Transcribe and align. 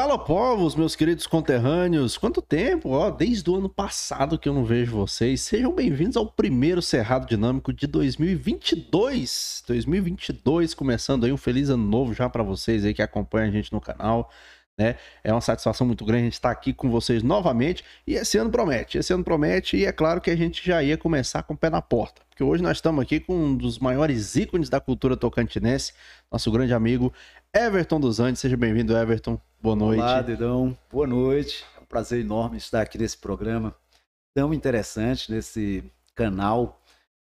Fala, 0.00 0.16
povos, 0.16 0.76
meus 0.76 0.94
queridos 0.94 1.26
conterrâneos. 1.26 2.16
Quanto 2.16 2.40
tempo, 2.40 2.90
ó, 2.90 3.10
desde 3.10 3.50
o 3.50 3.56
ano 3.56 3.68
passado 3.68 4.38
que 4.38 4.48
eu 4.48 4.54
não 4.54 4.64
vejo 4.64 4.92
vocês. 4.92 5.40
Sejam 5.40 5.74
bem-vindos 5.74 6.16
ao 6.16 6.24
primeiro 6.24 6.80
Cerrado 6.80 7.26
Dinâmico 7.26 7.72
de 7.72 7.84
2022. 7.88 9.64
2022, 9.66 10.72
começando 10.72 11.24
aí 11.24 11.32
um 11.32 11.36
feliz 11.36 11.68
ano 11.68 11.82
novo 11.82 12.14
já 12.14 12.28
para 12.28 12.44
vocês 12.44 12.84
aí 12.84 12.94
que 12.94 13.02
acompanham 13.02 13.48
a 13.48 13.50
gente 13.50 13.72
no 13.72 13.80
canal. 13.80 14.30
Né? 14.78 14.94
É 15.24 15.32
uma 15.32 15.40
satisfação 15.40 15.84
muito 15.84 16.04
grande 16.04 16.20
a 16.20 16.24
gente 16.24 16.34
estar 16.34 16.50
aqui 16.50 16.72
com 16.72 16.88
vocês 16.88 17.22
novamente. 17.22 17.84
E 18.06 18.14
esse 18.14 18.38
ano 18.38 18.48
promete, 18.48 18.96
esse 18.96 19.12
ano 19.12 19.24
promete, 19.24 19.76
e 19.76 19.84
é 19.84 19.90
claro 19.90 20.20
que 20.20 20.30
a 20.30 20.36
gente 20.36 20.64
já 20.64 20.82
ia 20.82 20.96
começar 20.96 21.42
com 21.42 21.54
o 21.54 21.56
pé 21.56 21.68
na 21.68 21.82
porta. 21.82 22.22
Porque 22.28 22.44
hoje 22.44 22.62
nós 22.62 22.76
estamos 22.76 23.02
aqui 23.02 23.18
com 23.18 23.34
um 23.34 23.56
dos 23.56 23.80
maiores 23.80 24.36
ícones 24.36 24.68
da 24.68 24.80
cultura 24.80 25.16
tocantinense, 25.16 25.92
nosso 26.30 26.50
grande 26.52 26.72
amigo 26.72 27.12
Everton 27.52 27.98
dos 27.98 28.20
Andes. 28.20 28.40
Seja 28.40 28.56
bem-vindo, 28.56 28.96
Everton. 28.96 29.40
Boa 29.60 29.74
noite. 29.74 30.00
Olá, 30.00 30.22
Dedão. 30.22 30.78
Boa 30.90 31.06
noite. 31.06 31.64
É 31.76 31.80
um 31.80 31.84
prazer 31.84 32.20
enorme 32.20 32.56
estar 32.56 32.80
aqui 32.82 32.96
nesse 32.96 33.18
programa 33.18 33.74
tão 34.32 34.54
interessante, 34.54 35.32
nesse 35.32 35.82
canal 36.14 36.80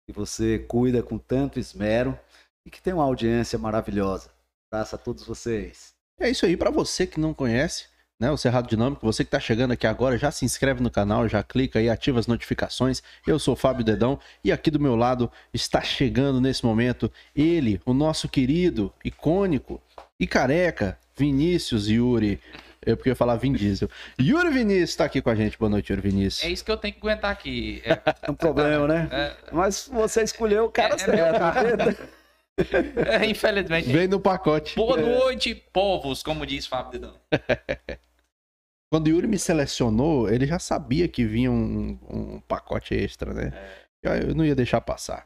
que 0.07 0.11
você 0.11 0.57
cuida 0.57 1.03
com 1.03 1.19
tanto 1.19 1.59
esmero 1.59 2.17
e 2.65 2.71
que 2.71 2.81
tem 2.81 2.93
uma 2.93 3.03
audiência 3.03 3.59
maravilhosa. 3.59 4.31
Abraço 4.71 4.95
a 4.95 4.97
todos 4.97 5.23
vocês. 5.23 5.92
É 6.19 6.29
isso 6.29 6.45
aí. 6.45 6.55
Para 6.55 6.69
você 6.69 7.07
que 7.07 7.19
não 7.19 7.33
conhece, 7.33 7.85
né, 8.19 8.31
o 8.31 8.37
Cerrado 8.37 8.69
Dinâmico, 8.69 9.05
você 9.05 9.23
que 9.23 9.27
está 9.27 9.39
chegando 9.39 9.71
aqui 9.71 9.87
agora, 9.87 10.17
já 10.17 10.31
se 10.31 10.45
inscreve 10.45 10.81
no 10.81 10.89
canal, 10.89 11.27
já 11.27 11.43
clica 11.43 11.79
aí, 11.79 11.89
ativa 11.89 12.19
as 12.19 12.27
notificações. 12.27 13.01
Eu 13.25 13.39
sou 13.39 13.53
o 13.53 13.57
Fábio 13.57 13.83
Dedão 13.83 14.19
e 14.43 14.51
aqui 14.51 14.69
do 14.71 14.79
meu 14.79 14.95
lado 14.95 15.31
está 15.53 15.81
chegando 15.81 16.39
nesse 16.39 16.65
momento 16.65 17.11
ele, 17.35 17.81
o 17.85 17.93
nosso 17.93 18.29
querido, 18.29 18.93
icônico 19.03 19.81
e 20.19 20.27
careca, 20.27 20.97
Vinícius 21.17 21.87
Yuri. 21.89 22.39
Eu 22.85 22.97
porque 22.97 23.09
eu 23.09 23.11
ia 23.11 23.15
falar 23.15 23.37
Vin 23.37 23.53
Diesel. 23.53 23.89
Yuri 24.19 24.49
Vinícius 24.49 24.89
está 24.89 25.05
aqui 25.05 25.21
com 25.21 25.29
a 25.29 25.35
gente. 25.35 25.57
Boa 25.57 25.69
noite, 25.69 25.89
Yuri 25.89 26.01
Vinícius. 26.01 26.43
É 26.43 26.51
isso 26.51 26.65
que 26.65 26.71
eu 26.71 26.75
tenho 26.75 26.93
que 26.93 26.99
aguentar 26.99 27.31
aqui. 27.31 27.81
É, 27.85 27.91
É 28.21 28.29
um 28.31 28.35
problema, 28.35 28.87
né? 28.87 29.07
é, 29.09 29.35
Mas 29.51 29.89
você 29.91 30.21
escolheu 30.21 30.65
o 30.65 30.69
cara 30.69 30.91
É, 30.91 30.95
é 30.95 30.97
certo. 30.99 32.13
é, 33.21 33.25
infelizmente. 33.25 33.91
Vem 33.91 34.07
no 34.07 34.19
pacote. 34.19 34.75
Boa 34.75 34.97
noite, 34.97 35.55
povos, 35.55 36.21
como 36.21 36.45
diz 36.45 36.65
Fábio 36.65 36.99
Dedão. 36.99 37.19
Quando 38.91 39.07
o 39.07 39.09
Yuri 39.09 39.27
me 39.27 39.39
selecionou, 39.39 40.29
ele 40.29 40.45
já 40.45 40.59
sabia 40.59 41.07
que 41.07 41.25
vinha 41.25 41.49
um, 41.49 41.97
um 42.07 42.39
pacote 42.41 42.93
extra, 42.93 43.33
né? 43.33 43.51
Eu 44.03 44.13
eu 44.13 44.35
não 44.35 44.45
ia 44.45 44.53
deixar 44.53 44.81
passar. 44.81 45.25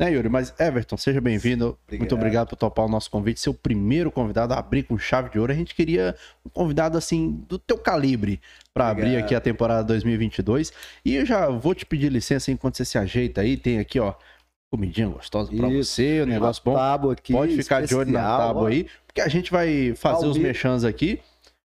Né, 0.00 0.12
Yuri? 0.12 0.30
Mas, 0.30 0.52
Everton, 0.58 0.96
seja 0.96 1.20
bem-vindo. 1.20 1.78
Muito 1.92 2.14
obrigado 2.14 2.48
por 2.48 2.56
topar 2.56 2.86
o 2.86 2.88
nosso 2.88 3.10
convite. 3.10 3.38
Ser 3.38 3.50
o 3.50 3.54
primeiro 3.54 4.10
convidado 4.10 4.54
a 4.54 4.58
abrir 4.58 4.84
com 4.84 4.96
chave 4.96 5.28
de 5.28 5.38
ouro. 5.38 5.52
A 5.52 5.54
gente 5.54 5.74
queria 5.74 6.16
um 6.42 6.48
convidado, 6.48 6.96
assim, 6.96 7.44
do 7.46 7.58
teu 7.58 7.76
calibre 7.76 8.40
para 8.72 8.88
abrir 8.88 9.18
aqui 9.18 9.34
a 9.34 9.40
temporada 9.42 9.84
2022. 9.84 10.72
E 11.04 11.16
eu 11.16 11.26
já 11.26 11.50
vou 11.50 11.74
te 11.74 11.84
pedir 11.84 12.10
licença 12.10 12.50
enquanto 12.50 12.78
você 12.78 12.84
se 12.86 12.96
ajeita 12.96 13.42
aí. 13.42 13.58
Tem 13.58 13.78
aqui, 13.78 14.00
ó, 14.00 14.14
comidinha 14.70 15.08
gostosa 15.08 15.50
pra 15.54 15.68
Isso. 15.68 15.92
você, 15.92 16.20
o 16.22 16.26
negócio 16.26 16.62
bom. 16.64 16.74
Tábua 16.74 17.12
aqui, 17.14 17.32
Pode 17.32 17.56
ficar 17.56 17.84
de 17.84 17.94
olho 17.94 18.12
na 18.12 18.20
especial, 18.20 18.38
tábua 18.48 18.62
ó. 18.62 18.66
aí, 18.66 18.88
porque 19.06 19.20
a 19.20 19.28
gente 19.28 19.50
vai 19.50 19.94
fazer 19.96 20.26
os 20.26 20.38
mexãs 20.38 20.84
aqui. 20.84 21.20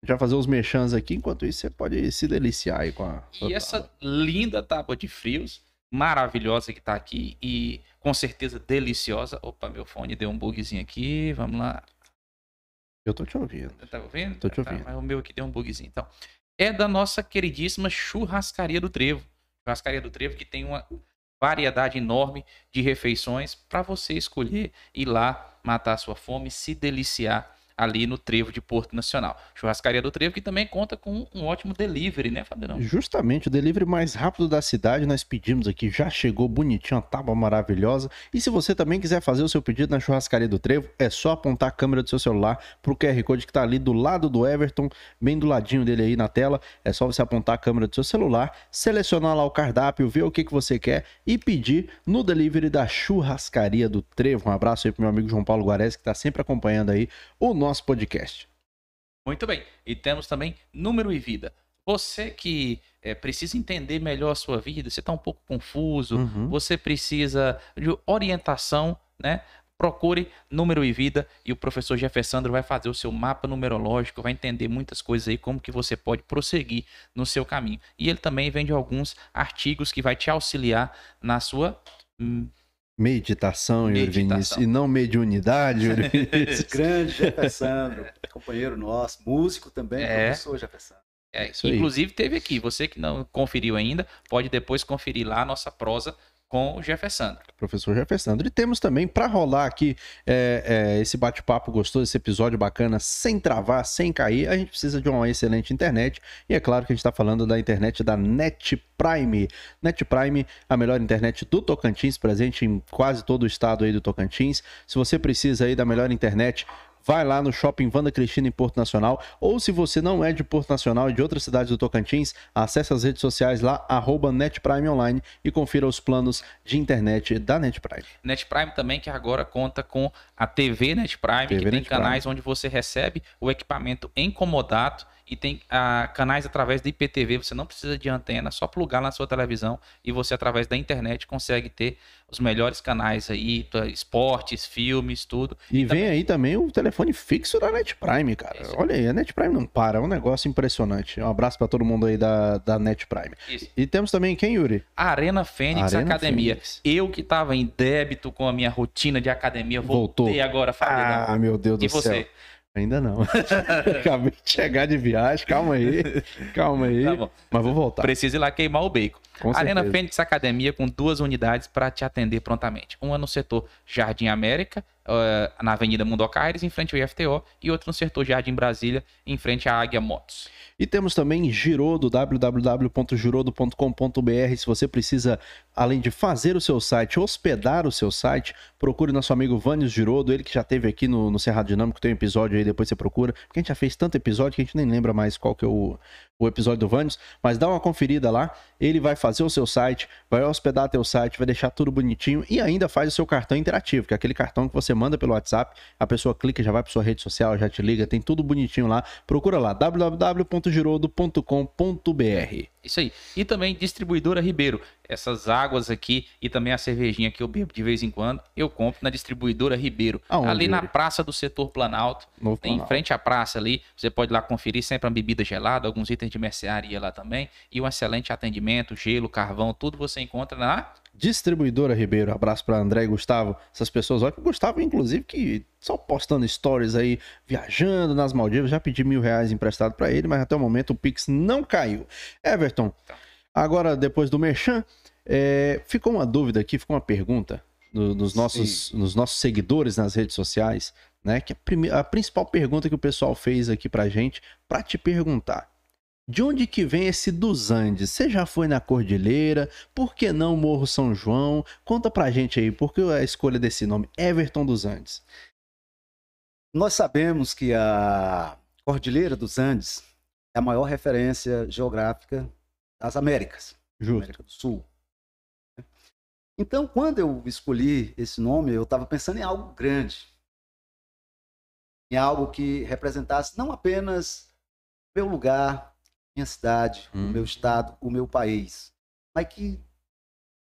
A 0.02 0.06
gente 0.06 0.08
vai 0.10 0.18
fazer 0.18 0.34
os 0.34 0.46
mexãs 0.46 0.92
aqui, 0.94 1.14
enquanto 1.14 1.44
isso 1.46 1.60
você 1.60 1.70
pode 1.70 2.10
se 2.12 2.28
deliciar 2.28 2.80
aí 2.80 2.92
com 2.92 3.04
a. 3.04 3.22
E 3.42 3.52
essa 3.54 3.90
linda 4.00 4.62
tábua 4.62 4.96
de 4.96 5.08
frios, 5.08 5.60
maravilhosa 5.92 6.72
que 6.72 6.80
tá 6.80 6.94
aqui 6.94 7.36
e 7.42 7.80
com 8.00 8.12
certeza 8.14 8.58
deliciosa. 8.60 9.38
Opa, 9.42 9.68
meu 9.68 9.84
fone 9.84 10.14
deu 10.14 10.30
um 10.30 10.38
bugzinho 10.38 10.82
aqui. 10.82 11.32
Vamos 11.32 11.58
lá. 11.58 11.82
Eu 13.06 13.14
tô 13.14 13.24
te 13.24 13.36
ouvindo. 13.38 13.72
Tá 13.90 13.98
ouvindo? 14.00 14.36
Tô 14.38 14.48
te 14.48 14.62
Tá, 14.62 14.70
ouvindo. 14.70 14.84
mas 14.84 14.96
o 14.96 15.02
meu 15.02 15.18
aqui 15.18 15.32
deu 15.32 15.44
um 15.44 15.50
bugzinho. 15.50 15.88
Então, 15.88 16.06
é 16.58 16.72
da 16.72 16.86
nossa 16.86 17.22
queridíssima 17.22 17.88
Churrascaria 17.88 18.80
do 18.80 18.88
Trevo. 18.90 19.24
Churrascaria 19.66 20.00
do 20.00 20.10
Trevo 20.10 20.36
que 20.36 20.44
tem 20.44 20.64
uma 20.64 20.86
variedade 21.40 21.98
enorme 21.98 22.44
de 22.72 22.80
refeições 22.80 23.54
para 23.54 23.82
você 23.82 24.14
escolher 24.14 24.72
ir 24.94 25.06
lá 25.06 25.58
matar 25.62 25.94
a 25.94 25.98
sua 25.98 26.14
fome, 26.14 26.50
se 26.50 26.74
deliciar 26.74 27.57
ali 27.78 28.06
no 28.06 28.18
Trevo 28.18 28.50
de 28.50 28.60
Porto 28.60 28.94
Nacional. 28.94 29.40
Churrascaria 29.54 30.02
do 30.02 30.10
Trevo 30.10 30.34
que 30.34 30.40
também 30.40 30.66
conta 30.66 30.96
com 30.96 31.26
um 31.32 31.44
ótimo 31.44 31.72
delivery, 31.72 32.30
né, 32.30 32.42
Fabiano? 32.44 32.82
Justamente 32.82 33.46
o 33.46 33.50
delivery 33.50 33.86
mais 33.86 34.14
rápido 34.14 34.48
da 34.48 34.60
cidade, 34.60 35.06
nós 35.06 35.22
pedimos 35.22 35.68
aqui, 35.68 35.88
já 35.88 36.10
chegou 36.10 36.48
bonitinho, 36.48 36.98
uma 36.98 37.02
tábua 37.02 37.34
maravilhosa. 37.34 38.10
E 38.34 38.40
se 38.40 38.50
você 38.50 38.74
também 38.74 39.00
quiser 39.00 39.22
fazer 39.22 39.44
o 39.44 39.48
seu 39.48 39.62
pedido 39.62 39.90
na 39.90 40.00
churrascaria 40.00 40.48
do 40.48 40.58
Trevo, 40.58 40.88
é 40.98 41.08
só 41.08 41.30
apontar 41.30 41.68
a 41.68 41.72
câmera 41.72 42.02
do 42.02 42.08
seu 42.08 42.18
celular 42.18 42.58
pro 42.82 42.96
QR 42.96 43.22
Code 43.22 43.46
que 43.46 43.52
tá 43.52 43.62
ali 43.62 43.78
do 43.78 43.92
lado 43.92 44.28
do 44.28 44.46
Everton, 44.46 44.88
bem 45.20 45.38
do 45.38 45.46
ladinho 45.46 45.84
dele 45.84 46.02
aí 46.02 46.16
na 46.16 46.26
tela. 46.26 46.60
É 46.84 46.92
só 46.92 47.06
você 47.06 47.22
apontar 47.22 47.54
a 47.54 47.58
câmera 47.58 47.86
do 47.86 47.94
seu 47.94 48.04
celular, 48.04 48.52
selecionar 48.72 49.36
lá 49.36 49.44
o 49.44 49.50
cardápio, 49.50 50.08
ver 50.08 50.24
o 50.24 50.30
que, 50.30 50.42
que 50.42 50.52
você 50.52 50.78
quer 50.78 51.04
e 51.24 51.38
pedir 51.38 51.88
no 52.04 52.24
delivery 52.24 52.68
da 52.68 52.86
churrascaria 52.86 53.88
do 53.88 54.02
Trevo. 54.02 54.48
Um 54.48 54.52
abraço 54.52 54.88
aí 54.88 54.92
pro 54.92 55.02
meu 55.02 55.10
amigo 55.10 55.28
João 55.28 55.44
Paulo 55.44 55.64
Guarez, 55.64 55.94
que 55.94 56.02
tá 56.02 56.14
sempre 56.14 56.42
acompanhando 56.42 56.90
aí 56.90 57.08
o 57.38 57.54
nosso 57.54 57.67
podcast. 57.84 58.48
Muito 59.26 59.46
bem. 59.46 59.62
E 59.84 59.94
temos 59.94 60.26
também 60.26 60.54
número 60.72 61.12
e 61.12 61.18
vida. 61.18 61.52
Você 61.86 62.30
que 62.30 62.80
eh, 63.02 63.14
precisa 63.14 63.56
entender 63.56 63.98
melhor 64.00 64.30
a 64.30 64.34
sua 64.34 64.58
vida, 64.60 64.90
você 64.90 65.00
está 65.00 65.12
um 65.12 65.18
pouco 65.18 65.40
confuso, 65.46 66.16
Uhum. 66.16 66.48
você 66.48 66.76
precisa 66.76 67.58
de 67.76 67.88
orientação, 68.06 68.96
né? 69.18 69.42
Procure 69.78 70.28
número 70.50 70.84
e 70.84 70.92
vida 70.92 71.26
e 71.44 71.52
o 71.52 71.56
professor 71.56 71.96
Jeffersandro 71.96 72.50
vai 72.50 72.64
fazer 72.64 72.88
o 72.88 72.94
seu 72.94 73.12
mapa 73.12 73.46
numerológico, 73.46 74.20
vai 74.20 74.32
entender 74.32 74.66
muitas 74.66 75.00
coisas 75.00 75.28
aí, 75.28 75.38
como 75.38 75.60
que 75.60 75.70
você 75.70 75.96
pode 75.96 76.22
prosseguir 76.24 76.84
no 77.14 77.24
seu 77.24 77.44
caminho. 77.44 77.80
E 77.96 78.08
ele 78.10 78.18
também 78.18 78.50
vende 78.50 78.72
alguns 78.72 79.14
artigos 79.32 79.92
que 79.92 80.02
vai 80.02 80.16
te 80.16 80.30
auxiliar 80.30 80.92
na 81.22 81.38
sua 81.38 81.80
hum, 82.20 82.48
Meditação, 82.98 83.88
Yuri. 83.88 84.06
Vinícius. 84.10 84.60
E 84.60 84.66
não 84.66 84.88
mediunidade, 84.88 85.86
Yuri 85.86 86.08
Vinícius. 86.08 86.62
Grande 86.72 87.12
Jeffersandro, 87.12 88.04
companheiro 88.32 88.76
nosso, 88.76 89.18
músico 89.24 89.70
também, 89.70 90.02
É. 90.04 90.26
professor 90.26 90.58
Jeffersandro. 90.58 91.02
É, 91.32 91.50
Isso 91.50 91.66
aí. 91.66 91.76
inclusive 91.76 92.12
teve 92.12 92.36
aqui, 92.36 92.58
você 92.58 92.88
que 92.88 92.98
não 92.98 93.22
conferiu 93.30 93.76
ainda, 93.76 94.06
pode 94.28 94.48
depois 94.48 94.82
conferir 94.82 95.26
lá 95.28 95.42
a 95.42 95.44
nossa 95.44 95.70
prosa 95.70 96.16
com 96.48 96.76
o 96.78 96.82
Jeffersandro. 96.82 97.42
professor 97.58 97.94
Jeffersandro. 97.94 98.46
E 98.46 98.50
temos 98.50 98.80
também, 98.80 99.06
para 99.06 99.26
rolar 99.26 99.66
aqui 99.66 99.94
é, 100.26 100.96
é, 100.96 101.00
esse 101.00 101.16
bate-papo 101.16 101.70
gostoso, 101.70 102.04
esse 102.04 102.16
episódio 102.16 102.56
bacana, 102.56 102.98
sem 102.98 103.38
travar, 103.38 103.84
sem 103.84 104.12
cair, 104.12 104.48
a 104.48 104.56
gente 104.56 104.70
precisa 104.70 105.00
de 105.00 105.08
uma 105.08 105.28
excelente 105.28 105.72
internet. 105.74 106.20
E 106.48 106.54
é 106.54 106.60
claro 106.60 106.86
que 106.86 106.92
a 106.92 106.94
gente 106.94 107.00
está 107.00 107.12
falando 107.12 107.46
da 107.46 107.58
internet 107.58 108.02
da 108.02 108.16
Net 108.16 108.82
Prime. 108.96 109.48
Net 109.82 110.04
Prime, 110.04 110.46
a 110.68 110.76
melhor 110.76 111.00
internet 111.00 111.46
do 111.50 111.60
Tocantins, 111.60 112.16
presente 112.16 112.64
em 112.64 112.82
quase 112.90 113.24
todo 113.24 113.42
o 113.42 113.46
estado 113.46 113.84
aí 113.84 113.92
do 113.92 114.00
Tocantins. 114.00 114.62
Se 114.86 114.96
você 114.96 115.18
precisa 115.18 115.66
aí 115.66 115.76
da 115.76 115.84
melhor 115.84 116.10
internet, 116.10 116.66
vai 117.08 117.24
lá 117.24 117.40
no 117.40 117.50
Shopping 117.50 117.88
Vanda 117.88 118.12
Cristina 118.12 118.48
em 118.48 118.50
Porto 118.50 118.76
Nacional, 118.76 119.18
ou 119.40 119.58
se 119.58 119.72
você 119.72 120.02
não 120.02 120.22
é 120.22 120.30
de 120.30 120.44
Porto 120.44 120.68
Nacional 120.68 121.08
e 121.08 121.14
de 121.14 121.22
outras 121.22 121.42
cidades 121.42 121.70
do 121.70 121.78
Tocantins, 121.78 122.34
acesse 122.54 122.92
as 122.92 123.02
redes 123.02 123.22
sociais 123.22 123.62
lá, 123.62 123.82
arroba 123.88 124.30
NetPrime 124.30 124.90
Online 124.90 125.22
e 125.42 125.50
confira 125.50 125.86
os 125.86 125.98
planos 125.98 126.44
de 126.66 126.76
internet 126.76 127.38
da 127.38 127.58
NetPrime. 127.58 128.04
Net 128.22 128.44
Prime 128.44 128.72
também, 128.72 129.00
que 129.00 129.08
agora 129.08 129.42
conta 129.42 129.82
com 129.82 130.12
a 130.36 130.46
TV 130.46 130.94
Net 130.94 131.16
Prime, 131.16 131.46
TV 131.46 131.64
que 131.64 131.70
tem 131.70 131.80
Net 131.80 131.88
canais 131.88 132.26
onde 132.26 132.42
você 132.42 132.68
recebe 132.68 133.22
o 133.40 133.50
equipamento 133.50 134.10
em 134.14 134.30
comodato 134.30 135.06
e 135.30 135.36
tem 135.36 135.60
ah, 135.68 136.10
canais 136.14 136.46
através 136.46 136.80
da 136.80 136.88
IPTV, 136.88 137.38
você 137.38 137.54
não 137.54 137.66
precisa 137.66 137.98
de 137.98 138.08
antena, 138.08 138.50
só 138.50 138.66
plugar 138.66 139.00
na 139.00 139.10
sua 139.10 139.26
televisão 139.26 139.78
e 140.04 140.10
você 140.10 140.34
através 140.34 140.66
da 140.66 140.76
internet 140.76 141.26
consegue 141.26 141.68
ter 141.68 141.98
os 142.30 142.38
melhores 142.38 142.80
canais 142.80 143.30
aí, 143.30 143.66
esportes, 143.90 144.66
filmes, 144.66 145.24
tudo. 145.24 145.56
E 145.70 145.84
vem 145.84 146.08
aí 146.08 146.24
também 146.24 146.56
o 146.56 146.70
telefone 146.70 147.12
fixo 147.12 147.58
da 147.58 147.72
Net 147.72 147.96
Prime, 147.96 148.36
cara. 148.36 148.60
Isso. 148.60 148.74
Olha 148.76 148.94
aí, 148.94 149.08
a 149.08 149.12
Net 149.14 149.32
Prime 149.32 149.52
não 149.52 149.64
para, 149.64 149.98
é 149.98 150.00
um 150.00 150.06
negócio 150.06 150.48
impressionante. 150.48 151.20
Um 151.20 151.30
abraço 151.30 151.56
para 151.56 151.66
todo 151.66 151.84
mundo 151.84 152.06
aí 152.06 152.18
da, 152.18 152.58
da 152.58 152.78
Net 152.78 153.06
Prime. 153.06 153.34
Isso. 153.48 153.70
E 153.74 153.86
temos 153.86 154.10
também 154.10 154.36
quem, 154.36 154.54
Yuri? 154.54 154.84
Arena 154.94 155.42
Fênix 155.44 155.94
Arena 155.94 156.14
Academia. 156.14 156.54
Fênix. 156.54 156.80
Eu 156.84 157.08
que 157.08 157.22
estava 157.22 157.56
em 157.56 157.72
débito 157.76 158.30
com 158.30 158.46
a 158.46 158.52
minha 158.52 158.68
rotina 158.68 159.20
de 159.20 159.30
academia, 159.30 159.80
Voltou. 159.80 160.26
voltei 160.26 160.42
agora, 160.42 160.72
Fabiano. 160.74 161.24
Ah, 161.28 161.38
meu 161.38 161.56
Deus 161.56 161.78
do 161.78 161.84
e 161.84 161.88
você? 161.88 162.28
Ainda 162.78 163.00
não. 163.00 163.22
Acabei 164.00 164.30
de 164.30 164.38
chegar 164.44 164.86
de 164.86 164.96
viagem, 164.96 165.46
calma 165.46 165.74
aí. 165.74 166.02
Calma 166.54 166.86
aí. 166.86 167.04
Tá 167.04 167.16
bom. 167.16 167.30
Mas 167.50 167.62
vou 167.62 167.74
voltar. 167.74 168.02
Precisa 168.02 168.36
ir 168.36 168.38
lá 168.38 168.50
queimar 168.50 168.82
o 168.82 168.90
bacon. 168.90 169.18
Com 169.40 169.50
Arena 169.50 169.82
certeza. 169.82 169.92
Fênix 169.92 170.18
Academia 170.18 170.72
com 170.72 170.86
duas 170.86 171.20
unidades 171.20 171.66
para 171.66 171.90
te 171.90 172.04
atender 172.04 172.40
prontamente. 172.40 172.96
Uma 173.00 173.16
no 173.16 173.26
setor 173.26 173.66
Jardim 173.86 174.28
América, 174.28 174.84
eh, 175.06 175.50
na 175.62 175.72
Avenida 175.72 176.04
Mundo 176.04 176.28
Aires, 176.34 176.62
em 176.62 176.70
frente 176.70 176.94
ao 176.94 177.02
IFTO, 177.02 177.42
e 177.62 177.70
outra 177.70 177.88
no 177.88 177.92
setor 177.92 178.24
Jardim 178.24 178.54
Brasília, 178.54 179.04
em 179.26 179.36
frente 179.36 179.68
à 179.68 179.74
Águia 179.74 180.00
Motos. 180.00 180.48
E 180.78 180.86
temos 180.86 181.14
também 181.14 181.50
Girodo, 181.50 182.08
www.girodo.com.br. 182.08 184.56
Se 184.56 184.66
você 184.66 184.86
precisa 184.86 185.40
além 185.78 186.00
de 186.00 186.10
fazer 186.10 186.56
o 186.56 186.60
seu 186.60 186.80
site, 186.80 187.20
hospedar 187.20 187.86
o 187.86 187.92
seu 187.92 188.10
site, 188.10 188.52
procure 188.80 189.12
nosso 189.12 189.32
amigo 189.32 189.56
Vânios 189.56 189.92
Girodo, 189.92 190.32
ele 190.32 190.42
que 190.42 190.52
já 190.52 190.64
teve 190.64 190.88
aqui 190.88 191.06
no, 191.06 191.30
no 191.30 191.38
Cerrado 191.38 191.68
Dinâmico, 191.68 192.00
tem 192.00 192.10
um 192.10 192.14
episódio 192.14 192.58
aí, 192.58 192.64
depois 192.64 192.88
você 192.88 192.96
procura, 192.96 193.32
porque 193.32 193.58
a 193.58 193.60
gente 193.60 193.68
já 193.68 193.76
fez 193.76 193.94
tanto 193.94 194.16
episódio 194.16 194.56
que 194.56 194.62
a 194.62 194.64
gente 194.64 194.76
nem 194.76 194.84
lembra 194.84 195.12
mais 195.12 195.38
qual 195.38 195.54
que 195.54 195.64
é 195.64 195.68
o, 195.68 195.96
o 196.36 196.48
episódio 196.48 196.80
do 196.80 196.88
Vânios, 196.88 197.16
mas 197.40 197.58
dá 197.58 197.68
uma 197.68 197.78
conferida 197.78 198.28
lá, 198.28 198.52
ele 198.80 198.98
vai 198.98 199.14
fazer 199.14 199.44
o 199.44 199.50
seu 199.50 199.68
site, 199.68 200.08
vai 200.28 200.42
hospedar 200.42 200.88
teu 200.88 201.04
site, 201.04 201.38
vai 201.38 201.46
deixar 201.46 201.70
tudo 201.70 201.92
bonitinho 201.92 202.44
e 202.50 202.60
ainda 202.60 202.88
faz 202.88 203.12
o 203.12 203.14
seu 203.14 203.24
cartão 203.24 203.56
interativo, 203.56 204.08
que 204.08 204.14
é 204.14 204.16
aquele 204.16 204.34
cartão 204.34 204.68
que 204.68 204.74
você 204.74 204.92
manda 204.94 205.16
pelo 205.16 205.32
WhatsApp, 205.32 205.78
a 205.98 206.06
pessoa 206.08 206.34
clica, 206.34 206.60
já 206.60 206.72
vai 206.72 206.82
para 206.82 206.92
sua 206.92 207.04
rede 207.04 207.22
social, 207.22 207.56
já 207.56 207.68
te 207.68 207.82
liga, 207.82 208.04
tem 208.04 208.20
tudo 208.20 208.42
bonitinho 208.42 208.88
lá. 208.88 209.04
Procura 209.26 209.58
lá 209.58 209.72
www.girodo.com.br. 209.72 212.68
Isso 212.84 213.00
aí. 213.00 213.12
E 213.36 213.44
também 213.44 213.74
distribuidora 213.74 214.40
Ribeiro. 214.40 214.80
Essas 215.08 215.48
águas 215.48 215.88
aqui 215.90 216.26
e 216.40 216.48
também 216.48 216.72
a 216.72 216.78
cervejinha 216.78 217.30
que 217.30 217.42
eu 217.42 217.48
bebo 217.48 217.72
de 217.72 217.82
vez 217.82 218.02
em 218.02 218.10
quando, 218.10 218.42
eu 218.56 218.68
compro 218.68 219.00
na 219.02 219.10
distribuidora 219.10 219.74
Ribeiro. 219.74 220.20
Aonde, 220.28 220.48
ali 220.48 220.68
na 220.68 220.82
praça 220.82 221.24
do 221.24 221.32
setor 221.32 221.70
Planalto. 221.70 222.26
Tem 222.38 222.52
em 222.52 222.56
Planalto. 222.56 222.88
frente 222.88 223.12
à 223.12 223.18
praça 223.18 223.58
ali. 223.58 223.82
Você 223.96 224.10
pode 224.10 224.30
ir 224.30 224.34
lá 224.34 224.42
conferir 224.42 224.82
sempre 224.82 225.06
uma 225.06 225.14
bebida 225.14 225.42
gelada, 225.42 225.88
alguns 225.88 226.10
itens 226.10 226.30
de 226.30 226.38
mercearia 226.38 227.00
lá 227.00 227.10
também. 227.10 227.48
E 227.72 227.80
um 227.80 227.86
excelente 227.86 228.32
atendimento, 228.32 228.94
gelo, 228.94 229.28
carvão, 229.28 229.72
tudo 229.72 229.96
você 229.96 230.20
encontra 230.20 230.58
na. 230.58 230.92
Distribuidora 231.14 231.94
Ribeiro, 231.94 232.32
abraço 232.32 232.64
para 232.64 232.76
André 232.76 233.02
e 233.02 233.06
Gustavo, 233.08 233.56
essas 233.74 233.90
pessoas, 233.90 234.22
olha 234.22 234.30
que 234.30 234.38
o 234.38 234.42
Gustavo, 234.42 234.80
inclusive, 234.80 235.24
que 235.24 235.66
só 235.80 235.96
postando 235.96 236.46
stories 236.46 236.94
aí, 236.94 237.18
viajando 237.44 238.14
nas 238.14 238.32
Maldivas, 238.32 238.70
já 238.70 238.78
pedi 238.78 239.02
mil 239.02 239.20
reais 239.20 239.50
emprestado 239.50 239.94
para 239.94 240.12
ele, 240.12 240.28
mas 240.28 240.40
até 240.40 240.54
o 240.54 240.60
momento 240.60 240.90
o 240.90 240.94
Pix 240.94 241.26
não 241.26 241.64
caiu. 241.64 242.06
Everton, 242.44 242.92
Tá. 243.04 243.16
Agora 243.62 243.96
depois 243.96 244.30
do 244.30 244.38
Merchan, 244.38 244.84
é, 245.26 245.82
ficou 245.86 246.12
uma 246.14 246.26
dúvida 246.26 246.60
aqui, 246.60 246.78
ficou 246.78 246.94
uma 246.94 247.00
pergunta 247.02 247.62
no- 247.92 248.14
nos, 248.14 248.34
nossos, 248.34 248.92
nos 248.92 249.14
nossos 249.14 249.38
seguidores 249.38 249.96
nas 249.96 250.14
redes 250.14 250.34
sociais, 250.34 250.92
né? 251.24 251.40
Que 251.40 251.52
a, 251.52 251.56
prime- 251.56 251.90
a 251.90 252.02
principal 252.04 252.46
pergunta 252.46 252.88
que 252.88 252.94
o 252.94 252.98
pessoal 252.98 253.34
fez 253.34 253.68
aqui 253.68 253.88
pra 253.88 254.08
gente, 254.08 254.40
pra 254.68 254.82
te 254.82 254.96
perguntar. 254.98 255.70
De 256.30 256.42
onde 256.42 256.66
que 256.66 256.84
vem 256.84 257.06
esse 257.06 257.32
dos 257.32 257.70
Andes? 257.70 258.10
Você 258.10 258.28
já 258.28 258.44
foi 258.44 258.68
na 258.68 258.78
Cordilheira? 258.80 259.70
Por 259.94 260.14
que 260.14 260.30
não 260.30 260.56
Morro 260.58 260.86
São 260.86 261.14
João? 261.14 261.64
Conta 261.86 262.10
pra 262.10 262.30
gente 262.30 262.60
aí, 262.60 262.70
por 262.70 262.92
que 262.92 263.00
a 263.00 263.22
escolha 263.22 263.58
desse 263.58 263.86
nome, 263.86 264.08
Everton 264.18 264.66
dos 264.66 264.84
Andes? 264.84 265.22
Nós 266.74 266.92
sabemos 266.94 267.54
que 267.54 267.72
a 267.72 268.58
Cordilheira 268.84 269.34
dos 269.36 269.58
Andes 269.58 270.02
é 270.54 270.58
a 270.58 270.62
maior 270.62 270.84
referência 270.84 271.66
geográfica 271.70 272.46
das 273.00 273.16
Américas, 273.16 273.76
Justo. 274.00 274.16
América 274.18 274.42
do 274.42 274.50
Sul. 274.50 274.84
Então, 276.58 276.86
quando 276.88 277.20
eu 277.20 277.42
escolhi 277.46 278.12
esse 278.18 278.40
nome, 278.40 278.72
eu 278.72 278.82
estava 278.82 279.06
pensando 279.06 279.38
em 279.38 279.42
algo 279.42 279.72
grande, 279.74 280.26
em 282.10 282.16
algo 282.16 282.50
que 282.50 282.82
representasse 282.84 283.56
não 283.56 283.70
apenas 283.70 284.52
meu 285.16 285.26
lugar, 285.28 285.96
minha 286.36 286.46
cidade, 286.46 287.08
Hum. 287.14 287.28
o 287.28 287.32
meu 287.32 287.44
estado, 287.44 287.96
o 288.00 288.10
meu 288.10 288.26
país, 288.26 288.92
mas 289.36 289.46
que 289.48 289.80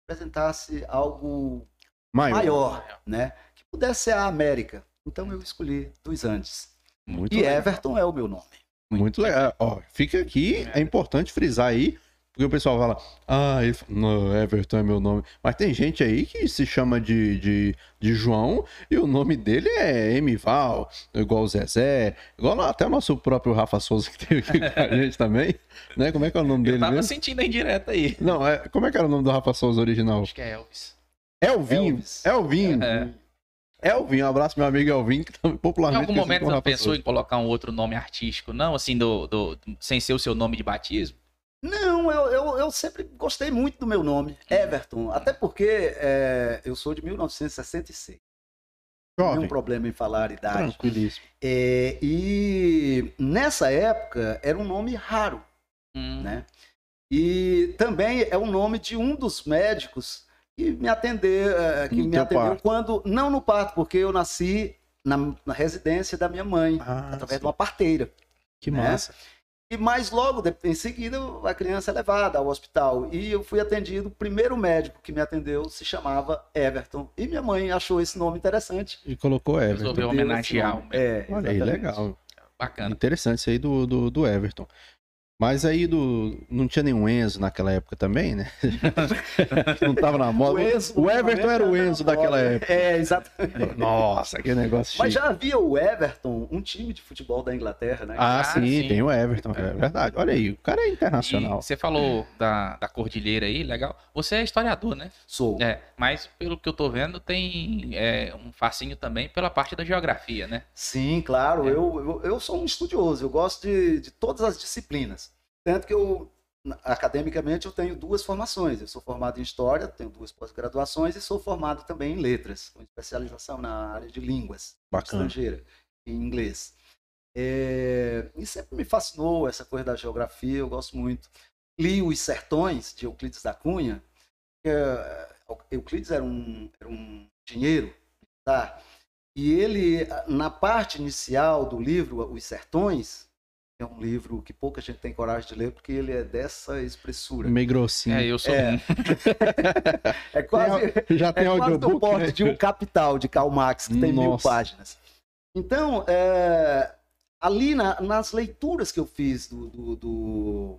representasse 0.10 0.84
algo 0.88 1.68
Maior. 2.14 2.36
maior, 2.36 3.02
né? 3.06 3.32
Que 3.56 3.64
pudesse 3.66 4.02
ser 4.04 4.12
a 4.12 4.26
América. 4.26 4.86
Então 5.08 5.32
eu 5.32 5.40
escolhi 5.40 5.94
dos 6.04 6.26
Andes. 6.26 6.76
Muito 7.08 7.34
E 7.34 7.38
legal. 7.38 7.54
Everton 7.58 7.98
é 7.98 8.04
o 8.04 8.12
meu 8.14 8.28
nome. 8.28 8.44
Muito 8.92 9.22
legal. 9.22 9.54
Ó, 9.60 9.82
fica 9.90 10.20
aqui, 10.22 10.64
é 10.74 10.80
importante 10.80 11.32
frisar 11.32 11.68
aí, 11.68 12.00
porque 12.36 12.44
o 12.44 12.50
pessoal 12.50 12.78
fala, 12.78 12.98
ah, 13.26 13.60
não, 13.88 14.36
Everton 14.36 14.78
é 14.78 14.84
meu 14.84 15.00
nome. 15.00 15.24
Mas 15.42 15.56
tem 15.56 15.74
gente 15.74 16.04
aí 16.04 16.26
que 16.26 16.50
se 16.50 16.66
chama 16.66 17.00
de, 17.00 17.40
de, 17.40 17.76
de 17.98 18.14
João 18.14 18.66
e 18.92 18.98
o 18.98 19.08
nome 19.08 19.38
dele 19.38 19.70
é 19.70 20.18
Emival, 20.18 20.90
igual 21.14 21.44
o 21.44 21.48
Zezé, 21.48 22.18
igual 22.38 22.60
até 22.60 22.86
o 22.86 22.90
nosso 22.90 23.16
próprio 23.16 23.54
Rafa 23.54 23.80
Souza 23.80 24.12
que 24.12 24.18
teve 24.18 24.42
aqui 24.42 24.60
com 24.60 24.80
a 24.82 24.88
gente 25.02 25.18
também, 25.18 25.56
né? 25.96 26.12
Como 26.12 26.26
é 26.26 26.32
que 26.32 26.38
é 26.38 26.42
o 26.42 26.44
nome 26.44 26.64
Eu 26.68 26.72
dele 26.74 26.80
tava 26.80 26.92
mesmo? 26.92 27.08
sentindo 27.08 27.40
a 27.40 27.46
indireta 27.46 27.94
aí. 27.94 28.18
Não, 28.20 28.46
é, 28.46 28.58
como 28.68 28.86
é 28.86 28.92
que 28.92 28.98
era 28.98 29.08
o 29.08 29.10
nome 29.10 29.24
do 29.24 29.32
Rafa 29.32 29.54
Souza 29.54 29.80
original? 29.80 30.22
Acho 30.22 30.36
que 30.36 30.42
é 30.42 30.52
Elvis. 30.52 30.94
Elvin. 31.42 31.76
Elvis. 31.90 32.26
Elvin. 32.26 32.84
É. 32.84 33.10
Elvin, 33.82 34.24
um 34.24 34.28
abraço 34.28 34.60
meu 34.60 34.68
amigo 34.68 34.90
Elvin, 34.90 35.24
que 35.24 35.32
também 35.32 35.56
Em 35.56 35.58
popularmente 35.58 36.02
algum 36.02 36.14
conhecido 36.14 36.44
momento 36.44 36.56
você 36.58 36.62
pensou 36.62 36.86
Souza. 36.86 37.00
em 37.00 37.02
colocar 37.02 37.38
um 37.38 37.46
outro 37.46 37.72
nome 37.72 37.96
artístico? 37.96 38.52
Não, 38.52 38.76
assim, 38.76 38.98
do, 38.98 39.26
do, 39.28 39.58
sem 39.80 40.02
ser 40.02 40.14
o 40.14 40.20
seu 40.20 40.36
nome 40.36 40.58
de 40.58 40.64
batismo? 40.64 41.18
Não, 41.70 42.12
eu, 42.12 42.32
eu, 42.32 42.58
eu 42.60 42.72
sempre 42.72 43.04
gostei 43.04 43.50
muito 43.52 43.80
do 43.80 43.88
meu 43.88 44.04
nome, 44.04 44.38
Everton. 44.50 45.12
Até 45.12 45.34
porque 45.34 45.94
é, 45.98 46.62
eu 46.66 46.76
sou 46.76 46.94
de 46.94 47.04
1966. 47.04 48.20
Não 49.18 49.26
tem 49.26 49.34
Jovem, 49.34 49.46
um 49.46 49.48
problema 49.48 49.88
em 49.88 49.92
falar 49.94 50.30
a 50.32 50.34
idade. 50.34 50.58
tranquilíssimo. 50.58 51.26
É, 51.42 51.98
e 52.02 53.14
nessa 53.18 53.72
época 53.72 54.40
era 54.44 54.58
um 54.58 54.64
nome 54.66 54.94
raro, 54.96 55.42
Hum, 55.96 56.22
né? 56.24 56.46
E 57.10 57.74
também 57.78 58.28
é 58.30 58.36
o 58.38 58.46
nome 58.46 58.78
de 58.80 58.98
um 58.98 59.16
dos 59.16 59.46
médicos 59.46 60.26
que 60.58 60.72
me 60.72 60.90
atendeu, 60.90 61.58
eh, 61.58 61.88
que 61.88 61.96
No 61.96 62.10
me 62.10 62.18
atendeu 62.18 62.44
parto. 62.48 62.62
quando 62.64 63.02
não 63.06 63.30
no 63.30 63.42
parto, 63.42 63.74
porque 63.76 63.98
eu 64.00 64.12
nasci 64.12 64.76
na, 65.06 65.16
na 65.46 65.54
residência 65.54 66.18
da 66.18 66.28
minha 66.28 66.44
mãe, 66.44 66.78
Ah, 66.82 67.12
através 67.14 67.34
sim. 67.36 67.40
de 67.40 67.46
uma 67.46 67.54
parteira. 67.54 68.12
que 68.60 68.72
né? 68.72 68.82
massa. 68.82 69.14
E 69.72 69.78
mais 69.78 70.12
logo 70.12 70.44
em 70.64 70.76
seguida 70.76 71.18
a 71.44 71.54
criança 71.54 71.90
é 71.90 71.94
levada 71.94 72.38
ao 72.38 72.48
hospital 72.48 73.10
e 73.12 73.32
eu 73.32 73.44
fui 73.44 73.60
atendido. 73.60 74.10
O 74.10 74.12
primeiro 74.12 74.56
médico 74.56 75.02
que 75.02 75.12
me 75.12 75.20
atendeu 75.20 75.68
se 75.70 75.84
chamava 75.84 76.46
Everton 76.54 77.10
e 77.18 77.28
minha 77.28 77.42
mãe 77.42 77.72
achou 77.72 78.00
esse 78.00 78.18
nome 78.18 78.38
interessante. 78.38 79.00
E 79.06 79.16
colocou 79.16 79.60
Everton. 79.60 79.80
Resolveu 79.80 80.10
homenagear 80.10 80.88
É, 80.94 81.26
Olha 81.30 81.50
aí, 81.50 81.60
legal. 81.60 82.16
Bacana. 82.58 82.94
Interessante 82.94 83.40
isso 83.40 83.50
aí 83.50 83.58
do, 83.58 83.88
do, 83.88 84.12
do 84.12 84.28
Everton. 84.28 84.68
Mas 85.38 85.66
aí 85.66 85.86
do, 85.86 86.42
não 86.50 86.66
tinha 86.66 86.82
nenhum 86.82 87.10
Enzo 87.10 87.42
naquela 87.42 87.70
época 87.70 87.94
também, 87.98 88.36
né? 88.36 88.50
não 89.82 89.94
tava 89.94 90.18
na 90.18 90.32
moda. 90.32 90.64
Enzo, 90.64 90.94
O 90.98 91.12
Everton 91.12 91.52
era 91.52 91.66
o 91.66 91.76
Enzo 91.76 92.06
daquela 92.06 92.40
época. 92.40 92.72
É, 92.72 92.98
exatamente. 92.98 93.78
Nossa, 93.78 94.42
que 94.42 94.56
negócio 94.56 94.96
Mas 94.98 95.12
chique. 95.12 95.24
já 95.24 95.30
havia 95.30 95.60
o 95.60 95.78
Everton, 95.78 96.48
um 96.50 96.62
time 96.62 96.94
de 96.94 97.02
futebol 97.02 97.44
da 97.44 97.54
Inglaterra, 97.54 98.06
né? 98.06 98.16
Ah, 98.18 98.40
Ah, 98.40 98.44
sim, 98.46 98.66
sim. 98.84 98.88
tem 98.88 99.02
o 99.02 99.12
Everton, 99.12 99.52
é 99.52 99.74
verdade. 99.74 100.16
Olha 100.18 100.32
aí, 100.34 100.52
o 100.52 100.58
cara 100.58 100.82
é 100.82 100.88
E 100.88 100.92
internacional. 100.94 101.62
você 101.62 101.76
falou 101.76 102.26
da, 102.40 102.78
da 102.78 102.88
cordilheira 102.88 103.46
aí, 103.46 103.62
legal. 103.62 103.98
Você 104.14 104.36
é 104.38 104.44
historiador, 104.44 104.96
né? 104.96 105.12
Sou. 105.28 105.62
É, 105.62 105.82
mas 105.98 106.30
pelo 106.40 106.58
que 106.58 106.70
eu 106.70 106.74
tô 106.74 106.90
vendo, 106.90 107.20
tem 107.20 107.90
é, 107.94 108.34
um 108.36 108.54
facinho 108.54 108.96
também 108.96 109.28
pela 109.28 109.50
parte 109.50 109.76
da 109.76 109.84
geografia, 109.84 110.48
né? 110.48 110.64
Sim, 110.74 111.22
claro. 111.22 111.68
É. 111.68 111.72
Eu, 111.74 112.22
eu, 112.24 112.32
eu 112.32 112.40
sou 112.40 112.62
um 112.62 112.66
estudioso, 112.66 113.26
eu 113.26 113.30
gosto 113.30 113.64
de, 113.68 114.00
de 114.00 114.12
todas 114.12 114.42
as 114.42 114.58
disciplinas. 114.58 115.35
Tanto 115.66 115.88
que 115.88 115.94
eu, 115.94 116.32
academicamente, 116.84 117.66
eu 117.66 117.72
tenho 117.72 117.96
duas 117.96 118.24
formações. 118.24 118.80
Eu 118.80 118.88
sou 118.88 119.02
formado 119.02 119.40
em 119.40 119.44
História, 119.44 119.88
tenho 119.88 120.12
duas 120.12 120.32
pós-graduações 120.32 121.16
e 121.16 121.22
sou 121.22 121.40
formado 121.40 121.84
também 121.86 122.14
em 122.14 122.22
Letras, 122.22 122.70
com 122.70 122.84
especialização 122.84 123.58
na 123.58 123.94
área 123.94 124.08
de 124.08 124.20
línguas 124.20 124.78
Bacana. 124.92 125.26
estrangeira, 125.26 125.66
em 126.08 126.14
inglês. 126.14 126.76
É, 127.36 128.32
e 128.36 128.46
sempre 128.46 128.78
me 128.78 128.86
fascinou 128.86 129.50
essa 129.50 129.66
coisa 129.66 129.86
da 129.86 129.96
geografia, 129.96 130.60
eu 130.60 130.70
gosto 130.70 130.96
muito. 130.96 131.30
Li 131.80 132.02
Os 132.02 132.20
Sertões, 132.20 132.94
de 132.94 133.06
Euclides 133.06 133.42
da 133.42 133.54
Cunha. 133.54 134.02
é, 134.66 135.36
Euclides 135.72 136.12
era 136.12 136.24
um, 136.24 136.72
era 136.80 136.90
um 136.90 137.28
engenheiro, 137.48 137.94
tá? 138.44 138.80
E 139.36 139.52
ele, 139.52 140.08
na 140.28 140.50
parte 140.50 141.00
inicial 141.00 141.68
do 141.68 141.80
livro, 141.80 142.32
Os 142.32 142.44
Sertões, 142.44 143.28
é 143.80 143.86
um 143.86 144.00
livro 144.00 144.42
que 144.42 144.54
pouca 144.54 144.80
gente 144.80 145.00
tem 145.00 145.12
coragem 145.14 145.50
de 145.50 145.56
ler, 145.56 145.72
porque 145.72 145.92
ele 145.92 146.12
é 146.14 146.24
dessa 146.24 146.82
espessura. 146.82 147.50
Meio 147.50 147.68
grossinho. 147.68 148.16
É, 148.18 148.26
eu 148.26 148.40
sou 148.40 148.54
É. 148.54 148.80
É 150.34 150.42
quase, 150.44 150.94
Já 151.12 151.34
tem 151.34 151.46
é 151.48 151.58
quase 151.58 151.78
do 151.78 152.00
porte 152.00 152.26
né? 152.28 152.32
de 152.32 152.44
um 152.44 152.56
Capital, 152.56 153.18
de 153.20 153.28
Karl 153.28 153.50
Marx, 153.50 153.88
que 153.88 154.00
tem 154.00 154.14
mil 154.14 154.24
Nossa. 154.32 154.48
páginas. 154.48 154.98
Então, 155.54 156.06
é, 156.08 156.94
ali 157.42 157.76
na- 157.76 158.00
nas 158.02 158.32
leituras 158.32 158.92
que 158.92 159.00
eu 159.00 159.06
fiz 159.06 159.48
do, 159.48 159.68
do, 159.68 159.96
do- 159.96 160.78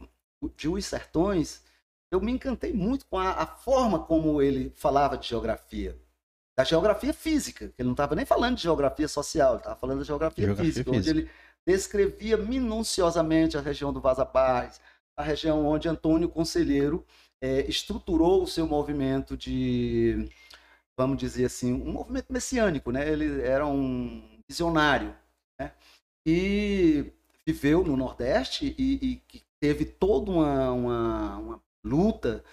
de 0.56 0.68
Os 0.68 0.84
Sertões, 0.86 1.62
eu 2.10 2.20
me 2.20 2.32
encantei 2.32 2.72
muito 2.72 3.04
com 3.06 3.18
a, 3.18 3.30
a 3.32 3.46
forma 3.46 3.98
como 3.98 4.40
ele 4.40 4.70
falava 4.74 5.18
de 5.18 5.28
geografia. 5.28 5.96
Da 6.58 6.64
geografia 6.64 7.12
física, 7.12 7.68
que 7.68 7.74
ele 7.82 7.86
não 7.88 7.92
estava 7.92 8.14
nem 8.14 8.24
falando 8.24 8.56
de 8.56 8.62
geografia 8.62 9.08
social, 9.08 9.50
ele 9.52 9.58
estava 9.58 9.76
falando 9.76 10.00
de 10.00 10.06
geografia, 10.06 10.44
Geografia 10.46 10.72
física, 10.72 10.90
física. 10.90 11.10
onde 11.10 11.20
ele 11.20 11.30
descrevia 11.66 12.36
minuciosamente 12.36 13.58
a 13.58 13.60
região 13.60 13.92
do 13.92 14.00
Vaza 14.00 14.24
Barres, 14.24 14.80
a 15.16 15.22
região 15.22 15.66
onde 15.66 15.88
Antônio 15.88 16.28
Conselheiro 16.28 17.04
eh, 17.40 17.66
estruturou 17.68 18.42
o 18.42 18.46
seu 18.46 18.66
movimento 18.66 19.36
de, 19.36 20.28
vamos 20.96 21.18
dizer 21.18 21.46
assim, 21.46 21.72
um 21.72 21.92
movimento 21.92 22.32
messiânico, 22.32 22.92
né? 22.92 23.10
Ele 23.10 23.42
era 23.42 23.66
um 23.66 24.40
visionário, 24.48 25.14
né? 25.58 25.72
E 26.24 27.12
viveu 27.46 27.84
no 27.84 27.96
Nordeste 27.96 28.74
e, 28.78 29.22
e 29.32 29.42
teve 29.60 29.84
toda 29.84 30.30
uma, 30.30 30.70
uma, 30.72 31.38
uma 31.38 31.62
luta 31.84 32.44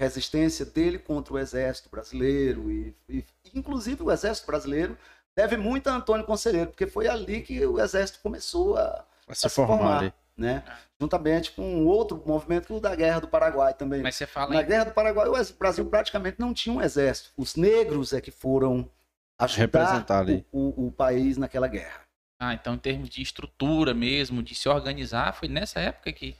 resistência 0.00 0.64
dele 0.64 0.98
contra 0.98 1.34
o 1.34 1.38
exército 1.38 1.90
brasileiro 1.90 2.70
e, 2.70 2.94
e 3.08 3.24
inclusive 3.54 4.02
o 4.02 4.10
exército 4.10 4.46
brasileiro 4.46 4.96
deve 5.36 5.56
muito 5.56 5.88
a 5.88 5.94
Antônio 5.94 6.26
Conselheiro, 6.26 6.70
porque 6.70 6.86
foi 6.86 7.08
ali 7.08 7.42
que 7.42 7.64
o 7.64 7.80
exército 7.80 8.20
começou 8.22 8.76
a, 8.76 9.04
a 9.28 9.34
se, 9.34 9.46
a 9.46 9.50
formar, 9.50 9.76
se 9.76 9.78
formar 9.78 10.14
né? 10.40 10.64
Juntamente 10.98 11.52
com 11.52 11.62
um 11.62 11.86
outro 11.86 12.22
movimento 12.26 12.80
da 12.80 12.94
Guerra 12.94 13.20
do 13.20 13.28
Paraguai 13.28 13.74
também. 13.74 14.02
Mas 14.02 14.16
você 14.16 14.26
fala 14.26 14.54
Na 14.54 14.62
em... 14.62 14.66
Guerra 14.66 14.84
do 14.84 14.92
Paraguai, 14.92 15.28
o 15.28 15.54
Brasil 15.58 15.84
praticamente 15.86 16.40
não 16.40 16.54
tinha 16.54 16.74
um 16.74 16.80
exército. 16.80 17.30
Os 17.36 17.56
negros 17.56 18.12
é 18.12 18.20
que 18.20 18.30
foram 18.30 18.90
ajudar. 19.38 20.04
O, 20.50 20.84
o, 20.84 20.86
o 20.86 20.92
país 20.92 21.36
naquela 21.36 21.68
guerra. 21.68 22.00
Ah, 22.40 22.54
então 22.54 22.74
em 22.74 22.78
termos 22.78 23.10
de 23.10 23.20
estrutura 23.20 23.92
mesmo, 23.92 24.42
de 24.42 24.54
se 24.54 24.68
organizar, 24.68 25.34
foi 25.34 25.46
nessa 25.46 25.78
época 25.78 26.10
que 26.12 26.34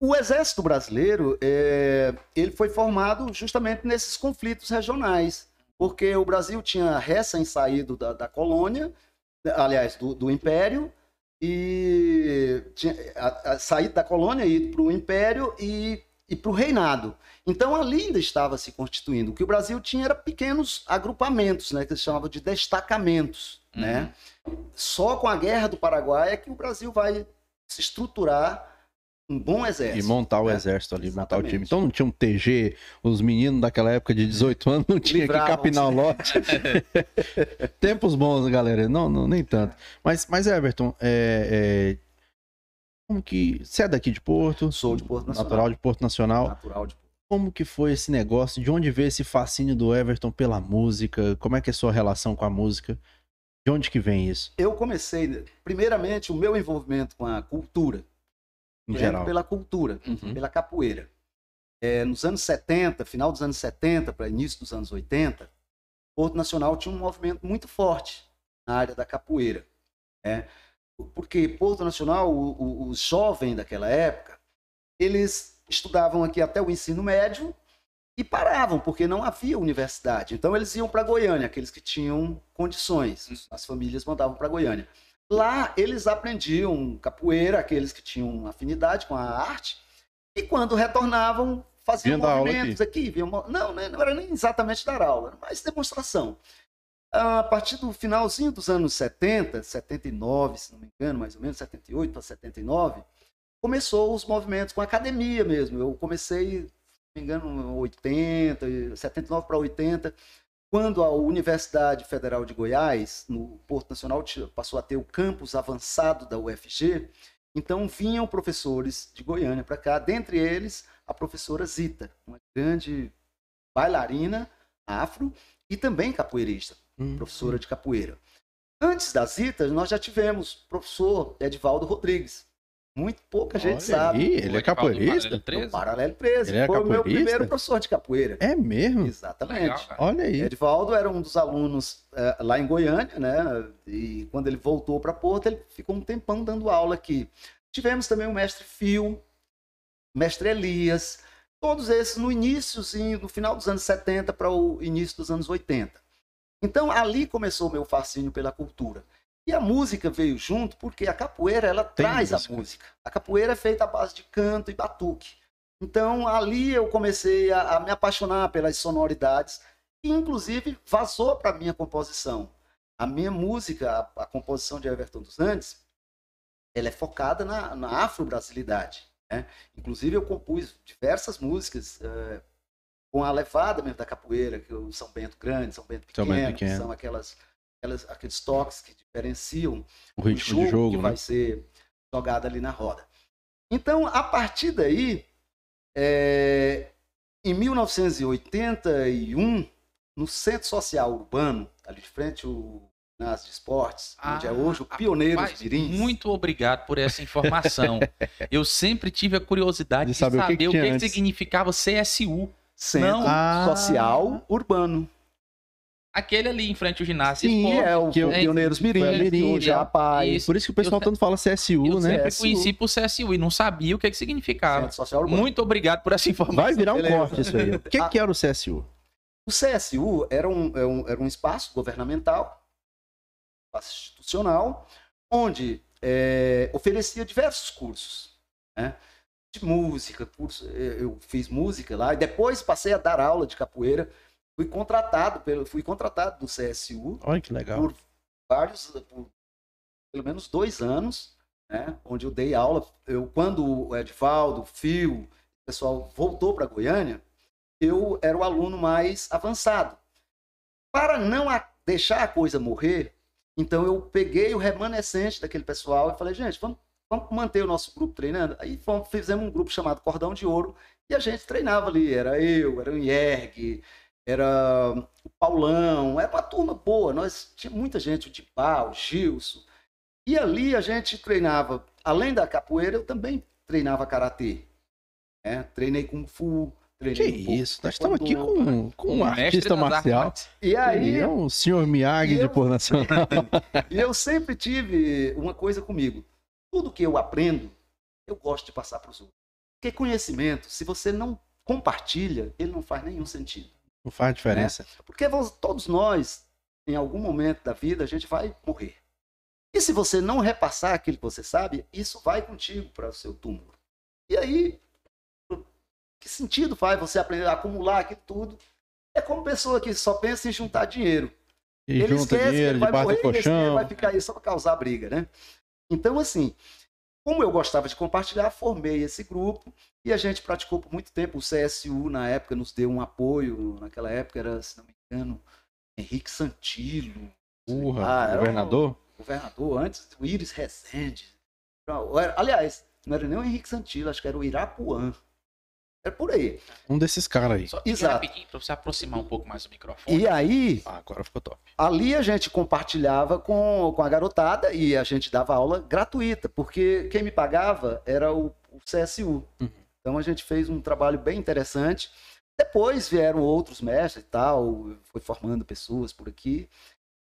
o 0.00 0.14
exército 0.16 0.62
brasileiro 0.62 1.38
é, 1.40 2.14
ele 2.34 2.52
foi 2.52 2.68
formado 2.68 3.32
justamente 3.32 3.86
nesses 3.86 4.16
conflitos 4.16 4.68
regionais, 4.68 5.48
porque 5.82 6.14
o 6.14 6.24
Brasil 6.24 6.62
tinha 6.62 6.96
recém 6.96 7.44
saído 7.44 7.96
da, 7.96 8.12
da 8.12 8.28
colônia, 8.28 8.92
aliás, 9.56 9.96
do, 9.96 10.14
do 10.14 10.30
império, 10.30 10.92
e 11.40 12.62
tinha 12.76 12.94
a, 13.16 13.50
a, 13.50 13.58
saído 13.58 13.92
da 13.92 14.04
colônia 14.04 14.46
e 14.46 14.70
para 14.70 14.80
o 14.80 14.92
império 14.92 15.52
e, 15.58 16.00
e 16.28 16.36
para 16.36 16.52
o 16.52 16.54
reinado. 16.54 17.16
Então 17.44 17.74
ali 17.74 18.00
ainda 18.00 18.20
estava 18.20 18.56
se 18.56 18.70
constituindo. 18.70 19.32
O 19.32 19.34
que 19.34 19.42
o 19.42 19.46
Brasil 19.46 19.80
tinha 19.80 20.04
era 20.04 20.14
pequenos 20.14 20.84
agrupamentos, 20.86 21.72
né, 21.72 21.84
que 21.84 21.96
se 21.96 22.02
chamava 22.02 22.28
de 22.28 22.40
destacamentos, 22.40 23.60
uhum. 23.74 23.82
né? 23.82 24.14
Só 24.76 25.16
com 25.16 25.26
a 25.26 25.34
Guerra 25.34 25.66
do 25.66 25.76
Paraguai 25.76 26.34
é 26.34 26.36
que 26.36 26.48
o 26.48 26.54
Brasil 26.54 26.92
vai 26.92 27.26
se 27.66 27.80
estruturar 27.80 28.71
um 29.32 29.38
bom 29.38 29.66
exército. 29.66 29.98
E 29.98 30.02
montar 30.02 30.40
o 30.40 30.48
né? 30.48 30.54
exército 30.54 30.94
ali, 30.94 31.06
Exatamente. 31.08 31.34
montar 31.34 31.46
o 31.46 31.50
time. 31.50 31.64
Então 31.64 31.80
não 31.80 31.90
tinha 31.90 32.06
um 32.06 32.10
TG, 32.10 32.76
os 33.02 33.20
meninos 33.20 33.60
daquela 33.60 33.90
época 33.90 34.14
de 34.14 34.26
18 34.26 34.70
anos 34.70 34.86
não 34.86 35.00
tinha 35.00 35.26
que 35.26 35.32
capinar 35.32 35.88
o 35.88 35.90
lote. 35.90 36.34
Tempos 37.80 38.14
bons, 38.14 38.48
galera. 38.48 38.88
Não, 38.88 39.08
não 39.08 39.26
nem 39.26 39.42
tanto. 39.42 39.74
Mas, 40.04 40.26
mas 40.28 40.46
Everton, 40.46 40.94
é, 41.00 41.98
é... 41.98 41.98
como 43.08 43.22
que. 43.22 43.60
Você 43.64 43.84
é 43.84 43.88
daqui 43.88 44.10
de 44.10 44.20
Porto? 44.20 44.70
Sou 44.70 44.96
de 44.96 45.04
Porto 45.04 45.28
Nacional. 45.28 45.50
Natural 45.50 45.70
de 45.70 45.76
Porto 45.76 46.00
Nacional. 46.02 46.48
Natural 46.48 46.86
de 46.86 46.94
Porto. 46.94 47.02
Como 47.30 47.50
que 47.50 47.64
foi 47.64 47.92
esse 47.92 48.10
negócio? 48.10 48.62
De 48.62 48.70
onde 48.70 48.90
veio 48.90 49.08
esse 49.08 49.24
fascínio 49.24 49.74
do 49.74 49.94
Everton 49.94 50.30
pela 50.30 50.60
música? 50.60 51.34
Como 51.36 51.56
é 51.56 51.62
que 51.62 51.70
é 51.70 51.72
a 51.72 51.74
sua 51.74 51.90
relação 51.90 52.36
com 52.36 52.44
a 52.44 52.50
música? 52.50 52.98
De 53.64 53.72
onde 53.72 53.90
que 53.90 53.98
vem 53.98 54.28
isso? 54.28 54.52
Eu 54.58 54.72
comecei, 54.72 55.44
primeiramente, 55.64 56.30
o 56.30 56.34
meu 56.34 56.54
envolvimento 56.56 57.16
com 57.16 57.24
a 57.24 57.40
cultura 57.40 58.04
em 58.88 58.96
geral. 58.96 59.24
pela 59.24 59.42
cultura, 59.42 60.00
uhum. 60.06 60.34
pela 60.34 60.48
capoeira. 60.48 61.10
É, 61.80 62.04
nos 62.04 62.24
anos 62.24 62.42
70, 62.42 63.04
final 63.04 63.32
dos 63.32 63.42
anos 63.42 63.56
70 63.56 64.12
para 64.12 64.28
início 64.28 64.60
dos 64.60 64.72
anos 64.72 64.92
80, 64.92 65.50
Porto 66.14 66.36
Nacional 66.36 66.76
tinha 66.76 66.94
um 66.94 66.98
movimento 66.98 67.46
muito 67.46 67.66
forte 67.66 68.24
na 68.66 68.76
área 68.76 68.94
da 68.94 69.04
capoeira. 69.04 69.66
É, 70.24 70.46
porque 71.14 71.48
Porto 71.48 71.84
Nacional, 71.84 72.32
o, 72.32 72.52
o, 72.52 72.88
os 72.88 73.00
jovens 73.00 73.56
daquela 73.56 73.88
época, 73.88 74.38
eles 75.00 75.60
estudavam 75.68 76.22
aqui 76.22 76.40
até 76.40 76.60
o 76.60 76.70
ensino 76.70 77.02
médio 77.02 77.54
e 78.16 78.22
paravam, 78.22 78.78
porque 78.78 79.06
não 79.06 79.24
havia 79.24 79.58
universidade. 79.58 80.34
Então 80.34 80.54
eles 80.54 80.74
iam 80.76 80.88
para 80.88 81.02
Goiânia, 81.02 81.46
aqueles 81.46 81.70
que 81.70 81.80
tinham 81.80 82.40
condições. 82.52 83.48
As 83.50 83.64
famílias 83.64 84.04
mandavam 84.04 84.36
para 84.36 84.48
Goiânia. 84.48 84.86
Lá 85.32 85.72
eles 85.78 86.06
aprendiam 86.06 86.98
capoeira, 86.98 87.58
aqueles 87.58 87.90
que 87.90 88.02
tinham 88.02 88.46
afinidade 88.46 89.06
com 89.06 89.16
a 89.16 89.22
arte, 89.22 89.78
e 90.36 90.42
quando 90.42 90.74
retornavam, 90.74 91.64
faziam 91.82 92.18
Vinha 92.18 92.36
movimentos 92.36 92.82
aqui. 92.82 93.08
aqui 93.08 93.20
não, 93.20 93.72
né, 93.72 93.88
não 93.88 94.02
era 94.02 94.14
nem 94.14 94.30
exatamente 94.30 94.84
dar 94.84 95.00
aula, 95.00 95.28
era 95.28 95.38
mais 95.40 95.62
demonstração. 95.62 96.36
A 97.10 97.42
partir 97.42 97.78
do 97.78 97.94
finalzinho 97.94 98.52
dos 98.52 98.68
anos 98.68 98.92
70, 98.92 99.62
79, 99.62 100.58
se 100.58 100.72
não 100.72 100.78
me 100.78 100.90
engano, 101.00 101.20
mais 101.20 101.34
ou 101.34 101.40
menos, 101.40 101.56
78 101.56 102.12
para 102.12 102.20
79, 102.20 103.02
começou 103.58 104.14
os 104.14 104.26
movimentos 104.26 104.74
com 104.74 104.82
academia 104.82 105.44
mesmo. 105.44 105.78
Eu 105.78 105.94
comecei, 105.94 106.66
se 106.66 106.72
não 107.16 107.16
me 107.16 107.22
engano, 107.22 107.76
80, 107.78 108.96
79 108.96 109.46
para 109.46 109.56
80, 109.56 110.14
quando 110.72 111.04
a 111.04 111.10
Universidade 111.10 112.06
Federal 112.06 112.46
de 112.46 112.54
Goiás, 112.54 113.26
no 113.28 113.58
Porto 113.66 113.90
Nacional, 113.90 114.24
passou 114.54 114.78
a 114.78 114.82
ter 114.82 114.96
o 114.96 115.04
campus 115.04 115.54
avançado 115.54 116.26
da 116.26 116.38
UFG, 116.38 117.10
então 117.54 117.86
vinham 117.86 118.26
professores 118.26 119.10
de 119.12 119.22
Goiânia 119.22 119.62
para 119.62 119.76
cá, 119.76 119.98
dentre 119.98 120.38
eles 120.38 120.86
a 121.06 121.12
professora 121.12 121.66
Zita, 121.66 122.10
uma 122.26 122.40
grande 122.56 123.12
bailarina 123.76 124.50
afro 124.86 125.30
e 125.68 125.76
também 125.76 126.10
capoeirista, 126.10 126.74
hum. 126.98 127.18
professora 127.18 127.58
de 127.58 127.68
capoeira. 127.68 128.18
Antes 128.80 129.12
da 129.12 129.26
Zita, 129.26 129.68
nós 129.68 129.90
já 129.90 129.98
tivemos 129.98 130.54
o 130.54 130.68
professor 130.70 131.36
Edvaldo 131.38 131.84
Rodrigues, 131.84 132.46
muito 132.94 133.22
pouca 133.30 133.58
gente 133.58 133.72
Olha 133.72 133.80
sabe. 133.80 134.18
Aí, 134.18 134.34
ele 134.34 134.56
é 134.56 134.62
capoeirista? 134.62 135.28
Paralelo 135.30 135.42
13. 135.42 135.70
Paralelo 135.70 136.14
13. 136.14 136.50
Ele 136.50 136.58
é 136.58 136.66
Foi 136.66 136.80
o 136.80 136.86
meu 136.86 137.02
primeiro 137.02 137.46
professor 137.46 137.80
de 137.80 137.88
capoeira. 137.88 138.36
É 138.38 138.54
mesmo? 138.54 139.06
Exatamente. 139.06 139.62
Legal, 139.62 139.96
Olha 139.98 140.24
aí. 140.24 140.42
Edvaldo 140.42 140.94
era 140.94 141.08
um 141.08 141.22
dos 141.22 141.36
alunos 141.36 142.04
é, 142.14 142.36
lá 142.40 142.58
em 142.58 142.66
Goiânia, 142.66 143.18
né? 143.18 143.66
E 143.86 144.28
quando 144.30 144.46
ele 144.46 144.58
voltou 144.58 145.00
para 145.00 145.12
Porto, 145.12 145.46
ele 145.46 145.62
ficou 145.70 145.96
um 145.96 146.00
tempão 146.02 146.44
dando 146.44 146.68
aula 146.68 146.94
aqui. 146.94 147.28
Tivemos 147.70 148.06
também 148.06 148.26
o 148.26 148.34
mestre 148.34 148.64
Fio, 148.64 149.18
mestre 150.14 150.50
Elias, 150.50 151.20
todos 151.58 151.88
esses 151.88 152.18
no 152.18 152.30
início, 152.30 152.82
no 153.18 153.28
final 153.28 153.56
dos 153.56 153.68
anos 153.68 153.82
70 153.82 154.34
para 154.34 154.50
o 154.50 154.82
início 154.82 155.16
dos 155.16 155.30
anos 155.30 155.48
80. 155.48 155.98
Então 156.62 156.90
ali 156.90 157.26
começou 157.26 157.70
o 157.70 157.72
meu 157.72 157.86
fascínio 157.86 158.30
pela 158.30 158.52
cultura. 158.52 159.02
E 159.46 159.52
a 159.52 159.60
música 159.60 160.08
veio 160.08 160.38
junto 160.38 160.76
porque 160.76 161.06
a 161.06 161.14
capoeira 161.14 161.66
ela 161.66 161.84
Tem 161.84 162.04
traz 162.06 162.30
música. 162.30 162.52
a 162.52 162.56
música. 162.56 162.86
A 163.04 163.10
capoeira 163.10 163.52
é 163.52 163.56
feita 163.56 163.84
à 163.84 163.86
base 163.86 164.14
de 164.14 164.22
canto 164.24 164.70
e 164.70 164.74
batuque. 164.74 165.36
Então 165.80 166.28
ali 166.28 166.72
eu 166.72 166.88
comecei 166.88 167.50
a, 167.50 167.76
a 167.76 167.80
me 167.80 167.90
apaixonar 167.90 168.48
pelas 168.50 168.76
sonoridades 168.76 169.60
e 170.04 170.10
inclusive 170.10 170.78
vazou 170.86 171.36
para 171.36 171.52
minha 171.56 171.74
composição. 171.74 172.50
A 172.96 173.04
minha 173.06 173.32
música, 173.32 173.90
a, 173.90 174.22
a, 174.22 174.26
composição 174.26 174.78
de 174.78 174.86
Everton 174.86 175.22
dos 175.22 175.40
Andes, 175.40 175.84
ela 176.72 176.86
é 176.88 176.92
focada 176.92 177.44
na, 177.44 177.74
na 177.74 178.04
afro-brasilidade. 178.04 179.08
Né? 179.30 179.46
Inclusive 179.76 180.14
eu 180.14 180.24
compus 180.24 180.76
diversas 180.84 181.38
músicas 181.40 182.00
é, 182.00 182.40
com 183.10 183.24
a 183.24 183.32
levada 183.32 183.82
mesmo 183.82 183.98
da 183.98 184.06
capoeira, 184.06 184.60
que 184.60 184.72
é 184.72 184.76
o 184.76 184.92
São 184.92 185.10
Bento 185.10 185.36
Grande, 185.36 185.74
São 185.74 185.84
Bento 185.84 186.06
Pequeno, 186.06 186.26
São 186.26 186.34
Bento 186.36 186.52
Pequeno. 186.52 186.70
que 186.70 186.76
são 186.76 186.92
aquelas 186.92 187.36
aquelas, 187.82 188.08
aqueles 188.08 188.40
toques 188.40 188.80
que 188.80 188.94
diferenciam 188.94 189.84
o 190.16 190.22
ritmo 190.22 190.60
o 190.60 190.60
jogo, 190.60 190.64
de 190.64 190.70
jogo 190.70 190.90
que 190.90 190.96
né? 190.96 191.02
vai 191.02 191.16
ser 191.16 191.66
jogado 192.14 192.46
ali 192.46 192.60
na 192.60 192.70
roda. 192.70 193.04
Então, 193.70 194.06
a 194.06 194.22
partir 194.22 194.70
daí, 194.70 195.24
é, 195.96 196.90
em 197.44 197.54
1981, 197.54 199.68
no 200.16 200.26
Centro 200.26 200.68
Social 200.68 201.12
Urbano, 201.12 201.68
ali 201.84 202.00
de 202.00 202.08
frente 202.08 202.46
ao 202.46 202.88
ginásio 203.18 203.46
de 203.46 203.52
esportes, 203.52 204.16
ah, 204.18 204.36
onde 204.36 204.46
é 204.46 204.52
hoje 204.52 204.82
o 204.82 204.84
Pioneiros 204.84 205.60
Mirins. 205.60 205.98
Muito 205.98 206.30
obrigado 206.30 206.86
por 206.86 206.98
essa 206.98 207.22
informação. 207.22 207.98
Eu 208.50 208.64
sempre 208.64 209.10
tive 209.10 209.36
a 209.36 209.40
curiosidade 209.40 210.10
de, 210.10 210.12
de 210.12 210.18
saber, 210.18 210.38
saber, 210.38 210.54
o 210.54 210.56
que, 210.56 210.56
que, 210.56 210.68
o 210.68 210.72
que, 210.72 210.92
que 210.92 211.00
significava 211.00 211.70
CSU. 211.70 212.48
Centro 212.74 213.08
Não. 213.08 213.24
Ah. 213.26 213.74
Social 213.74 214.44
Urbano. 214.48 215.08
Aquele 216.14 216.48
ali 216.48 216.70
em 216.70 216.74
frente 216.74 217.00
ao 217.00 217.06
ginásio. 217.06 217.48
Sim, 217.48 217.72
é 217.72 217.96
o 217.96 218.10
que 218.10 218.20
é, 218.20 218.40
Pioneiros 218.40 218.80
Mirim, 218.80 219.00
Mirim 219.18 219.58
Japaz. 219.58 220.44
Por 220.44 220.56
isso 220.56 220.66
que 220.66 220.72
o 220.72 220.74
pessoal 220.74 221.00
eu, 221.00 221.04
tanto 221.04 221.18
fala 221.18 221.36
CSU, 221.36 221.86
eu 221.86 222.00
né? 222.00 222.26
Eu 222.26 222.30
sempre 222.30 222.36
conheci 222.36 222.72
por 222.74 222.86
CSU 222.86 223.32
e 223.32 223.38
não 223.38 223.50
sabia 223.50 223.96
o 223.96 223.98
que, 223.98 224.10
que 224.10 224.16
significava. 224.16 224.90
Muito 225.26 225.62
obrigado 225.62 226.02
por 226.02 226.12
essa 226.12 226.28
informação. 226.28 226.64
Vai 226.64 226.74
virar 226.74 226.92
um 226.92 226.96
Beleza. 226.96 227.16
corte 227.16 227.40
isso 227.40 227.56
aí. 227.56 227.70
O 227.70 227.80
que, 227.80 228.08
que 228.10 228.18
era 228.18 228.30
o 228.30 228.34
CSU? 228.34 228.84
O 229.48 229.50
CSU 229.50 230.26
era 230.28 230.46
um, 230.46 230.68
era 230.68 230.80
é 230.80 230.86
um, 230.86 231.08
era 231.08 231.20
um 231.20 231.26
espaço 231.26 231.72
governamental, 231.74 232.62
espaço 233.68 233.92
institucional, 233.92 234.86
onde 235.32 235.80
é, 236.02 236.70
oferecia 236.74 237.24
diversos 237.24 237.70
cursos. 237.70 238.36
Né? 238.76 238.94
De 239.54 239.64
música, 239.64 240.26
curso, 240.26 240.66
eu 240.66 241.18
fiz 241.20 241.48
música 241.48 241.96
lá, 241.96 242.12
e 242.12 242.18
depois 242.18 242.62
passei 242.62 242.92
a 242.92 242.98
dar 242.98 243.18
aula 243.18 243.46
de 243.46 243.56
capoeira 243.56 244.10
fui 244.56 244.66
contratado 244.66 245.40
pelo, 245.40 245.66
fui 245.66 245.82
contratado 245.82 246.40
do 246.40 246.46
CSU. 246.46 247.18
Olha 247.22 247.40
que 247.40 247.52
legal. 247.52 247.80
Por 247.80 247.94
vários, 248.48 248.86
por 249.08 249.30
pelo 250.12 250.24
menos 250.24 250.46
dois 250.48 250.80
anos, 250.80 251.36
né? 251.68 251.98
Onde 252.04 252.26
eu 252.26 252.30
dei 252.30 252.54
aula. 252.54 252.86
Eu, 253.06 253.26
quando 253.26 253.88
o 253.88 253.96
Edvaldo, 253.96 254.62
o 254.62 254.66
Fio, 254.66 255.22
o 255.22 255.28
pessoal 255.66 256.10
voltou 256.14 256.54
para 256.54 256.66
Goiânia, 256.66 257.22
eu 257.80 258.18
era 258.22 258.36
o 258.36 258.44
aluno 258.44 258.76
mais 258.76 259.28
avançado. 259.32 259.96
Para 260.92 261.18
não 261.18 261.48
a, 261.48 261.66
deixar 261.86 262.22
a 262.22 262.28
coisa 262.28 262.60
morrer, 262.60 263.14
então 263.56 263.84
eu 263.86 264.02
peguei 264.02 264.54
o 264.54 264.58
remanescente 264.58 265.40
daquele 265.40 265.64
pessoal 265.64 266.10
e 266.10 266.18
falei, 266.18 266.34
gente, 266.34 266.60
vamos, 266.60 266.78
vamos 267.10 267.30
manter 267.30 267.64
o 267.64 267.66
nosso 267.66 267.94
grupo 267.94 268.14
treinando. 268.14 268.56
Aí 268.58 268.76
fomos, 268.76 269.08
fizemos 269.08 269.44
um 269.44 269.50
grupo 269.50 269.70
chamado 269.70 270.02
Cordão 270.02 270.34
de 270.34 270.46
Ouro, 270.46 270.76
E 271.08 271.14
a 271.14 271.18
gente 271.18 271.46
treinava 271.46 271.88
ali, 271.88 272.12
era 272.12 272.40
eu, 272.40 272.80
era 272.80 272.92
o 272.92 272.98
Ierg, 272.98 273.82
era 274.26 274.92
o 275.24 275.30
Paulão, 275.38 276.18
era 276.20 276.30
uma 276.30 276.42
turma 276.42 276.74
boa, 276.74 277.12
nós 277.12 277.52
tinha 277.56 277.70
muita 277.70 277.98
gente, 277.98 278.28
o 278.28 278.30
Dipau, 278.30 278.90
o 278.90 278.94
Gilson. 278.94 279.60
E 280.26 280.38
ali 280.38 280.76
a 280.76 280.80
gente 280.80 281.18
treinava, 281.18 281.84
além 282.04 282.32
da 282.32 282.46
capoeira, 282.46 282.96
eu 282.96 283.04
também 283.04 283.42
treinava 283.66 284.06
karatê. 284.06 284.62
Né? 285.44 285.64
Treinei 285.74 286.04
kung 286.04 286.24
fu, 286.26 286.72
que 287.00 287.12
treinei 287.14 287.46
um 287.48 287.52
isso, 287.54 287.80
nós 287.82 287.94
estamos 287.94 288.20
aqui 288.20 288.36
com, 288.36 288.90
com 288.92 289.16
um 289.16 289.24
artista 289.24 289.74
marcial. 289.74 290.22
artes. 290.26 290.48
E 290.62 290.76
aí, 290.76 291.08
Ele 291.08 291.18
é 291.18 291.26
o 291.26 291.50
senhor 291.50 291.84
Miyagi 291.86 292.34
E 292.34 292.36
de 292.36 292.42
eu- 292.42 292.50
Por 292.50 292.68
Nacional. 292.68 293.06
E 293.90 293.98
eu 293.98 294.14
sempre 294.14 294.54
tive 294.54 295.32
uma 295.36 295.52
coisa 295.52 295.82
comigo. 295.82 296.24
Tudo 296.72 296.92
que 296.92 297.02
eu 297.02 297.16
aprendo, 297.16 297.68
eu 298.28 298.36
gosto 298.36 298.66
de 298.66 298.72
passar 298.72 299.00
para 299.00 299.10
os 299.10 299.20
outros. 299.20 299.36
Porque 299.80 299.94
conhecimento, 299.96 300.70
se 300.70 300.84
você 300.84 301.10
não 301.10 301.36
compartilha, 301.64 302.54
ele 302.56 302.70
não 302.70 302.80
faz 302.82 303.02
nenhum 303.02 303.26
sentido. 303.26 303.68
Não 304.04 304.10
faz 304.10 304.34
diferença. 304.34 304.86
Porque 305.04 305.28
vo- 305.28 305.50
todos 305.50 305.86
nós, 305.86 306.44
em 306.86 306.96
algum 306.96 307.18
momento 307.18 307.62
da 307.62 307.72
vida, 307.72 308.04
a 308.04 308.06
gente 308.06 308.26
vai 308.26 308.56
morrer. 308.66 308.96
E 309.74 309.80
se 309.80 309.92
você 309.92 310.20
não 310.20 310.38
repassar 310.40 310.94
aquilo 310.94 311.16
que 311.16 311.22
você 311.22 311.42
sabe, 311.42 311.86
isso 311.92 312.20
vai 312.20 312.42
contigo 312.44 312.90
para 312.90 313.08
o 313.08 313.12
seu 313.12 313.32
túmulo. 313.32 313.72
E 314.30 314.36
aí, 314.36 314.80
que 316.20 316.28
sentido 316.28 316.76
faz 316.76 316.98
você 317.00 317.18
aprender 317.18 317.46
a 317.46 317.52
acumular 317.52 318.00
aquilo 318.00 318.20
tudo? 318.26 318.58
É 319.14 319.20
como 319.20 319.42
pessoa 319.44 319.80
que 319.80 319.92
só 319.94 320.14
pensa 320.14 320.48
em 320.48 320.52
juntar 320.52 320.84
dinheiro. 320.86 321.32
E 321.88 322.00
Ele 322.00 322.08
junta 322.16 322.36
esquece 322.36 322.44
que 322.44 322.50
dinheiro 322.50 322.78
ele 322.78 322.78
vai 322.78 322.92
morrer 322.92 323.18
e 323.18 323.22
colchão. 323.22 323.74
vai 323.74 323.86
ficar 323.86 324.08
aí 324.08 324.20
só 324.20 324.32
para 324.32 324.42
causar 324.42 324.76
briga, 324.76 325.10
né? 325.10 325.28
Então, 325.90 326.18
assim, 326.18 326.54
como 327.24 327.42
eu 327.42 327.50
gostava 327.50 327.88
de 327.88 327.96
compartilhar, 327.96 328.50
formei 328.50 329.02
esse 329.02 329.22
grupo 329.24 329.72
e 330.04 330.12
a 330.12 330.16
gente 330.16 330.42
praticou 330.42 330.80
por 330.80 330.92
muito 330.92 331.12
tempo. 331.12 331.38
O 331.38 331.40
CSU, 331.40 332.10
na 332.10 332.28
época, 332.28 332.56
nos 332.56 332.72
deu 332.72 332.90
um 332.90 333.00
apoio. 333.00 333.78
Naquela 333.80 334.10
época 334.10 334.38
era, 334.38 334.60
se 334.62 334.78
não 334.78 334.84
me 334.84 334.94
engano, 335.10 335.40
Henrique 335.98 336.30
Santilo, 336.30 337.30
Urra, 337.68 338.04
Ah, 338.06 338.24
era 338.28 338.38
governador. 338.38 338.96
governador, 339.16 339.80
antes 339.82 340.08
o 340.18 340.26
Iris 340.26 340.50
Rezende. 340.52 341.28
Aliás, 342.36 342.84
não 343.06 343.14
era 343.16 343.26
nem 343.28 343.38
o 343.38 343.44
Henrique 343.44 343.68
Santilo, 343.68 344.10
acho 344.10 344.20
que 344.22 344.28
era 344.28 344.38
o 344.38 344.44
Irapuã. 344.44 345.12
Era 346.04 346.14
por 346.14 346.32
aí. 346.32 346.58
Um 346.88 346.98
desses 346.98 347.28
caras 347.28 347.52
aí. 347.60 347.68
Só 347.68 347.80
Exato. 347.84 348.14
rapidinho, 348.14 348.46
pra 348.48 348.58
você 348.58 348.72
aproximar 348.72 349.20
um 349.20 349.24
pouco 349.24 349.48
mais 349.48 349.64
o 349.66 349.70
microfone. 349.70 350.18
E 350.18 350.26
aí, 350.26 350.82
Ah, 350.84 350.96
agora 350.98 351.22
ficou 351.22 351.40
top. 351.40 351.58
ali 351.78 352.14
a 352.14 352.22
gente 352.22 352.50
compartilhava 352.50 353.38
com, 353.38 353.92
com 353.94 354.02
a 354.02 354.08
garotada 354.08 354.72
e 354.72 354.96
a 354.96 355.04
gente 355.04 355.30
dava 355.30 355.54
aula 355.54 355.78
gratuita, 355.80 356.48
porque 356.48 357.08
quem 357.10 357.22
me 357.22 357.30
pagava 357.30 358.02
era 358.04 358.32
o, 358.32 358.46
o 358.72 358.80
CSU. 358.84 359.46
Uhum. 359.60 359.70
Então 360.00 360.18
a 360.18 360.22
gente 360.22 360.42
fez 360.42 360.68
um 360.68 360.80
trabalho 360.80 361.18
bem 361.20 361.38
interessante. 361.38 362.10
Depois 362.58 363.08
vieram 363.08 363.40
outros 363.40 363.80
mestres 363.80 364.24
e 364.24 364.28
tal, 364.28 364.90
foi 365.04 365.20
formando 365.20 365.64
pessoas 365.64 366.12
por 366.12 366.28
aqui. 366.28 366.68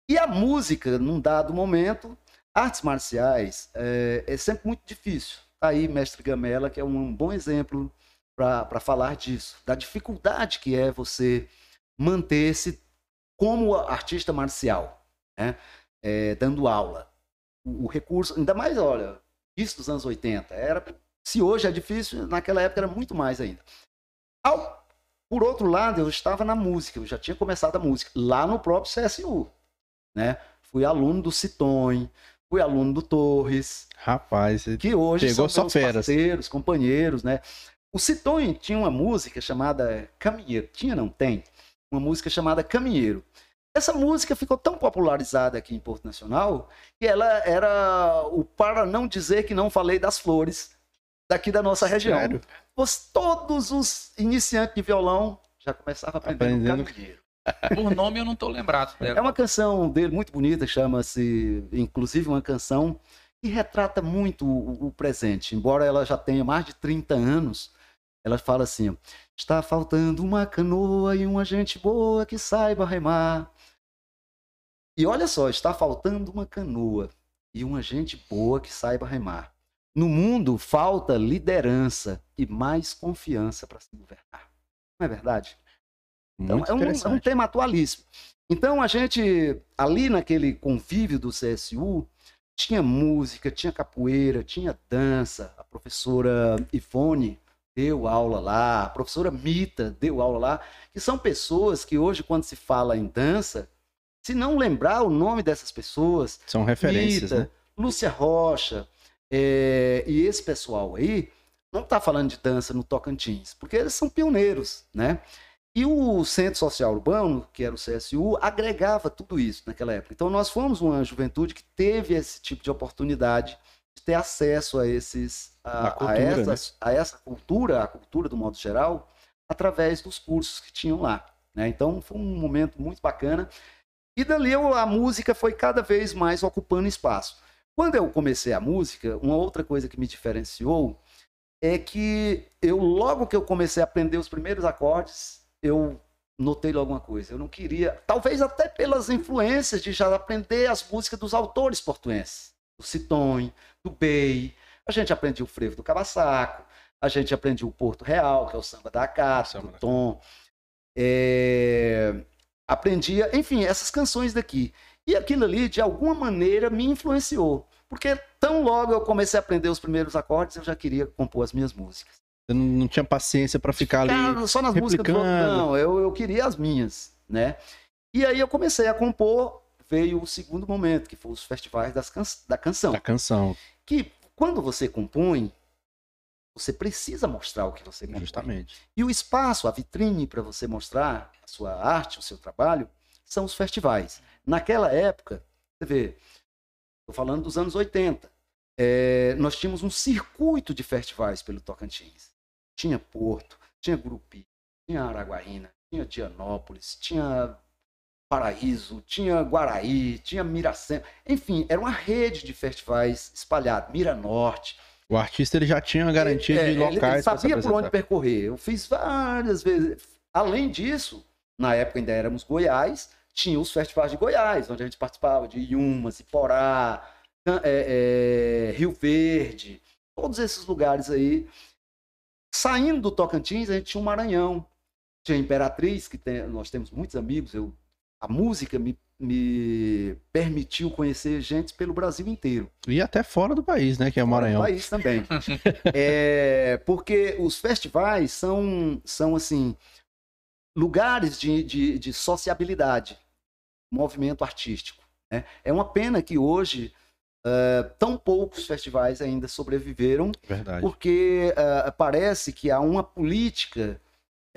E 0.08 0.18
a 0.18 0.28
música, 0.28 0.98
num 1.00 1.20
dado 1.20 1.54
momento, 1.54 2.16
artes 2.54 2.84
marciais, 2.84 3.70
é, 3.74 4.24
é 4.28 4.38
sempre 4.38 4.68
muito 4.68 4.82
difícil. 4.86 5.40
Tá 5.60 5.70
aí, 5.70 5.88
mestre 5.88 6.22
Gamela, 6.24 6.70
que 6.70 6.80
é 6.80 6.84
um 6.84 7.14
bom 7.14 7.34
exemplo 7.34 7.92
para 8.40 8.80
falar 8.80 9.18
disso, 9.18 9.58
da 9.66 9.76
dificuldade 9.76 10.60
que 10.60 10.74
é 10.74 10.92
você 10.92 11.50
manter-se 12.00 12.82
como 13.38 13.76
artista 13.76 14.32
marcial, 14.32 15.06
né? 15.38 15.58
É, 16.02 16.36
dando 16.36 16.68
aula. 16.68 17.12
O, 17.66 17.86
o 17.86 17.88
recurso, 17.88 18.36
ainda 18.38 18.54
mais, 18.54 18.78
olha, 18.78 19.20
isso 19.58 19.76
dos 19.78 19.90
anos 19.90 20.06
80, 20.06 20.54
era, 20.54 20.86
se 21.28 21.42
hoje 21.42 21.68
é 21.68 21.72
difícil, 21.72 22.28
naquela 22.28 22.62
época 22.62 22.80
era 22.80 22.88
muito 22.88 23.14
mais 23.14 23.42
ainda. 23.42 23.60
Ao, 24.42 24.88
por 25.30 25.44
outro 25.44 25.68
lado, 25.68 26.00
eu 26.00 26.08
estava 26.08 26.46
na 26.46 26.56
música, 26.56 27.00
eu 27.00 27.06
já 27.06 27.18
tinha 27.18 27.36
começado 27.36 27.76
a 27.76 27.80
música, 27.80 28.12
lá 28.16 28.48
no 28.48 28.58
próprio 28.60 28.94
CSU, 28.94 29.52
né? 30.16 30.38
Fui 30.62 30.86
aluno 30.86 31.22
do 31.22 31.32
Citon, 31.32 32.10
fui 32.50 32.62
aluno 32.62 32.94
do 32.94 33.02
Torres, 33.02 33.90
Rapaz, 34.02 34.64
que 34.80 34.96
hoje 34.96 35.28
Pegou 35.28 35.50
são 35.50 35.70
só 35.70 35.80
meus 35.80 35.94
parceiros, 35.94 36.48
companheiros, 36.48 37.22
né? 37.22 37.42
O 37.94 38.00
Citon 38.00 38.54
tinha 38.54 38.78
uma 38.78 38.92
música 38.92 39.42
chamada 39.42 40.10
Caminheiro. 40.20 40.68
Tinha, 40.72 40.96
não 40.96 41.10
tem? 41.10 41.44
Uma 41.92 42.00
música 42.00 42.30
chamada 42.30 42.64
Caminheiro. 42.64 43.24
Essa 43.76 43.94
música 43.94 44.36
ficou 44.36 44.58
tão 44.58 44.78
popularizada 44.78 45.58
aqui 45.58 45.76
em 45.76 45.80
Porto 45.80 46.06
Nacional 46.06 46.70
que 47.00 47.08
ela 47.08 47.26
era 47.48 48.24
o 48.28 48.44
para 48.44 48.86
não 48.86 49.08
dizer 49.08 49.44
que 49.44 49.54
não 49.54 49.70
falei 49.70 49.98
das 50.00 50.20
flores 50.20 50.72
daqui 51.32 51.52
da 51.52 51.62
nossa 51.64 51.88
região. 51.88 52.18
Sério? 52.20 52.42
Os- 52.76 53.10
todos 53.12 53.72
os 53.72 54.12
iniciantes 54.18 54.76
de 54.76 54.82
violão 54.82 55.40
já 55.60 55.74
começavam 55.74 56.18
aprendendo 56.20 56.72
Aprendendo. 56.72 56.84
Caminheiro. 56.86 57.20
Por 57.76 57.96
nome 57.96 58.20
eu 58.20 58.26
não 58.26 58.36
tô 58.36 58.48
lembrado 58.50 58.98
dela. 59.00 59.18
É 59.18 59.22
uma 59.22 59.34
canção 59.34 59.90
dele 59.90 60.14
muito 60.14 60.32
bonita, 60.32 60.68
chama-se, 60.68 61.64
inclusive, 61.72 62.28
uma 62.28 62.42
canção 62.42 63.00
que 63.42 63.50
retrata 63.50 64.02
muito 64.02 64.46
o, 64.46 64.88
o 64.88 64.92
presente. 64.92 65.56
Embora 65.56 65.86
ela 65.86 66.06
já 66.06 66.18
tenha 66.18 66.44
mais 66.44 66.66
de 66.66 66.74
30 66.76 67.16
anos, 67.16 67.72
ela 68.24 68.38
fala 68.38 68.64
assim: 68.64 68.98
está 69.36 69.62
faltando 69.62 70.24
uma 70.24 70.46
canoa 70.46 71.16
e 71.16 71.26
uma 71.26 71.46
gente 71.46 71.80
boa 71.80 72.26
que 72.26 72.38
saiba 72.38 72.86
remar. 72.86 73.52
E 74.98 75.06
olha 75.06 75.28
só, 75.28 75.50
está 75.50 75.74
faltando 75.74 76.32
uma 76.32 76.46
canoa 76.46 77.10
e 77.54 77.64
uma 77.64 77.82
gente 77.82 78.18
boa 78.30 78.60
que 78.60 78.72
saiba 78.72 79.08
remar. 79.08 79.54
No 79.96 80.08
mundo 80.08 80.58
falta 80.58 81.18
liderança 81.18 82.24
e 82.38 82.46
mais 82.46 82.94
confiança 82.94 83.66
para 83.66 83.80
se 83.80 83.90
governar. 83.96 84.52
Não 85.00 85.06
é 85.06 85.08
verdade? 85.08 85.58
Então, 86.40 86.64
é 86.66 86.74
um, 86.74 86.84
é 86.84 87.08
um 87.08 87.20
tema 87.20 87.46
atualíssimo. 87.46 88.06
Então, 88.50 88.82
a 88.82 88.88
gente, 88.88 89.62
ali 89.78 90.10
naquele 90.10 90.54
convívio 90.54 91.20
do 91.20 91.30
CSU, 91.30 92.08
tinha 92.58 92.82
música, 92.82 93.52
tinha 93.52 93.72
capoeira, 93.72 94.44
tinha 94.44 94.78
dança. 94.90 95.54
A 95.58 95.64
professora 95.64 96.56
Ivone 96.74 97.40
deu 97.76 98.08
aula 98.08 98.40
lá, 98.40 98.84
a 98.84 98.90
professora 98.90 99.32
Mita 99.32 99.96
deu 100.00 100.22
aula 100.22 100.38
lá, 100.38 100.62
que 100.92 101.00
são 101.00 101.18
pessoas 101.18 101.86
que 101.86 101.98
hoje, 101.98 102.24
quando 102.24 102.44
se 102.44 102.56
fala 102.56 102.98
em 102.98 103.06
dança, 103.06 103.70
se 104.22 104.34
não 104.34 104.58
lembrar 104.58 105.04
o 105.04 105.10
nome 105.10 105.42
dessas 105.42 105.72
pessoas, 105.72 106.40
São 106.46 106.64
referências, 106.64 107.32
Mita, 107.32 107.44
né? 107.44 107.50
Lúcia 107.78 108.10
Rocha 108.10 108.88
é, 109.32 110.04
e 110.06 110.26
esse 110.26 110.44
pessoal 110.44 110.96
aí 110.96 111.30
não 111.72 111.82
está 111.82 112.00
falando 112.02 112.30
de 112.30 112.38
dança 112.38 112.74
no 112.74 112.84
Tocantins, 112.84 113.54
porque 113.54 113.76
eles 113.76 113.94
são 113.94 114.10
pioneiros, 114.10 114.84
né? 114.94 115.22
E 115.76 115.86
o 115.86 116.26
Centro 116.26 116.60
Social 116.60 116.92
Urbano, 116.94 117.48
que 117.54 117.64
era 117.64 117.74
o 117.74 117.78
CSU, 117.78 118.38
agregava 118.42 119.10
tudo 119.10 119.40
isso 119.40 119.64
naquela 119.68 119.94
época. 119.94 120.14
Então 120.14 120.30
nós 120.30 120.50
fomos 120.50 120.82
uma 120.82 121.04
juventude 121.04 121.54
que 121.54 121.64
teve 121.76 122.16
esse 122.16 122.42
tipo 122.42 122.64
de 122.64 122.72
oportunidade 122.72 123.54
de 123.54 123.58
ter 124.02 124.14
acesso 124.16 124.80
a 124.80 124.88
esses 124.88 125.52
A 125.64 125.88
a, 125.88 125.92
cultura, 125.92 126.12
a, 126.14 126.18
essas- 126.20 126.76
a 126.82 126.92
essa 126.94 127.18
cultura, 127.18 127.84
a 127.84 127.88
cultura 127.88 128.30
do 128.30 128.38
modo 128.38 128.58
geral, 128.58 129.08
através 129.48 130.02
dos 130.02 130.20
cursos 130.20 130.60
que 130.60 130.72
tinham 130.72 131.02
lá. 131.02 131.26
Né? 131.56 131.68
Então 131.68 132.02
foi 132.02 132.18
um 132.18 132.36
momento 132.38 132.82
muito 132.82 133.02
bacana. 133.02 133.50
E 134.18 134.24
dali 134.24 134.54
a 134.54 134.86
música 134.86 135.34
foi 135.34 135.54
cada 135.54 135.82
vez 135.82 136.14
mais 136.14 136.44
ocupando 136.44 136.88
espaço. 136.88 137.38
Quando 137.76 137.96
eu 137.96 138.10
comecei 138.10 138.52
a 138.52 138.60
música, 138.60 139.18
uma 139.18 139.36
outra 139.36 139.64
coisa 139.64 139.88
que 139.88 140.00
me 140.00 140.06
diferenciou 140.08 141.00
é 141.64 141.78
que 141.78 142.46
eu, 142.62 142.78
logo 142.78 143.28
que 143.28 143.36
eu 143.36 143.42
comecei 143.42 143.82
a 143.82 143.86
aprender 143.86 144.18
os 144.18 144.28
primeiros 144.30 144.66
acordes, 144.66 145.42
eu 145.64 146.00
notei 146.40 146.72
logo 146.72 146.92
uma 146.92 147.00
coisa. 147.00 147.34
Eu 147.34 147.38
não 147.38 147.48
queria, 147.48 147.92
talvez 148.08 148.42
até 148.42 148.68
pelas 148.68 149.10
influências 149.10 149.82
de 149.82 149.92
já 149.92 150.14
aprender 150.14 150.68
as 150.68 150.88
músicas 150.90 151.20
dos 151.20 151.34
autores 151.34 151.80
portuenses, 151.82 152.54
do 152.80 152.84
Citon, 152.84 153.52
do 153.84 153.92
Bey. 153.92 154.56
A 154.88 154.92
gente 154.92 155.14
aprendia 155.14 155.44
o 155.44 155.48
frevo 155.48 155.76
do 155.76 155.84
Cabaçaco, 155.84 156.64
a 157.02 157.08
gente 157.08 157.34
aprendia 157.34 157.68
o 157.68 157.72
Porto 157.72 158.04
Real, 158.04 158.48
que 158.48 158.56
é 158.56 158.60
o 158.60 158.64
samba 158.64 158.90
da 158.90 159.08
Cata, 159.08 159.60
do 159.60 159.68
Tom. 159.80 160.20
É, 160.98 162.16
aprendia, 162.68 163.30
enfim, 163.38 163.64
essas 163.64 163.92
canções 163.92 164.34
daqui. 164.34 164.74
E 165.08 165.16
aquilo 165.16 165.44
ali, 165.44 165.70
de 165.70 165.82
alguma 165.82 166.16
maneira, 166.16 166.70
me 166.70 166.86
influenciou. 166.86 167.68
Porque 167.88 168.16
tão 168.40 168.64
logo 168.64 168.94
eu 168.94 169.02
comecei 169.02 169.38
a 169.38 169.42
aprender 169.42 169.70
os 169.70 169.80
primeiros 169.80 170.16
acordes, 170.16 170.56
eu 170.56 170.64
já 170.64 170.76
queria 170.76 171.06
compor 171.06 171.44
as 171.44 171.54
minhas 171.54 171.74
músicas. 171.74 172.16
Você 172.48 172.54
não, 172.54 172.88
tinha 172.88 173.04
paciência 173.04 173.60
pra 173.60 173.74
ficar 173.74 174.02
ali. 174.02 174.48
Só 174.48 174.62
nas 174.62 174.74
músicas 174.74 175.06
do 175.06 175.14
outro, 175.14 175.30
replicando. 175.30 175.58
não, 175.58 175.78
eu, 175.78 176.00
eu 176.00 176.12
queria 176.12 176.46
as 176.46 176.56
minhas, 176.56 177.14
né? 177.28 177.58
E 178.14 178.26
aí 178.26 178.40
eu 178.40 178.48
comecei 178.48 178.88
a 178.88 178.94
compor, 178.94 179.62
veio 179.90 180.22
o 180.22 180.28
segundo 180.28 180.68
momento, 180.68 181.10
que 181.10 181.16
foi 181.16 181.32
os 181.32 181.44
festivais 181.44 181.94
das 181.94 182.10
can 182.10 182.24
da 182.48 182.58
canção. 182.58 182.92
Da 182.92 183.00
canção, 183.00 183.58
Que 183.86 184.12
quando 184.36 184.62
você 184.62 184.88
compõe, 184.88 185.52
você 186.56 186.72
precisa 186.72 187.28
mostrar 187.28 187.66
o 187.66 187.74
que 187.74 187.84
você 187.84 188.06
compõe. 188.06 188.22
justamente. 188.22 188.82
E 188.96 189.04
o 189.04 189.10
espaço, 189.10 189.68
a 189.68 189.72
vitrine 189.72 190.28
para 190.28 190.42
você 190.42 190.68
mostrar 190.68 191.32
a 191.42 191.48
sua 191.48 191.74
arte, 191.76 192.20
o 192.20 192.22
seu 192.22 192.38
trabalho, 192.38 192.90
são 193.26 193.46
os 193.46 193.54
festivais. 193.54 194.22
Naquela 194.46 194.92
época, 194.92 195.44
você 195.78 195.86
vê, 195.86 196.18
estou 197.02 197.14
falando 197.14 197.44
dos 197.44 197.58
anos 197.58 197.76
80, 197.76 198.32
é, 198.78 199.36
nós 199.36 199.58
tínhamos 199.58 199.84
um 199.84 199.90
circuito 199.90 200.74
de 200.74 200.84
festivais 200.84 201.42
pelo 201.42 201.60
Tocantins. 201.62 202.32
Tinha 202.76 202.98
Porto, 202.98 203.60
tinha 203.82 203.98
Grupi, 203.98 204.48
tinha 204.88 205.04
Araguaína, 205.04 205.70
tinha 205.92 206.06
Dianópolis, 206.06 206.96
tinha 207.00 207.58
Paraíso, 208.50 209.04
tinha 209.08 209.42
Guaraí, 209.42 210.20
tinha 210.20 210.44
Miracema, 210.44 211.04
enfim, 211.28 211.66
era 211.68 211.80
uma 211.82 211.90
rede 211.90 212.46
de 212.46 212.54
festivais 212.54 213.32
espalhada, 213.34 213.90
Mira 213.92 214.14
Norte. 214.14 214.78
O 215.10 215.18
artista 215.18 215.58
ele 215.58 215.66
já 215.66 215.82
tinha 215.82 216.06
uma 216.06 216.12
garantia 216.14 216.62
É, 216.62 216.66
de 216.66 216.70
ele- 216.72 216.80
locais. 216.80 217.26
Ele 217.26 217.38
sabia 217.40 217.58
por 217.58 217.74
onde 217.74 217.90
percorrer. 217.90 218.44
Eu 218.44 218.58
fiz 218.58 218.86
várias 218.86 219.64
vezes. 219.64 220.08
Além 220.32 220.70
disso, 220.70 221.26
na 221.58 221.74
época 221.74 221.98
ainda 221.98 222.12
éramos 222.12 222.44
Goiás, 222.44 223.10
tinha 223.34 223.60
os 223.60 223.72
festivais 223.72 224.12
de 224.12 224.18
Goiás, 224.18 224.70
onde 224.70 224.84
a 224.84 224.86
gente 224.86 224.98
participava 224.98 225.48
de 225.48 225.60
Iumas, 225.60 226.20
Iporá, 226.20 227.04
é, 227.64 228.70
é, 228.74 228.78
Rio 228.78 228.92
Verde, 228.92 229.82
todos 230.16 230.38
esses 230.38 230.64
lugares 230.68 231.10
aí. 231.10 231.48
Saindo 232.54 233.02
do 233.02 233.12
Tocantins, 233.12 233.72
a 233.72 233.74
gente 233.74 233.86
tinha 233.88 234.02
o 234.02 234.06
Maranhão, 234.06 234.64
tinha 235.24 235.36
a 235.36 235.42
Imperatriz, 235.42 236.08
que 236.08 236.18
tem- 236.20 236.46
nós 236.48 236.70
temos 236.70 236.92
muitos 236.92 237.16
amigos. 237.16 237.56
Eu, 237.56 237.74
a 238.22 238.28
música 238.28 238.78
me, 238.78 238.98
me 239.20 240.16
permitiu 240.32 240.92
conhecer 240.92 241.42
gente 241.42 241.74
pelo 241.74 241.94
Brasil 241.94 242.28
inteiro. 242.28 242.70
E 242.88 243.02
até 243.02 243.24
fora 243.24 243.56
do 243.56 243.64
país, 243.64 243.98
né? 243.98 244.12
Que 244.12 244.20
é 244.20 244.24
o 244.24 244.28
Fora 244.28 244.38
do 244.38 244.42
Maranhão. 244.42 244.62
país 244.62 244.90
também. 244.90 245.24
É, 245.94 246.78
porque 246.86 247.36
os 247.40 247.58
festivais 247.60 248.32
são, 248.32 249.02
são 249.06 249.36
assim, 249.36 249.76
lugares 250.78 251.40
de, 251.40 251.64
de, 251.64 252.00
de 252.00 252.14
sociabilidade, 252.14 253.18
movimento 253.92 254.44
artístico. 254.44 255.04
né? 255.32 255.44
É 255.64 255.72
uma 255.72 255.86
pena 255.86 256.22
que 256.22 256.38
hoje 256.38 256.94
eh, 257.46 257.84
tão 257.98 258.18
poucos 258.18 258.68
festivais 258.68 259.22
ainda 259.22 259.48
sobreviveram, 259.48 260.32
Verdade. 260.48 260.82
porque 260.82 261.54
eh, 261.56 261.92
parece 261.92 262.52
que 262.54 262.70
há 262.70 262.80
uma 262.80 263.04
política 263.04 264.00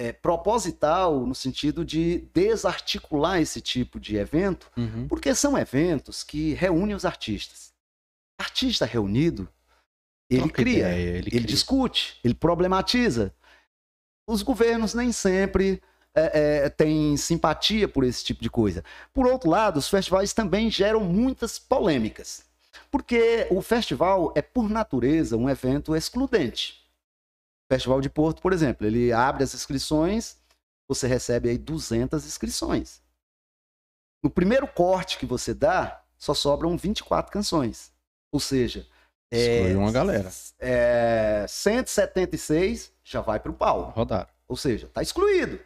eh, 0.03 0.13
proposital 0.13 1.25
no 1.27 1.35
sentido 1.35 1.85
de 1.85 2.29
desarticular 2.35 3.41
esse 3.41 3.61
tipo 3.61 4.01
de 4.01 4.17
evento 4.17 4.71
Uhum. 4.77 5.07
porque 5.09 5.35
são 5.35 5.57
eventos 5.57 6.25
que 6.25 6.55
reúnem 6.55 6.95
os 6.97 7.05
artistas. 7.05 7.73
Artista 8.39 8.85
reunido, 8.85 9.49
ele 10.29 10.49
cria, 10.51 10.79
ideia, 10.89 11.09
ele 11.11 11.19
ele, 11.19 11.31
cria. 11.31 11.41
discute, 11.43 12.19
ele 12.25 12.35
problematiza. 12.35 13.33
Os 14.27 14.43
governos 14.43 14.95
nem 14.95 15.13
sempre 15.13 15.81
é, 16.15 16.65
é, 16.65 16.69
têm 16.69 17.17
simpatia 17.17 17.87
por 17.87 18.03
esse 18.05 18.25
tipo 18.25 18.43
de 18.43 18.51
coisa. 18.51 18.83
Por 19.13 19.27
outro 19.27 19.49
lado, 19.51 19.79
os 19.79 19.89
festivais 19.89 20.33
também 20.33 20.71
geram 20.71 21.01
muitas 21.01 21.59
polêmicas. 21.59 22.45
Porque 22.91 23.47
o 23.51 23.61
festival 23.63 24.33
é, 24.35 24.43
por 24.43 24.69
natureza, 24.69 25.37
um 25.37 25.49
evento 25.49 25.95
excludente. 25.95 26.82
Festival 27.73 28.03
de 28.03 28.11
Porto, 28.11 28.43
por 28.43 28.53
exemplo, 28.53 28.87
ele 28.87 29.15
abre 29.15 29.43
as 29.43 29.55
inscrições, 29.55 30.37
você 30.87 31.07
recebe 31.07 31.49
aí 31.49 31.57
200 31.57 32.27
inscrições. 32.27 33.01
No 34.23 34.29
primeiro 34.29 34.69
corte 34.69 35.19
que 35.19 35.25
você 35.25 35.55
dá, 35.55 36.05
só 36.19 36.35
sobram 36.35 36.77
24 36.77 37.33
canções. 37.33 37.91
Ou 38.31 38.39
seja, 38.39 38.87
Exclui 39.31 39.75
uma 39.75 39.91
galera. 39.91 40.31
é, 40.59 41.47
176 41.49 42.93
já 43.03 43.23
vai 43.23 43.41
para 43.41 43.51
o 43.51 43.55
pau. 43.55 43.91
Rodaram. 43.97 44.29
Ou 44.47 44.57
seja, 44.57 44.87
está 44.87 45.01
excluído. 45.01 45.59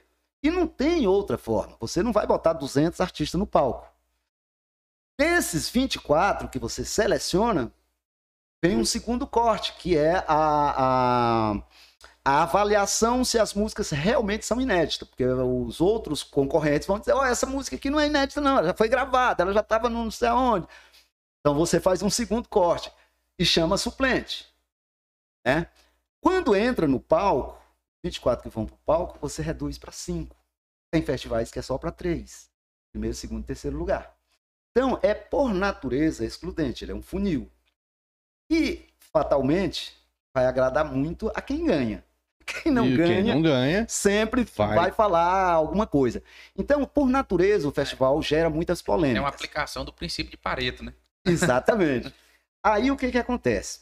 E 0.44 0.48
não 0.48 0.68
tem 0.68 1.08
outra 1.08 1.36
forma. 1.36 1.76
Você 1.80 2.04
não 2.04 2.12
vai 2.12 2.24
botar 2.24 2.52
200 2.52 3.00
artistas 3.00 3.36
no 3.36 3.48
palco. 3.48 3.92
Desses 5.18 5.68
24 5.68 6.48
que 6.48 6.58
você 6.60 6.84
seleciona, 6.84 7.72
vem 8.62 8.76
um 8.76 8.84
segundo 8.84 9.26
corte, 9.26 9.72
que 9.72 9.98
é 9.98 10.24
a, 10.28 11.54
a, 11.56 11.62
a 12.26 12.42
avaliação 12.42 13.24
se 13.24 13.38
as 13.38 13.54
músicas 13.54 13.90
realmente 13.90 14.44
são 14.44 14.60
inéditas. 14.60 15.06
Porque 15.06 15.24
os 15.24 15.80
outros 15.80 16.24
concorrentes 16.24 16.88
vão 16.88 16.98
dizer: 16.98 17.12
Ó, 17.12 17.24
essa 17.24 17.46
música 17.46 17.76
aqui 17.76 17.88
não 17.88 18.00
é 18.00 18.08
inédita, 18.08 18.40
não. 18.40 18.58
Ela 18.58 18.66
já 18.66 18.74
foi 18.74 18.88
gravada, 18.88 19.44
ela 19.44 19.52
já 19.52 19.60
estava 19.60 19.88
não 19.88 20.10
sei 20.10 20.26
aonde. 20.26 20.66
Então 21.38 21.54
você 21.54 21.78
faz 21.78 22.02
um 22.02 22.10
segundo 22.10 22.48
corte 22.48 22.90
e 23.38 23.44
chama 23.44 23.78
suplente. 23.78 24.52
Né? 25.44 25.68
Quando 26.20 26.56
entra 26.56 26.88
no 26.88 26.98
palco, 26.98 27.62
24 28.02 28.42
que 28.42 28.48
vão 28.52 28.66
para 28.66 28.74
o 28.74 28.78
palco, 28.78 29.18
você 29.20 29.40
reduz 29.40 29.78
para 29.78 29.92
5. 29.92 30.34
Tem 30.90 31.02
festivais 31.02 31.52
que 31.52 31.60
é 31.60 31.62
só 31.62 31.78
para 31.78 31.92
3. 31.92 32.50
Primeiro, 32.90 33.14
segundo 33.14 33.44
e 33.44 33.46
terceiro 33.46 33.76
lugar. 33.76 34.16
Então, 34.72 34.98
é 35.00 35.14
por 35.14 35.54
natureza 35.54 36.24
excludente, 36.24 36.84
ele 36.84 36.90
é 36.90 36.94
um 36.94 37.02
funil. 37.02 37.48
E, 38.50 38.84
fatalmente, 38.98 39.96
vai 40.34 40.46
agradar 40.46 40.84
muito 40.84 41.30
a 41.34 41.40
quem 41.40 41.64
ganha. 41.64 42.04
Quem 42.46 42.72
não 42.72 42.86
e 42.86 42.96
ganha, 42.96 43.22
quem 43.24 43.34
não 43.34 43.42
ganha, 43.42 43.86
sempre 43.88 44.44
Vai. 44.44 44.74
vai. 44.76 44.92
falar 44.92 45.50
alguma 45.50 45.86
coisa. 45.86 46.22
Então, 46.56 46.84
por 46.86 47.08
natureza, 47.08 47.68
o 47.68 47.72
festival 47.72 48.22
gera 48.22 48.48
muitas 48.48 48.80
É 48.80 48.84
polêmicas. 48.84 49.22
uma 49.22 49.28
aplicação 49.28 49.84
do 49.84 49.92
princípio 49.92 50.30
de 50.30 50.36
Pareto, 50.36 50.84
né? 50.84 50.94
Exatamente. 51.24 52.14
Aí 52.64 52.90
o 52.90 52.96
que, 52.96 53.10
que 53.10 53.18
acontece? 53.18 53.80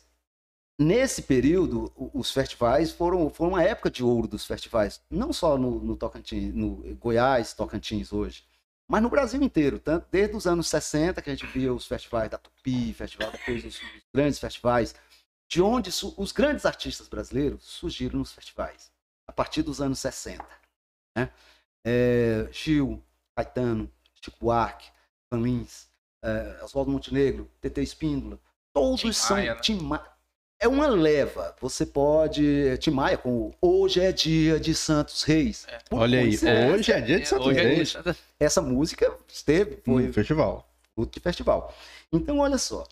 Nesse 0.78 1.22
período, 1.22 1.92
os 2.12 2.32
festivais 2.32 2.90
foram, 2.90 3.30
foram 3.30 3.52
uma 3.52 3.62
época 3.62 3.90
de 3.90 4.02
ouro 4.02 4.26
dos 4.26 4.44
festivais, 4.44 5.00
não 5.08 5.32
só 5.32 5.56
no, 5.56 5.78
no 5.78 5.96
Tocantins, 5.96 6.52
no 6.52 6.76
Goiás, 6.96 7.52
Tocantins 7.54 8.12
hoje, 8.12 8.44
mas 8.88 9.00
no 9.00 9.08
Brasil 9.08 9.40
inteiro, 9.40 9.78
tanto 9.78 10.06
desde 10.10 10.34
os 10.36 10.46
anos 10.46 10.68
60 10.68 11.22
que 11.22 11.30
a 11.30 11.34
gente 11.34 11.46
via 11.46 11.72
os 11.72 11.86
festivais 11.86 12.28
da 12.28 12.38
Tupi, 12.38 12.92
festival 12.92 13.30
depois 13.30 13.64
os 13.64 13.80
grandes 14.12 14.38
festivais, 14.40 14.94
de 15.48 15.62
onde 15.62 15.90
os 16.16 16.32
grandes 16.32 16.64
artistas 16.66 17.08
brasileiros 17.08 17.62
surgiram 17.64 18.18
nos 18.18 18.32
festivais, 18.32 18.90
a 19.26 19.32
partir 19.32 19.62
dos 19.62 19.80
anos 19.80 19.98
60. 19.98 20.44
Né? 21.16 21.30
É, 21.86 22.48
Gil, 22.50 23.02
Caetano, 23.36 23.90
Chico 24.22 24.36
Buarque, 24.40 24.88
Van 25.30 25.40
Lins, 25.40 25.88
é, 26.24 26.60
Oswaldo 26.62 26.90
Montenegro, 26.90 27.50
TT 27.60 27.82
Espíndola, 27.82 28.40
todos 28.72 29.00
Tim 29.00 29.12
são 29.12 29.36
Maia, 29.36 29.54
né? 29.54 29.60
Tim 29.60 29.80
Ma- 29.80 30.06
É 30.58 30.66
uma 30.66 30.86
leva. 30.86 31.54
Você 31.60 31.84
pode. 31.84 32.78
Tim 32.78 32.90
Maia 32.90 33.18
com 33.18 33.30
o 33.48 33.54
Hoje 33.60 34.00
é 34.00 34.10
dia 34.12 34.58
de 34.58 34.74
Santos 34.74 35.22
Reis. 35.24 35.66
É. 35.68 35.78
Olha 35.90 36.20
aí, 36.20 36.38
hoje 36.72 36.90
é 36.92 37.00
dia 37.00 37.20
de 37.20 37.26
Santos 37.26 37.46
Hoje 37.48 37.58
é 37.58 37.62
Reis. 37.62 37.94
Essa 38.40 38.62
música 38.62 39.14
esteve, 39.28 39.76
foi 39.84 40.04
no 40.06 40.12
festival. 40.12 40.66
fruto 40.94 41.12
de 41.12 41.20
festival. 41.20 41.74
Então, 42.10 42.38
olha 42.38 42.56
só. 42.56 42.86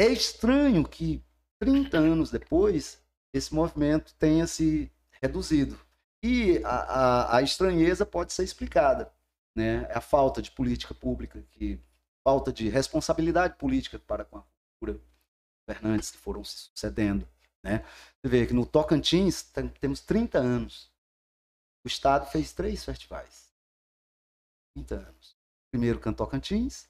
É 0.00 0.06
estranho 0.06 0.82
que 0.88 1.22
30 1.58 1.98
anos 1.98 2.30
depois 2.30 3.04
esse 3.34 3.54
movimento 3.54 4.14
tenha 4.14 4.46
se 4.46 4.90
reduzido. 5.20 5.78
E 6.24 6.56
a, 6.64 6.70
a, 6.70 7.36
a 7.36 7.42
estranheza 7.42 8.06
pode 8.06 8.32
ser 8.32 8.42
explicada. 8.42 9.12
Né? 9.54 9.86
A 9.92 10.00
falta 10.00 10.40
de 10.40 10.50
política 10.52 10.94
pública, 10.94 11.42
que, 11.50 11.78
falta 12.24 12.50
de 12.50 12.70
responsabilidade 12.70 13.58
política 13.58 13.98
para 13.98 14.24
com 14.24 14.38
a 14.38 14.44
cultura 14.80 14.98
governantes 15.68 16.10
que 16.10 16.16
foram 16.16 16.42
se 16.44 16.70
sucedendo. 16.74 17.28
Né? 17.62 17.84
Você 18.22 18.28
vê 18.30 18.46
que 18.46 18.54
no 18.54 18.64
Tocantins 18.64 19.42
tem- 19.42 19.68
temos 19.68 20.00
30 20.00 20.38
anos. 20.38 20.90
O 21.84 21.88
Estado 21.88 22.24
fez 22.30 22.54
três 22.54 22.82
festivais. 22.82 23.52
30 24.74 24.94
anos. 24.94 25.36
Primeiro 25.70 26.00
Canto 26.00 26.16
Tocantins, 26.16 26.88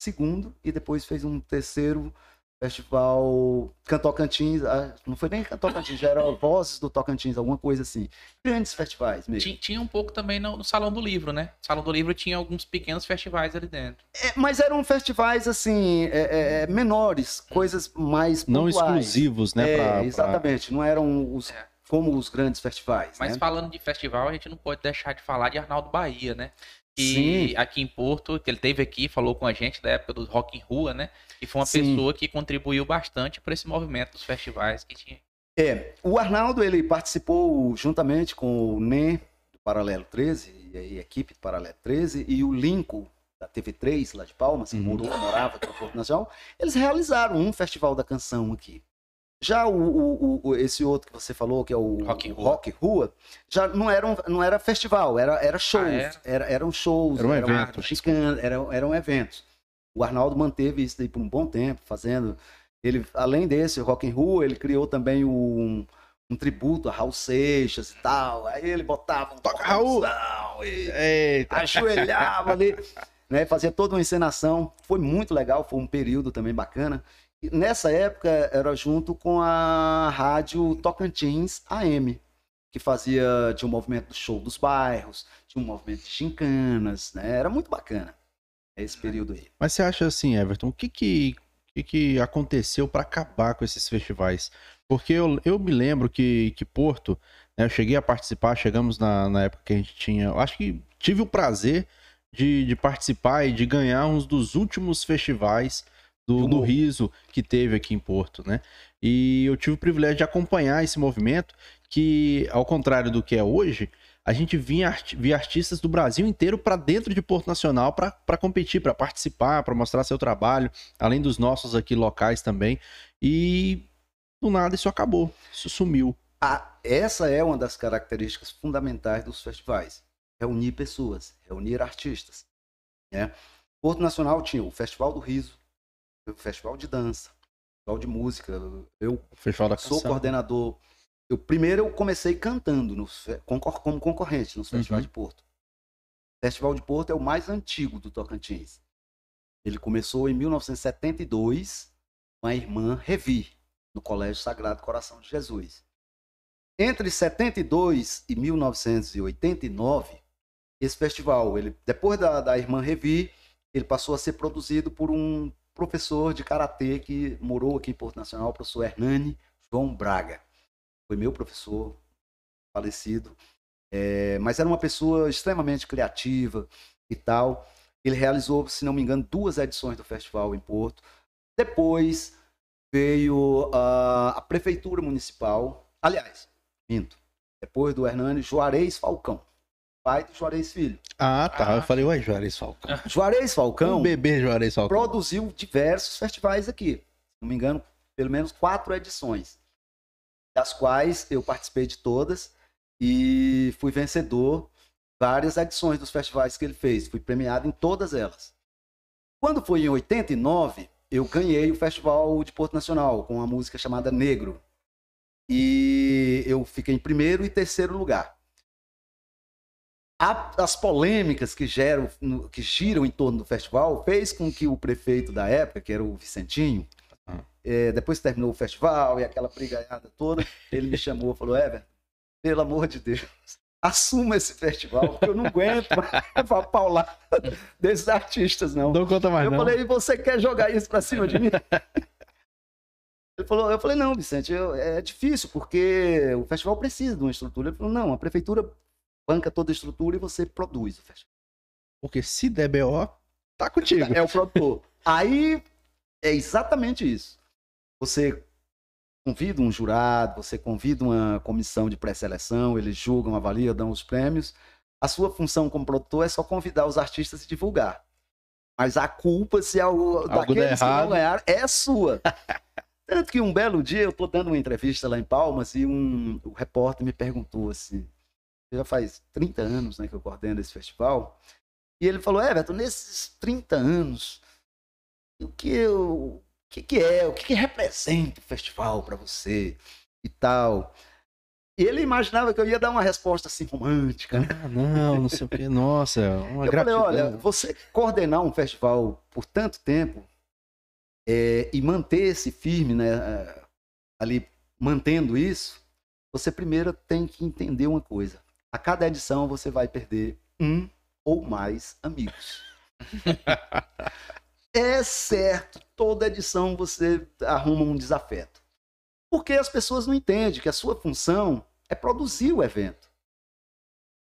segundo, 0.00 0.54
e 0.62 0.70
depois 0.70 1.04
fez 1.04 1.24
um 1.24 1.40
terceiro 1.40 2.14
festival 2.62 3.74
Canto 3.84 4.02
Tocantins. 4.02 4.62
ah, 4.64 4.94
Não 5.06 5.16
foi 5.16 5.28
nem 5.28 5.42
Canto 5.42 5.60
Tocantins, 5.60 5.98
já 5.98 6.08
era 6.10 6.22
Vozes 6.32 6.78
do 6.78 6.88
Tocantins, 6.88 7.36
alguma 7.36 7.58
coisa 7.58 7.82
assim. 7.82 8.08
Grandes 8.44 8.72
festivais 8.74 9.26
mesmo. 9.28 9.42
Tinha, 9.42 9.56
tinha 9.56 9.80
um 9.80 9.86
pouco 9.86 10.12
também 10.12 10.38
no, 10.40 10.56
no 10.56 10.64
Salão 10.64 10.92
do 10.92 11.00
Livro, 11.00 11.32
né? 11.32 11.50
O 11.62 11.66
Salão 11.66 11.82
do 11.82 11.92
Livro 11.92 12.14
tinha 12.14 12.36
alguns 12.36 12.64
pequenos 12.64 13.04
festivais 13.04 13.54
ali 13.56 13.66
dentro. 13.66 14.04
É, 14.22 14.32
mas 14.36 14.60
eram 14.60 14.82
festivais 14.84 15.46
assim, 15.48 16.04
é, 16.06 16.08
é, 16.18 16.62
é, 16.62 16.66
menores, 16.66 17.40
coisas 17.40 17.90
mais 17.94 18.46
Não 18.46 18.64
pontuais. 18.64 18.88
exclusivos, 19.06 19.54
né? 19.54 19.70
É, 19.70 19.76
pra- 19.76 19.92
pra- 19.92 20.04
exatamente, 20.04 20.72
não 20.72 20.82
eram 20.82 21.34
os, 21.34 21.50
É. 21.50 21.66
como 21.88 22.16
os 22.16 22.28
grandes 22.28 22.60
festivais. 22.60 23.16
Mas 23.18 23.32
né? 23.32 23.38
falando 23.38 23.70
de 23.70 23.78
festival, 23.78 24.28
a 24.28 24.32
gente 24.32 24.48
não 24.48 24.56
pode 24.56 24.80
deixar 24.82 25.12
de 25.14 25.22
falar 25.22 25.48
de 25.48 25.58
Arnaldo 25.58 25.90
Bahia, 25.90 26.34
né? 26.34 26.52
Sim. 26.98 27.14
Que 27.48 27.56
aqui 27.56 27.80
em 27.80 27.86
Porto, 27.86 28.38
que 28.38 28.50
ele 28.50 28.58
teve 28.58 28.82
aqui, 28.82 29.08
falou 29.08 29.34
com 29.34 29.46
a 29.46 29.52
gente 29.52 29.80
da 29.80 29.90
época 29.90 30.12
do 30.12 30.24
Rock 30.26 30.58
em 30.58 30.60
Rua, 30.60 30.92
né? 30.92 31.08
E 31.42 31.46
foi 31.46 31.58
uma 31.60 31.66
Sim. 31.66 31.96
pessoa 31.96 32.14
que 32.14 32.28
contribuiu 32.28 32.84
bastante 32.84 33.40
para 33.40 33.52
esse 33.52 33.66
movimento 33.66 34.12
dos 34.12 34.22
festivais 34.22 34.84
que 34.84 34.94
tinha. 34.94 35.18
É, 35.58 35.92
o 36.02 36.16
Arnaldo 36.16 36.62
ele 36.62 36.82
participou 36.84 37.76
juntamente 37.76 38.34
com 38.34 38.76
o 38.76 38.80
NEM 38.80 39.16
do 39.52 39.58
Paralelo 39.64 40.04
13 40.08 40.70
e 40.72 40.98
a 40.98 41.00
equipe 41.02 41.34
do 41.34 41.40
Paralelo 41.40 41.74
13 41.82 42.24
e 42.28 42.44
o 42.44 42.52
Lincoln 42.52 43.06
da 43.40 43.48
TV3 43.48 44.16
lá 44.16 44.24
de 44.24 44.32
Palmas, 44.34 44.70
que 44.70 44.76
Uhum. 44.76 44.82
morou, 44.84 45.18
morava 45.18 45.56
aqui 45.56 45.66
no 45.66 45.74
Porto 45.74 45.96
Nacional, 45.96 46.30
eles 46.60 46.74
realizaram 46.74 47.34
um 47.36 47.52
festival 47.52 47.94
da 47.96 48.04
canção 48.04 48.52
aqui. 48.52 48.80
Já 49.42 49.66
o, 49.66 49.74
o- 49.76 50.40
o- 50.44 50.54
esse 50.56 50.84
outro 50.84 51.08
que 51.10 51.20
você 51.20 51.34
falou, 51.34 51.64
que 51.64 51.72
é 51.72 51.76
o 51.76 52.04
Rock 52.04 52.30
Rua. 52.30 52.44
Rock 52.50 52.70
Rua, 52.70 53.12
já 53.50 53.66
não 53.66 53.90
era, 53.90 54.06
um- 54.06 54.16
não 54.28 54.40
era 54.40 54.60
festival, 54.60 55.18
era, 55.18 55.34
era 55.44 55.58
shows. 55.58 55.84
Ah, 55.84 55.90
era? 55.90 56.20
era? 56.24 56.44
eram 56.46 56.70
shows, 56.70 57.18
Era 57.18 57.28
um 57.28 57.34
eram, 57.34 57.48
evento. 57.50 57.82
gigan- 57.82 58.38
eram, 58.40 58.72
eram 58.72 58.94
eventos. 58.94 59.42
O 59.94 60.02
Arnaldo 60.02 60.36
manteve 60.36 60.82
isso 60.82 60.98
daí 60.98 61.08
por 61.08 61.20
um 61.20 61.28
bom 61.28 61.46
tempo, 61.46 61.80
fazendo. 61.84 62.36
Ele, 62.82 63.06
além 63.14 63.46
desse 63.46 63.80
Rock 63.80 64.06
em 64.06 64.10
Rua, 64.10 64.44
ele 64.44 64.56
criou 64.56 64.86
também 64.86 65.24
um, 65.24 65.86
um 66.30 66.36
tributo 66.36 66.88
a 66.88 66.92
Raul 66.92 67.12
Seixas 67.12 67.90
e 67.90 67.96
tal. 68.02 68.46
Aí 68.46 68.68
ele 68.68 68.82
botava 68.82 69.34
um 69.34 69.38
Toca, 69.38 69.62
Raul! 69.62 70.02
e 70.64 71.46
ajoelhava 71.50 72.52
ali, 72.52 72.74
né? 73.28 73.44
Fazia 73.44 73.70
toda 73.70 73.94
uma 73.94 74.00
encenação. 74.00 74.72
Foi 74.82 74.98
muito 74.98 75.34
legal, 75.34 75.62
foi 75.62 75.78
um 75.78 75.86
período 75.86 76.32
também 76.32 76.54
bacana. 76.54 77.04
E 77.42 77.50
nessa 77.50 77.90
época 77.90 78.28
era 78.52 78.74
junto 78.74 79.14
com 79.14 79.40
a 79.40 80.08
rádio 80.10 80.76
Tocantins 80.76 81.62
AM, 81.68 82.20
que 82.70 82.78
fazia, 82.78 83.52
tinha 83.56 83.68
um 83.68 83.70
movimento 83.70 84.08
do 84.08 84.14
show 84.14 84.38
dos 84.40 84.56
bairros, 84.56 85.26
tinha 85.48 85.62
um 85.62 85.66
movimento 85.66 86.04
de 86.04 86.10
gincanas, 86.10 87.12
né? 87.14 87.30
Era 87.30 87.50
muito 87.50 87.68
bacana 87.68 88.14
esse 88.76 88.96
período 88.96 89.32
aí. 89.32 89.48
Mas 89.58 89.72
você 89.72 89.82
acha 89.82 90.06
assim, 90.06 90.36
Everton, 90.36 90.68
o 90.68 90.72
que 90.72 90.88
que, 90.88 91.36
que, 91.74 91.82
que 91.82 92.20
aconteceu 92.20 92.88
para 92.88 93.02
acabar 93.02 93.54
com 93.54 93.64
esses 93.64 93.88
festivais? 93.88 94.50
Porque 94.88 95.12
eu, 95.12 95.40
eu 95.44 95.58
me 95.58 95.72
lembro 95.72 96.08
que, 96.08 96.52
que 96.56 96.64
Porto, 96.64 97.18
né, 97.56 97.64
eu 97.64 97.70
cheguei 97.70 97.96
a 97.96 98.02
participar, 98.02 98.56
chegamos 98.56 98.98
na, 98.98 99.28
na 99.28 99.44
época 99.44 99.62
que 99.64 99.72
a 99.72 99.76
gente 99.76 99.94
tinha. 99.94 100.24
eu 100.26 100.40
Acho 100.40 100.56
que 100.56 100.80
tive 100.98 101.22
o 101.22 101.26
prazer 101.26 101.86
de, 102.34 102.64
de 102.64 102.76
participar 102.76 103.44
e 103.46 103.52
de 103.52 103.66
ganhar 103.66 104.06
uns 104.06 104.26
dos 104.26 104.54
últimos 104.54 105.04
festivais 105.04 105.84
do, 106.26 106.46
Do. 106.46 106.60
Riso 106.60 107.10
que 107.32 107.42
teve 107.42 107.74
aqui 107.74 107.94
em 107.94 107.98
Porto, 107.98 108.46
né? 108.46 108.60
E 109.02 109.44
eu 109.44 109.56
tive 109.56 109.74
o 109.74 109.78
privilégio 109.78 110.18
de 110.18 110.24
acompanhar 110.24 110.82
esse 110.84 110.98
movimento 110.98 111.54
que, 111.88 112.48
ao 112.52 112.64
contrário 112.64 113.10
do 113.10 113.22
que 113.22 113.36
é 113.36 113.42
hoje, 113.42 113.90
a 114.24 114.32
gente 114.32 114.56
vinha 114.56 114.88
arti- 114.88 115.16
via 115.16 115.34
artistas 115.36 115.80
do 115.80 115.88
Brasil 115.88 116.26
inteiro 116.26 116.56
para 116.56 116.76
dentro 116.76 117.12
de 117.12 117.20
Porto 117.20 117.46
Nacional 117.48 117.92
para 117.92 118.36
competir, 118.38 118.80
para 118.80 118.94
participar, 118.94 119.62
para 119.62 119.74
mostrar 119.74 120.04
seu 120.04 120.16
trabalho, 120.18 120.70
além 120.98 121.20
dos 121.20 121.38
nossos 121.38 121.74
aqui 121.74 121.94
locais 121.94 122.40
também. 122.40 122.78
E 123.20 123.84
do 124.40 124.50
nada 124.50 124.74
isso 124.74 124.88
acabou, 124.88 125.32
isso 125.52 125.68
sumiu. 125.68 126.16
Ah, 126.40 126.76
essa 126.82 127.28
é 127.28 127.42
uma 127.42 127.56
das 127.56 127.76
características 127.76 128.50
fundamentais 128.50 129.24
dos 129.24 129.42
festivais. 129.42 130.02
Reunir 130.40 130.72
pessoas, 130.72 131.34
reunir 131.48 131.80
artistas. 131.80 132.44
Né? 133.12 133.32
Porto 133.80 134.00
Nacional 134.00 134.42
tinha 134.42 134.62
o 134.62 134.70
Festival 134.70 135.12
do 135.12 135.20
Riso, 135.20 135.56
o 136.28 136.34
Festival 136.34 136.76
de 136.76 136.86
Dança, 136.88 137.30
o 137.30 137.90
Festival 137.92 137.98
de 137.98 138.06
Música. 138.06 138.52
Eu 139.00 139.20
Festival 139.34 139.68
da 139.68 139.76
sou 139.76 139.98
Canção. 139.98 140.10
coordenador. 140.10 140.76
Eu, 141.32 141.38
primeiro 141.38 141.86
eu 141.86 141.90
comecei 141.90 142.34
cantando 142.36 142.94
nos 142.94 143.26
como 143.46 143.58
concorrente 143.98 144.58
nos 144.58 144.68
festivais 144.68 145.02
Uhum. 145.02 145.08
de 145.08 145.12
Porto. 145.14 145.40
O 145.40 146.44
Festival 146.44 146.74
de 146.74 146.82
Porto 146.82 147.08
é 147.08 147.14
o 147.14 147.20
mais 147.20 147.48
antigo 147.48 147.98
do 147.98 148.10
Tocantins. 148.10 148.82
Ele 149.64 149.78
começou 149.78 150.28
em 150.28 150.34
1972 150.34 151.90
com 152.38 152.48
a 152.48 152.54
irmã 152.54 153.00
Revi, 153.02 153.48
no 153.94 154.02
Colégio 154.02 154.42
Sagrado 154.42 154.82
Coração 154.82 155.22
de 155.22 155.30
Jesus. 155.30 155.82
Entre 156.78 157.10
72 157.10 158.26
e 158.28 158.36
1989, 158.36 160.20
esse 160.82 160.98
festival, 160.98 161.56
ele, 161.56 161.74
depois 161.86 162.20
da, 162.20 162.42
da 162.42 162.58
irmã 162.58 162.82
Revi, 162.82 163.32
ele 163.72 163.84
passou 163.84 164.14
a 164.14 164.18
ser 164.18 164.34
produzido 164.34 164.90
por 164.90 165.10
um 165.10 165.50
professor 165.72 166.34
de 166.34 166.44
karatê 166.44 166.98
que 166.98 167.38
morou 167.40 167.78
aqui 167.78 167.90
em 167.90 167.94
Porto 167.94 168.16
Nacional, 168.16 168.50
o 168.50 168.52
professor 168.52 168.84
Hernani 168.84 169.38
João 169.70 169.94
Braga. 169.94 170.42
Foi 171.12 171.16
meu 171.18 171.30
professor, 171.30 171.94
falecido, 172.74 173.36
é, 173.92 174.38
mas 174.38 174.58
era 174.58 174.66
uma 174.66 174.78
pessoa 174.78 175.28
extremamente 175.28 175.86
criativa 175.86 176.66
e 177.10 177.14
tal. 177.14 177.70
Ele 178.02 178.16
realizou, 178.16 178.66
se 178.66 178.82
não 178.82 178.94
me 178.94 179.02
engano, 179.02 179.22
duas 179.30 179.58
edições 179.58 179.98
do 179.98 180.02
festival 180.02 180.54
em 180.54 180.58
Porto. 180.58 181.02
Depois 181.54 182.34
veio 182.90 183.70
ah, 183.74 184.32
a 184.38 184.40
prefeitura 184.40 185.02
municipal, 185.02 185.86
aliás, 186.00 186.48
minto, 186.90 187.18
depois 187.60 187.94
do 187.94 188.06
Hernani, 188.06 188.40
Juarez 188.40 188.96
Falcão, 188.96 189.38
pai 190.02 190.24
do 190.24 190.32
Juarez 190.32 190.72
Filho. 190.72 190.98
Ah, 191.18 191.50
tá. 191.50 191.74
Ah. 191.74 191.76
Eu 191.76 191.82
falei, 191.82 192.06
ué, 192.06 192.22
Juarez 192.22 192.56
Falcão. 192.56 192.98
Juarez 193.04 193.52
Falcão 193.52 193.98
Um 193.98 194.02
bebê 194.02 194.40
Juarez 194.40 194.74
Falcão. 194.74 194.96
produziu 194.96 195.52
diversos 195.54 196.16
festivais 196.16 196.70
aqui. 196.70 196.94
Se 196.94 197.42
não 197.42 197.50
me 197.50 197.54
engano, 197.54 197.82
pelo 198.16 198.30
menos 198.30 198.50
quatro 198.50 198.94
edições, 198.94 199.60
das 200.54 200.72
quais 200.72 201.26
eu 201.30 201.42
participei 201.42 201.86
de 201.86 201.98
todas 201.98 202.54
e 203.00 203.74
fui 203.78 203.90
vencedor 203.90 204.70
várias 205.20 205.56
edições 205.56 205.98
dos 205.98 206.10
festivais 206.10 206.56
que 206.56 206.64
ele 206.64 206.74
fez. 206.74 207.08
Fui 207.08 207.20
premiado 207.20 207.66
em 207.66 207.70
todas 207.70 208.12
elas. 208.12 208.54
Quando 209.40 209.64
foi 209.64 209.82
em 209.82 209.88
89, 209.88 210.88
eu 211.10 211.24
ganhei 211.24 211.70
o 211.70 211.76
Festival 211.76 212.42
de 212.44 212.52
Porto 212.52 212.74
Nacional 212.74 213.24
com 213.24 213.36
uma 213.36 213.46
música 213.46 213.76
chamada 213.76 214.10
Negro. 214.10 214.62
E 215.48 216.44
eu 216.46 216.64
fiquei 216.64 216.94
em 216.94 216.98
primeiro 216.98 217.44
e 217.44 217.50
terceiro 217.50 217.96
lugar. 217.96 218.38
As 220.18 220.76
polêmicas 220.76 221.52
que 221.54 221.66
geram, 221.66 222.08
que 222.52 222.62
giram 222.62 223.04
em 223.04 223.10
torno 223.10 223.38
do 223.38 223.44
festival, 223.44 224.04
fez 224.04 224.32
com 224.32 224.52
que 224.52 224.68
o 224.68 224.76
prefeito 224.76 225.32
da 225.32 225.48
época, 225.48 225.80
que 225.80 225.92
era 225.92 226.04
o 226.04 226.16
Vicentinho, 226.16 226.86
Eh, 227.64 227.92
depois 227.92 228.18
que 228.18 228.24
terminou 228.24 228.50
o 228.50 228.54
festival 228.54 229.20
e 229.20 229.24
aquela 229.24 229.48
brigaiada 229.48 230.10
toda, 230.16 230.44
ele 230.70 230.88
me 230.88 230.98
chamou 230.98 231.32
e 231.32 231.36
falou: 231.36 231.56
Ever, 231.56 231.84
pelo 232.42 232.60
amor 232.60 232.88
de 232.88 232.98
Deus, 232.98 233.24
assuma 233.80 234.36
esse 234.36 234.54
festival, 234.54 235.08
porque 235.10 235.28
eu 235.28 235.34
não 235.34 235.46
aguento 235.46 235.86
a 236.34 236.42
paulada 236.64 237.16
desses 237.78 238.08
artistas, 238.08 238.74
não. 238.74 238.92
Não 238.92 239.06
conta 239.06 239.30
mais, 239.30 239.44
Eu 239.44 239.50
não. 239.52 239.58
falei, 239.58 239.80
e 239.80 239.84
você 239.84 240.16
quer 240.18 240.40
jogar 240.40 240.70
isso 240.74 240.88
pra 240.88 241.00
cima 241.00 241.26
de 241.28 241.38
mim? 241.38 241.50
Ele 243.38 243.48
falou, 243.48 243.70
eu 243.70 243.78
falei, 243.80 243.96
não, 243.96 244.14
Vicente, 244.14 244.52
eu- 244.52 244.74
é 244.74 245.00
difícil, 245.00 245.48
porque 245.48 246.34
o 246.36 246.44
festival 246.44 246.76
precisa 246.76 247.16
de 247.16 247.22
uma 247.22 247.30
estrutura. 247.30 247.70
Ele 247.70 247.76
falou, 247.76 247.92
não, 247.92 248.12
a 248.12 248.18
prefeitura 248.18 248.68
banca 249.28 249.50
toda 249.50 249.70
a 249.70 249.74
estrutura 249.74 250.16
e 250.16 250.18
você 250.18 250.44
produz 250.44 250.98
o 250.98 251.02
festival. 251.02 251.32
Porque 252.02 252.22
se 252.22 252.50
der 252.50 252.68
BO, 252.68 253.08
tá 253.56 253.70
contigo. 253.70 254.12
É 254.14 254.20
o 254.22 254.28
produtor. 254.28 254.82
Aí 255.04 255.62
é 256.22 256.30
exatamente 256.30 257.10
isso. 257.10 257.38
Você 258.00 258.44
convida 259.26 259.60
um 259.60 259.70
jurado, 259.70 260.42
você 260.42 260.58
convida 260.58 261.04
uma 261.04 261.40
comissão 261.40 261.88
de 261.88 261.96
pré-seleção, 261.96 262.78
eles 262.78 262.96
julgam, 262.96 263.34
avaliam, 263.34 263.74
dão 263.74 263.90
os 263.90 264.02
prêmios. 264.02 264.54
A 265.00 265.08
sua 265.08 265.30
função 265.30 265.68
como 265.68 265.86
produtor 265.86 266.24
é 266.24 266.28
só 266.28 266.42
convidar 266.42 266.86
os 266.86 266.98
artistas 266.98 267.44
e 267.44 267.48
divulgar. 267.48 268.04
Mas 268.78 268.96
a 268.96 269.06
culpa, 269.06 269.60
se 269.62 269.80
algo, 269.80 270.26
der 270.26 270.34
daqueles 270.36 270.78
que 270.78 270.84
não 270.84 271.08
ganharam, 271.08 271.42
é 271.46 271.66
sua. 271.66 272.20
Tanto 273.06 273.30
que 273.30 273.40
um 273.40 273.52
belo 273.52 273.82
dia 273.82 274.02
eu 274.02 274.10
estou 274.10 274.26
dando 274.26 274.46
uma 274.46 274.56
entrevista 274.56 275.08
lá 275.08 275.18
em 275.18 275.24
Palmas 275.24 275.74
e 275.74 275.84
um, 275.84 276.40
o 276.44 276.52
repórter 276.52 277.04
me 277.04 277.12
perguntou 277.12 277.68
assim, 277.68 278.08
já 278.72 278.84
faz 278.84 279.22
30 279.32 279.60
anos 279.60 279.98
né, 279.98 280.08
que 280.08 280.14
eu 280.14 280.20
coordeno 280.20 280.60
esse 280.60 280.72
festival, 280.72 281.38
e 282.00 282.06
ele 282.06 282.20
falou, 282.20 282.42
Everton, 282.42 282.72
nesses 282.72 283.36
30 283.38 283.76
anos, 283.76 284.40
o 285.42 285.48
que, 285.48 285.86
o 285.86 286.40
que, 286.70 286.82
que 286.82 286.98
é, 286.98 287.26
o 287.26 287.32
que, 287.32 287.44
que 287.44 287.54
representa 287.54 288.40
o 288.40 288.44
festival 288.44 289.02
para 289.02 289.16
você 289.16 289.76
e 290.24 290.28
tal? 290.28 290.94
E 291.78 291.84
ele 291.84 292.02
imaginava 292.02 292.52
que 292.52 292.60
eu 292.60 292.68
ia 292.68 292.78
dar 292.78 292.90
uma 292.90 293.02
resposta 293.02 293.48
assim 293.48 293.64
romântica, 293.64 294.40
né? 294.40 294.46
Ah, 294.62 294.68
não, 294.68 295.22
não 295.22 295.28
sei 295.28 295.46
o 295.46 295.48
que. 295.48 295.68
Nossa, 295.68 296.20
uma 296.20 296.66
Eu 296.66 296.70
falei, 296.72 296.94
gratidão. 296.94 297.02
olha, 297.02 297.30
você 297.36 297.74
coordenar 297.92 298.42
um 298.42 298.52
festival 298.52 299.24
por 299.30 299.44
tanto 299.46 299.80
tempo 299.80 300.22
é, 301.26 301.70
e 301.72 301.80
manter-se 301.80 302.50
firme, 302.50 302.94
né, 302.94 303.14
é, 303.14 303.62
ali 304.20 304.46
mantendo 304.78 305.36
isso, 305.36 305.80
você 306.32 306.50
primeiro 306.50 306.92
tem 306.92 307.26
que 307.26 307.44
entender 307.44 307.86
uma 307.86 308.00
coisa. 308.00 308.42
A 308.70 308.78
cada 308.78 309.06
edição 309.06 309.48
você 309.48 309.70
vai 309.70 309.88
perder 309.88 310.38
um 310.60 310.88
ou 311.24 311.42
mais 311.42 311.96
amigos. 312.02 312.62
é 314.74 315.02
certo, 315.02 315.80
toda 315.94 316.26
edição 316.26 316.76
você 316.76 317.26
arruma 317.42 317.82
um 317.82 317.96
desafeto. 317.96 318.62
Porque 319.30 319.54
as 319.54 319.68
pessoas 319.68 320.06
não 320.06 320.14
entendem 320.14 320.60
que 320.60 320.68
a 320.68 320.72
sua 320.72 320.94
função 320.94 321.64
é 321.88 321.94
produzir 321.94 322.52
o 322.52 322.62
evento. 322.62 323.10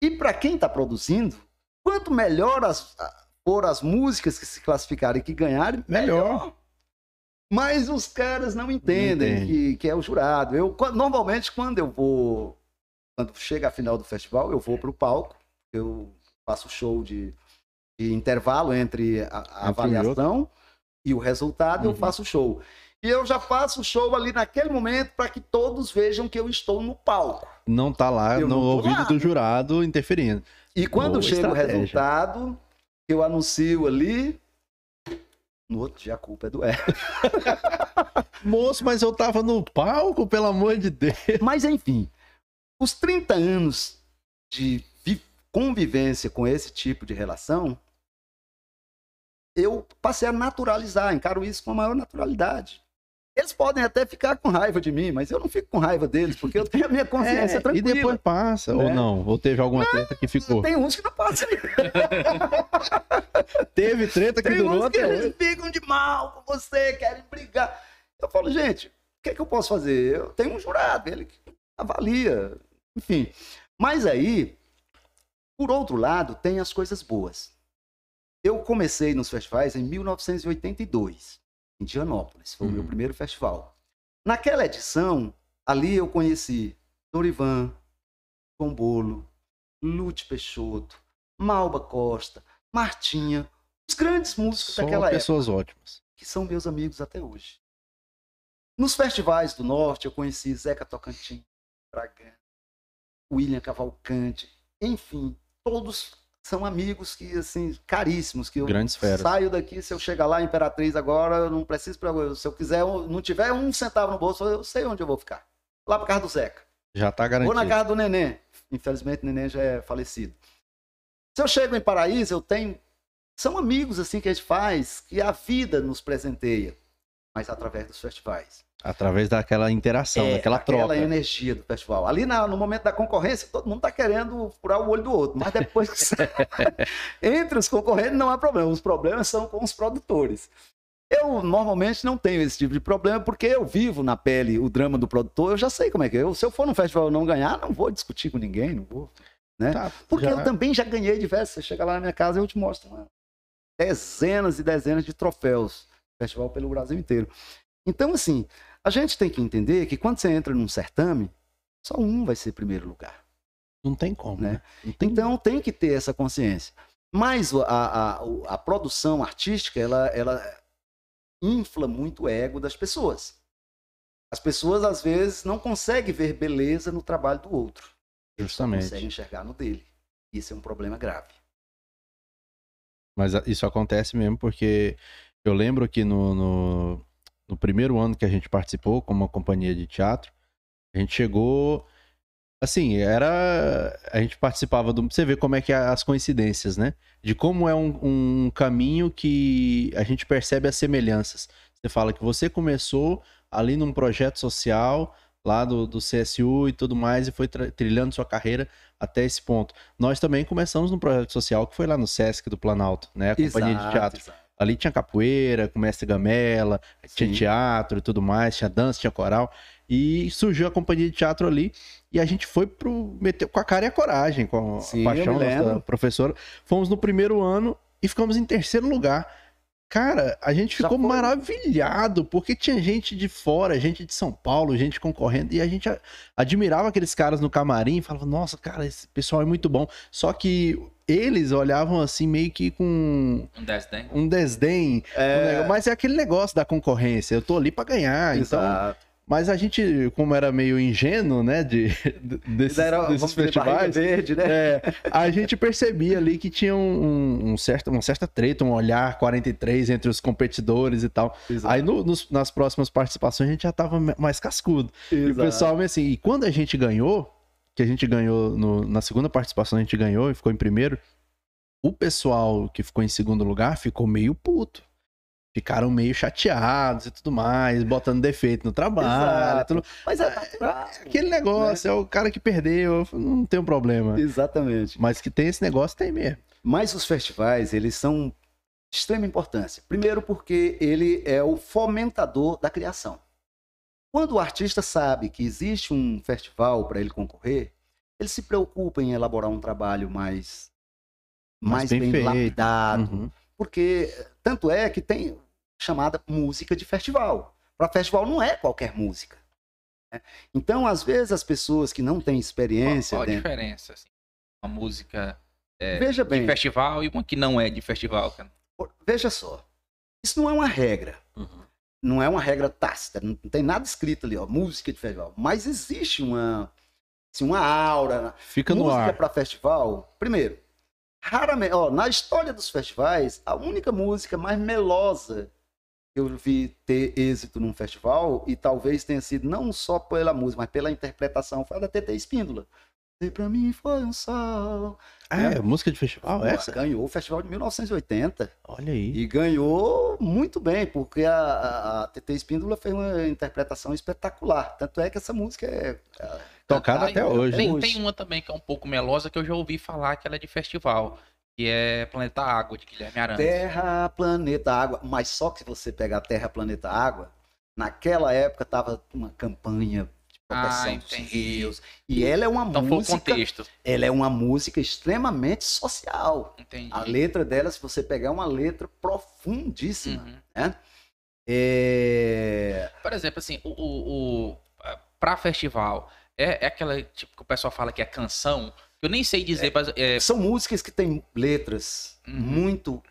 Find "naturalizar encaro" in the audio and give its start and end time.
50.33-51.45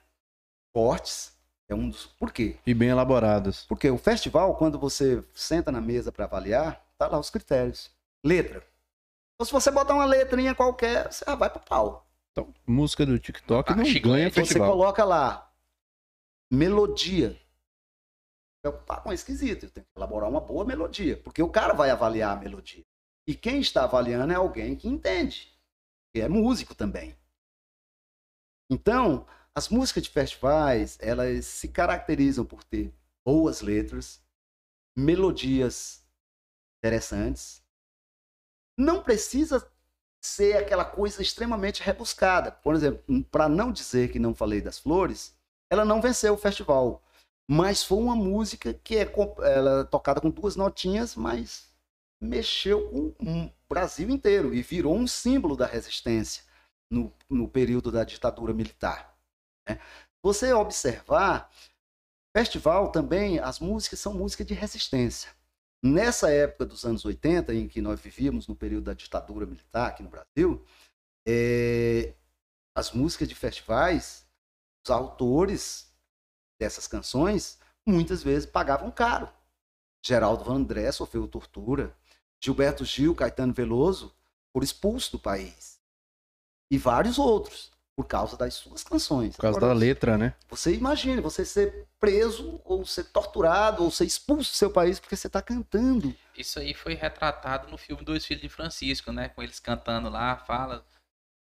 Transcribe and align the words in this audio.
fortes. 0.76 1.34
É 1.70 1.74
um 1.76 1.90
dos. 1.90 2.06
Por 2.06 2.32
quê? 2.32 2.58
E 2.66 2.74
bem 2.74 2.90
elaboradas. 2.90 3.66
Porque 3.66 3.90
o 3.90 3.98
festival, 3.98 4.56
quando 4.56 4.78
você 4.78 5.24
senta 5.34 5.72
na 5.72 5.82
mesa 5.82 6.12
para 6.12 6.26
avaliar, 6.26 6.86
tá 6.98 7.08
lá 7.08 7.18
os 7.20 7.30
critérios. 7.30 7.90
Letra. 8.24 8.64
Então, 9.36 9.46
se 9.46 9.52
você 9.52 9.72
botar 9.72 9.94
uma 9.96 10.06
letrinha 10.06 10.54
qualquer, 10.54 11.12
você 11.12 11.26
já 11.26 11.36
vai 11.36 11.50
pro 11.50 11.60
pau. 11.60 12.08
Então, 12.32 12.54
música 12.68 13.06
do 13.06 13.18
TikTok 13.18 13.72
Ah, 13.72 13.76
não 13.76 13.84
ganha 14.02 14.30
Você 14.30 14.42
festival. 14.42 14.70
coloca 14.70 15.04
lá 15.04 15.52
melodia. 16.52 17.40
Tá 18.86 18.98
com 18.98 19.14
esquisito. 19.14 19.64
Eu 19.66 19.70
tenho 19.70 19.86
que 19.86 19.92
elaborar 19.98 20.30
uma 20.30 20.42
boa 20.42 20.66
melodia. 20.66 21.18
Porque 21.18 21.42
o 21.42 21.50
cara 21.50 21.74
vai 21.74 21.90
avaliar 21.90 22.36
a 22.36 22.40
melodia. 22.40 22.84
E 23.28 23.34
quem 23.36 23.60
está 23.60 23.84
avaliando 23.84 24.34
é 24.34 24.36
alguém 24.36 24.76
que 24.76 24.88
entende. 24.88 25.55
É 26.22 26.30
músico 26.30 26.74
também. 26.74 27.18
Então, 28.70 29.28
as 29.54 29.70
músicas 29.70 30.04
de 30.04 30.10
festivais, 30.10 30.98
elas 31.02 31.46
se 31.46 31.68
caracterizam 31.68 32.46
por 32.46 32.64
ter 32.64 32.94
boas 33.26 33.62
letras, 33.62 34.22
melodias 34.98 36.06
interessantes. 36.80 37.64
Não 38.78 39.04
precisa 39.04 39.70
ser 40.24 40.58
aquela 40.58 40.86
coisa 40.86 41.22
extremamente 41.22 41.84
rebuscada. 41.84 42.52
Por 42.52 42.76
exemplo, 42.76 43.24
para 43.26 43.48
não 43.48 43.72
dizer 43.72 44.12
que 44.12 44.20
não 44.20 44.34
falei 44.34 44.62
das 44.62 44.80
flores, 44.80 45.38
ela 45.70 45.86
não 45.86 46.02
venceu 46.02 46.34
o 46.34 46.38
festival, 46.38 47.04
mas 47.50 47.84
foi 47.84 48.00
uma 48.00 48.16
música 48.16 48.74
que 48.74 48.98
é 48.98 49.12
ela 49.44 49.82
é 49.82 49.84
tocada 49.84 50.20
com 50.20 50.30
duas 50.30 50.56
notinhas, 50.56 51.16
mas 51.16 51.72
mexeu 52.26 52.90
o 52.94 53.52
Brasil 53.70 54.10
inteiro 54.10 54.54
e 54.54 54.62
virou 54.62 54.96
um 54.96 55.08
símbolo 55.08 55.56
da 55.56 55.66
resistência 55.66 56.44
no, 56.90 57.14
no 57.30 57.48
período 57.48 57.92
da 57.92 58.04
ditadura 58.04 58.54
militar. 58.54 59.18
né? 59.68 59.80
Você 60.24 60.54
observar, 60.54 61.52
festival 62.36 62.92
também, 62.92 63.40
as 63.40 63.60
músicas 63.60 64.00
são 64.00 64.14
músicas 64.14 64.48
de 64.48 64.54
resistência. 64.54 65.32
Nessa 65.84 66.32
época 66.32 66.66
dos 66.66 66.84
anos 66.84 67.06
80, 67.06 67.54
em 67.54 67.68
que 67.68 67.82
nós 67.82 68.00
vivíamos 68.00 68.48
no 68.48 68.56
período 68.56 68.86
da 68.86 68.94
ditadura 68.94 69.46
militar 69.46 69.90
aqui 69.90 70.02
no 70.02 70.10
Brasil, 70.10 70.66
é, 71.28 72.14
as 72.76 72.92
músicas 72.92 73.28
de 73.28 73.36
festivais, 73.36 74.28
os 74.84 74.92
autores 74.92 75.94
dessas 76.60 76.88
canções, 76.88 77.60
muitas 77.86 78.24
vezes 78.24 78.50
pagavam 78.50 78.90
caro. 78.90 79.30
Geraldo 80.04 80.44
Vandré 80.44 80.92
sofreu 80.92 81.28
tortura, 81.28 81.96
Gilberto 82.46 82.86
Gil, 82.86 83.16
Caetano 83.16 83.54
Veloso 83.54 84.14
foram 84.54 84.64
expulsos 84.64 85.10
do 85.12 85.20
país. 85.20 85.80
E 86.72 86.78
vários 86.78 87.18
outros, 87.20 87.72
por 87.96 88.06
causa 88.06 88.38
das 88.38 88.54
suas 88.54 88.84
canções. 88.84 89.36
Por 89.36 89.42
causa 89.44 89.58
Agora, 89.58 89.74
da 89.74 89.80
letra, 89.80 90.18
né? 90.18 90.34
você 90.50 90.74
imagina, 90.74 91.22
você 91.22 91.44
ser 91.46 91.88
preso, 92.00 92.60
ou 92.64 92.86
ser 92.86 93.06
torturado, 93.06 93.84
ou 93.84 93.92
ser 93.92 94.06
expulso 94.06 94.52
do 94.52 94.56
seu 94.56 94.70
país 94.70 95.00
porque 95.00 95.16
você 95.16 95.28
está 95.28 95.42
cantando. 95.42 96.14
Isso 96.38 96.60
aí 96.60 96.74
foi 96.74 96.94
retratado 96.94 97.70
no 97.70 97.78
filme 97.78 98.04
Dois 98.04 98.26
Filhos 98.26 98.42
de 98.42 98.50
Francisco, 98.50 99.12
né? 99.12 99.30
Com 99.30 99.42
eles 99.42 99.60
cantando 99.60 100.10
lá, 100.10 100.38
fala 100.38 100.86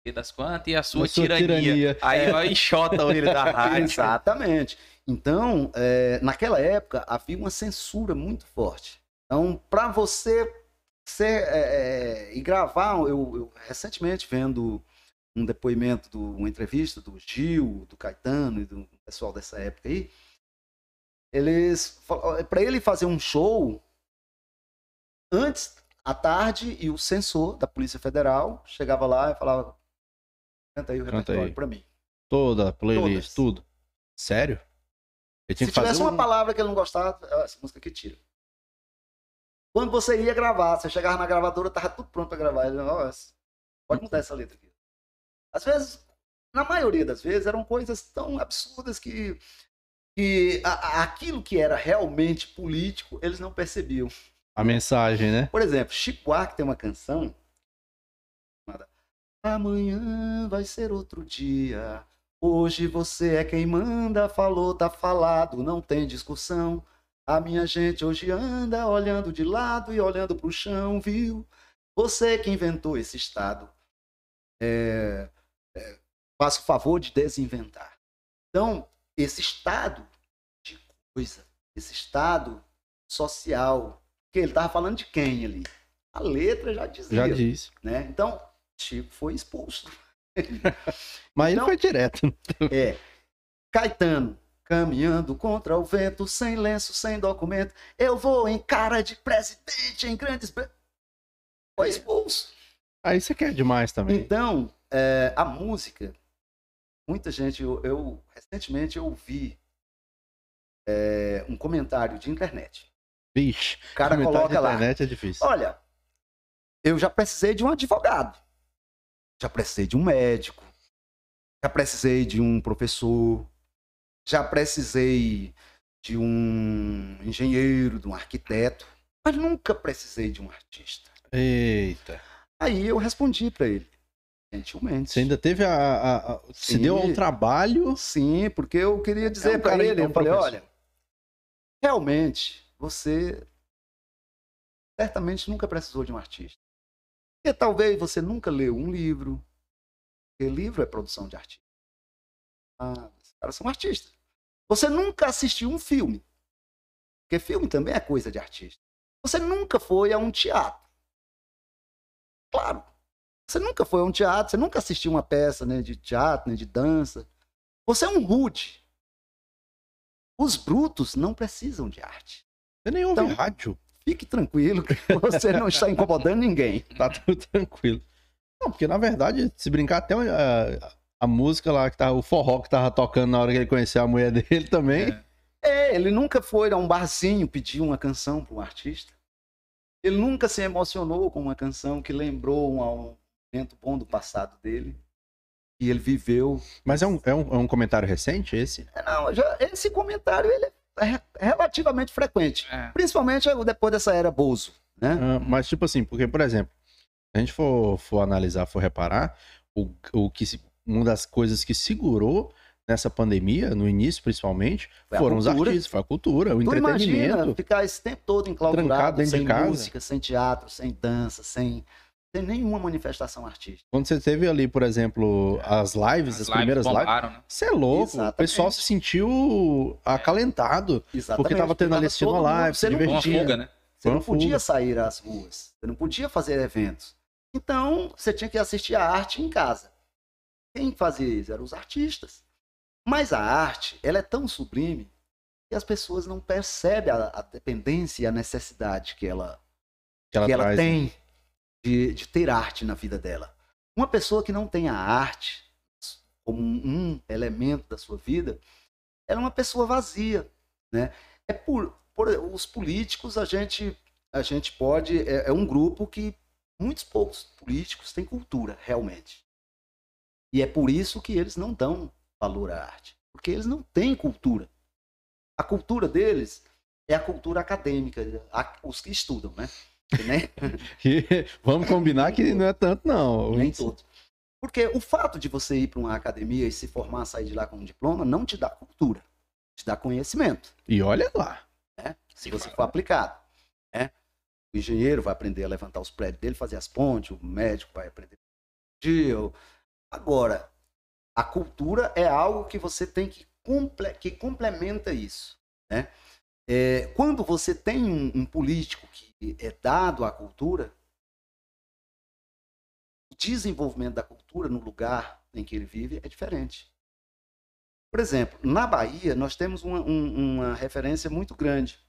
e 0.05 0.11
das 0.11 0.31
quantas 0.31 0.67
e 0.67 0.75
a 0.75 0.83
sua, 0.83 1.05
A 1.05 1.07
sua 1.07 1.23
tirania. 1.23 1.47
tirania. 1.47 1.97
Aí 2.01 2.31
vai 2.31 2.47
enxota 2.49 3.01
ele 3.05 3.21
da 3.21 3.43
rádio. 3.51 3.85
Exatamente. 3.85 4.77
Então, 5.07 5.71
é, 5.73 6.19
naquela 6.21 6.59
época, 6.59 7.03
havia 7.07 7.37
uma 7.37 7.49
censura 7.49 8.13
muito 8.13 8.45
forte. 8.45 9.01
Então, 9.25 9.59
para 9.69 9.87
você 9.87 10.45
ser, 11.05 11.43
é, 11.47 12.29
é, 12.29 12.35
e 12.35 12.41
gravar, 12.41 12.97
eu, 12.99 13.35
eu 13.35 13.53
recentemente 13.67 14.27
vendo 14.27 14.83
um 15.35 15.45
depoimento, 15.45 16.09
do, 16.09 16.21
uma 16.21 16.49
entrevista 16.49 17.01
do 17.01 17.17
Gil, 17.19 17.85
do 17.89 17.97
Caetano 17.97 18.61
e 18.61 18.65
do 18.65 18.87
pessoal 19.03 19.33
dessa 19.33 19.59
época 19.59 19.89
aí, 19.89 20.09
eles, 21.33 22.01
para 22.49 22.61
ele 22.61 22.79
fazer 22.79 23.05
um 23.05 23.19
show, 23.19 23.83
antes, 25.31 25.75
à 26.03 26.13
tarde, 26.13 26.77
e 26.79 26.89
o 26.89 26.97
censor 26.97 27.57
da 27.57 27.67
Polícia 27.67 27.99
Federal 27.99 28.63
chegava 28.65 29.05
lá 29.05 29.31
e 29.31 29.35
falava, 29.35 29.77
canta 30.75 30.93
aí 30.93 31.01
o 31.01 31.05
Canta 31.05 31.17
repertório 31.17 31.53
para 31.53 31.67
mim. 31.67 31.85
Toda, 32.29 32.71
playlist, 32.71 33.33
Todas. 33.35 33.61
tudo. 33.61 33.67
Sério? 34.17 34.59
Se 35.51 35.65
que 35.65 35.71
tivesse 35.71 36.01
uma 36.01 36.11
um- 36.11 36.17
palavra 36.17 36.53
que 36.53 36.61
ele 36.61 36.69
não 36.69 36.75
gostava, 36.75 37.19
ah, 37.21 37.43
essa 37.43 37.59
música 37.61 37.79
aqui 37.79 37.91
tira. 37.91 38.17
Quando 39.75 39.91
você 39.91 40.23
ia 40.23 40.33
gravar, 40.33 40.77
você 40.77 40.89
chegava 40.89 41.17
na 41.17 41.25
gravadora, 41.27 41.69
tava 41.69 41.89
tudo 41.89 42.07
pronto 42.07 42.29
para 42.29 42.37
gravar. 42.37 42.67
Ele, 42.67 42.79
essa- 43.09 43.33
pode 43.85 44.01
mudar 44.01 44.19
essa 44.19 44.33
letra 44.33 44.55
aqui. 44.55 44.71
Às 45.53 45.65
vezes, 45.65 46.07
na 46.53 46.63
maioria 46.63 47.03
das 47.03 47.21
vezes, 47.21 47.45
eram 47.45 47.61
coisas 47.61 48.01
tão 48.01 48.39
absurdas 48.39 48.99
que, 48.99 49.37
que 50.17 50.61
a- 50.63 50.99
a- 50.99 51.03
aquilo 51.03 51.43
que 51.43 51.59
era 51.59 51.75
realmente 51.75 52.47
político, 52.47 53.19
eles 53.21 53.37
não 53.37 53.51
percebiam. 53.51 54.07
a 54.57 54.63
mensagem, 54.63 55.29
né? 55.29 55.47
Por 55.47 55.61
exemplo, 55.61 55.93
Chico 55.93 56.23
Buarque 56.23 56.55
tem 56.55 56.63
uma 56.63 56.77
canção 56.77 57.35
chamada 58.65 58.87
Amanhã 59.43 60.47
vai 60.47 60.63
ser 60.63 60.93
outro 60.93 61.21
dia. 61.25 62.01
Hoje 62.39 62.87
você 62.87 63.35
é 63.35 63.43
quem 63.43 63.65
manda, 63.65 64.29
falou, 64.29 64.73
tá 64.73 64.89
falado, 64.89 65.61
não 65.61 65.81
tem 65.81 66.07
discussão. 66.07 66.81
A 67.27 67.41
minha 67.41 67.65
gente 67.65 68.05
hoje 68.05 68.29
anda 68.29 68.87
olhando 68.87 69.33
de 69.33 69.43
lado 69.43 69.93
e 69.93 69.99
olhando 69.99 70.35
pro 70.35 70.51
chão, 70.51 71.01
viu? 71.01 71.47
Você 71.97 72.37
que 72.37 72.51
inventou 72.51 72.97
esse 72.97 73.17
estado. 73.17 73.69
É, 74.61 75.29
é, 75.75 75.99
faça 76.39 76.61
o 76.61 76.65
favor 76.65 76.99
de 76.99 77.11
desinventar. 77.11 77.97
Então, 78.49 78.87
esse 79.17 79.41
estado 79.41 80.07
de 80.63 80.79
coisa, 81.15 81.45
esse 81.75 81.93
estado 81.93 82.63
social, 83.09 84.01
que 84.31 84.39
ele 84.39 84.49
estava 84.49 84.69
falando 84.71 84.97
de 84.97 85.05
quem 85.05 85.45
ali? 85.45 85.63
A 86.13 86.21
letra 86.21 86.73
já 86.73 86.85
dizia, 86.87 87.27
Já 87.27 87.33
disse. 87.35 87.71
né? 87.83 88.01
Então, 88.09 88.41
Chico 88.79 89.11
foi 89.13 89.33
expulso. 89.33 89.89
Mas 91.35 91.51
ele 91.51 91.59
Não. 91.59 91.65
foi 91.65 91.75
direto. 91.77 92.21
É. 92.71 92.97
Caetano, 93.73 94.39
caminhando 94.65 95.35
contra 95.35 95.77
o 95.77 95.85
vento, 95.85 96.27
sem 96.27 96.55
lenço, 96.55 96.93
sem 96.93 97.19
documento, 97.19 97.73
eu 97.97 98.17
vou 98.17 98.47
em 98.47 98.57
cara 98.57 99.01
de 99.01 99.15
presidente, 99.15 100.07
em 100.07 100.17
grandes... 100.17 100.51
Foi 101.79 101.89
expulso. 101.89 102.53
Aí 103.05 103.21
você 103.21 103.35
quer 103.35 103.53
demais 103.53 103.91
também. 103.91 104.17
Então, 104.19 104.73
é, 104.91 105.33
a 105.35 105.45
música, 105.45 106.13
muita 107.07 107.29
gente, 107.31 107.61
eu, 107.61 107.83
eu- 107.83 108.23
recentemente 108.33 108.97
eu 108.97 109.05
ouvi 109.05 109.59
é, 110.87 111.45
um 111.47 111.55
comentário 111.57 112.17
de 112.17 112.31
internet. 112.31 112.91
Vixe, 113.35 113.77
O 113.91 113.95
cara 113.95 114.15
coloca 114.17 114.59
lá, 114.59 114.73
internet 114.75 115.03
é 115.03 115.05
difícil. 115.05 115.45
olha, 115.45 115.77
eu 116.83 116.97
já 116.97 117.09
precisei 117.09 117.53
de 117.53 117.63
um 117.65 117.69
advogado, 117.69 118.41
já 119.41 119.49
precisei 119.49 119.85
de 119.85 119.97
um 119.97 120.03
médico, 120.03 120.63
já 121.63 121.69
precisei 121.69 122.25
de 122.25 122.39
um 122.39 122.61
professor, 122.61 123.45
já 124.27 124.43
precisei 124.43 125.53
de 126.03 126.17
um 126.17 127.17
engenheiro, 127.23 127.99
de 127.99 128.07
um 128.07 128.13
arquiteto, 128.13 128.85
mas 129.25 129.35
nunca 129.35 129.73
precisei 129.73 130.31
de 130.31 130.41
um 130.41 130.49
artista. 130.49 131.11
Eita. 131.31 132.21
Aí 132.59 132.87
eu 132.87 132.97
respondi 132.97 133.51
para 133.51 133.67
ele, 133.67 133.89
gentilmente. 134.53 135.11
Você 135.11 135.19
ainda 135.19 135.37
teve 135.37 135.63
a. 135.63 135.73
a- 135.75 136.33
a- 136.35 136.41
se 136.53 136.73
Sim. 136.73 136.81
deu 136.81 136.97
ao 136.97 137.13
trabalho. 137.13 137.95
Sim, 137.97 138.49
porque 138.49 138.77
eu 138.77 139.01
queria 139.01 139.27
É 139.27 139.29
dizer 139.29 139.57
um 139.57 139.61
para 139.61 139.83
ele, 139.83 140.01
é 140.01 140.03
um 140.03 140.07
eu 140.09 140.13
falei, 140.13 140.31
olha, 140.31 140.63
realmente 141.83 142.65
você 142.77 143.47
certamente 144.99 145.49
nunca 145.49 145.67
precisou 145.67 146.03
de 146.05 146.13
um 146.13 146.17
artista. 146.17 146.59
Porque 147.43 147.57
talvez 147.57 147.99
você 147.99 148.21
nunca 148.21 148.49
leu 148.49 148.75
um 148.75 148.91
livro, 148.91 149.43
porque 150.31 150.49
livro 150.49 150.81
é 150.81 150.85
produção 150.85 151.27
de 151.27 151.35
artista. 151.35 151.63
Ah, 152.79 153.09
os 153.21 153.33
caras 153.39 153.55
são 153.55 153.67
artistas. 153.67 154.14
Você 154.69 154.89
nunca 154.89 155.27
assistiu 155.27 155.69
um 155.69 155.77
filme, 155.79 156.25
porque 157.23 157.39
filme 157.39 157.67
também 157.67 157.93
é 157.93 157.99
coisa 157.99 158.31
de 158.31 158.39
artista. 158.39 158.81
Você 159.23 159.39
nunca 159.39 159.79
foi 159.79 160.11
a 160.13 160.17
um 160.17 160.31
teatro. 160.31 160.87
Claro. 162.51 162.83
Você 163.49 163.59
nunca 163.59 163.85
foi 163.85 164.01
a 164.01 164.03
um 164.03 164.11
teatro, 164.11 164.51
você 164.51 164.57
nunca 164.57 164.79
assistiu 164.79 165.11
uma 165.11 165.21
peça 165.23 165.65
né, 165.65 165.81
de 165.81 165.95
teatro, 165.95 166.49
nem 166.49 166.57
de 166.57 166.65
dança. 166.65 167.27
Você 167.87 168.05
é 168.05 168.09
um 168.09 168.23
rude. 168.23 168.83
Os 170.39 170.55
brutos 170.55 171.15
não 171.15 171.33
precisam 171.33 171.87
de 171.89 172.01
arte. 172.01 172.45
Você 172.83 172.91
nem 172.91 173.05
ouve 173.05 173.21
Então- 173.21 173.35
rádio. 173.35 173.77
Fique 174.07 174.23
tranquilo 174.23 174.83
que 174.83 174.93
você 175.19 175.51
não 175.51 175.67
está 175.67 175.89
incomodando 175.89 176.37
ninguém. 176.39 176.81
Tá 176.95 177.09
tudo 177.09 177.35
tranquilo. 177.47 178.03
Não, 178.61 178.69
porque 178.69 178.87
na 178.87 178.97
verdade, 178.99 179.51
se 179.57 179.67
brincar 179.69 179.97
até 179.97 180.13
a, 180.13 180.95
a 181.19 181.27
música 181.27 181.71
lá, 181.71 181.89
que 181.89 181.97
tá, 181.97 182.11
o 182.11 182.21
forró 182.21 182.59
que 182.59 182.69
tava 182.69 182.91
tocando 182.91 183.31
na 183.31 183.39
hora 183.39 183.51
que 183.51 183.57
ele 183.57 183.65
conheceu 183.65 184.03
a 184.03 184.07
mulher 184.07 184.31
dele 184.31 184.67
também. 184.67 185.11
É. 185.11 185.25
É, 185.67 185.95
ele 185.95 186.11
nunca 186.11 186.41
foi 186.43 186.71
a 186.71 186.77
um 186.77 186.87
barzinho 186.87 187.47
pedir 187.47 187.81
uma 187.81 187.97
canção 187.97 188.43
para 188.45 188.55
um 188.55 188.59
artista. 188.61 189.13
Ele 190.03 190.17
nunca 190.17 190.47
se 190.47 190.61
emocionou 190.61 191.31
com 191.31 191.41
uma 191.41 191.55
canção 191.55 192.01
que 192.01 192.13
lembrou 192.13 192.71
um, 192.71 192.81
um 192.83 193.15
momento 193.53 193.75
bom 193.81 193.97
do 193.97 194.05
passado 194.05 194.55
dele. 194.61 194.95
E 195.81 195.89
ele 195.89 195.97
viveu. 195.99 196.61
Mas 196.83 197.01
é 197.01 197.07
um, 197.07 197.19
é, 197.25 197.33
um, 197.33 197.53
é 197.55 197.57
um 197.57 197.67
comentário 197.67 198.07
recente 198.07 198.55
esse? 198.55 198.87
É, 198.93 199.01
Não, 199.03 199.33
já- 199.33 199.57
esse 199.59 199.89
comentário 199.89 200.51
ele 200.51 200.71
é 200.99 201.05
re- 201.05 201.21
relativamente 201.39 202.13
frequente. 202.13 202.67
É. 202.71 202.91
Principalmente 202.91 203.49
depois 203.65 203.91
dessa 203.91 204.13
era 204.13 204.29
Bozo. 204.29 204.71
Né? 205.01 205.17
Ah, 205.19 205.39
mas, 205.39 205.67
tipo 205.67 205.83
assim, 205.85 206.03
porque, 206.03 206.27
por 206.27 206.41
exemplo, 206.41 206.71
se 206.93 207.07
a 207.35 207.39
gente 207.39 207.51
for, 207.51 207.97
for 207.97 208.21
analisar, 208.21 208.67
for 208.67 208.79
reparar, 208.79 209.35
o, 209.75 209.89
o 210.13 210.29
que 210.29 210.45
se- 210.45 210.61
uma 210.85 211.03
das 211.03 211.25
coisas 211.25 211.63
que 211.63 211.73
segurou 211.73 212.53
nessa 212.87 213.09
pandemia, 213.09 213.73
no 213.73 213.89
início 213.89 214.21
principalmente, 214.21 214.89
Foi 215.09 215.17
a 215.17 215.21
foram 215.21 215.37
os 215.37 215.47
artistas, 215.47 215.87
foi 215.87 215.99
a 215.99 216.03
cultura, 216.03 216.55
o 216.55 216.63
Tu 216.63 216.75
imagina 216.75 217.17
entretenimento. 217.17 217.55
ficar 217.55 217.83
esse 217.83 218.01
tempo 218.01 218.21
todo 218.25 218.49
enclausurado, 218.49 219.17
dentro 219.17 219.31
de 219.31 219.37
sem 219.39 219.45
casa. 219.47 219.65
música, 219.69 219.99
sem 219.99 220.19
teatro, 220.19 220.69
sem 220.69 220.95
dança, 221.01 221.41
sem, 221.41 221.83
sem 222.35 222.43
nenhuma 222.45 222.77
manifestação 222.77 223.43
artística. 223.43 223.85
Quando 223.91 224.05
você 224.07 224.19
teve 224.19 224.47
ali, 224.47 224.67
por 224.67 224.83
exemplo, 224.83 225.59
as 225.63 225.95
lives, 225.95 226.35
as, 226.35 226.41
As 226.41 226.49
primeiras 226.51 226.85
lives, 226.85 226.99
bombaram, 226.99 227.29
né? 227.31 227.39
você 227.47 227.65
é 227.65 227.71
louco, 227.71 228.03
o 228.03 228.05
Exatamente. 228.05 228.35
pessoal 228.35 228.71
se 228.71 228.81
sentiu 228.83 229.97
acalentado. 230.05 231.03
Exatamente. 231.11 231.55
tava 231.55 231.73
tendo 231.73 231.95
ali 231.95 232.05
assistindo 232.05 232.31
mundo- 232.33 232.43
live, 232.43 232.77
você 232.77 232.87
se 232.87 232.93
divertindo. 232.95 233.39
fuga, 233.39 233.57
né? 233.57 233.69
Você 233.97 234.11
não 234.11 234.21
podia 234.21 234.59
sair 234.59 234.99
às 234.99 235.17
ruas, 235.17 235.73
você 235.79 235.87
não 235.87 235.95
podia 235.95 236.29
fazer 236.29 236.59
eventos. 236.59 237.15
Então, 237.55 238.13
você 238.15 238.31
tinha 238.31 238.47
que 238.47 238.59
assistir 238.59 238.93
a 238.93 239.09
arte 239.09 239.41
em 239.41 239.49
casa. 239.49 239.89
Quem 240.75 240.91
fazia 240.91 241.25
isso? 241.27 241.53
Eram 241.53 241.63
os 241.63 241.73
artistas. 241.73 242.43
Mas 243.07 243.31
a 243.31 243.39
arte, 243.39 243.97
ela 244.03 244.19
é 244.19 244.21
tão 244.21 244.45
sublime 244.45 245.09
que 245.69 245.75
as 245.75 245.85
pessoas 245.85 246.27
não 246.27 246.39
percebem 246.39 247.13
a, 247.13 247.27
a 247.27 247.41
dependência 247.41 248.23
e 248.23 248.25
a 248.25 248.31
necessidade 248.31 249.15
que 249.15 249.25
ela, 249.25 249.57
Que 250.29 250.37
ela, 250.37 250.45
que 250.45 250.51
ela 250.51 250.65
né? 250.71 250.75
tem 250.75 251.13
de, 251.83 252.13
de 252.13 252.27
ter 252.27 252.49
arte 252.49 252.83
na 252.83 252.93
vida 252.93 253.17
dela. 253.17 253.55
Uma 253.95 254.05
pessoa 254.05 254.43
que 254.43 254.51
não 254.51 254.67
tem 254.67 254.89
a 254.89 254.95
arte 254.95 255.63
como 256.43 256.61
um 256.61 257.21
elemento 257.29 257.87
da 257.87 257.97
sua 257.97 258.17
vida, 258.17 258.59
ela 259.27 259.39
é 259.39 259.43
uma 259.43 259.51
pessoa 259.51 259.85
vazia, 259.85 260.51
né? 260.91 261.13
É 261.47 261.53
por, 261.53 261.97
por 262.13 262.27
os 262.27 262.65
políticos 262.65 263.37
a 263.37 263.45
gente 263.45 263.97
a 264.31 264.41
gente 264.41 264.73
pode 264.73 265.17
é, 265.27 265.47
é 265.47 265.51
um 265.51 265.65
grupo 265.65 266.05
que 266.05 266.35
muitos 266.77 267.05
poucos 267.05 267.43
políticos 267.57 268.11
têm 268.11 268.25
cultura 268.25 268.77
realmente. 268.81 269.44
E 270.55 270.61
é 270.61 270.65
por 270.65 270.89
isso 270.89 271.21
que 271.21 271.33
eles 271.37 271.57
não 271.57 271.73
dão 271.73 272.09
valor 272.39 272.71
à 272.71 272.81
arte, 272.85 273.17
porque 273.33 273.51
eles 273.51 273.65
não 273.65 273.83
têm 273.93 274.15
cultura. 274.15 274.69
A 275.59 275.63
cultura 275.65 276.07
deles 276.07 276.63
é 277.09 277.13
a 277.13 277.19
cultura 277.19 277.59
acadêmica, 277.59 278.21
a- 278.53 278.77
os 278.81 279.01
que 279.01 279.11
estudam, 279.11 279.51
né? 279.57 279.69
E 281.03 281.45
vamos 281.61 281.89
combinar 281.89 282.31
que 282.31 282.53
não 282.53 282.63
é 282.65 282.71
tanto, 282.71 283.05
não. 283.05 283.51
Nem 283.51 283.69
todos. 283.69 284.05
Porque 284.61 284.87
o 284.87 285.01
fato 285.01 285.37
de 285.37 285.49
você 285.49 285.77
ir 285.77 285.87
para 285.87 285.99
uma 285.99 286.15
academia 286.15 286.65
e 286.65 286.71
se 286.71 286.87
formar, 286.87 287.25
sair 287.25 287.47
de 287.47 287.53
lá 287.53 287.67
com 287.67 287.75
um 287.75 287.83
diploma, 287.83 288.23
não 288.23 288.45
te 288.45 288.55
dá 288.55 288.69
cultura, 288.69 289.21
te 289.75 289.85
dá 289.85 289.97
conhecimento, 289.97 290.73
E 290.87 291.01
olha 291.01 291.29
lá. 291.35 291.67
né? 291.97 292.15
Se 292.33 292.49
você 292.49 292.69
for 292.69 292.83
aplicado, 292.83 293.37
né? 293.93 294.09
O 294.73 294.77
engenheiro 294.77 295.21
vai 295.21 295.33
aprender 295.33 295.65
a 295.65 295.67
levantar 295.67 295.99
os 295.99 296.09
prédios 296.09 296.39
dele, 296.39 296.55
fazer 296.55 296.77
as 296.77 296.87
pontes, 296.87 297.31
o 297.31 297.45
médico 297.45 297.91
vai 297.93 298.07
aprender 298.07 298.37
o- 299.35 299.53
Agora, 300.15 300.71
a 301.35 301.43
cultura 301.43 302.13
é 302.15 302.25
algo 302.25 302.65
que 302.69 302.79
você 302.79 303.05
tem 303.05 303.29
que, 303.29 303.45
comple... 303.63 304.13
que 304.15 304.31
complementa 304.31 305.13
isso, 305.13 305.59
né? 305.91 306.07
É, 306.67 307.07
quando 307.15 307.43
você 307.43 307.75
tem 307.75 308.05
um, 308.05 308.31
um 308.33 308.45
político 308.45 309.07
que 309.07 309.57
é 309.59 309.71
dado 309.71 310.23
à 310.25 310.31
cultura, 310.31 310.93
o 313.29 313.35
desenvolvimento 313.35 314.15
da 314.15 314.23
cultura 314.23 314.69
no 314.69 314.79
lugar 314.79 315.43
em 315.53 315.63
que 315.63 315.75
ele 315.75 315.85
vive 315.85 316.21
é 316.23 316.29
diferente. 316.29 316.91
Por 318.11 318.19
exemplo, 318.21 318.57
na 318.63 318.87
Bahia, 318.87 319.35
nós 319.35 319.55
temos 319.55 319.83
uma, 319.83 319.99
um- 320.01 320.55
uma 320.55 320.73
referência 320.73 321.29
muito 321.29 321.53
grande. 321.53 321.99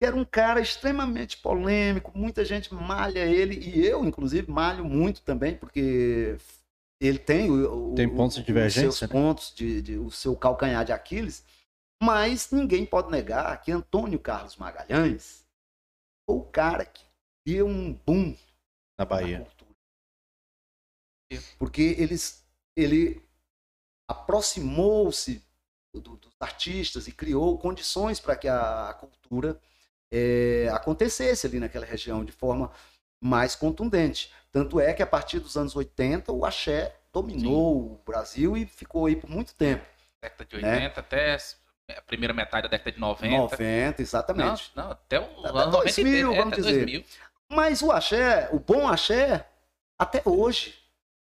Era 0.00 0.14
um 0.14 0.24
cara 0.24 0.60
extremamente 0.60 1.38
polêmico, 1.38 2.12
muita 2.16 2.44
gente 2.44 2.72
malha 2.72 3.26
ele, 3.26 3.58
e 3.58 3.84
eu, 3.84 4.04
inclusive, 4.04 4.50
malho 4.50 4.84
muito 4.84 5.22
também, 5.22 5.56
porque 5.56 6.36
ele 7.00 7.18
tem, 7.18 7.50
o, 7.50 7.94
Tem 7.94 8.08
pontos 8.08 8.36
de 8.36 8.42
o- 8.42 8.44
divergência, 8.46 8.88
os 8.88 8.96
seus 8.98 9.10
né? 9.10 9.12
pontos, 9.12 9.54
de, 9.54 9.80
de- 9.82 9.98
o 9.98 10.10
seu 10.10 10.36
calcanhar 10.36 10.84
de 10.84 10.92
Aquiles, 10.92 11.44
mas 12.02 12.50
ninguém 12.50 12.84
pode 12.86 13.10
negar 13.10 13.60
que 13.60 13.70
Antônio 13.72 14.18
Carlos 14.18 14.56
Magalhães 14.56 15.44
foi 16.28 16.36
o 16.36 16.44
cara 16.44 16.84
que 16.84 17.04
deu 17.46 17.66
um 17.66 17.92
boom 17.92 18.30
Na 18.98 19.04
na 19.04 19.06
Bahia. 19.06 19.40
cultura. 19.40 19.68
Porque 21.58 21.94
eles, 21.98 22.44
ele 22.76 23.22
aproximou-se 24.08 25.42
do- 25.94 26.16
dos 26.16 26.32
artistas 26.40 27.06
e 27.06 27.12
criou 27.12 27.58
condições 27.58 28.20
para 28.20 28.36
que 28.36 28.48
a, 28.48 28.94
cultura 28.94 29.60
eh, 30.12 30.68
acontecesse 30.72 31.46
ali 31.46 31.58
naquela 31.60 31.84
região 31.84 32.24
de 32.24 32.32
forma 32.32 32.72
mais 33.20 33.54
contundente. 33.54 34.32
Tanto 34.50 34.80
é 34.80 34.92
que 34.92 35.02
a 35.02 35.06
partir 35.06 35.40
dos 35.40 35.56
anos 35.56 35.74
80 35.76 36.32
o 36.32 36.44
axé 36.44 36.96
dominou 37.12 37.92
o 37.92 38.02
Brasil 38.04 38.56
e 38.56 38.66
ficou 38.66 39.06
aí 39.06 39.16
por 39.16 39.28
muito 39.28 39.54
tempo. 39.54 39.84
Década 40.22 40.44
de 40.44 40.62
Né? 40.62 40.74
80 40.74 41.00
até 41.00 41.36
a 41.96 42.02
primeira 42.02 42.34
metade 42.34 42.64
da 42.64 42.68
década 42.68 42.92
de 42.92 43.00
90. 43.00 43.36
90, 43.36 44.02
exatamente. 44.02 44.72
Não, 44.74 44.84
não, 44.84 44.90
até 44.92 45.18
o 45.20 45.22
Até 45.22 45.48
ano 45.48 45.70
90 45.70 45.70
2000, 45.70 46.06
inteiro, 46.08 46.32
é, 46.32 46.36
vamos 46.36 46.52
até 46.52 46.62
dizer. 46.62 46.84
2000. 46.84 47.04
Mas 47.50 47.82
o 47.82 47.90
axé, 47.90 48.48
o 48.52 48.58
bom 48.58 48.86
axé, 48.86 49.48
até 49.98 50.22
hoje, 50.24 50.78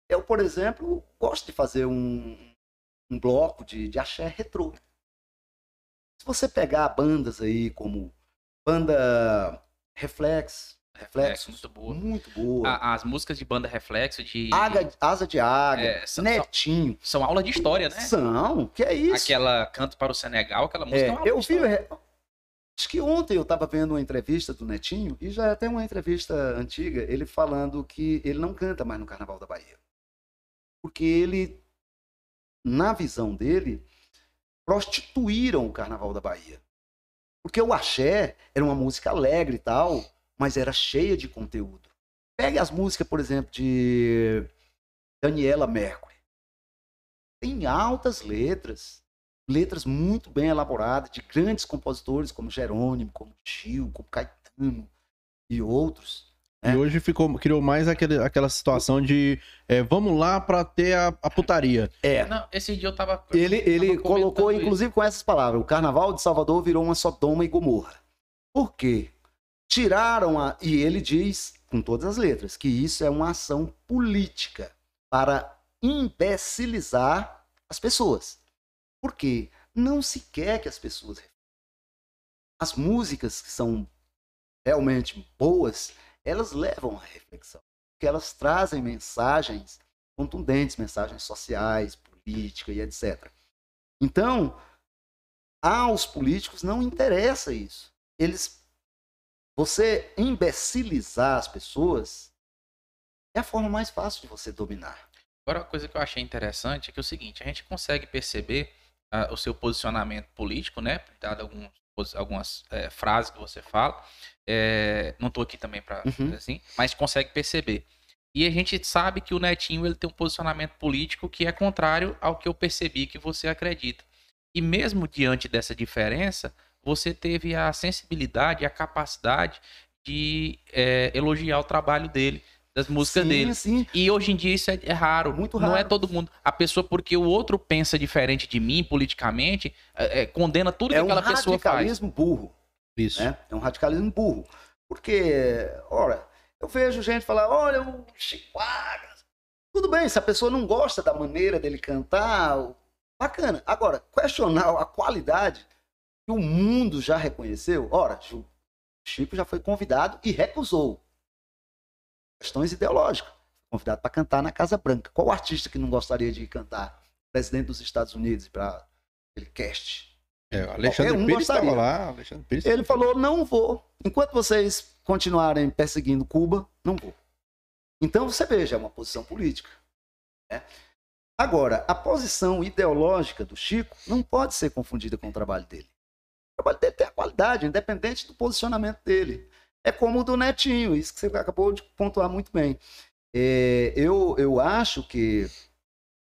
eu, 0.10 0.22
por 0.22 0.40
exemplo, 0.40 1.04
gosto 1.20 1.46
de 1.46 1.52
fazer 1.54 1.86
um, 1.86 2.38
um 3.10 3.20
bloco 3.20 3.64
de, 3.64 3.88
de 3.88 3.98
axé 3.98 4.28
retrô. 4.28 4.74
Se 6.20 6.26
você 6.26 6.50
pegar 6.50 6.90
bandas 6.90 7.42
aí 7.42 7.70
como 7.70 8.14
banda 8.66 9.64
Reflex, 9.96 10.77
É, 10.98 11.04
Reflexos, 11.04 11.48
muito 11.50 11.70
boa. 11.70 11.94
muito 11.94 12.30
boa. 12.32 12.68
A- 12.70 12.94
as 12.94 13.04
músicas 13.04 13.38
de 13.38 13.46
banda 13.46 13.68
reflexo 13.68 14.24
de 14.24 14.50
Ága- 14.54 14.90
Asa 15.00 15.28
de 15.28 15.40
Águia, 15.40 15.90
É, 15.90 16.06
são- 16.08 16.24
Netinho. 16.24 16.98
são 17.02 17.24
aula 17.24 17.44
de 17.44 17.52
história, 17.52 17.90
né? 17.90 18.00
São, 18.02 18.68
que 18.68 18.84
é 18.84 18.94
isso? 18.94 19.24
Aquela 19.26 19.66
canto 19.68 19.98
para 19.98 20.12
o 20.12 20.16
Senegal, 20.16 20.66
aquela 20.66 20.86
música 20.86 21.06
é, 21.12 21.28
É, 21.28 21.30
eu 21.32 21.40
vi. 21.42 21.58
Acho 22.80 22.90
que 22.90 23.02
ontem 23.02 23.36
eu 23.36 23.42
estava 23.42 23.66
vendo 23.66 23.92
uma 23.92 24.02
entrevista 24.02 24.54
do 24.54 24.64
Netinho, 24.66 25.18
e 25.20 25.32
já 25.32 25.56
tem 25.56 25.68
uma 25.68 25.84
entrevista 25.84 26.34
antiga, 26.56 27.02
ele 27.12 27.26
falando 27.26 27.84
que 27.84 28.22
ele 28.24 28.38
não 28.38 28.54
canta 28.54 28.86
mais 28.86 29.00
no 29.00 29.06
Carnaval 29.06 29.40
da 29.40 29.48
Bahia. 29.48 29.78
Porque 30.84 31.04
ele, 31.04 31.60
na 32.64 32.94
visão 32.94 33.34
dele, 33.34 33.84
prostituíram 34.66 35.66
o 35.66 35.72
Carnaval 35.74 36.14
da 36.14 36.22
Bahia. 36.22 36.62
Porque 37.44 37.62
o 37.62 37.74
axé 37.74 38.36
era 38.54 38.64
uma 38.64 38.76
música 38.76 39.10
alegre 39.10 39.56
e 39.56 39.60
tal, 39.60 40.04
mas 40.38 40.58
era 40.58 40.72
cheia 40.72 41.18
de 41.18 41.28
conteúdo. 41.28 41.90
Pegue 42.38 42.60
as 42.60 42.70
músicas, 42.70 43.08
por 43.08 43.20
exemplo, 43.20 43.52
de 43.52 44.46
Daniela 45.24 45.66
Mercury. 45.66 46.16
Tem 47.42 47.66
altas 47.66 48.22
letras, 48.22 49.04
letras 49.50 49.86
muito 49.86 50.30
bem 50.30 50.50
elaboradas 50.50 51.10
de 51.12 51.22
grandes 51.22 51.66
compositores 51.66 52.32
como 52.32 52.50
Jerônimo, 52.50 53.12
como 53.12 53.36
Gil, 53.46 53.90
como 53.92 54.08
Caetano 54.10 54.90
e 55.50 55.62
outros. 55.62 56.28
E 56.64 56.76
hoje 56.76 57.00
ficou, 57.00 57.34
criou 57.38 57.62
mais 57.62 57.88
aquele, 57.88 58.18
aquela 58.18 58.50
situação 58.50 59.00
de 59.00 59.40
é, 59.68 59.84
vamos 59.84 60.18
lá 60.18 60.42
pra 60.42 60.66
ter 60.66 60.94
a, 60.96 61.08
a 61.22 61.30
putaria. 61.30 61.90
É. 62.02 62.26
Não, 62.26 62.48
esse 62.52 62.76
dia 62.76 62.90
eu 62.90 62.96
tava. 62.96 63.24
Ele, 63.32 63.58
ele 63.58 63.90
tava 63.90 64.02
colocou, 64.02 64.32
comentando 64.32 64.52
isso. 64.52 64.62
inclusive, 64.64 64.92
com 64.92 65.04
essas 65.04 65.24
palavras: 65.24 65.62
o 65.62 65.66
carnaval 65.66 66.14
de 66.14 66.22
Salvador 66.22 66.62
virou 66.64 66.84
uma 66.84 66.96
Sodoma 66.96 67.46
e 67.46 67.48
Gomorra. 67.48 67.96
Por 68.54 68.76
quê? 68.76 69.12
Tiraram 69.68 70.40
a. 70.40 70.58
E 70.62 70.76
ele 70.76 71.02
diz, 71.02 71.54
com 71.68 71.82
todas 71.82 72.06
as 72.06 72.18
letras, 72.18 72.56
que 72.58 72.68
isso 72.68 73.04
é 73.04 73.10
uma 73.10 73.32
ação 73.32 73.74
política 73.86 74.72
para 75.10 75.58
imbecilizar 75.82 77.46
as 77.70 77.80
pessoas. 77.80 78.40
Por 79.02 79.14
quê? 79.14 79.50
Não 79.74 80.02
se 80.02 80.22
quer 80.22 80.62
que 80.62 80.70
as 80.70 80.80
pessoas. 80.80 81.22
As 82.60 82.74
músicas 82.74 83.42
que 83.42 83.52
são 83.52 83.88
realmente 84.66 85.28
boas, 85.38 85.94
elas 86.24 86.52
levam 86.52 86.98
à 86.98 87.04
reflexão. 87.04 87.62
Porque 87.94 88.08
elas 88.08 88.34
trazem 88.34 88.82
mensagens 88.82 89.80
contundentes, 90.16 90.76
mensagens 90.76 91.24
sociais, 91.24 91.96
políticas 91.96 92.76
e 92.76 92.82
etc. 92.82 93.32
Então, 94.02 94.60
aos 95.62 96.06
políticos 96.06 96.64
não 96.64 96.82
interessa 96.82 97.54
isso. 97.54 97.94
Eles. 98.20 98.57
Você 99.58 100.14
imbecilizar 100.16 101.40
as 101.40 101.48
pessoas 101.48 102.32
é 103.36 103.40
a 103.40 103.44
forma 103.44 103.68
mais 103.68 103.90
fácil 103.90 104.22
de 104.22 104.28
você 104.28 104.52
dominar. 104.52 105.10
Agora, 105.46 105.60
uma 105.64 105.66
coisa 105.66 105.88
que 105.88 105.98
eu 105.98 106.02
achei 106.02 106.22
interessante 106.22 106.90
é 106.90 106.94
que 106.94 107.00
é 107.00 107.02
o 107.02 107.04
seguinte: 107.04 107.42
a 107.42 107.46
gente 107.46 107.64
consegue 107.64 108.06
perceber 108.06 108.72
ah, 109.12 109.30
o 109.32 109.38
seu 109.38 109.56
posicionamento 109.56 110.28
político, 110.36 110.80
né? 110.80 111.04
Dado 111.20 111.42
alguns, 111.42 112.16
algumas 112.16 112.64
eh, 112.70 112.90
frases 112.92 113.32
que 113.32 113.40
você 113.40 113.62
fala. 113.62 114.00
Eh, 114.46 115.16
não 115.20 115.30
estou 115.30 115.42
aqui 115.44 115.58
também 115.58 115.82
para 115.82 116.04
Uhum. 116.06 116.34
assim, 116.36 116.62
mas 116.78 116.94
consegue 116.94 117.32
perceber. 117.32 117.84
E 118.36 118.46
a 118.46 118.52
gente 118.52 118.84
sabe 118.86 119.22
que 119.22 119.34
o 119.34 119.40
Netinho 119.40 119.86
ele 119.86 119.96
tem 119.96 120.08
um 120.08 120.14
posicionamento 120.14 120.74
político 120.74 121.28
que 121.28 121.48
é 121.48 121.52
contrário 121.52 122.16
ao 122.22 122.38
que 122.38 122.48
eu 122.48 122.54
percebi 122.54 123.08
que 123.08 123.18
você 123.18 123.48
acredita. 123.48 124.04
E 124.54 124.62
mesmo 124.62 125.08
diante 125.08 125.48
dessa 125.48 125.74
diferença, 125.74 126.54
você 126.88 127.14
teve 127.14 127.54
a 127.54 127.74
sensibilidade, 127.74 128.66
a 128.66 128.70
capacidade 128.70 129.60
de 130.06 130.58
eh, 130.72 131.12
elogiar 131.14 131.60
o 131.60 131.64
trabalho 131.66 132.08
dele, 132.08 132.42
das 132.74 132.88
músicas 132.88 133.24
sim, 133.24 133.30
dele. 133.30 133.54
sim. 133.54 133.88
E 133.94 134.10
hoje 134.10 134.32
em 134.32 134.38
dia 134.38 134.56
isso 134.56 134.72
é, 134.72 134.80
é 134.84 134.94
raro. 134.94 135.34
Muito 135.36 135.60
Não 135.60 135.74
é 135.74 135.78
raro. 135.80 135.90
todo 135.90 136.08
mundo. 136.08 136.32
A 136.42 136.52
pessoa, 136.52 136.84
porque 136.84 137.18
o 137.18 137.24
outro 137.24 137.60
pensa 137.60 138.00
diferente 138.00 138.48
de 138.48 138.58
mim 138.58 138.86
politicamente, 138.86 139.76
é, 139.94 140.22
é, 140.22 140.26
condena 140.26 140.72
tudo 140.72 140.92
que 140.92 140.96
É 140.96 141.02
um 141.04 141.06
aquela 141.08 141.22
pessoa 141.22 141.60
faz. 141.60 141.76
radicalismo 141.76 142.10
burro. 142.10 142.54
Isso. 142.96 143.22
né? 143.22 143.38
É 143.50 143.56
um 143.56 143.60
radicalismo 143.60 144.10
burro. 144.10 144.46
Porque, 144.88 145.70
ora, 145.90 146.26
eu 146.62 146.70
vejo 146.70 147.02
gente 147.02 147.26
falar, 147.26 147.50
olha, 147.50 147.82
o 147.82 148.06
Chico. 148.16 148.58
Tudo 149.74 149.90
bem, 149.90 150.08
se 150.08 150.18
a 150.18 150.22
pessoa 150.22 150.50
não 150.50 150.66
gosta 150.66 151.04
da 151.04 151.14
maneira 151.14 151.60
dele 151.60 151.78
cantar, 151.78 152.70
bacana. 153.20 153.62
Agora, 153.66 154.02
questionar 154.18 154.70
a 154.70 154.86
qualidade 154.86 155.66
que 156.28 156.32
o 156.32 156.38
mundo 156.38 157.02
já 157.02 157.16
reconheceu, 157.16 157.88
ora, 157.90 158.20
o 158.34 158.46
Chico 159.08 159.34
já 159.34 159.46
foi 159.46 159.62
convidado 159.62 160.20
e 160.26 160.32
recusou. 160.32 161.02
Questões 162.42 162.74
ideológicas. 162.74 163.34
Convidado 163.72 164.02
para 164.02 164.10
cantar 164.10 164.44
na 164.44 164.52
Casa 164.52 164.78
Branca. 164.78 165.10
Qual 165.14 165.32
artista 165.32 165.70
que 165.70 165.78
não 165.78 165.90
gostaria 165.90 166.32
de 166.32 166.46
cantar? 166.46 167.02
Presidente 167.32 167.68
dos 167.68 167.80
Estados 167.80 168.14
Unidos 168.14 168.50
para 168.50 168.86
aquele 169.32 169.50
cast. 169.52 170.18
É, 170.52 170.64
Alexandre 170.64 171.14
um 171.14 171.26
Pires 171.26 171.42
estava 171.44 171.72
lá. 171.72 172.08
Alexandre 172.08 172.46
Pires 172.46 172.66
Ele 172.66 172.84
falou: 172.84 173.18
não 173.18 173.46
vou. 173.46 173.86
Enquanto 174.04 174.34
vocês 174.34 174.98
continuarem 175.04 175.70
perseguindo 175.70 176.26
Cuba, 176.26 176.68
não 176.84 176.96
vou. 176.96 177.14
Então 178.02 178.30
você 178.30 178.46
veja, 178.46 178.76
é 178.76 178.80
uma 178.80 178.90
posição 178.90 179.24
política. 179.24 179.70
né? 180.52 180.64
Agora, 181.38 181.86
a 181.88 181.96
posição 181.96 182.64
ideológica 182.64 183.46
do 183.46 183.56
Chico 183.56 183.96
não 184.08 184.22
pode 184.24 184.54
ser 184.54 184.72
confundida 184.72 185.18
com 185.18 185.30
o 185.30 185.34
trabalho 185.34 185.66
dele. 185.66 185.90
Trabalho 186.58 186.80
dele 186.80 186.94
tem 186.94 187.08
a 187.08 187.12
qualidade, 187.12 187.66
independente 187.66 188.28
do 188.28 188.34
posicionamento 188.34 189.00
dele. 189.04 189.50
É 189.84 189.92
como 189.92 190.20
o 190.20 190.24
do 190.24 190.36
Netinho, 190.36 190.96
isso 190.96 191.14
que 191.14 191.20
você 191.20 191.28
acabou 191.28 191.72
de 191.72 191.84
pontuar 191.84 192.30
muito 192.30 192.52
bem. 192.52 192.78
É, 193.34 193.94
eu, 193.96 194.36
eu 194.38 194.60
acho 194.60 195.08
que 195.08 195.50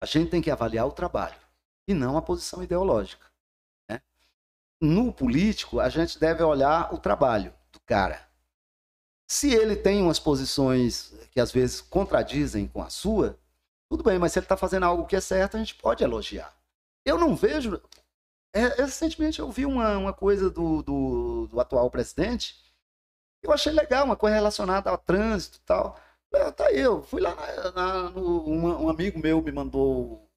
a 0.02 0.06
gente 0.06 0.30
tem 0.30 0.42
que 0.42 0.52
avaliar 0.52 0.88
o 0.88 0.92
trabalho 0.92 1.40
e 1.88 1.94
não 1.94 2.18
a 2.18 2.22
posição 2.22 2.64
ideológica 2.64 3.32
no 4.82 5.14
político, 5.14 5.80
a 5.80 5.88
gente 5.90 6.20
deve 6.20 6.42
olhar 6.42 6.92
o 6.92 6.98
trabalho 6.98 7.54
do 7.72 7.80
cara. 7.82 8.28
Se 9.30 9.54
ele 9.54 9.76
tem 9.76 10.02
umas 10.02 10.20
posições 10.20 11.14
que 11.32 11.40
às 11.40 11.52
vezes 11.52 11.80
contradizem 11.80 12.68
com 12.68 12.82
a 12.82 12.90
sua, 12.90 13.38
tudo 13.90 14.04
bem, 14.04 14.18
mas 14.18 14.34
se 14.34 14.40
ele 14.40 14.46
está 14.46 14.58
fazendo 14.58 14.84
algo 14.84 15.06
que 15.06 15.16
é 15.16 15.22
certo, 15.22 15.56
a 15.56 15.60
gente 15.60 15.76
pode 15.76 16.04
elogiar. 16.04 16.54
Eu 17.06 17.18
não 17.20 17.36
vejo. 17.36 17.80
É, 18.54 18.68
recentemente 18.84 19.40
eu 19.40 19.50
vi 19.52 19.66
uma, 19.66 19.98
uma 19.98 20.14
coisa 20.14 20.50
do, 20.50 20.82
do, 20.84 21.48
do 21.48 21.60
atual 21.60 21.90
presidente, 21.90 22.56
eu 23.44 23.52
achei 23.52 23.72
legal, 23.72 24.06
uma 24.06 24.16
coisa 24.16 24.36
relacionada 24.36 24.90
ao 24.90 24.98
trânsito 24.98 25.58
e 25.58 25.62
tal. 25.62 26.00
É, 26.34 26.52
tá 26.52 26.68
aí, 26.68 26.80
eu 26.80 27.02
fui 27.04 27.22
lá 27.22 27.36
na, 27.36 27.72
na- 27.72 28.10
no, 28.10 28.48
um, 28.48 28.86
um 28.86 28.90
amigo 28.90 29.20
meu 29.20 29.42
me 29.42 29.52
mandou 29.52 30.14
um 30.14 30.28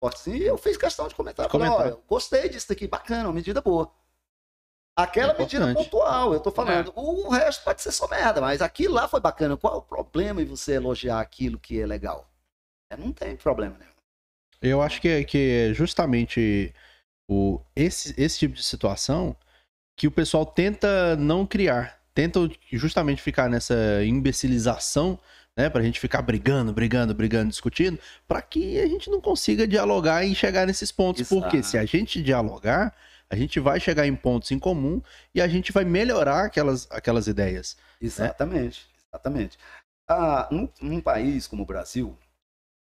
cortezinho 0.00 0.36
e 0.36 0.46
eu 0.46 0.56
fiz 0.58 0.76
questão 0.76 1.08
de 1.08 1.14
comentar. 1.14 1.46
De 1.46 1.52
Falei, 1.52 1.68
comentar. 1.68 1.92
olha, 1.92 2.02
gostei 2.08 2.48
disso 2.48 2.68
daqui, 2.68 2.86
bacana, 2.86 3.24
uma 3.28 3.32
medida 3.34 3.60
boa. 3.60 3.90
Aquela 4.96 5.32
medida 5.32 5.64
Importante. 5.64 5.84
pontual, 5.90 6.34
eu 6.34 6.40
tô 6.40 6.50
falando. 6.50 6.92
O 6.94 7.30
resto 7.30 7.64
pode 7.64 7.80
ser 7.80 7.90
só 7.92 8.06
merda, 8.08 8.40
mas 8.40 8.60
aquilo 8.60 8.94
lá 8.94 9.08
foi 9.08 9.20
bacana. 9.20 9.56
Qual 9.56 9.78
o 9.78 9.82
problema 9.82 10.42
em 10.42 10.44
você 10.44 10.74
elogiar 10.74 11.20
aquilo 11.20 11.58
que 11.58 11.80
é 11.80 11.86
legal? 11.86 12.28
É, 12.92 12.96
não 12.96 13.10
tem 13.12 13.34
problema 13.36 13.76
nenhum. 13.78 13.90
Eu 14.60 14.82
acho 14.82 15.00
que 15.00 15.08
é, 15.08 15.24
que 15.24 15.68
é 15.70 15.74
justamente 15.74 16.74
o, 17.30 17.60
esse, 17.76 18.12
esse 18.20 18.40
tipo 18.40 18.56
de 18.56 18.64
situação 18.64 19.36
que 19.96 20.08
o 20.08 20.10
pessoal 20.10 20.44
tenta 20.44 21.14
não 21.14 21.46
criar. 21.46 22.00
Tenta 22.12 22.40
justamente 22.72 23.22
ficar 23.22 23.48
nessa 23.48 24.04
imbecilização, 24.04 25.16
né? 25.56 25.70
Pra 25.70 25.80
gente 25.80 26.00
ficar 26.00 26.22
brigando, 26.22 26.72
brigando, 26.72 27.14
brigando, 27.14 27.50
discutindo, 27.50 28.00
pra 28.26 28.42
que 28.42 28.80
a 28.80 28.86
gente 28.88 29.08
não 29.08 29.20
consiga 29.20 29.68
dialogar 29.68 30.24
e 30.24 30.34
chegar 30.34 30.66
nesses 30.66 30.90
pontos. 30.90 31.28
Porque 31.28 31.58
Exato. 31.58 31.70
se 31.70 31.78
a 31.78 31.84
gente 31.84 32.20
dialogar, 32.20 32.92
a 33.30 33.36
gente 33.36 33.60
vai 33.60 33.78
chegar 33.78 34.08
em 34.08 34.16
pontos 34.16 34.50
em 34.50 34.58
comum 34.58 35.00
e 35.32 35.40
a 35.40 35.46
gente 35.46 35.70
vai 35.70 35.84
melhorar 35.84 36.46
aquelas, 36.46 36.88
aquelas 36.90 37.28
ideias. 37.28 37.76
Exatamente, 38.00 38.88
exatamente. 39.06 39.56
Ah, 40.08 40.48
num, 40.50 40.68
num 40.82 41.00
país 41.00 41.46
como 41.46 41.62
o 41.62 41.66
Brasil, 41.66 42.18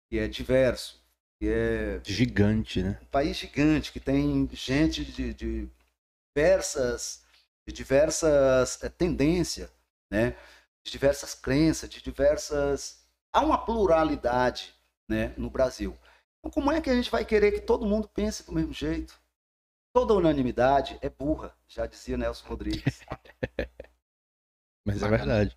que 0.08 0.20
é 0.20 0.28
diverso, 0.28 0.99
que 1.40 1.48
é 1.48 2.02
Gigante, 2.04 2.82
né? 2.82 2.98
um 3.00 3.06
país 3.06 3.34
gigante, 3.38 3.90
que 3.90 3.98
tem 3.98 4.46
gente 4.52 5.02
de, 5.02 5.32
de 5.32 5.68
diversas, 6.36 7.24
de 7.66 7.74
diversas 7.74 8.82
eh, 8.82 8.90
tendências, 8.90 9.72
né? 10.12 10.36
de 10.84 10.92
diversas 10.92 11.34
crenças, 11.34 11.88
de 11.88 12.02
diversas. 12.02 13.02
Há 13.32 13.40
uma 13.40 13.64
pluralidade 13.64 14.74
né, 15.08 15.32
no 15.38 15.48
Brasil. 15.48 15.96
Então, 16.38 16.50
como 16.50 16.70
é 16.70 16.80
que 16.80 16.90
a 16.90 16.94
gente 16.94 17.10
vai 17.10 17.24
querer 17.24 17.52
que 17.52 17.60
todo 17.60 17.86
mundo 17.86 18.06
pense 18.08 18.44
do 18.44 18.52
mesmo 18.52 18.72
jeito? 18.72 19.18
Toda 19.94 20.14
unanimidade 20.14 20.98
é 21.00 21.08
burra, 21.08 21.56
já 21.66 21.86
dizia 21.86 22.18
Nelson 22.18 22.46
Rodrigues. 22.46 23.00
Mas 24.86 25.02
é 25.02 25.08
verdade. 25.08 25.56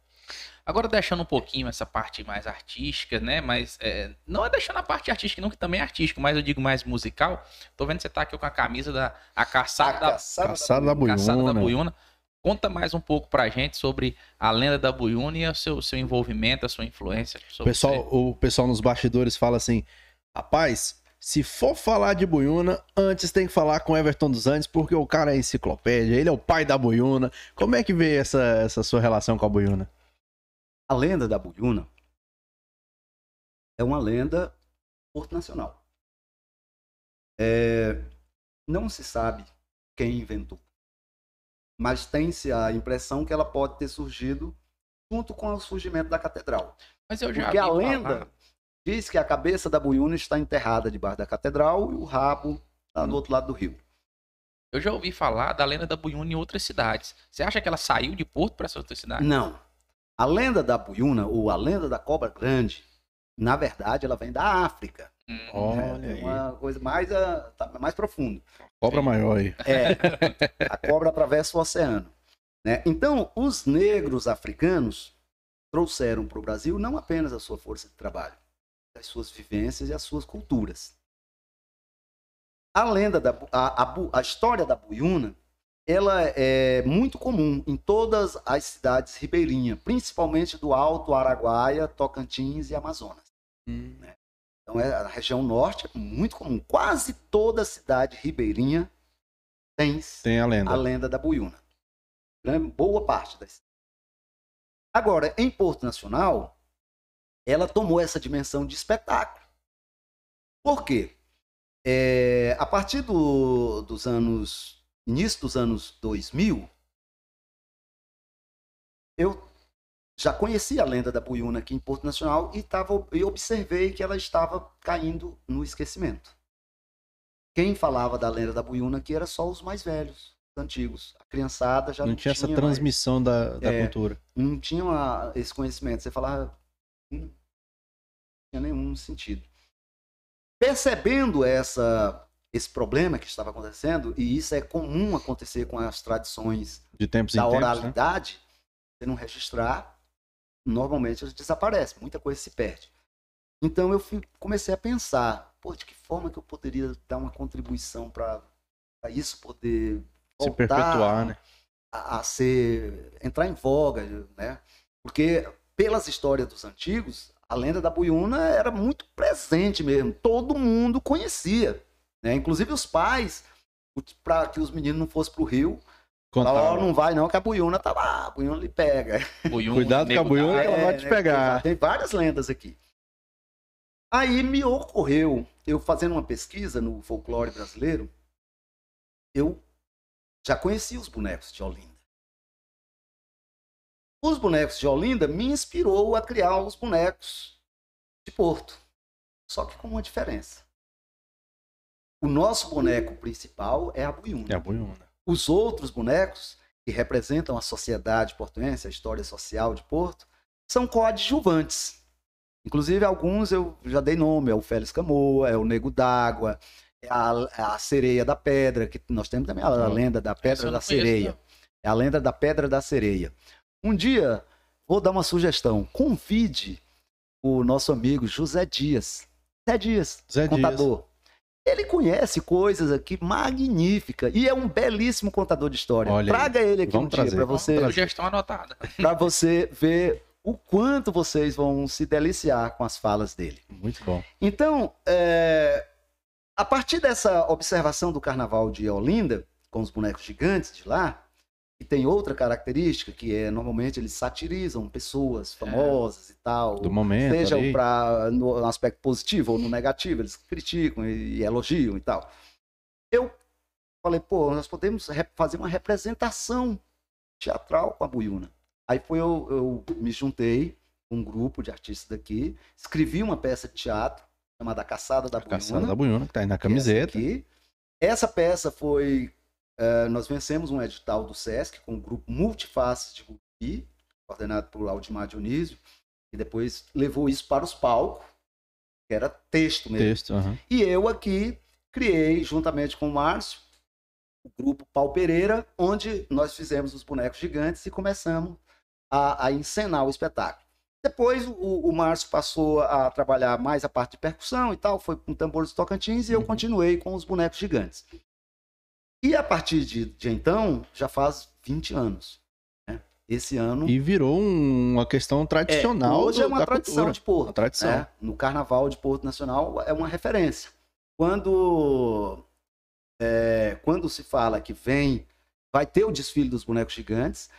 Agora 0.66 0.88
deixando 0.88 1.24
um 1.24 1.26
pouquinho 1.26 1.68
essa 1.68 1.86
parte 1.86 2.24
mais 2.24 2.48
artística, 2.48 3.20
né? 3.20 3.42
Mas 3.42 3.78
é, 3.82 4.12
não 4.26 4.46
é 4.46 4.50
deixando 4.50 4.78
a 4.78 4.84
parte 4.84 5.12
artística, 5.12 5.42
não, 5.42 5.50
que 5.50 5.58
também 5.58 5.82
é 5.82 5.84
artístico, 5.84 6.22
mas 6.22 6.38
eu 6.38 6.42
digo 6.42 6.62
mais 6.62 6.86
musical. 6.86 7.46
Tô 7.76 7.86
vendo 7.86 7.98
que 7.98 8.04
você 8.04 8.10
tá 8.10 8.22
aqui 8.22 8.38
com 8.38 8.46
a 8.46 8.50
camisa 8.50 8.94
da 8.94 9.14
a 9.36 9.46
caçada, 9.46 10.00
da, 10.00 10.12
caçada 10.14 10.50
Caçada 10.50 10.86
da 10.86 11.06
caçada 11.06 11.44
da 11.44 11.54
Buiuna. 11.54 11.60
Buiuna. 11.60 11.96
Conta 12.42 12.70
mais 12.70 12.94
um 12.94 13.00
pouco 13.00 13.28
pra 13.28 13.50
gente 13.50 13.78
sobre 13.78 14.16
a 14.40 14.52
lenda 14.52 14.78
da 14.78 14.92
Buiuna 14.92 15.38
e 15.38 15.48
o 15.48 15.56
seu, 15.56 15.82
seu 15.82 16.00
envolvimento, 16.00 16.66
a 16.66 16.70
sua 16.70 16.86
influência. 16.86 17.40
Pessoal, 17.64 17.96
você. 17.96 18.16
o 18.16 18.34
pessoal 18.34 18.68
nos 18.68 18.80
bastidores 18.80 19.36
fala 19.36 19.58
assim: 19.58 19.84
rapaz, 20.36 21.02
se 21.20 21.44
for 21.44 21.76
falar 21.76 22.14
de 22.14 22.26
Buiuna, 22.26 22.82
antes 22.96 23.32
tem 23.32 23.48
que 23.48 23.54
falar 23.54 23.82
com 23.82 23.98
Everton 23.98 24.32
dos 24.32 24.48
Andes, 24.48 24.68
porque 24.68 24.96
o 24.96 25.08
cara 25.08 25.34
é 25.34 25.38
enciclopédia, 25.38 26.16
ele 26.16 26.30
é 26.30 26.32
o 26.32 26.38
pai 26.38 26.64
da 26.64 26.78
Buiuna. 26.78 27.32
Como 27.54 27.76
é 27.76 27.84
que 27.84 27.94
vê 27.94 28.16
essa, 28.16 28.42
essa 28.64 28.82
sua 28.82 29.02
relação 29.02 29.38
com 29.38 29.46
a 29.46 29.50
Buiuna? 29.50 29.90
A 30.94 30.96
lenda 30.96 31.28
da 31.28 31.40
Buiuna 31.40 31.88
é 33.80 33.84
uma 33.84 33.98
lenda 33.98 34.56
porto 35.12 35.34
nacional. 35.34 35.84
É, 37.42 38.00
não 38.68 38.88
se 38.88 39.04
sabe 39.04 39.44
quem 39.98 40.20
inventou, 40.20 40.60
mas 41.82 42.06
tem-se 42.06 42.52
a 42.52 42.72
impressão 42.72 43.26
que 43.26 43.34
ela 43.34 43.44
pode 43.44 43.80
ter 43.80 43.88
surgido 43.88 44.56
junto 45.12 45.34
com 45.34 45.52
o 45.52 45.60
surgimento 45.60 46.12
da 46.12 46.20
catedral. 46.20 46.78
Mas 47.10 47.24
eu 47.24 47.34
já 47.34 47.46
Porque 47.46 47.58
a 47.58 47.64
falar- 47.66 47.78
lenda 47.80 48.32
diz 48.86 49.10
que 49.10 49.18
a 49.18 49.26
cabeça 49.26 49.72
da 49.72 49.80
Buiuna 49.80 50.14
está 50.14 50.38
enterrada 50.38 50.92
debaixo 50.92 51.18
da 51.18 51.26
catedral 51.26 51.92
e 51.92 51.96
o 51.96 52.04
rabo 52.04 52.62
está 52.90 53.04
do 53.08 53.16
outro 53.16 53.34
lado 53.34 53.48
do 53.48 53.54
rio. 53.54 53.76
Eu 54.72 54.80
já 54.80 54.92
ouvi 54.94 55.12
falar 55.12 55.54
da 55.54 55.66
lenda 55.66 55.88
da 55.88 55.96
Buiuna 55.96 56.32
em 56.32 56.36
outras 56.36 56.62
cidades. 56.62 57.16
Você 57.32 57.42
acha 57.42 57.60
que 57.60 57.68
ela 57.68 57.78
saiu 57.78 58.14
de 58.14 58.24
Porto 58.24 58.54
para 58.56 58.68
essa 58.68 58.78
outra 58.78 58.96
cidade? 58.96 59.24
Não. 59.26 59.60
A 60.18 60.26
lenda 60.26 60.64
da 60.64 60.78
buiuna, 60.78 61.26
ou 61.26 61.50
a 61.50 61.56
lenda 61.56 61.90
da 61.90 61.98
cobra 61.98 62.30
grande, 62.30 62.84
na 63.38 63.56
verdade, 63.56 64.06
ela 64.06 64.16
vem 64.16 64.32
da 64.32 64.44
África. 64.66 65.12
Olha 65.54 66.06
é 66.06 66.14
aí. 66.14 66.22
uma 66.22 66.54
coisa 66.54 66.80
mais, 66.80 67.10
tá 67.10 67.72
mais 67.80 67.96
profunda. 67.96 68.42
Cobra 68.82 69.02
maior 69.02 69.38
aí. 69.38 69.56
É, 69.66 70.66
a 70.70 70.78
cobra 70.78 71.10
atravessa 71.10 71.58
o 71.58 71.62
oceano. 71.62 72.12
Né? 72.66 72.84
Então, 72.86 73.32
os 73.36 73.66
negros 73.66 74.28
africanos 74.28 75.16
trouxeram 75.72 76.28
para 76.28 76.40
o 76.40 76.42
Brasil 76.42 76.78
não 76.78 76.98
apenas 76.98 77.34
a 77.34 77.40
sua 77.40 77.58
força 77.58 77.88
de 77.88 77.96
trabalho, 77.96 78.38
as 78.96 79.06
suas 79.06 79.32
vivências 79.32 79.90
e 79.90 79.94
as 79.94 80.04
suas 80.04 80.26
culturas. 80.26 80.96
A 82.76 82.84
lenda 82.84 83.20
da 83.20 83.32
a, 83.52 83.84
a 83.84 83.96
a 84.14 84.22
história 84.22 84.66
da 84.66 84.76
buiuna, 84.76 85.36
ela 85.88 86.22
é 86.36 86.82
muito 86.84 87.18
comum 87.20 87.64
em 87.68 87.76
todas 87.76 88.38
as 88.46 88.64
cidades 88.64 89.16
ribeirinhas, 89.18 89.80
principalmente 89.84 90.58
do 90.58 90.74
Alto 90.74 91.14
Araguaia, 91.14 91.88
Tocantins 91.88 92.70
e 92.70 92.76
Amazonas. 92.76 93.34
Então, 93.68 94.80
é, 94.80 94.94
a 94.94 95.08
região 95.08 95.44
norte 95.44 95.86
é 95.88 95.98
muito 95.98 96.38
comum. 96.38 96.60
Quase 96.60 97.14
toda 97.14 97.66
cidade 97.66 98.16
ribeirinha 98.18 98.90
tem 99.78 100.00
Tem 100.22 100.40
a 100.40 100.46
lenda. 100.46 100.72
a 100.72 100.76
lenda 100.76 101.10
da 101.10 101.18
Buiuna. 101.18 101.62
Grande- 102.46 102.72
Boa 102.72 103.06
parte 103.06 103.38
das. 103.40 103.62
Agora, 104.96 105.34
em 105.38 105.50
Porto 105.50 105.84
Nacional, 105.86 106.58
ela 107.46 107.68
tomou 107.68 108.00
essa 108.00 108.20
dimensão 108.20 108.66
de 108.66 108.76
espetáculo. 108.76 109.44
Por 110.64 110.86
quê? 110.86 111.18
É, 111.86 112.56
a 112.60 112.66
partir 112.66 113.02
do- 113.02 113.82
dos 113.82 114.08
anos. 114.08 114.82
Início 115.08 115.42
dos 115.42 115.56
anos 115.58 115.92
2000, 116.02 116.70
eu 119.18 119.48
já 120.18 120.34
conhecia 120.34 120.82
a 120.82 120.86
lenda 120.86 121.12
da 121.12 121.20
Buiuna 121.20 121.60
aqui 121.60 121.74
em 121.74 121.80
Porto 121.80 122.04
Nacional 122.06 122.52
e, 122.56 122.64
tava, 122.64 122.94
e 123.12 123.24
observei 123.24 123.92
que 123.94 124.02
ela 124.04 124.16
estava 124.16 124.60
caindo 124.80 125.38
no 125.48 125.64
esquecimento. 125.64 126.36
Quem 127.56 127.76
falava 127.76 128.18
da 128.18 128.30
lenda 128.30 128.54
da 128.54 128.64
Buiuna 128.64 128.98
aqui 128.98 129.14
era 129.16 129.28
só 129.28 129.48
os 129.48 129.62
mais 129.62 129.84
velhos, 129.84 130.36
os 130.56 130.64
antigos. 130.64 131.16
A 131.20 131.26
criançada 131.26 131.94
já 131.94 132.04
Não, 132.04 132.12
não, 132.12 132.16
tinha 132.16 132.32
essa 132.32 132.48
mais- 132.48 132.60
transmissão 132.60 133.22
da, 133.22 133.58
da 133.60 133.72
É. 133.72 133.82
cultura. 133.82 134.20
não 134.36 134.60
tinha 134.60 134.84
uma- 134.84 135.32
esse 135.36 135.54
conhecimento. 135.54 136.02
Você 136.02 136.10
falava, 136.12 136.58
"Hum, 137.12 137.28
não 137.28 137.30
tinha 138.52 138.62
nenhum 138.62 138.96
sentido. 138.96 139.48
Percebendo 140.60 141.44
essa, 141.44 142.28
esse 142.54 142.70
problema 142.70 143.20
que 143.20 143.28
estava 143.28 143.50
acontecendo, 143.52 144.14
e 144.18 144.38
isso 144.38 144.56
é 144.56 144.62
comum 144.62 145.16
acontecer 145.16 145.66
com 145.68 145.80
as 145.80 146.02
tradições 146.02 146.84
De 146.98 147.08
tempos 147.08 147.36
em 147.36 147.44
da 147.44 147.48
tempos, 147.48 147.82
né? 147.84 147.94
oralidade, 147.94 148.40
você 149.00 149.08
não 149.08 149.16
registrar, 149.16 150.00
normalmente 150.66 151.24
elas 151.24 151.34
desaparecem, 151.34 152.00
muita 152.02 152.20
coisa 152.20 152.40
se 152.42 152.52
perde. 152.52 152.92
Então 153.62 153.92
eu 153.94 154.00
fui- 154.00 154.22
comecei 154.40 154.74
a 154.74 154.78
pensar, 154.78 155.56
pô, 155.62 155.76
de 155.76 155.86
que 155.86 155.96
forma 155.96 156.30
que 156.32 156.40
eu 156.40 156.44
poderia 156.44 156.94
dar 157.08 157.18
uma 157.18 157.32
contribuição 157.32 158.10
para 158.10 158.42
isso 159.10 159.40
poder 159.42 160.04
Se 160.40 160.52
voltar 160.52 160.52
perpetuar, 160.52 161.26
né? 161.26 161.38
a, 161.92 162.20
a 162.20 162.24
ser 162.24 163.18
entrar 163.24 163.48
em 163.48 163.54
voga, 163.54 164.28
né? 164.38 164.60
Porque 165.02 165.48
pelas 165.76 166.08
histórias 166.08 166.48
dos 166.48 166.64
antigos, 166.66 167.32
a 167.50 167.56
lenda 167.56 167.82
da 167.82 167.90
Buiuna 167.90 168.40
era 168.48 168.72
muito 168.72 169.06
presente 169.16 169.84
mesmo, 169.84 170.14
todo 170.14 170.58
mundo 170.58 171.02
conhecia, 171.02 171.84
né? 172.24 172.34
Inclusive 172.34 172.72
os 172.72 172.86
pais, 172.86 173.44
para 174.24 174.48
que 174.48 174.60
os 174.60 174.72
meninos 174.72 175.00
não 175.00 175.08
fossem 175.08 175.34
pro 175.34 175.44
rio, 175.44 175.80
Contava. 176.32 176.80
não 176.80 176.94
vai 176.94 177.14
não 177.14 177.28
que 177.28 177.38
a 177.38 177.40
Buiuna 177.40 177.78
tá 177.78 177.92
lá, 177.92 178.28
a 178.28 178.32
Buiuna 178.32 178.60
lhe 178.60 178.70
pega. 178.70 179.20
Buiuna, 179.48 179.76
Cuidado 179.76 180.14
com 180.14 180.20
a 180.20 180.24
buiuna 180.24 180.64
ela 180.64 180.84
vai 180.86 180.98
te 180.98 181.04
né? 181.04 181.10
pegar. 181.10 181.62
Tem 181.62 181.76
várias 181.76 182.12
lendas 182.12 182.50
aqui. 182.50 182.76
Aí 184.12 184.42
me 184.42 184.64
ocorreu, 184.64 185.46
eu 185.68 185.80
fazendo 185.80 186.14
uma 186.14 186.24
pesquisa 186.24 186.80
no 186.80 187.02
folclore 187.02 187.52
brasileiro, 187.52 188.12
eu 189.36 189.62
já 190.46 190.56
conhecia 190.56 191.00
os 191.00 191.08
bonecos 191.08 191.52
de 191.52 191.62
Olinda. 191.64 191.94
Os 194.24 194.38
bonecos 194.38 194.80
de 194.80 194.88
Olinda 194.88 195.28
me 195.28 195.46
inspirou 195.46 196.16
a 196.16 196.22
criar 196.22 196.58
os 196.62 196.76
bonecos 196.76 197.60
de 198.26 198.32
Porto. 198.34 198.80
Só 199.50 199.66
que 199.66 199.78
com 199.78 199.88
uma 199.88 200.02
diferença. 200.02 200.63
O 202.24 202.28
nosso 202.30 202.70
boneco 202.70 203.18
principal 203.18 203.92
é 203.94 204.06
a 204.06 204.12
buiuna. 204.12 204.46
É 204.48 204.56
a 204.56 204.60
buiuna. 204.60 204.94
Os 205.26 205.50
outros 205.50 205.90
bonecos, 205.90 206.58
que 206.86 206.90
representam 206.90 207.58
a 207.58 207.62
sociedade 207.62 208.36
portuense, 208.36 208.88
a 208.88 208.90
história 208.90 209.26
social 209.26 209.74
de 209.74 209.84
Porto, 209.84 210.26
são 210.66 210.88
coadjuvantes. 210.88 212.02
Inclusive, 212.66 213.04
alguns 213.04 213.52
eu 213.52 213.78
já 213.84 214.00
dei 214.00 214.16
nome: 214.16 214.50
é 214.50 214.56
o 214.56 214.62
Félix 214.62 214.90
Camoa, 214.90 215.50
é 215.50 215.58
o 215.58 215.66
Nego 215.66 215.92
d'Água, 215.92 216.58
é 217.04 217.10
a, 217.10 217.74
a 217.74 217.78
Sereia 217.78 218.24
da 218.24 218.38
Pedra, 218.38 218.88
que 218.88 219.02
nós 219.10 219.28
temos 219.28 219.46
também 219.46 219.62
a, 219.62 219.68
a 219.68 219.88
lenda 219.88 220.22
da 220.22 220.34
Pedra 220.34 220.72
da 220.72 220.80
Sereia. 220.80 221.32
não. 221.32 221.38
É 221.84 221.90
a 221.90 221.94
lenda 221.94 222.22
da 222.22 222.32
Pedra 222.32 222.70
da 222.70 222.80
Sereia. 222.80 223.34
Um 223.84 223.94
dia, 223.94 224.46
vou 224.88 225.02
dar 225.02 225.12
uma 225.12 225.24
sugestão: 225.24 225.84
convide 225.92 226.82
o 227.44 227.66
nosso 227.66 227.92
amigo 227.92 228.26
José 228.26 228.66
Dias. 228.66 229.28
Zé 229.70 229.78
Dias, 229.78 230.24
Zé 230.32 230.48
Dias. 230.48 230.80
Ele 231.66 231.86
conhece 231.86 232.42
coisas 232.42 232.92
aqui 232.92 233.18
magníficas 233.22 234.34
e 234.36 234.48
é 234.48 234.54
um 234.54 234.68
belíssimo 234.68 235.32
contador 235.32 235.70
de 235.70 235.78
história. 235.78 236.12
Olha 236.12 236.26
aí. 236.26 236.38
Traga 236.38 236.60
ele 236.60 236.84
aqui 236.84 236.92
Vamos 236.92 237.06
um 237.06 237.10
dia 237.10 237.18
trazer, 237.18 237.36
para 237.38 237.46
vamos 237.46 237.62
você. 237.62 237.80
Sugestão 237.80 238.26
anotada. 238.26 238.76
pra 238.98 239.14
você 239.14 239.70
ver 239.72 240.24
o 240.44 240.56
quanto 240.58 241.12
vocês 241.12 241.56
vão 241.56 241.88
se 241.88 242.06
deliciar 242.06 242.72
com 242.72 242.84
as 242.84 242.98
falas 242.98 243.34
dele. 243.34 243.62
Muito 243.70 244.04
bom. 244.04 244.22
Então, 244.42 244.92
é, 245.06 245.88
a 246.58 246.66
partir 246.66 247.00
dessa 247.00 247.48
observação 247.48 248.12
do 248.12 248.20
carnaval 248.20 248.70
de 248.70 248.90
Olinda, 248.90 249.48
com 249.72 249.80
os 249.80 249.90
bonecos 249.90 250.24
gigantes 250.24 250.76
de 250.76 250.88
lá, 250.88 251.23
e 251.80 251.86
tem 251.86 252.06
outra 252.06 252.34
característica 252.34 253.12
que 253.12 253.36
é 253.36 253.52
normalmente 253.52 254.00
eles 254.00 254.14
satirizam 254.14 254.88
pessoas 254.88 255.54
famosas 255.54 256.30
e 256.30 256.36
tal. 256.36 256.80
Do 256.80 256.92
momento 256.92 257.32
Seja 257.34 257.58
pra, 257.72 258.30
no 258.32 258.64
aspecto 258.66 259.00
positivo 259.02 259.54
ou 259.54 259.58
no 259.60 259.70
negativo, 259.70 260.22
eles 260.22 260.36
criticam 260.36 261.06
e, 261.06 261.38
e 261.38 261.44
elogiam 261.44 261.98
e 261.98 262.00
tal. 262.00 262.30
Eu 263.12 263.32
falei, 264.06 264.20
pô, 264.20 264.52
nós 264.52 264.68
podemos 264.68 265.10
fazer 265.36 265.58
uma 265.58 265.68
representação 265.68 266.80
teatral 267.40 267.94
com 267.94 268.04
a 268.04 268.08
Buiuna. 268.08 268.52
Aí 268.88 269.00
foi 269.00 269.20
eu, 269.20 269.48
eu 269.50 269.96
me 269.98 270.12
juntei 270.12 270.78
com 271.10 271.18
um 271.18 271.24
grupo 271.24 271.62
de 271.62 271.72
artistas 271.72 272.08
daqui, 272.18 272.56
escrevi 272.78 273.22
uma 273.24 273.38
peça 273.38 273.68
de 273.68 273.74
teatro 273.74 274.26
chamada 274.58 274.84
Caçada 274.84 275.30
da 275.30 275.40
A 275.40 275.42
caçada 275.42 275.74
Buiuna. 275.80 275.88
da 275.88 275.96
buiuna, 275.96 276.28
que 276.28 276.34
tá 276.34 276.40
aí 276.42 276.46
na 276.46 276.54
é 276.54 276.56
essa 276.56 276.62
camiseta. 276.62 277.18
aqui. 277.18 277.46
Essa 278.02 278.28
peça 278.28 278.72
foi. 278.72 279.34
Eh, 279.78 280.08
nós 280.10 280.28
vencemos 280.28 280.72
um 280.72 280.82
edital 280.82 281.24
do 281.24 281.34
SESC 281.34 281.80
com 281.82 281.96
o 281.96 282.00
grupo 282.02 282.32
Multifaces 282.32 283.14
de 283.16 283.24
Gupi, 283.24 283.88
coordenado 284.28 284.68
por 284.68 284.88
Aldimar 284.88 285.28
Dionísio, 285.28 285.78
e 286.34 286.38
depois 286.38 286.86
levou 286.96 287.28
isso 287.30 287.48
para 287.48 287.64
os 287.64 287.74
palcos, 287.74 288.26
que 289.08 289.14
era 289.14 289.30
texto 289.30 289.92
mesmo. 289.92 290.08
Texto. 290.08 290.34
E 290.70 290.82
eu 290.82 291.08
aqui 291.08 291.58
criei, 291.92 292.44
juntamente 292.44 292.98
com 292.98 293.10
o 293.10 293.14
Márcio, 293.14 293.60
o 294.46 294.50
grupo 294.64 294.86
Pau 294.94 295.14
Pereira, 295.14 295.66
onde 295.78 296.26
nós 296.30 296.56
fizemos 296.56 296.94
os 296.94 297.04
bonecos 297.04 297.40
gigantes 297.40 297.86
e 297.86 297.92
começamos 297.92 298.58
a, 299.12 299.46
a 299.48 299.52
encenar 299.52 300.06
o 300.06 300.10
espetáculo. 300.10 300.64
Depois 301.06 301.46
o, 301.48 301.52
o 301.54 301.92
Márcio 301.94 302.30
passou 302.30 302.82
a 302.82 303.12
trabalhar 303.12 303.60
mais 303.60 303.84
a 303.84 303.90
parte 303.90 304.12
de 304.12 304.18
percussão 304.18 304.74
e 304.74 304.78
tal, 304.78 304.98
foi 305.00 305.16
com 305.18 305.34
tambores 305.34 305.74
Tocantins 305.74 306.30
e 306.30 306.34
eu 306.34 306.40
Uhum. 306.40 306.46
continuei 306.48 306.98
com 306.98 307.14
os 307.14 307.24
bonecos 307.26 307.60
gigantes. 307.60 308.06
E 309.24 309.36
a 309.36 309.42
partir 309.42 309.86
de, 309.86 310.06
de 310.06 310.30
então, 310.30 310.86
já 310.94 311.08
faz 311.08 311.50
20 311.64 311.94
anos. 311.94 312.42
né? 312.90 313.02
Esse 313.28 313.56
ano. 313.58 313.90
E 313.90 313.98
virou 313.98 314.38
um- 314.38 314.94
uma 314.94 315.06
questão 315.06 315.46
tradicional. 315.46 316.22
hoje 316.24 316.40
do- 316.40 316.44
é 316.44 316.48
uma 316.48 316.66
tradição 316.66 316.96
cultura. 317.06 317.14
de 317.14 317.22
Porto. 317.22 317.48
Uma 317.48 317.54
tradição. 317.54 317.90
né? 317.90 318.08
No 318.22 318.36
Carnaval 318.36 318.90
de 318.90 318.98
Porto 318.98 319.24
Nacional 319.24 319.82
é 319.84 319.94
uma 319.94 320.08
referência. 320.10 320.70
Quando, 321.18 322.44
é, 323.22 323.80
quando 323.84 324.10
se 324.10 324.24
fala 324.24 324.60
que 324.60 324.74
vem, 324.74 325.26
vai 325.74 325.86
ter 325.86 326.04
o 326.04 326.12
desfile 326.12 326.50
dos 326.50 326.64
bonecos 326.64 326.94
gigantes, 326.94 327.50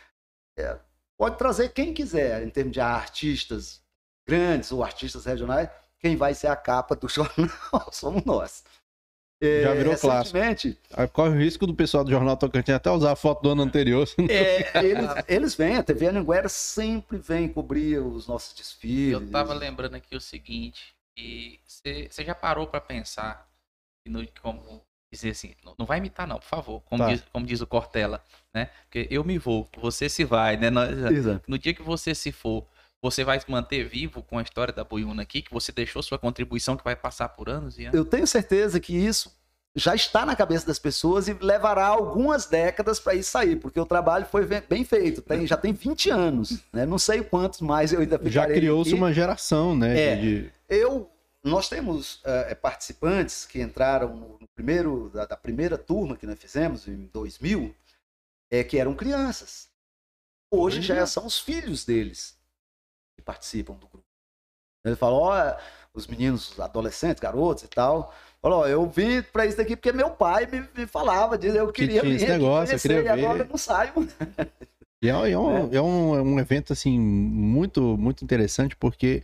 é, 0.57 0.77
pode 1.17 1.37
trazer 1.37 1.69
quem 1.69 1.93
quiser, 1.93 2.43
em 2.43 2.49
termos 2.49 2.73
de 2.73 2.79
artistas 2.81 3.81
grandes 4.27 4.71
ou 4.71 4.83
artistas 4.83 5.25
regionais, 5.25 5.69
quem 5.99 6.15
vai 6.15 6.33
ser 6.35 6.47
a 6.47 6.55
capa 6.55 6.95
do 6.95 7.07
jornal 7.09 7.89
somos 7.91 8.23
nós. 8.23 8.63
É, 9.41 9.63
Já 9.63 9.73
virou 9.73 9.97
clássico. 9.97 10.37
recentemente, 10.37 10.79
Aí 10.93 11.07
Corre 11.09 11.29
o 11.35 11.37
risco 11.39 11.67
do 11.67 11.73
pessoal 11.75 12.03
do 12.03 12.09
Jornal 12.11 12.37
Tocantins 12.37 12.73
até 12.75 12.89
usar 12.89 13.11
a 13.11 13.15
foto 13.15 13.41
do 13.43 13.49
ano 13.49 13.63
anterior. 13.63 14.07
é, 14.29 14.83
eles, 14.85 15.09
eles 15.27 15.55
vêm, 15.55 15.75
a 15.75 15.83
TV 15.83 16.07
Anhanguera 16.07 16.47
sempre 16.47 17.17
vem 17.17 17.47
cobrir 17.49 17.99
os 17.99 18.27
nossos 18.27 18.55
desfiles. 18.55 19.11
Eu 19.13 19.29
tava 19.29 19.53
lembrando 19.53 19.95
aqui 19.95 20.15
o 20.15 20.21
seguinte, 20.21 20.93
e 21.17 21.59
você 21.65 22.09
já 22.23 22.33
parou 22.33 22.67
pra 22.67 22.79
pensar 22.79 23.47
no- 24.07 24.25
como 24.41 24.81
dizer 25.13 25.31
assim, 25.31 25.53
não, 25.63 25.75
não 25.77 25.85
vai 25.85 25.97
imitar 25.99 26.27
não, 26.27 26.39
por 26.39 26.45
favor, 26.47 26.81
como, 26.85 27.03
Tá. 27.03 27.09
diz, 27.11 27.23
como 27.31 27.45
diz 27.45 27.61
o 27.61 27.67
Cortella, 27.67 28.23
né? 28.53 28.69
Porque 28.83 29.07
eu 29.11 29.23
me 29.23 29.37
vou, 29.37 29.67
você 29.77 30.09
se 30.09 30.23
vai, 30.25 30.57
né? 30.57 30.67
Exato. 31.11 31.43
no 31.47 31.57
dia 31.57 31.73
que 31.73 31.81
você 31.83 32.13
se 32.15 32.31
for, 32.31 32.65
você 33.01 33.23
vai 33.23 33.39
se 33.39 33.49
manter 33.49 33.87
vivo 33.87 34.23
com 34.23 34.37
a 34.37 34.41
história 34.41 34.73
da 34.73 34.83
Boiuna 34.83 35.21
aqui, 35.21 35.41
que 35.41 35.51
você 35.53 35.71
deixou 35.71 36.01
sua 36.01 36.17
contribuição 36.17 36.75
que 36.75 36.83
vai 36.83 36.95
passar 36.95 37.29
por 37.29 37.49
anos 37.49 37.77
e 37.77 37.83
anos. 37.85 37.95
Eu 37.97 38.05
tenho 38.05 38.25
certeza 38.25 38.79
que 38.79 38.95
isso 38.95 39.31
já 39.75 39.93
está 39.93 40.25
na 40.25 40.35
cabeça 40.35 40.65
das 40.65 40.79
pessoas 40.79 41.27
e 41.27 41.33
levará 41.33 41.85
algumas 41.87 42.45
décadas 42.45 42.97
para 42.99 43.13
isso 43.13 43.29
sair, 43.31 43.57
porque 43.57 43.79
o 43.79 43.85
trabalho 43.85 44.25
foi 44.25 44.45
bem 44.45 44.85
feito, 44.85 45.21
tem- 45.21 45.45
já 45.45 45.57
tem 45.57 45.73
20 45.73 46.09
anos, 46.09 46.63
né? 46.71 46.85
Não 46.85 46.97
sei 46.97 47.21
quantos 47.21 47.59
mais 47.61 47.91
eu 47.91 47.99
ainda 47.99 48.19
Já 48.23 48.45
criou-se 48.47 48.93
uma 48.93 49.11
geração, 49.13 49.75
né? 49.75 49.99
É. 49.99 50.15
de- 50.15 50.51
Eu, 50.69 51.09
nós 51.43 51.67
temos 51.69 52.21
eh, 52.23 52.55
participantes 52.55 53.45
que 53.45 53.61
entraram 53.61 54.15
no, 54.15 54.39
no 54.39 54.47
primeiro 54.55 55.09
da, 55.13 55.25
da 55.25 55.35
primeira 55.37 55.77
turma 55.77 56.15
que 56.15 56.25
nós 56.25 56.39
fizemos 56.39 56.87
em 56.87 57.05
2000, 57.13 57.75
é 58.49 58.63
que 58.63 58.77
eram 58.79 58.95
crianças. 58.95 59.67
Hoje 60.49 60.81
já 60.81 61.05
são 61.05 61.25
os 61.25 61.37
filhos 61.37 61.83
deles 61.83 62.35
que 63.17 63.23
participam 63.23 63.73
do 63.75 63.87
grupo. 63.87 64.03
Ele 64.85 64.95
fala, 64.95 65.15
ó, 65.15 65.57
os 65.93 66.05
meninos, 66.05 66.51
os 66.51 66.59
adolescentes, 66.59 67.19
garotos 67.19 67.63
e 67.63 67.67
tal. 67.67 68.13
Falou, 68.41 68.67
eu 68.67 68.85
vim 68.87 69.23
para 69.23 69.45
isso 69.47 69.57
daqui 69.57 69.75
porque 69.75 69.91
meu 69.91 70.11
pai 70.11 70.45
me, 70.45 70.67
me 70.77 70.85
falava, 70.85 71.37
dizia, 71.37 71.59
eu 71.61 71.67
Que 71.71 71.87
queria 71.87 72.01
tinha 72.01 72.15
esse 72.15 72.27
negócio, 72.27 72.75
eu 72.75 72.79
queria 72.79 73.01
e 73.01 73.07
agora 73.07 73.39
ver. 73.39 73.45
eu 73.45 73.49
não 73.49 73.57
saio. 73.57 73.91
E 75.01 75.09
é, 75.09 75.31
é 75.31 75.37
um, 75.39 75.73
é 75.73 75.81
um, 75.81 76.15
é 76.15 76.21
um 76.21 76.39
evento, 76.39 76.71
assim, 76.73 76.99
muito, 76.99 77.81
muito 77.97 78.23
interessante, 78.23 78.75
porque 78.75 79.23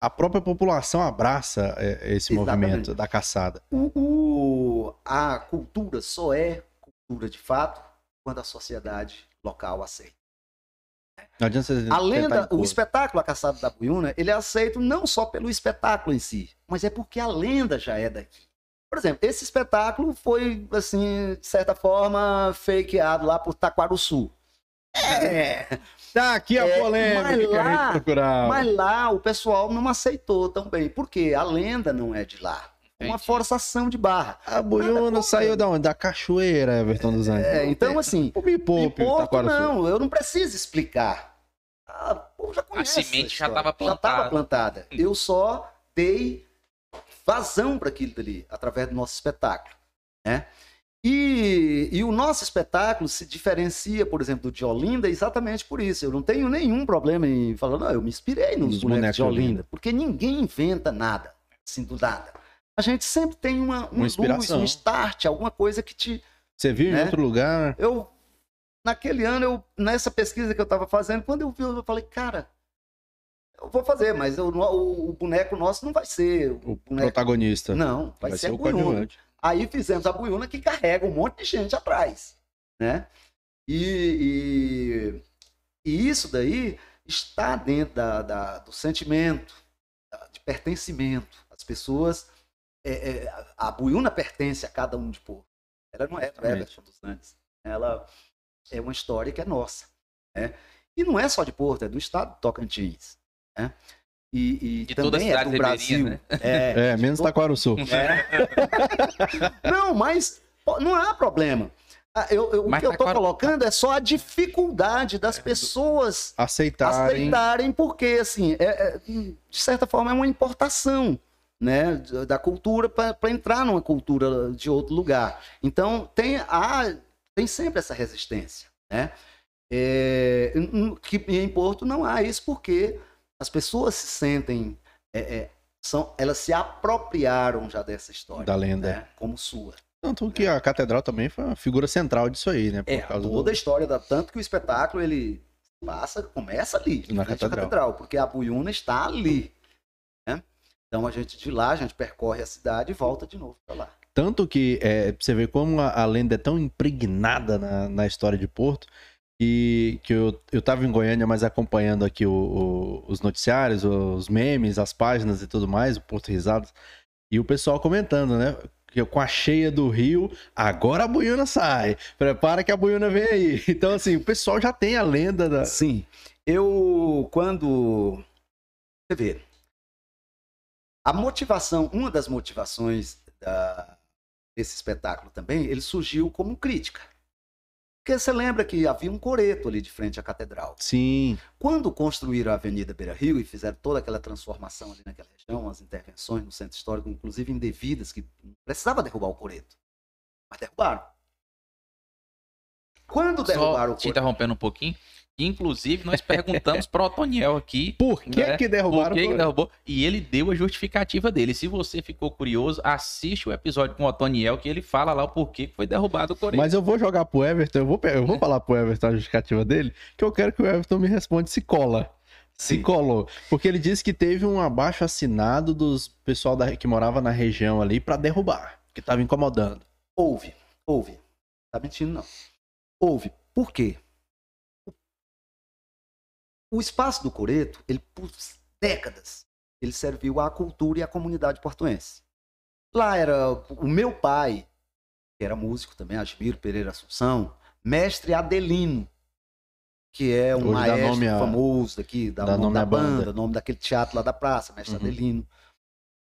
a 0.00 0.08
própria 0.08 0.40
população 0.40 1.02
abraça 1.02 1.74
é, 1.78 2.14
esse 2.14 2.32
Exatamente. 2.32 2.60
movimento 2.70 2.94
da 2.94 3.08
caçada. 3.08 3.60
O, 3.72 3.90
o- 3.94 4.94
a 5.04 5.38
cultura 5.40 6.00
só 6.00 6.32
é 6.32 6.62
cultura 6.80 7.28
de 7.28 7.38
fato 7.38 7.82
quando 8.24 8.38
a 8.38 8.44
sociedade 8.44 9.26
local 9.44 9.82
aceita. 9.82 10.14
Não 11.40 11.46
adianta 11.46 11.74
você 11.74 11.88
A 11.90 11.98
lenda, 11.98 12.48
o 12.52 12.62
espetáculo 12.62 13.20
A 13.20 13.24
Caçada 13.24 13.58
da 13.60 13.70
Buiuna, 13.70 14.14
ele 14.16 14.30
é 14.30 14.34
aceito 14.34 14.78
não 14.80 15.06
só 15.06 15.26
pelo 15.26 15.50
espetáculo 15.50 16.14
em 16.14 16.18
si, 16.18 16.50
mas 16.68 16.84
é 16.84 16.90
porque 16.90 17.18
a 17.18 17.26
lenda 17.26 17.78
já 17.78 17.98
é 17.98 18.08
daqui. 18.08 18.42
Por 18.90 18.98
exemplo, 18.98 19.18
esse 19.28 19.42
espetáculo 19.42 20.14
foi, 20.14 20.66
assim, 20.70 21.34
de 21.40 21.46
certa 21.46 21.74
forma, 21.74 22.52
fakeado 22.54 23.26
lá 23.26 23.38
por 23.38 23.54
Taquaruçu. 23.54 24.30
É, 24.96 25.78
Tá 26.12 26.34
aqui 26.36 26.56
a 26.56 26.64
É, 26.64 26.78
polêmica 26.78 27.22
mas 27.24 27.36
que 27.38 27.44
a 27.44 27.48
lá- 27.64 27.82
gente 27.82 27.90
procurava. 27.92 28.48
mas 28.48 28.72
lá 28.76 29.10
o 29.10 29.18
pessoal 29.18 29.68
não 29.72 29.88
aceitou 29.88 30.48
também, 30.48 30.88
porque 30.88 31.34
a 31.34 31.42
lenda 31.42 31.92
não 31.92 32.14
é 32.14 32.24
de 32.24 32.40
lá. 32.40 32.70
Uma 33.00 33.18
forçação 33.18 33.88
de 33.88 33.98
barra. 33.98 34.38
A 34.46 34.62
Buiuna 34.62 35.20
saiu 35.20 35.56
da 35.56 35.68
onde? 35.68 35.80
Da 35.82 35.92
cachoeira, 35.94 36.80
Everton 36.80 37.12
dos 37.12 37.28
Anjos. 37.28 37.44
É, 37.46 37.66
então, 37.66 37.98
assim, 37.98 38.32
O 38.34 38.42
Porto, 38.90 39.18
Taquaraçu. 39.18 39.58
não, 39.60 39.88
eu 39.88 39.98
não 39.98 40.08
preciso 40.08 40.54
explicar. 40.56 41.34
Ah, 41.86 42.24
já 42.54 42.62
conhece 42.62 43.02
semente 43.02 43.36
já 43.36 43.46
história. 43.46 43.54
tava 43.54 43.68
Já 43.68 43.72
plantada. 43.74 43.96
estava 44.14 44.30
plantada. 44.30 44.86
Eu 44.90 45.14
só 45.14 45.70
dei 45.94 46.46
vazão 47.26 47.78
para 47.78 47.88
aquilo 47.88 48.14
dali, 48.14 48.46
através 48.48 48.88
do 48.88 48.94
nosso 48.94 49.14
espetáculo. 49.14 49.74
Né? 50.24 50.46
E, 51.02 51.88
e 51.92 52.02
o 52.04 52.10
nosso 52.10 52.44
espetáculo 52.44 53.08
se 53.08 53.26
diferencia, 53.26 54.06
por 54.06 54.22
exemplo, 54.22 54.50
do 54.50 54.52
de 54.54 54.64
Olinda 54.64 55.08
exatamente 55.08 55.64
por 55.64 55.80
isso. 55.80 56.04
Eu 56.04 56.10
não 56.10 56.22
tenho 56.22 56.48
nenhum 56.48 56.86
problema 56.86 57.26
em 57.26 57.56
falar, 57.56 57.76
não, 57.78 57.90
eu 57.90 58.00
me 58.00 58.08
inspirei 58.08 58.56
nos 58.56 58.74
Nos 58.76 58.82
bonecos, 58.82 58.82
bonecos 59.00 59.16
de 59.16 59.22
de 59.22 59.28
Olinda, 59.28 59.42
Olinda. 59.48 59.66
porque 59.70 59.92
ninguém 59.92 60.40
inventa 60.40 60.90
nada, 60.90 61.34
assim, 61.66 61.84
do 61.84 61.98
nada. 62.00 62.32
A 62.76 62.82
gente 62.82 63.04
sempre 63.04 63.36
tem 63.36 63.60
uma, 63.60 63.88
uma, 63.88 64.00
luz, 64.00 64.12
inspiração. 64.14 64.60
um 64.60 64.64
start, 64.64 65.26
alguma 65.26 65.50
coisa 65.50 65.82
que 65.82 65.94
te, 65.94 66.22
Você 66.56 66.72
viu 66.72 66.88
em 66.88 66.92
né? 66.92 67.04
outro 67.04 67.22
lugar? 67.22 67.74
eu 67.78 68.10
naquele 68.86 69.24
ano 69.24 69.44
eu 69.46 69.64
nessa 69.78 70.10
pesquisa 70.10 70.54
que 70.54 70.60
eu 70.60 70.64
estava 70.64 70.86
fazendo 70.86 71.22
quando 71.22 71.40
eu 71.42 71.50
vi 71.50 71.62
eu 71.62 71.82
falei 71.84 72.04
cara 72.04 72.46
eu 73.62 73.70
vou 73.70 73.82
fazer 73.84 74.12
mas 74.12 74.36
eu- 74.36 74.48
o, 74.48 75.08
o 75.08 75.12
boneco 75.14 75.56
nosso 75.56 75.86
não 75.86 75.92
vai 75.92 76.04
ser 76.04 76.50
o, 76.50 76.56
O 76.72 76.76
boneco 76.76 77.06
protagonista. 77.12 77.74
não 77.74 78.14
vai, 78.20 78.36
ser, 78.36 78.50
o 78.50 78.54
a 78.54 78.58
buiuna 78.58 78.72
coadjuvante. 78.82 79.18
aí 79.42 79.66
fizemos 79.68 80.04
a 80.04 80.12
buiuna 80.12 80.46
que 80.46 80.60
carrega 80.60 81.06
um 81.06 81.12
monte 81.12 81.38
de 81.38 81.44
gente 81.44 81.74
atrás 81.74 82.36
né 82.78 83.06
e, 83.66 85.22
e, 85.86 85.90
e 85.90 86.08
isso 86.08 86.28
daí 86.30 86.78
está 87.06 87.56
dentro 87.56 87.94
da, 87.94 88.20
da- 88.20 88.58
do 88.58 88.72
sentimento 88.72 89.54
de 90.32 90.40
pertencimento 90.40 91.38
as 91.50 91.64
pessoas 91.64 92.28
é, 92.84 92.92
é, 93.24 93.28
a- 93.56 93.70
buiuna 93.70 94.10
pertence 94.10 94.64
a 94.66 94.68
cada 94.68 94.96
um 94.96 95.10
de 95.10 95.20
povo 95.20 95.44
ela 95.92 96.06
não 96.08 96.18
é 96.18 96.30
do. 96.30 96.44
Everton 96.46 96.82
dos 96.82 97.02
Andes 97.02 97.36
ela 97.64 98.06
é 98.70 98.80
uma 98.80 98.92
história 98.92 99.32
que 99.32 99.40
é 99.40 99.44
nossa. 99.44 99.86
Né? 100.36 100.52
E 100.96 101.02
não 101.04 101.18
é 101.18 101.28
só 101.28 101.42
de 101.44 101.52
Porto, 101.52 101.84
é 101.84 101.88
do 101.88 101.96
estado 101.98 102.34
do 102.34 102.40
Tocantins. 102.40 103.16
Né? 103.58 103.72
E, 104.32 104.82
e 104.82 104.86
De 104.86 104.94
toda 104.96 105.16
a 105.16 105.20
também 105.20 105.28
é 105.28 105.30
cidade 105.30 105.50
do 105.50 105.56
Brasil. 105.58 106.04
né? 106.04 106.20
É, 106.28 106.90
É, 106.92 106.96
menos 106.96 107.20
Taquaraçu. 107.20 107.76
é. 107.78 108.24
não, 109.70 109.94
mas 109.94 110.42
não 110.80 110.94
há 110.94 111.14
problema. 111.14 111.70
Ah, 112.16 112.26
eu- 112.30 112.52
eu- 112.52 112.66
o 112.66 112.68
que 112.68 112.74
eu 112.86 112.90
estou 112.92 113.06
Taquara- 113.06 113.14
colocando 113.18 113.64
é 113.64 113.70
só 113.70 113.92
a 113.92 113.98
dificuldade 114.00 115.18
das 115.18 115.38
pessoas 115.38 116.32
Aceitarem. 116.36 117.28
aceitarem, 117.28 117.72
porque, 117.72 118.18
assim, 118.20 118.54
é- 118.58 118.64
é, 118.64 118.98
de 118.98 119.36
certa 119.50 119.86
forma, 119.86 120.10
é 120.10 120.14
uma 120.14 120.26
importação 120.26 121.18
né, 121.64 121.96
da 122.26 122.38
cultura 122.38 122.88
para 122.88 123.30
entrar 123.30 123.64
numa 123.64 123.80
cultura 123.80 124.52
de 124.52 124.68
outro 124.68 124.94
lugar. 124.94 125.42
Então, 125.62 126.08
tem, 126.14 126.36
a, 126.36 126.94
tem 127.34 127.46
sempre 127.46 127.78
essa 127.78 127.94
resistência. 127.94 128.68
Né? 128.92 129.10
É, 129.72 130.52
que 131.02 131.16
em 131.28 131.48
Porto 131.48 131.86
não 131.86 132.04
há 132.04 132.22
isso, 132.22 132.44
porque 132.44 133.00
as 133.40 133.48
pessoas 133.48 133.94
se 133.94 134.06
sentem. 134.06 134.78
é, 135.14 135.20
é, 135.20 135.50
são, 135.84 136.14
elas 136.16 136.38
se 136.38 136.52
apropriaram 136.52 137.68
já 137.68 137.82
dessa 137.82 138.10
história. 138.10 138.44
Da 138.44 138.54
lenda. 138.54 138.88
né, 138.88 139.08
como 139.16 139.36
sua. 139.36 139.74
Tanto 140.02 140.30
que 140.30 140.46
a 140.46 140.60
catedral 140.60 141.02
também 141.02 141.30
foi 141.30 141.44
uma 141.44 141.56
figura 141.56 141.86
central 141.86 142.28
disso 142.28 142.50
aí, 142.50 142.70
né? 142.70 142.82
É, 142.86 142.98
toda 143.00 143.40
a 143.40 143.42
do... 143.42 143.50
história 143.50 143.86
da 143.86 143.98
tanto 143.98 144.32
que 144.32 144.38
o 144.38 144.40
espetáculo 144.40 145.02
ele 145.02 145.42
passa, 145.84 146.22
começa 146.22 146.76
ali, 146.76 147.06
Na 147.10 147.22
à 147.22 147.26
catedral. 147.26 147.94
porque 147.94 148.16
a 148.16 148.26
Buiuna 148.26 148.70
está 148.70 149.06
ali? 149.06 149.54
Então 150.94 151.08
a 151.08 151.10
gente 151.10 151.36
de 151.36 151.50
lá, 151.50 151.70
a 151.70 151.76
gente 151.76 151.92
percorre 151.92 152.40
a 152.40 152.46
cidade 152.46 152.92
e 152.92 152.94
volta 152.94 153.26
de 153.26 153.36
novo 153.36 153.56
para 153.66 153.74
lá. 153.74 153.90
Tanto 154.14 154.46
que 154.46 154.78
é, 154.80 155.12
você 155.18 155.34
vê 155.34 155.44
como 155.48 155.80
a, 155.80 155.90
a 156.02 156.06
lenda 156.06 156.36
é 156.36 156.38
tão 156.38 156.56
impregnada 156.56 157.58
na, 157.58 157.88
na 157.88 158.06
história 158.06 158.38
de 158.38 158.46
Porto, 158.46 158.86
que, 159.36 159.98
que 160.04 160.12
eu, 160.12 160.40
eu 160.52 160.62
tava 160.62 160.86
em 160.86 160.92
Goiânia, 160.92 161.26
mas 161.26 161.42
acompanhando 161.42 162.04
aqui 162.04 162.24
o- 162.24 162.30
o- 162.32 163.04
os 163.08 163.20
noticiários, 163.22 163.82
os 163.82 164.28
memes, 164.28 164.78
as 164.78 164.92
páginas 164.92 165.42
e 165.42 165.48
tudo 165.48 165.66
mais, 165.66 165.96
o 165.96 166.00
Porto 166.00 166.28
Risadas, 166.28 166.72
e 167.28 167.40
o 167.40 167.44
pessoal 167.44 167.80
comentando, 167.80 168.38
né? 168.38 168.56
Que 168.86 169.04
com 169.04 169.18
a 169.20 169.26
cheia 169.26 169.72
do 169.72 169.88
rio, 169.88 170.30
agora 170.54 171.02
a 171.02 171.08
buiuna 171.08 171.44
sai. 171.44 171.96
Prepara 172.16 172.62
que 172.62 172.70
a 172.70 172.76
buiuna 172.76 173.10
vem 173.10 173.24
aí. 173.24 173.62
Então, 173.66 173.90
assim, 173.94 174.14
o 174.14 174.20
pessoal 174.24 174.60
já 174.60 174.72
tem 174.72 174.96
a 174.96 175.02
lenda 175.02 175.48
da. 175.48 175.64
Sim. 175.64 176.06
Eu 176.46 177.28
quando 177.32 178.22
você 179.10 179.16
vê 179.16 179.40
a 181.04 181.12
motivação, 181.12 181.86
uma 181.92 182.10
das 182.10 182.26
motivações 182.28 183.18
da- 183.40 183.98
desse 184.56 184.74
espetáculo 184.74 185.30
também, 185.30 185.66
ele 185.66 185.80
surgiu 185.80 186.30
como 186.30 186.56
crítica. 186.56 187.00
Porque 188.02 188.18
você 188.18 188.32
lembra 188.32 188.64
que 188.64 188.86
havia 188.86 189.10
um 189.10 189.18
coreto 189.18 189.66
ali 189.66 189.80
de 189.80 189.90
frente 189.90 190.20
à 190.20 190.22
catedral. 190.22 190.76
Sim, 190.78 191.38
Quando 191.58 191.90
construíram 191.90 192.52
a 192.52 192.54
Avenida 192.54 192.92
Beira 192.92 193.14
Rio 193.14 193.40
e 193.40 193.44
fizeram 193.44 193.78
toda 193.80 193.98
aquela 193.98 194.20
transformação 194.20 194.92
ali 194.92 195.00
naquela 195.06 195.28
região, 195.30 195.68
as 195.70 195.80
intervenções 195.80 196.44
no 196.44 196.52
centro 196.52 196.76
histórico, 196.76 197.08
inclusive 197.08 197.50
indevidas, 197.50 198.12
que 198.12 198.22
precisava 198.64 199.02
derrubar 199.02 199.28
o 199.28 199.34
coreto. 199.34 199.74
Mas 200.50 200.60
derrubaram. 200.60 201.02
Quando 203.06 203.42
derrubaram 203.42 203.92
Só 203.92 203.94
o 203.94 203.96
te 203.96 204.02
coreto. 204.02 204.08
interrompendo 204.08 204.52
um 204.54 204.56
pouquinho. 204.56 204.94
Inclusive, 205.38 206.04
nós 206.04 206.20
perguntamos 206.20 206.86
pro 206.86 207.04
Otoniel 207.04 207.56
aqui 207.56 207.92
por 207.98 208.22
que 208.22 208.40
Né? 208.40 208.56
que 208.56 208.64
por 208.64 208.70
derrubaram 208.70 209.16
que 209.16 209.26
que 209.26 209.34
o 209.34 209.36
derrubou. 209.36 209.70
E 209.86 210.04
ele 210.04 210.20
deu 210.20 210.50
a 210.50 210.54
justificativa 210.54 211.30
dele. 211.32 211.52
Se 211.52 211.66
você 211.66 212.00
ficou 212.00 212.30
curioso, 212.30 212.80
assiste 212.84 213.48
o 213.48 213.52
episódio 213.52 213.96
com 213.96 214.04
o 214.04 214.06
Otoniel, 214.06 214.56
que 214.58 214.68
ele 214.68 214.80
fala 214.80 215.12
lá 215.12 215.24
o 215.24 215.28
porquê 215.28 215.66
que 215.66 215.74
foi 215.74 215.86
derrubado 215.86 216.34
o 216.34 216.36
Coreia. 216.36 216.62
Mas 216.62 216.72
eu 216.72 216.80
vou 216.80 216.98
jogar 216.98 217.24
pro 217.24 217.44
Everton, 217.44 217.80
eu 217.80 217.86
vou, 217.86 218.00
eu 218.04 218.26
vou 218.26 218.38
falar 218.38 218.60
pro 218.60 218.76
Everton 218.76 219.08
a 219.08 219.12
justificativa 219.12 219.64
dele, 219.64 219.92
que 220.16 220.24
eu 220.24 220.30
quero 220.30 220.52
que 220.52 220.62
o 220.62 220.66
Everton 220.66 220.98
me 220.98 221.08
responda 221.08 221.48
se 221.48 221.60
cola. 221.60 222.10
Se 222.56 222.76
Sim. 222.76 222.82
colou. 222.82 223.28
Porque 223.50 223.66
ele 223.66 223.80
disse 223.80 224.04
que 224.04 224.12
teve 224.12 224.46
um 224.46 224.60
abaixo 224.60 225.02
assinado 225.02 225.74
dos 225.74 226.06
pessoal 226.06 226.54
da, 226.54 226.76
que 226.76 226.86
morava 226.86 227.20
na 227.20 227.30
região 227.30 227.82
ali 227.82 227.98
pra 227.98 228.16
derrubar, 228.16 228.78
que 228.94 229.02
tava 229.02 229.20
incomodando. 229.20 229.80
Houve, 230.16 230.54
houve. 230.86 231.18
Tá 231.72 231.80
mentindo, 231.80 232.12
não. 232.12 232.24
Houve. 233.00 233.32
Por 233.52 233.72
quê? 233.72 233.96
O 236.74 236.80
espaço 236.80 237.22
do 237.22 237.30
Coreto, 237.30 237.84
ele 237.86 238.00
por 238.00 238.28
décadas, 238.80 239.46
ele 239.80 239.92
serviu 239.92 240.40
à 240.40 240.50
cultura 240.50 240.98
e 240.98 241.02
à 241.04 241.06
comunidade 241.06 241.60
portuense. 241.60 242.20
Lá 242.92 243.16
era 243.16 243.52
o 243.52 243.86
meu 243.86 244.12
pai, 244.12 244.68
que 245.38 245.44
era 245.44 245.54
músico 245.54 245.94
também, 245.94 246.16
Asmiro 246.16 246.58
Pereira 246.58 246.90
Assunção, 246.90 247.56
mestre 247.84 248.34
Adelino, 248.34 249.08
que 250.12 250.32
é 250.34 250.56
um 250.56 250.62
Hoje 250.70 250.72
maestro 250.72 251.28
a- 251.30 251.38
famoso 251.38 251.96
daqui, 251.96 252.32
dá 252.32 252.56
nome 252.56 252.74
da 252.74 252.84
banda. 252.84 253.18
banda, 253.18 253.32
nome 253.32 253.54
daquele 253.54 253.78
teatro 253.78 254.16
lá 254.16 254.22
da 254.22 254.32
praça, 254.32 254.72
mestre 254.72 254.96
Uhum. 254.96 255.00
Adelino. 255.00 255.48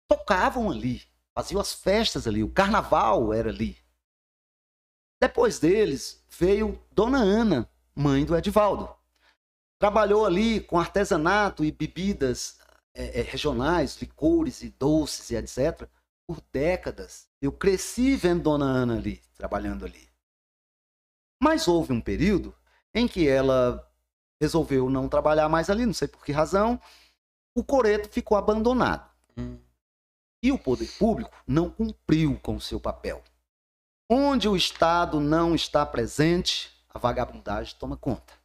Tocavam 0.10 0.72
ali, 0.72 1.04
faziam 1.38 1.62
as 1.62 1.72
festas 1.72 2.26
ali, 2.26 2.44
o 2.44 2.52
carnaval 2.52 3.32
era 3.32 3.50
ali. 3.50 3.78
Depois 5.22 5.60
deles 5.60 6.26
veio 6.30 6.84
Dona 6.92 7.20
Ana, 7.20 7.70
mãe 7.96 8.26
do 8.26 8.36
Edivaldo. 8.36 9.00
Trabalhou 9.82 10.28
ali 10.28 10.62
com 10.62 10.78
artesanato 10.78 11.66
e 11.66 11.72
bebidas 11.72 12.60
eh, 12.94 13.20
eh, 13.20 13.24
regionais, 13.24 14.00
licores 14.00 14.62
e 14.62 14.70
doces 14.70 15.32
e 15.32 15.36
etc. 15.36 15.90
por 16.28 16.40
décadas. 16.54 17.28
Eu 17.42 17.52
cresci 17.52 18.16
vendo 18.16 18.44
Dona 18.44 18.66
Ana 18.66 18.98
ali, 18.98 19.20
trabalhando 19.34 19.84
ali. 19.84 20.08
Mas 21.42 21.68
houve 21.68 21.94
um 21.94 22.00
período 22.00 22.56
em 22.94 23.08
que 23.08 23.28
ela 23.28 23.84
resolveu 24.40 24.88
não 24.88 25.10
trabalhar 25.10 25.50
mais 25.50 25.68
ali, 25.68 25.84
não 25.84 25.96
sei 25.96 26.08
por 26.08 26.24
que 26.24 26.32
razão. 26.32 26.80
O 27.58 27.64
coreto 27.64 28.08
ficou 28.08 28.38
abandonado. 28.38 29.10
Hum. 29.36 29.58
E 30.44 30.52
o 30.52 30.60
poder 30.60 30.92
público 31.00 31.36
não 31.48 31.72
cumpriu 31.72 32.40
com 32.44 32.56
o 32.56 32.62
seu 32.62 32.80
papel. 32.80 33.24
Onde 34.08 34.48
o 34.48 34.56
Estado 34.56 35.20
não 35.20 35.56
está 35.56 35.84
presente, 35.88 36.70
a 36.88 37.00
vagabundagem 37.00 37.76
toma 37.80 37.98
conta. 37.98 38.41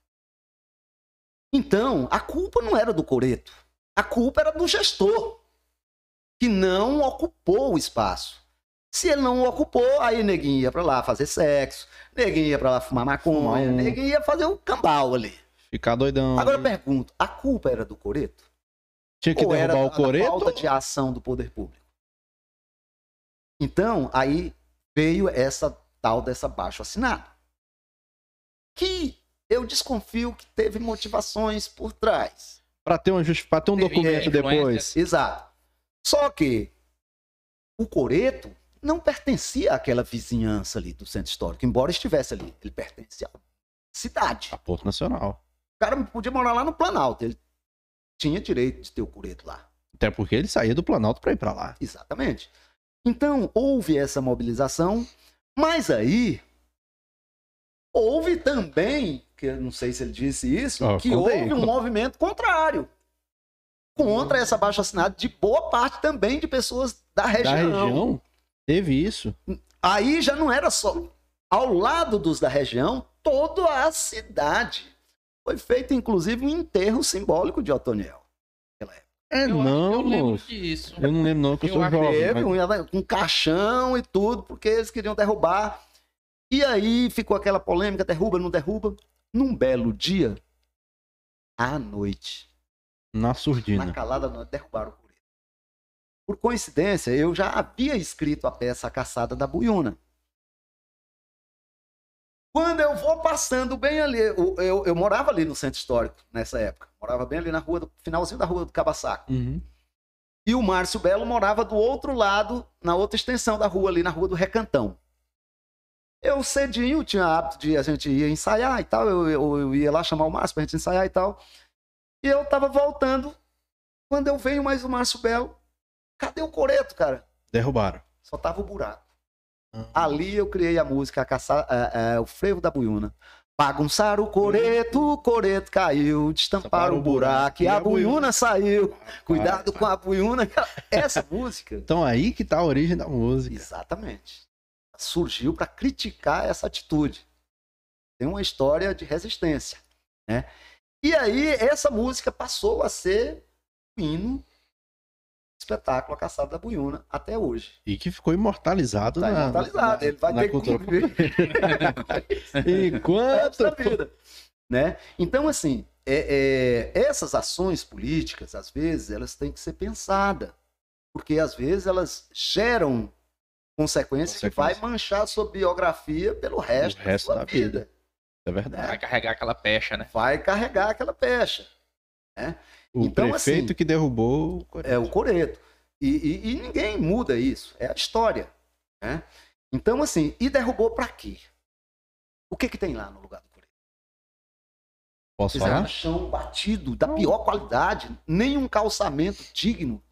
Então, 1.52 2.08
a 2.10 2.20
culpa 2.20 2.60
não 2.62 2.76
era 2.76 2.92
do 2.92 3.02
coreto. 3.04 3.52
A 3.96 4.02
culpa 4.02 4.40
era 4.42 4.50
do 4.52 4.66
gestor, 4.68 5.40
que 6.40 6.48
não 6.48 7.00
ocupou 7.00 7.74
o 7.74 7.78
espaço. 7.78 8.44
Se 8.92 9.08
ele 9.08 9.22
não 9.22 9.42
ocupou, 9.44 10.00
aí 10.00 10.22
neguinho 10.22 10.60
ia 10.62 10.72
pra 10.72 10.82
lá 10.82 11.02
fazer 11.02 11.26
sexo, 11.26 11.86
neguinho 12.14 12.46
ia 12.46 12.58
pra 12.58 12.70
lá 12.72 12.80
fumar 12.80 13.04
maconha, 13.04 13.38
Fumar 13.38 13.60
um- 13.60 13.76
neguinho 13.76 14.06
ia 14.08 14.22
fazer 14.22 14.44
o 14.46 14.56
cambal 14.58 15.14
ali. 15.14 15.38
Ficar 15.70 15.96
doidão. 15.96 16.38
Agora 16.38 16.56
eu 16.56 16.62
pergunto, 16.62 17.12
a 17.18 17.26
culpa 17.28 17.70
era 17.70 17.84
do 17.84 17.96
coreto? 17.96 18.44
Tinha 19.20 19.34
que 19.34 19.44
ou 19.44 19.54
era 19.54 19.72
derrubar 19.74 19.86
o 19.86 19.90
da 19.90 19.96
coreto. 20.04 20.26
falta 20.26 20.52
de 20.52 20.66
ação 20.68 21.12
do 21.12 21.20
poder 21.20 21.50
público. 21.50 21.84
Então, 23.60 24.10
aí 24.12 24.54
veio 24.94 25.28
essa 25.28 25.70
tal 26.00 26.20
dessa 26.22 26.48
baixo 26.48 26.82
assinado. 26.82 27.24
Que 28.76 29.18
eu 29.48 29.66
desconfio 29.66 30.34
que 30.34 30.46
teve 30.46 30.78
motivações 30.78 31.68
por 31.68 31.92
trás. 31.92 32.62
Pra 32.84 32.98
ter, 32.98 33.10
uma 33.10 33.24
justi... 33.24 33.46
pra 33.46 33.60
ter 33.60 33.70
um 33.72 33.76
Teve 33.76 33.88
documento 33.88 34.30
depois. 34.30 34.96
Exato. 34.96 35.52
Só 36.06 36.30
que 36.30 36.70
o 37.80 37.86
Coreto 37.86 38.54
não 38.80 39.00
pertencia 39.00 39.72
àquela 39.72 40.02
vizinhança 40.02 40.78
ali 40.78 40.92
do 40.92 41.04
centro 41.04 41.30
histórico, 41.30 41.66
embora 41.66 41.90
estivesse 41.90 42.34
ali. 42.34 42.54
Ele 42.62 42.70
pertence 42.70 43.24
à 43.24 43.30
cidade. 43.94 44.50
A 44.52 44.56
Porto 44.56 44.84
Nacional. 44.84 45.44
O 45.74 45.84
cara 45.84 46.04
podia 46.04 46.30
morar 46.30 46.52
lá 46.52 46.64
no 46.64 46.72
Planalto. 46.72 47.24
Ele 47.24 47.36
tinha 48.20 48.40
direito 48.40 48.82
de 48.82 48.92
ter 48.92 49.02
o 49.02 49.06
Coreto 49.06 49.46
lá. 49.46 49.68
Até 49.94 50.10
porque 50.10 50.36
ele 50.36 50.46
saía 50.46 50.74
do 50.74 50.82
Planalto 50.82 51.20
pra 51.20 51.32
ir 51.32 51.36
pra 51.36 51.52
lá. 51.52 51.74
Exatamente. 51.80 52.50
Então, 53.04 53.50
houve 53.52 53.96
essa 53.98 54.20
mobilização, 54.20 55.06
mas 55.58 55.90
aí 55.90 56.40
houve 57.92 58.36
também, 58.36 59.25
que 59.36 59.46
eu 59.46 59.60
não 59.60 59.70
sei 59.70 59.92
se 59.92 60.02
ele 60.02 60.12
disse 60.12 60.54
isso, 60.56 60.84
Ó, 60.84 60.98
que 60.98 61.10
conta 61.10 61.30
aí. 61.30 61.42
houve 61.42 61.52
um 61.54 61.64
movimento 61.66 62.18
contrário. 62.18 62.88
Contra 63.96 64.38
essa 64.38 64.56
baixa 64.58 64.82
assinada 64.82 65.14
de 65.16 65.28
boa 65.28 65.70
parte 65.70 66.00
também 66.02 66.38
de 66.38 66.46
pessoas 66.46 67.02
da 67.14 67.24
região. 67.26 67.70
Da 67.70 67.84
região, 67.84 68.20
teve 68.66 68.94
isso. 68.94 69.34
Aí 69.82 70.20
já 70.20 70.36
não 70.36 70.52
era 70.52 70.70
só 70.70 71.02
ao 71.50 71.72
lado 71.72 72.18
dos 72.18 72.38
da 72.38 72.48
região, 72.48 73.06
toda 73.22 73.64
a 73.86 73.90
cidade. 73.92 74.86
Foi 75.44 75.56
feito, 75.56 75.94
inclusive, 75.94 76.44
um 76.44 76.48
enterro 76.48 77.02
simbólico 77.04 77.62
de 77.62 77.72
Otoniel. 77.72 78.22
É, 79.28 79.42
Eu, 79.44 79.48
não, 79.48 79.92
eu 79.92 80.02
lembro 80.02 80.38
disso. 80.38 80.94
Eu 81.00 81.10
não 81.10 81.22
lembro, 81.24 81.42
não, 81.42 81.56
que 81.56 81.66
eu, 81.66 81.70
Eu 81.74 81.74
sou 81.80 81.90
jovem. 81.90 82.12
Teve 82.12 82.44
mas- 82.44 82.80
um, 82.92 82.98
um 82.98 83.02
caixão 83.02 83.98
e 83.98 84.02
tudo, 84.02 84.44
porque 84.44 84.68
eles 84.68 84.88
queriam 84.90 85.16
derrubar. 85.16 85.82
E 86.48 86.64
aí 86.64 87.10
ficou 87.10 87.36
aquela 87.36 87.58
polêmica, 87.58 88.04
derruba, 88.04 88.38
não 88.38 88.48
derruba. 88.50 88.94
Num 89.36 89.54
belo 89.54 89.92
dia, 89.92 90.34
à 91.58 91.78
noite, 91.78 92.48
Na 93.12 93.28
na 93.28 93.34
surdina. 93.34 93.92
calada 93.92 94.30
da 94.30 94.34
noite, 94.34 94.48
derrubaram 94.48 94.92
o 94.92 94.92
Coreto. 94.94 95.20
Por 96.26 96.38
coincidência, 96.38 97.10
eu 97.10 97.34
já 97.34 97.50
havia 97.50 97.94
escrito 97.96 98.46
a 98.46 98.50
peça 98.50 98.86
A 98.86 98.90
Caçada 98.90 99.36
da 99.36 99.46
Buiuna. 99.46 99.98
Quando 102.54 102.80
eu 102.80 102.96
vou 102.96 103.20
passando 103.20 103.76
bem 103.76 104.00
ali, 104.00 104.18
eu, 104.18 104.54
eu, 104.56 104.86
eu 104.86 104.94
morava 104.94 105.30
ali 105.30 105.44
no 105.44 105.54
centro 105.54 105.78
histórico 105.78 106.16
nessa 106.32 106.58
época. 106.58 106.88
Morava 106.98 107.26
bem 107.26 107.38
ali 107.40 107.52
na 107.52 107.58
rua, 107.58 107.80
do 107.80 107.92
finalzinho 108.02 108.38
da 108.38 108.46
rua 108.46 108.64
do 108.64 108.72
Cabaçaco. 108.72 109.30
Uhum. 109.30 109.60
E 110.46 110.54
o 110.54 110.62
Márcio 110.62 110.98
Belo 110.98 111.26
morava 111.26 111.62
do 111.62 111.74
outro 111.74 112.14
lado, 112.14 112.66
na 112.82 112.96
outra 112.96 113.16
extensão 113.16 113.58
da 113.58 113.66
rua, 113.66 113.90
ali 113.90 114.02
na 114.02 114.08
rua 114.08 114.28
do 114.28 114.34
Recantão. 114.34 114.98
Eu 116.26 116.42
cedinho 116.42 117.04
tinha 117.04 117.24
hábito 117.24 117.58
de 117.58 117.76
a 117.76 117.82
gente 117.82 118.10
ia 118.10 118.28
ensaiar 118.28 118.80
e 118.80 118.84
tal. 118.84 119.08
Eu, 119.08 119.28
eu, 119.30 119.58
eu 119.58 119.74
ia 119.74 119.92
lá 119.92 120.02
chamar 120.02 120.26
o 120.26 120.30
Márcio 120.30 120.54
pra 120.54 120.62
gente 120.64 120.76
ensaiar 120.76 121.06
e 121.06 121.08
tal. 121.08 121.38
E 122.24 122.28
eu 122.28 122.44
tava 122.44 122.68
voltando. 122.68 123.32
Quando 124.10 124.28
eu 124.28 124.36
venho 124.36 124.62
mais 124.62 124.82
o 124.84 124.88
Márcio 124.88 125.20
Belo, 125.20 125.56
cadê 126.18 126.42
o 126.42 126.48
coreto, 126.48 126.94
cara? 126.94 127.24
Derrubaram. 127.52 128.00
Só 128.22 128.36
tava 128.36 128.60
o 128.60 128.64
buraco. 128.64 129.06
Ali 129.94 130.34
eu 130.34 130.48
criei 130.48 130.78
a 130.78 130.84
música, 130.84 131.20
a 131.22 131.24
caça, 131.24 131.66
é, 131.70 132.14
é, 132.14 132.20
o 132.20 132.26
frevo 132.26 132.60
da 132.60 132.70
buiuna. 132.70 133.14
Bagunçaram 133.58 134.24
o 134.24 134.30
coreto, 134.30 135.12
o 135.12 135.18
coreto 135.18 135.70
caiu, 135.70 136.32
destamparam 136.32 136.98
o 136.98 137.02
buraco 137.02 137.62
e 137.62 137.68
a 137.68 137.80
buiuna 137.80 138.32
saiu. 138.32 138.94
Cuidado 139.24 139.72
com 139.72 139.86
a 139.86 139.96
buiuna. 139.96 140.48
Essa 140.90 141.24
música, 141.30 141.76
Então 141.76 142.04
aí 142.04 142.32
que 142.32 142.44
tá 142.44 142.58
a 142.58 142.64
origem 142.64 142.96
da 142.96 143.08
música. 143.08 143.54
exatamente, 143.54 144.46
surgiu 144.98 145.52
para 145.54 145.66
criticar 145.66 146.44
essa 146.46 146.66
atitude. 146.66 147.26
Tem 148.18 148.26
uma 148.28 148.40
história 148.42 148.94
de 148.94 149.04
resistência, 149.04 149.78
né? 150.28 150.48
E 151.04 151.14
aí 151.14 151.48
essa 151.48 151.90
música 151.90 152.32
passou 152.32 152.82
a 152.82 152.88
ser 152.88 153.44
o 153.98 154.02
hino 154.02 154.38
do 154.38 154.44
espetáculo 155.60 156.14
A 156.14 156.18
Caçada 156.18 156.50
da 156.50 156.58
Buiuna 156.58 157.04
até 157.10 157.36
hoje. 157.38 157.80
E 157.86 157.96
que 157.98 158.10
ficou 158.10 158.32
imortalizado 158.32 159.20
Tá 159.20 159.30
na, 159.30 159.40
imortalizado, 159.42 160.00
na- 160.02 160.08
ele 160.08 160.16
vai 160.16 160.32
na 160.32 160.40
ter 160.42 160.46
que 160.48 160.52
cultura 160.52 160.78
conviver. 160.78 161.14
Enquanto. 162.96 163.58
da 163.62 163.70
vida. 163.70 164.10
Né? 164.70 164.96
Então, 165.18 165.46
assim, 165.46 165.86
é- 166.04 166.92
é, 166.94 167.00
essas 167.00 167.34
ações 167.34 167.84
políticas, 167.84 168.54
às 168.54 168.70
vezes, 168.70 169.10
elas 169.10 169.34
têm 169.34 169.52
que 169.52 169.60
ser 169.60 169.74
pensadas. 169.74 170.50
Porque, 171.14 171.38
às 171.38 171.54
vezes, 171.54 171.86
elas 171.86 172.28
geram 172.32 173.12
consequências 173.76 174.40
que 174.40 174.48
vai 174.50 174.68
Consequência. 174.74 174.88
manchar 174.88 175.22
a 175.22 175.26
sua 175.26 175.50
biografia 175.50 176.34
pelo 176.34 176.58
resto, 176.58 176.98
resto 176.98 177.28
da 177.28 177.34
sua 177.34 177.34
da 177.36 177.44
vida. 177.44 177.78
vida. 177.80 177.90
É 178.48 178.52
verdade. 178.52 178.86
Vai 178.86 178.98
carregar 178.98 179.30
aquela 179.32 179.54
pecha, 179.54 179.96
né? 179.96 180.08
Vai 180.12 180.42
carregar 180.42 180.90
aquela 180.90 181.12
pecha. 181.12 181.68
O 182.92 183.04
Então, 183.04 183.30
prefeito 183.30 183.64
assim, 183.66 183.74
que 183.74 183.84
derrubou 183.84 184.60
o 184.60 184.64
Coreto. 184.64 184.92
É 184.94 184.98
o 184.98 185.08
coreto. 185.10 185.60
E, 186.00 186.08
e- 186.08 186.50
e 186.52 186.60
ninguém 186.62 186.98
muda 186.98 187.38
isso. 187.38 187.74
É 187.78 187.86
a 187.88 187.92
história. 187.92 188.50
Né? 189.02 189.22
Então, 189.72 190.02
assim, 190.02 190.34
e 190.40 190.48
derrubou 190.48 190.90
pra 190.90 191.08
quê? 191.08 191.38
O 192.50 192.56
que 192.56 192.68
que 192.68 192.78
tem 192.78 192.94
lá 192.94 193.10
no 193.10 193.20
lugar 193.20 193.40
do 193.42 193.48
coreto? 193.48 193.72
Posso 195.38 195.52
Fizeram 195.54 195.72
falar? 195.74 195.84
um 195.84 195.88
chão 195.88 196.30
batido, 196.30 196.94
da 196.96 197.08
pior 197.08 197.38
qualidade, 197.38 198.08
nenhum 198.26 198.68
calçamento 198.68 199.42
digno 199.52 200.02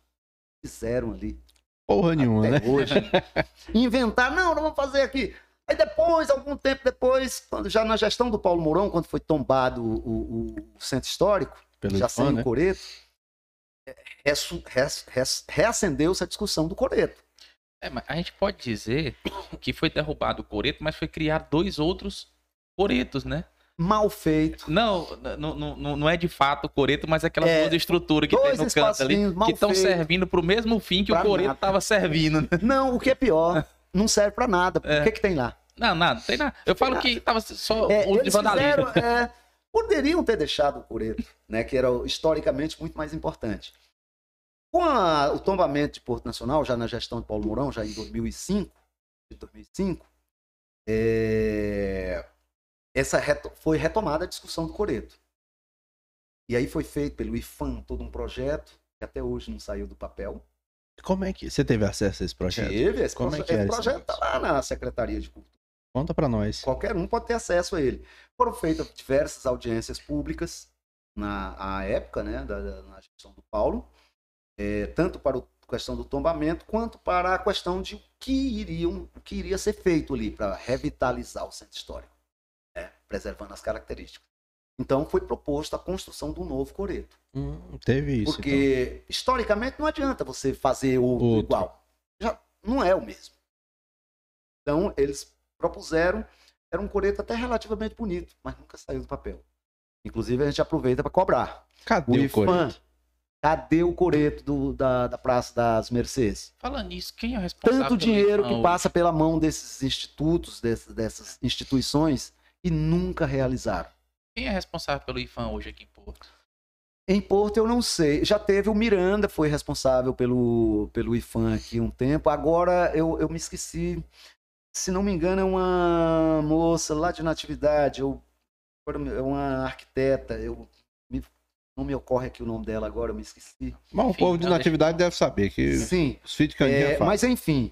fizeram 0.65 1.13
ali. 1.13 1.41
Porra 1.87 2.15
nenhuma, 2.15 2.49
né? 2.49 2.57
até 2.59 2.67
hoje. 2.69 2.95
Inventar, 3.75 4.31
não, 4.35 4.55
não 4.55 4.63
vamos 4.63 4.77
fazer 4.77 5.03
aqui. 5.03 5.35
Aí 5.67 5.77
depois, 5.77 6.31
algum 6.31 6.57
tempo 6.57 6.83
depois, 6.85 7.41
quando 7.49 7.69
já 7.71 7.85
na 7.85 7.97
gestão 7.97 8.31
do 8.31 8.39
Paulo 8.39 8.61
Mourão, 8.61 8.91
quando 8.91 9.07
foi 9.07 9.21
tombado 9.21 9.83
o, 9.83 9.97
o- 9.97 10.55
o 10.77 10.81
centro 10.81 11.09
histórico, 11.09 11.57
Pelo 11.81 11.97
já 11.97 12.09
sem 12.09 12.33
né? 12.33 12.41
o 12.41 12.45
coreto, 12.45 12.81
é, 13.87 13.95
ressu- 14.25 14.63
res- 14.67 15.05
res- 15.09 15.45
reacendeu-se 15.49 16.23
a 16.23 16.27
discussão 16.27 16.69
do 16.69 16.75
coreto. 16.75 17.23
É, 17.83 17.89
mas 17.91 18.05
a 18.09 18.17
gente 18.17 18.33
pode 18.33 18.59
dizer 18.63 19.17
que 19.61 19.73
foi 19.73 19.91
derrubado 19.91 20.43
o 20.43 20.45
coreto, 20.45 20.83
mas 20.83 20.97
foi 20.97 21.09
criar 21.09 21.49
dois 21.51 21.79
outros 21.79 22.33
coretos, 22.79 23.25
né? 23.25 23.45
Mal 23.77 24.09
feito. 24.09 24.71
Não, 24.71 25.05
não, 25.37 25.55
não, 25.77 25.97
não 25.97 26.09
é 26.09 26.17
de 26.17 26.29
fato 26.29 26.67
o 26.67 26.69
coreto, 26.69 27.09
mas 27.11 27.25
aquelas 27.25 27.51
É, 27.51 27.63
duas 27.63 27.75
estruturas 27.75 28.31
que 28.31 28.37
tem 28.37 28.57
no 28.57 28.71
canto 28.71 29.03
ali, 29.03 29.17
que 29.47 29.53
estão 29.53 29.75
servindo 29.75 30.27
pro 30.29 30.43
mesmo 30.45 30.79
fim 30.79 31.03
que 31.05 31.11
Pra 31.11 31.23
o 31.23 31.25
coreto 31.25 31.47
nada. 31.49 31.57
estava 31.57 31.81
servindo. 31.81 32.43
né? 32.43 32.49
Não, 32.63 32.95
o 32.95 33.01
que 33.01 33.11
é 33.11 33.15
pior, 33.17 33.67
não 33.93 34.07
serve 34.07 34.31
pra 34.31 34.47
nada. 34.47 34.81
É. 34.85 35.01
O 35.01 35.05
que, 35.05 35.13
que 35.13 35.21
tem 35.21 35.35
lá? 35.35 35.57
Não, 35.77 35.93
nada, 35.95 36.21
não 36.21 36.23
tem 36.27 36.37
nada. 36.37 36.55
Eu 36.65 36.77
falo 36.77 37.01
que 37.01 37.19
tava 37.19 37.41
só 37.41 37.91
É, 37.91 38.07
uso 38.09 38.23
de 38.23 38.31
vandalismo. 38.31 38.87
fizeram, 38.93 39.09
é, 39.23 39.33
poderiam 39.73 40.23
ter 40.23 40.37
deixado 40.37 40.79
o 40.79 40.83
coreto, 40.85 41.25
né, 41.49 41.65
que 41.65 41.77
era 41.77 41.89
historicamente 42.05 42.79
muito 42.81 42.97
mais 42.97 43.13
importante. 43.13 43.73
Com 44.73 44.85
a- 44.85 45.33
o 45.33 45.41
tombamento 45.41 45.95
de 45.95 46.01
Porto 46.01 46.27
Nacional, 46.27 46.65
já 46.65 46.77
na 46.77 46.87
gestão 46.87 47.21
de 47.21 47.27
Paulo 47.27 47.45
Mourão, 47.45 47.73
já 47.73 47.85
em 47.85 47.93
2005, 47.93 48.71
de 49.33 49.37
2005, 49.37 50.07
é, 50.89 52.25
essa 52.95 53.19
reto, 53.19 53.51
foi 53.57 53.77
retomada 53.77 54.25
a 54.25 54.29
discussão 54.29 54.67
do 54.67 54.73
Coreto. 54.73 55.19
E 56.49 56.57
aí 56.57 56.67
foi 56.69 56.85
feito 56.85 57.17
pelo 57.17 57.37
IFAM 57.37 57.83
todo 57.83 58.03
um 58.03 58.11
projeto 58.11 58.79
que 58.99 59.05
até 59.05 59.23
hoje 59.23 59.51
não 59.51 59.59
saiu 59.59 59.87
do 59.87 59.97
papel. 59.97 60.45
Como 61.03 61.25
é 61.25 61.33
que 61.33 61.51
você 61.51 61.65
teve 61.65 61.85
acesso 61.85 62.23
a 62.23 62.27
esse 62.27 62.35
projeto? 62.35 62.69
Teve, 62.69 63.03
esse, 63.03 63.17
Como 63.17 63.35
é 63.35 63.43
que 63.43 63.53
esse 63.53 63.67
projeto 63.67 64.01
está 64.01 64.17
lá 64.19 64.39
na 64.39 64.63
Secretaria 64.63 65.21
de 65.21 65.29
Cultura. 65.29 65.59
Conta 65.93 66.15
pra 66.15 66.29
nós. 66.29 66.61
Qualquer 66.63 66.97
um 66.97 67.07
pode 67.07 67.27
ter 67.27 67.35
acesso 67.35 67.77
a 67.77 67.81
ele. 67.81 68.05
Foram 68.37 68.53
feitas 68.53 68.93
diversas 68.95 69.47
audiências 69.47 69.99
públicas 69.99 70.69
na 71.17 71.55
à 71.59 71.85
época, 71.85 72.23
né, 72.23 72.45
da, 72.45 72.61
da- 72.61 72.83
na 72.83 73.01
gestão 73.01 73.33
do 73.33 73.43
Paulo, 73.43 73.89
é, 74.59 74.87
tanto 74.89 75.19
para 75.19 75.39
a 75.39 75.43
questão 75.69 75.97
do 75.97 76.05
tombamento 76.05 76.65
quanto 76.65 76.99
para 76.99 77.35
a 77.35 77.39
questão 77.39 77.81
de 77.81 77.95
o 77.97 78.03
que 78.19 78.33
iriam, 78.61 79.09
o 79.15 79.21
que 79.21 79.37
iria 79.37 79.57
ser 79.59 79.73
feito 79.73 80.15
ali 80.15 80.31
para 80.31 80.55
revitalizar 80.57 81.47
o 81.47 81.53
centro 81.53 81.77
histórico, 81.77 82.14
preservando 83.09 83.53
as 83.55 83.61
características. 83.61 84.27
Então 84.79 85.07
foi 85.07 85.21
proposto 85.21 85.77
a 85.77 85.79
construção 85.79 86.33
do 86.33 86.45
novo 86.45 86.73
coreto. 86.75 87.17
Hum, 87.35 87.79
teve 87.85 88.13
isso. 88.23 88.23
então. 88.23 88.35
Porque 88.35 89.05
historicamente 89.09 89.79
não 89.79 89.87
adianta 89.87 90.25
você 90.25 90.53
fazer 90.53 90.99
outro, 90.99 91.27
Outro. 91.27 91.47
igual. 91.57 91.87
Já 92.21 92.39
não 92.63 92.83
é 92.83 92.95
o 92.95 93.05
mesmo. 93.05 93.35
Então 94.63 94.93
eles 94.97 95.33
propuseram, 95.59 96.25
era 96.73 96.81
um 96.83 96.89
coreto 96.89 97.21
até 97.21 97.35
relativamente 97.35 97.95
bonito, 97.95 98.35
mas 98.43 98.57
nunca 98.59 98.77
saiu 98.77 99.01
do 99.01 99.07
papel. 99.07 99.41
Inclusive 100.05 100.43
a 100.43 100.47
gente 100.47 100.61
aproveita 100.61 101.03
para 101.03 101.11
cobrar. 101.11 101.67
então. 101.83 101.85
Cadê 101.87 102.11
O 102.13 102.15
o, 102.15 102.25
IFAM, 102.25 102.45
Coreto? 102.47 102.83
cadê 103.43 103.83
o 103.85 103.93
coreto 103.95 104.43
do- 104.43 104.73
da, 104.73 105.07
da 105.07 105.19
Praça 105.19 105.55
das 105.55 105.91
Mercês? 105.91 106.53
Falando 106.59 106.89
nisso, 106.89 107.15
quem 107.15 107.35
é 107.35 107.39
o 107.39 107.41
responsável 107.43 107.83
Tanto 107.85 107.97
dinheiro 107.97 108.43
que 108.43 108.55
hoje? 108.55 108.63
passa 108.63 108.91
pela 108.91 109.13
mão 109.13 109.39
desses 109.39 109.83
institutos, 109.83 110.61
dessas, 110.61 110.95
dessas 110.95 111.39
instituições 111.43 112.33
e 112.65 112.71
nunca 112.71 113.27
realizaram. 113.27 113.89
Quem 114.35 114.47
é 114.49 114.51
responsável 114.51 115.05
pelo 115.05 115.19
IFAM 115.21 115.49
hoje 115.51 115.69
aqui 115.69 115.85
em 115.85 115.87
Porto? 115.87 116.27
Em 117.07 117.21
Porto 117.21 117.59
eu 117.59 117.69
não 117.69 117.83
sei. 117.83 118.25
Já 118.25 118.39
teve 118.39 118.71
o 118.71 118.75
Miranda, 118.75 119.29
foi 119.29 119.49
responsável 119.49 120.15
pelo, 120.15 120.89
pelo 120.93 121.15
IFAM 121.15 121.55
aqui 121.55 121.79
um 121.79 121.91
tempo. 121.91 122.31
Agora 122.31 122.91
eu, 122.97 123.21
eu 123.21 123.29
me 123.29 123.37
esqueci. 123.37 124.03
Se 124.75 124.91
não 124.91 125.03
me 125.03 125.13
engano, 125.13 125.41
é 125.41 125.45
uma 125.45 126.41
moça 126.43 126.95
lá 126.95 127.13
de 127.13 127.23
Natividade. 127.23 128.01
Eu, 128.01 128.21
agora 128.89 129.11
é 129.17 129.21
uma 129.21 129.65
arquiteta. 129.65 130.35
Eu, 130.35 130.67
me- 131.11 131.23
não 131.77 131.85
me 131.85 131.95
ocorre 131.95 132.29
aqui 132.29 132.43
o 132.43 132.47
nome 132.47 132.65
dela 132.65 132.87
agora, 132.87 133.13
eu 133.13 133.15
me 133.15 133.23
esqueci. 133.23 133.77
Mas 133.93 134.07
o 134.07 134.11
Enfim, 134.11 134.19
povo 134.19 134.33
de 134.39 134.45
deixa- 134.45 134.57
natividade 134.59 134.97
deve 134.99 135.15
saber 135.15 135.51
que 135.51 135.77
Sim, 135.77 136.19
os 136.25 136.35
filhos 136.35 136.55
de 136.55 136.65
é, 136.65 136.99
mas 136.99 137.23
enfim. 137.23 137.71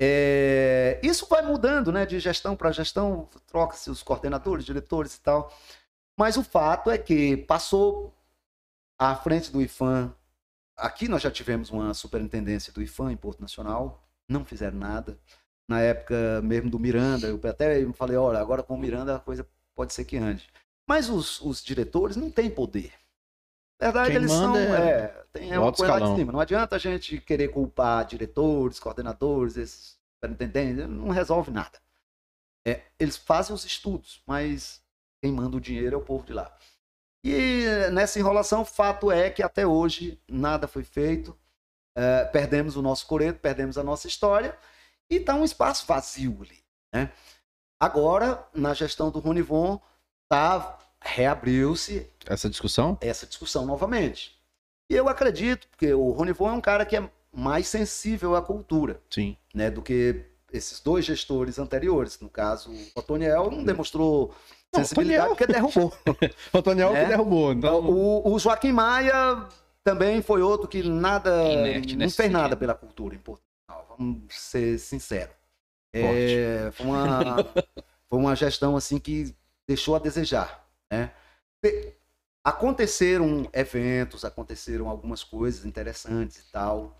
É, 0.00 1.00
isso 1.02 1.26
vai 1.28 1.42
mudando, 1.42 1.92
né? 1.92 2.04
De 2.04 2.18
gestão 2.18 2.56
para 2.56 2.72
gestão, 2.72 3.28
troca-se 3.46 3.90
os 3.90 4.02
coordenadores, 4.02 4.64
diretores 4.64 5.14
e 5.14 5.20
tal. 5.20 5.52
Mas 6.16 6.36
o 6.36 6.44
fato 6.44 6.90
é 6.90 6.98
que 6.98 7.36
passou 7.36 8.14
à 8.98 9.14
frente 9.16 9.50
do 9.50 9.62
IFAM. 9.62 10.14
Aqui 10.76 11.08
nós 11.08 11.22
já 11.22 11.30
tivemos 11.30 11.70
uma 11.70 11.94
superintendência 11.94 12.72
do 12.72 12.82
IFAM 12.82 13.12
em 13.12 13.16
Porto 13.16 13.40
Nacional, 13.40 14.06
não 14.28 14.44
fizeram 14.44 14.78
nada. 14.78 15.18
Na 15.68 15.80
época 15.80 16.42
mesmo 16.42 16.70
do 16.70 16.78
Miranda, 16.78 17.28
eu 17.28 17.40
até 17.48 17.90
falei: 17.92 18.16
olha, 18.16 18.38
agora 18.38 18.62
com 18.62 18.74
o 18.74 18.78
Miranda 18.78 19.16
a 19.16 19.20
coisa 19.20 19.46
pode 19.74 19.92
ser 19.92 20.04
que 20.04 20.16
ande. 20.16 20.48
Mas 20.86 21.08
os, 21.08 21.40
os 21.40 21.62
diretores 21.62 22.16
não 22.16 22.30
têm 22.30 22.50
poder. 22.50 22.92
Verdade, 23.84 24.08
Quem 24.08 24.16
eles 24.16 24.30
são. 24.32 24.56
é 24.56 24.90
É, 24.90 25.24
tem 25.32 25.52
é 25.52 25.58
uma 25.58 25.72
coisa 25.72 25.92
lá 25.92 25.98
de 25.98 26.04
escalão. 26.04 26.16
cima. 26.16 26.32
Não 26.32 26.40
adianta 26.40 26.76
a 26.76 26.78
gente 26.78 27.18
querer 27.20 27.48
culpar 27.48 28.04
diretores, 28.06 28.80
coordenadores, 28.80 29.56
esses 29.56 29.98
superintendentes, 30.14 30.88
não 30.88 31.10
resolve 31.10 31.50
nada. 31.50 31.78
É, 32.66 32.82
eles 32.98 33.16
fazem 33.16 33.54
os 33.54 33.64
estudos, 33.64 34.22
mas 34.26 34.82
quem 35.22 35.30
manda 35.32 35.56
o 35.56 35.60
dinheiro 35.60 35.94
é 35.94 35.98
o 35.98 36.02
povo 36.04 36.24
de 36.24 36.32
lá. 36.32 36.50
E 37.22 37.64
nessa 37.92 38.18
enrolação, 38.18 38.62
o 38.62 38.66
fato 38.66 39.10
é 39.10 39.28
que 39.30 39.42
até 39.42 39.66
hoje 39.66 40.18
nada 40.28 40.66
foi 40.66 40.82
feito. 40.84 41.36
É, 41.96 42.24
perdemos 42.24 42.76
o 42.76 42.82
nosso 42.82 43.06
coreto, 43.06 43.38
perdemos 43.40 43.76
a 43.78 43.82
nossa 43.84 44.06
história 44.08 44.58
e 45.10 45.16
está 45.16 45.34
um 45.34 45.44
espaço 45.44 45.86
vazio 45.86 46.38
ali. 46.42 46.64
Né? 46.92 47.12
Agora, 47.78 48.46
na 48.54 48.72
gestão 48.74 49.10
do 49.10 49.18
Ronivon, 49.20 49.80
tá, 50.28 50.78
reabriu-se 51.04 52.08
Essa 52.26 52.48
discussão? 52.48 52.96
essa 53.00 53.26
discussão 53.26 53.64
novamente. 53.66 54.34
E 54.90 54.94
eu 54.96 55.08
acredito, 55.08 55.68
porque 55.68 55.92
o 55.94 56.10
Ronivon 56.10 56.48
é 56.48 56.52
um 56.52 56.60
cara 56.60 56.84
que 56.84 56.96
é 56.96 57.08
mais 57.32 57.68
sensível 57.68 58.34
à 58.34 58.42
cultura, 58.42 59.00
Sim. 59.10 59.36
né, 59.54 59.70
do 59.70 59.82
que 59.82 60.24
esses 60.52 60.80
dois 60.80 61.04
gestores 61.04 61.58
anteriores. 61.58 62.18
No 62.20 62.28
caso, 62.28 62.70
o 62.70 62.98
Otoniel 63.00 63.50
não 63.50 63.64
demonstrou 63.64 64.34
Não, 64.72 64.80
sensibilidade 64.80 65.30
Otoniel- 65.32 65.36
porque 65.36 65.52
derrubou. 65.52 65.92
O 66.52 66.62
Toniel 66.62 66.94
É. 66.96 67.02
que 67.04 67.08
derrubou. 67.10 67.52
Então, 67.52 67.80
O, 67.80 68.32
o 68.34 68.38
Joaquim 68.38 68.72
Maia 68.72 69.46
também 69.82 70.22
foi 70.22 70.42
outro 70.42 70.68
que 70.68 70.82
nada 70.82 71.30
Inerte 71.52 71.92
não 71.96 72.04
nesse 72.04 72.16
fez 72.16 72.30
nada 72.30 72.56
pela 72.56 72.74
cultura 72.74 73.14
em 73.14 73.18
Portugal. 73.18 73.86
Vamos 73.98 74.22
ser 74.30 74.78
sinceros. 74.78 75.34
É, 75.92 76.70
foi, 76.72 76.86
uma, 76.86 77.36
foi 78.08 78.18
uma 78.18 78.34
gestão 78.36 78.76
assim 78.76 78.98
que 78.98 79.34
deixou 79.68 79.94
a 79.96 79.98
desejar. 79.98 80.63
Né? 80.92 81.10
Te- 81.62 81.94
Aconteceram 82.46 83.48
eventos, 83.54 84.22
aconteceram 84.22 84.88
algumas 84.90 85.24
coisas 85.24 85.64
interessantes 85.64 86.36
e 86.40 86.52
tal, 86.52 86.94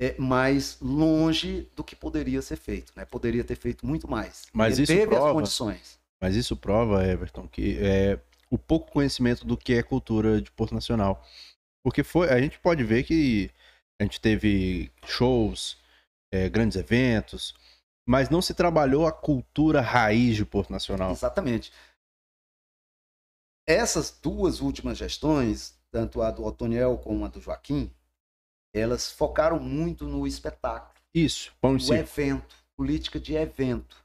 é, 0.00 0.16
mas 0.18 0.76
longe 0.82 1.70
do 1.76 1.84
que 1.84 1.94
poderia 1.94 2.42
ser 2.42 2.56
feito. 2.56 2.92
Né? 2.96 3.04
Poderia 3.04 3.44
ter 3.44 3.54
feito 3.54 3.86
muito 3.86 4.10
mais. 4.10 4.46
Mas 4.52 4.76
isso 4.76 4.92
teve 4.92 5.06
prova- 5.06 5.28
as 5.28 5.32
condições. 5.32 5.98
Mas 6.20 6.34
isso 6.34 6.56
prova, 6.56 7.06
Everton, 7.06 7.46
que 7.46 7.78
é 7.80 8.18
o 8.50 8.58
pouco 8.58 8.90
conhecimento 8.90 9.46
do 9.46 9.56
que 9.56 9.74
é 9.74 9.84
cultura 9.84 10.42
de 10.42 10.50
Porto 10.50 10.74
Nacional. 10.74 11.24
Porque 11.84 12.02
foi, 12.02 12.28
a 12.28 12.40
gente 12.40 12.58
pode 12.58 12.82
ver 12.82 13.04
que 13.04 13.52
a 14.00 14.04
gente 14.04 14.20
teve 14.20 14.90
shows, 15.06 15.76
é, 16.34 16.48
grandes 16.48 16.76
eventos, 16.76 17.54
mas 18.04 18.28
não 18.30 18.42
se 18.42 18.52
trabalhou 18.52 19.06
a 19.06 19.12
cultura 19.12 19.80
raiz 19.80 20.34
de 20.34 20.44
Porto 20.44 20.70
Nacional. 20.70 21.12
Exatamente. 21.12 21.72
Essas 23.68 24.10
duas 24.10 24.62
últimas 24.62 24.96
gestões, 24.96 25.78
tanto 25.90 26.22
a 26.22 26.30
do 26.30 26.42
Otoniel 26.42 26.96
como 26.96 27.26
a 27.26 27.28
do 27.28 27.38
Joaquim, 27.38 27.92
elas 28.74 29.12
focaram 29.12 29.60
muito 29.60 30.06
no 30.06 30.26
espetáculo, 30.26 30.98
Isso, 31.12 31.52
no 31.62 31.78
circo. 31.78 32.00
evento, 32.00 32.56
política 32.74 33.20
de 33.20 33.34
evento. 33.34 34.02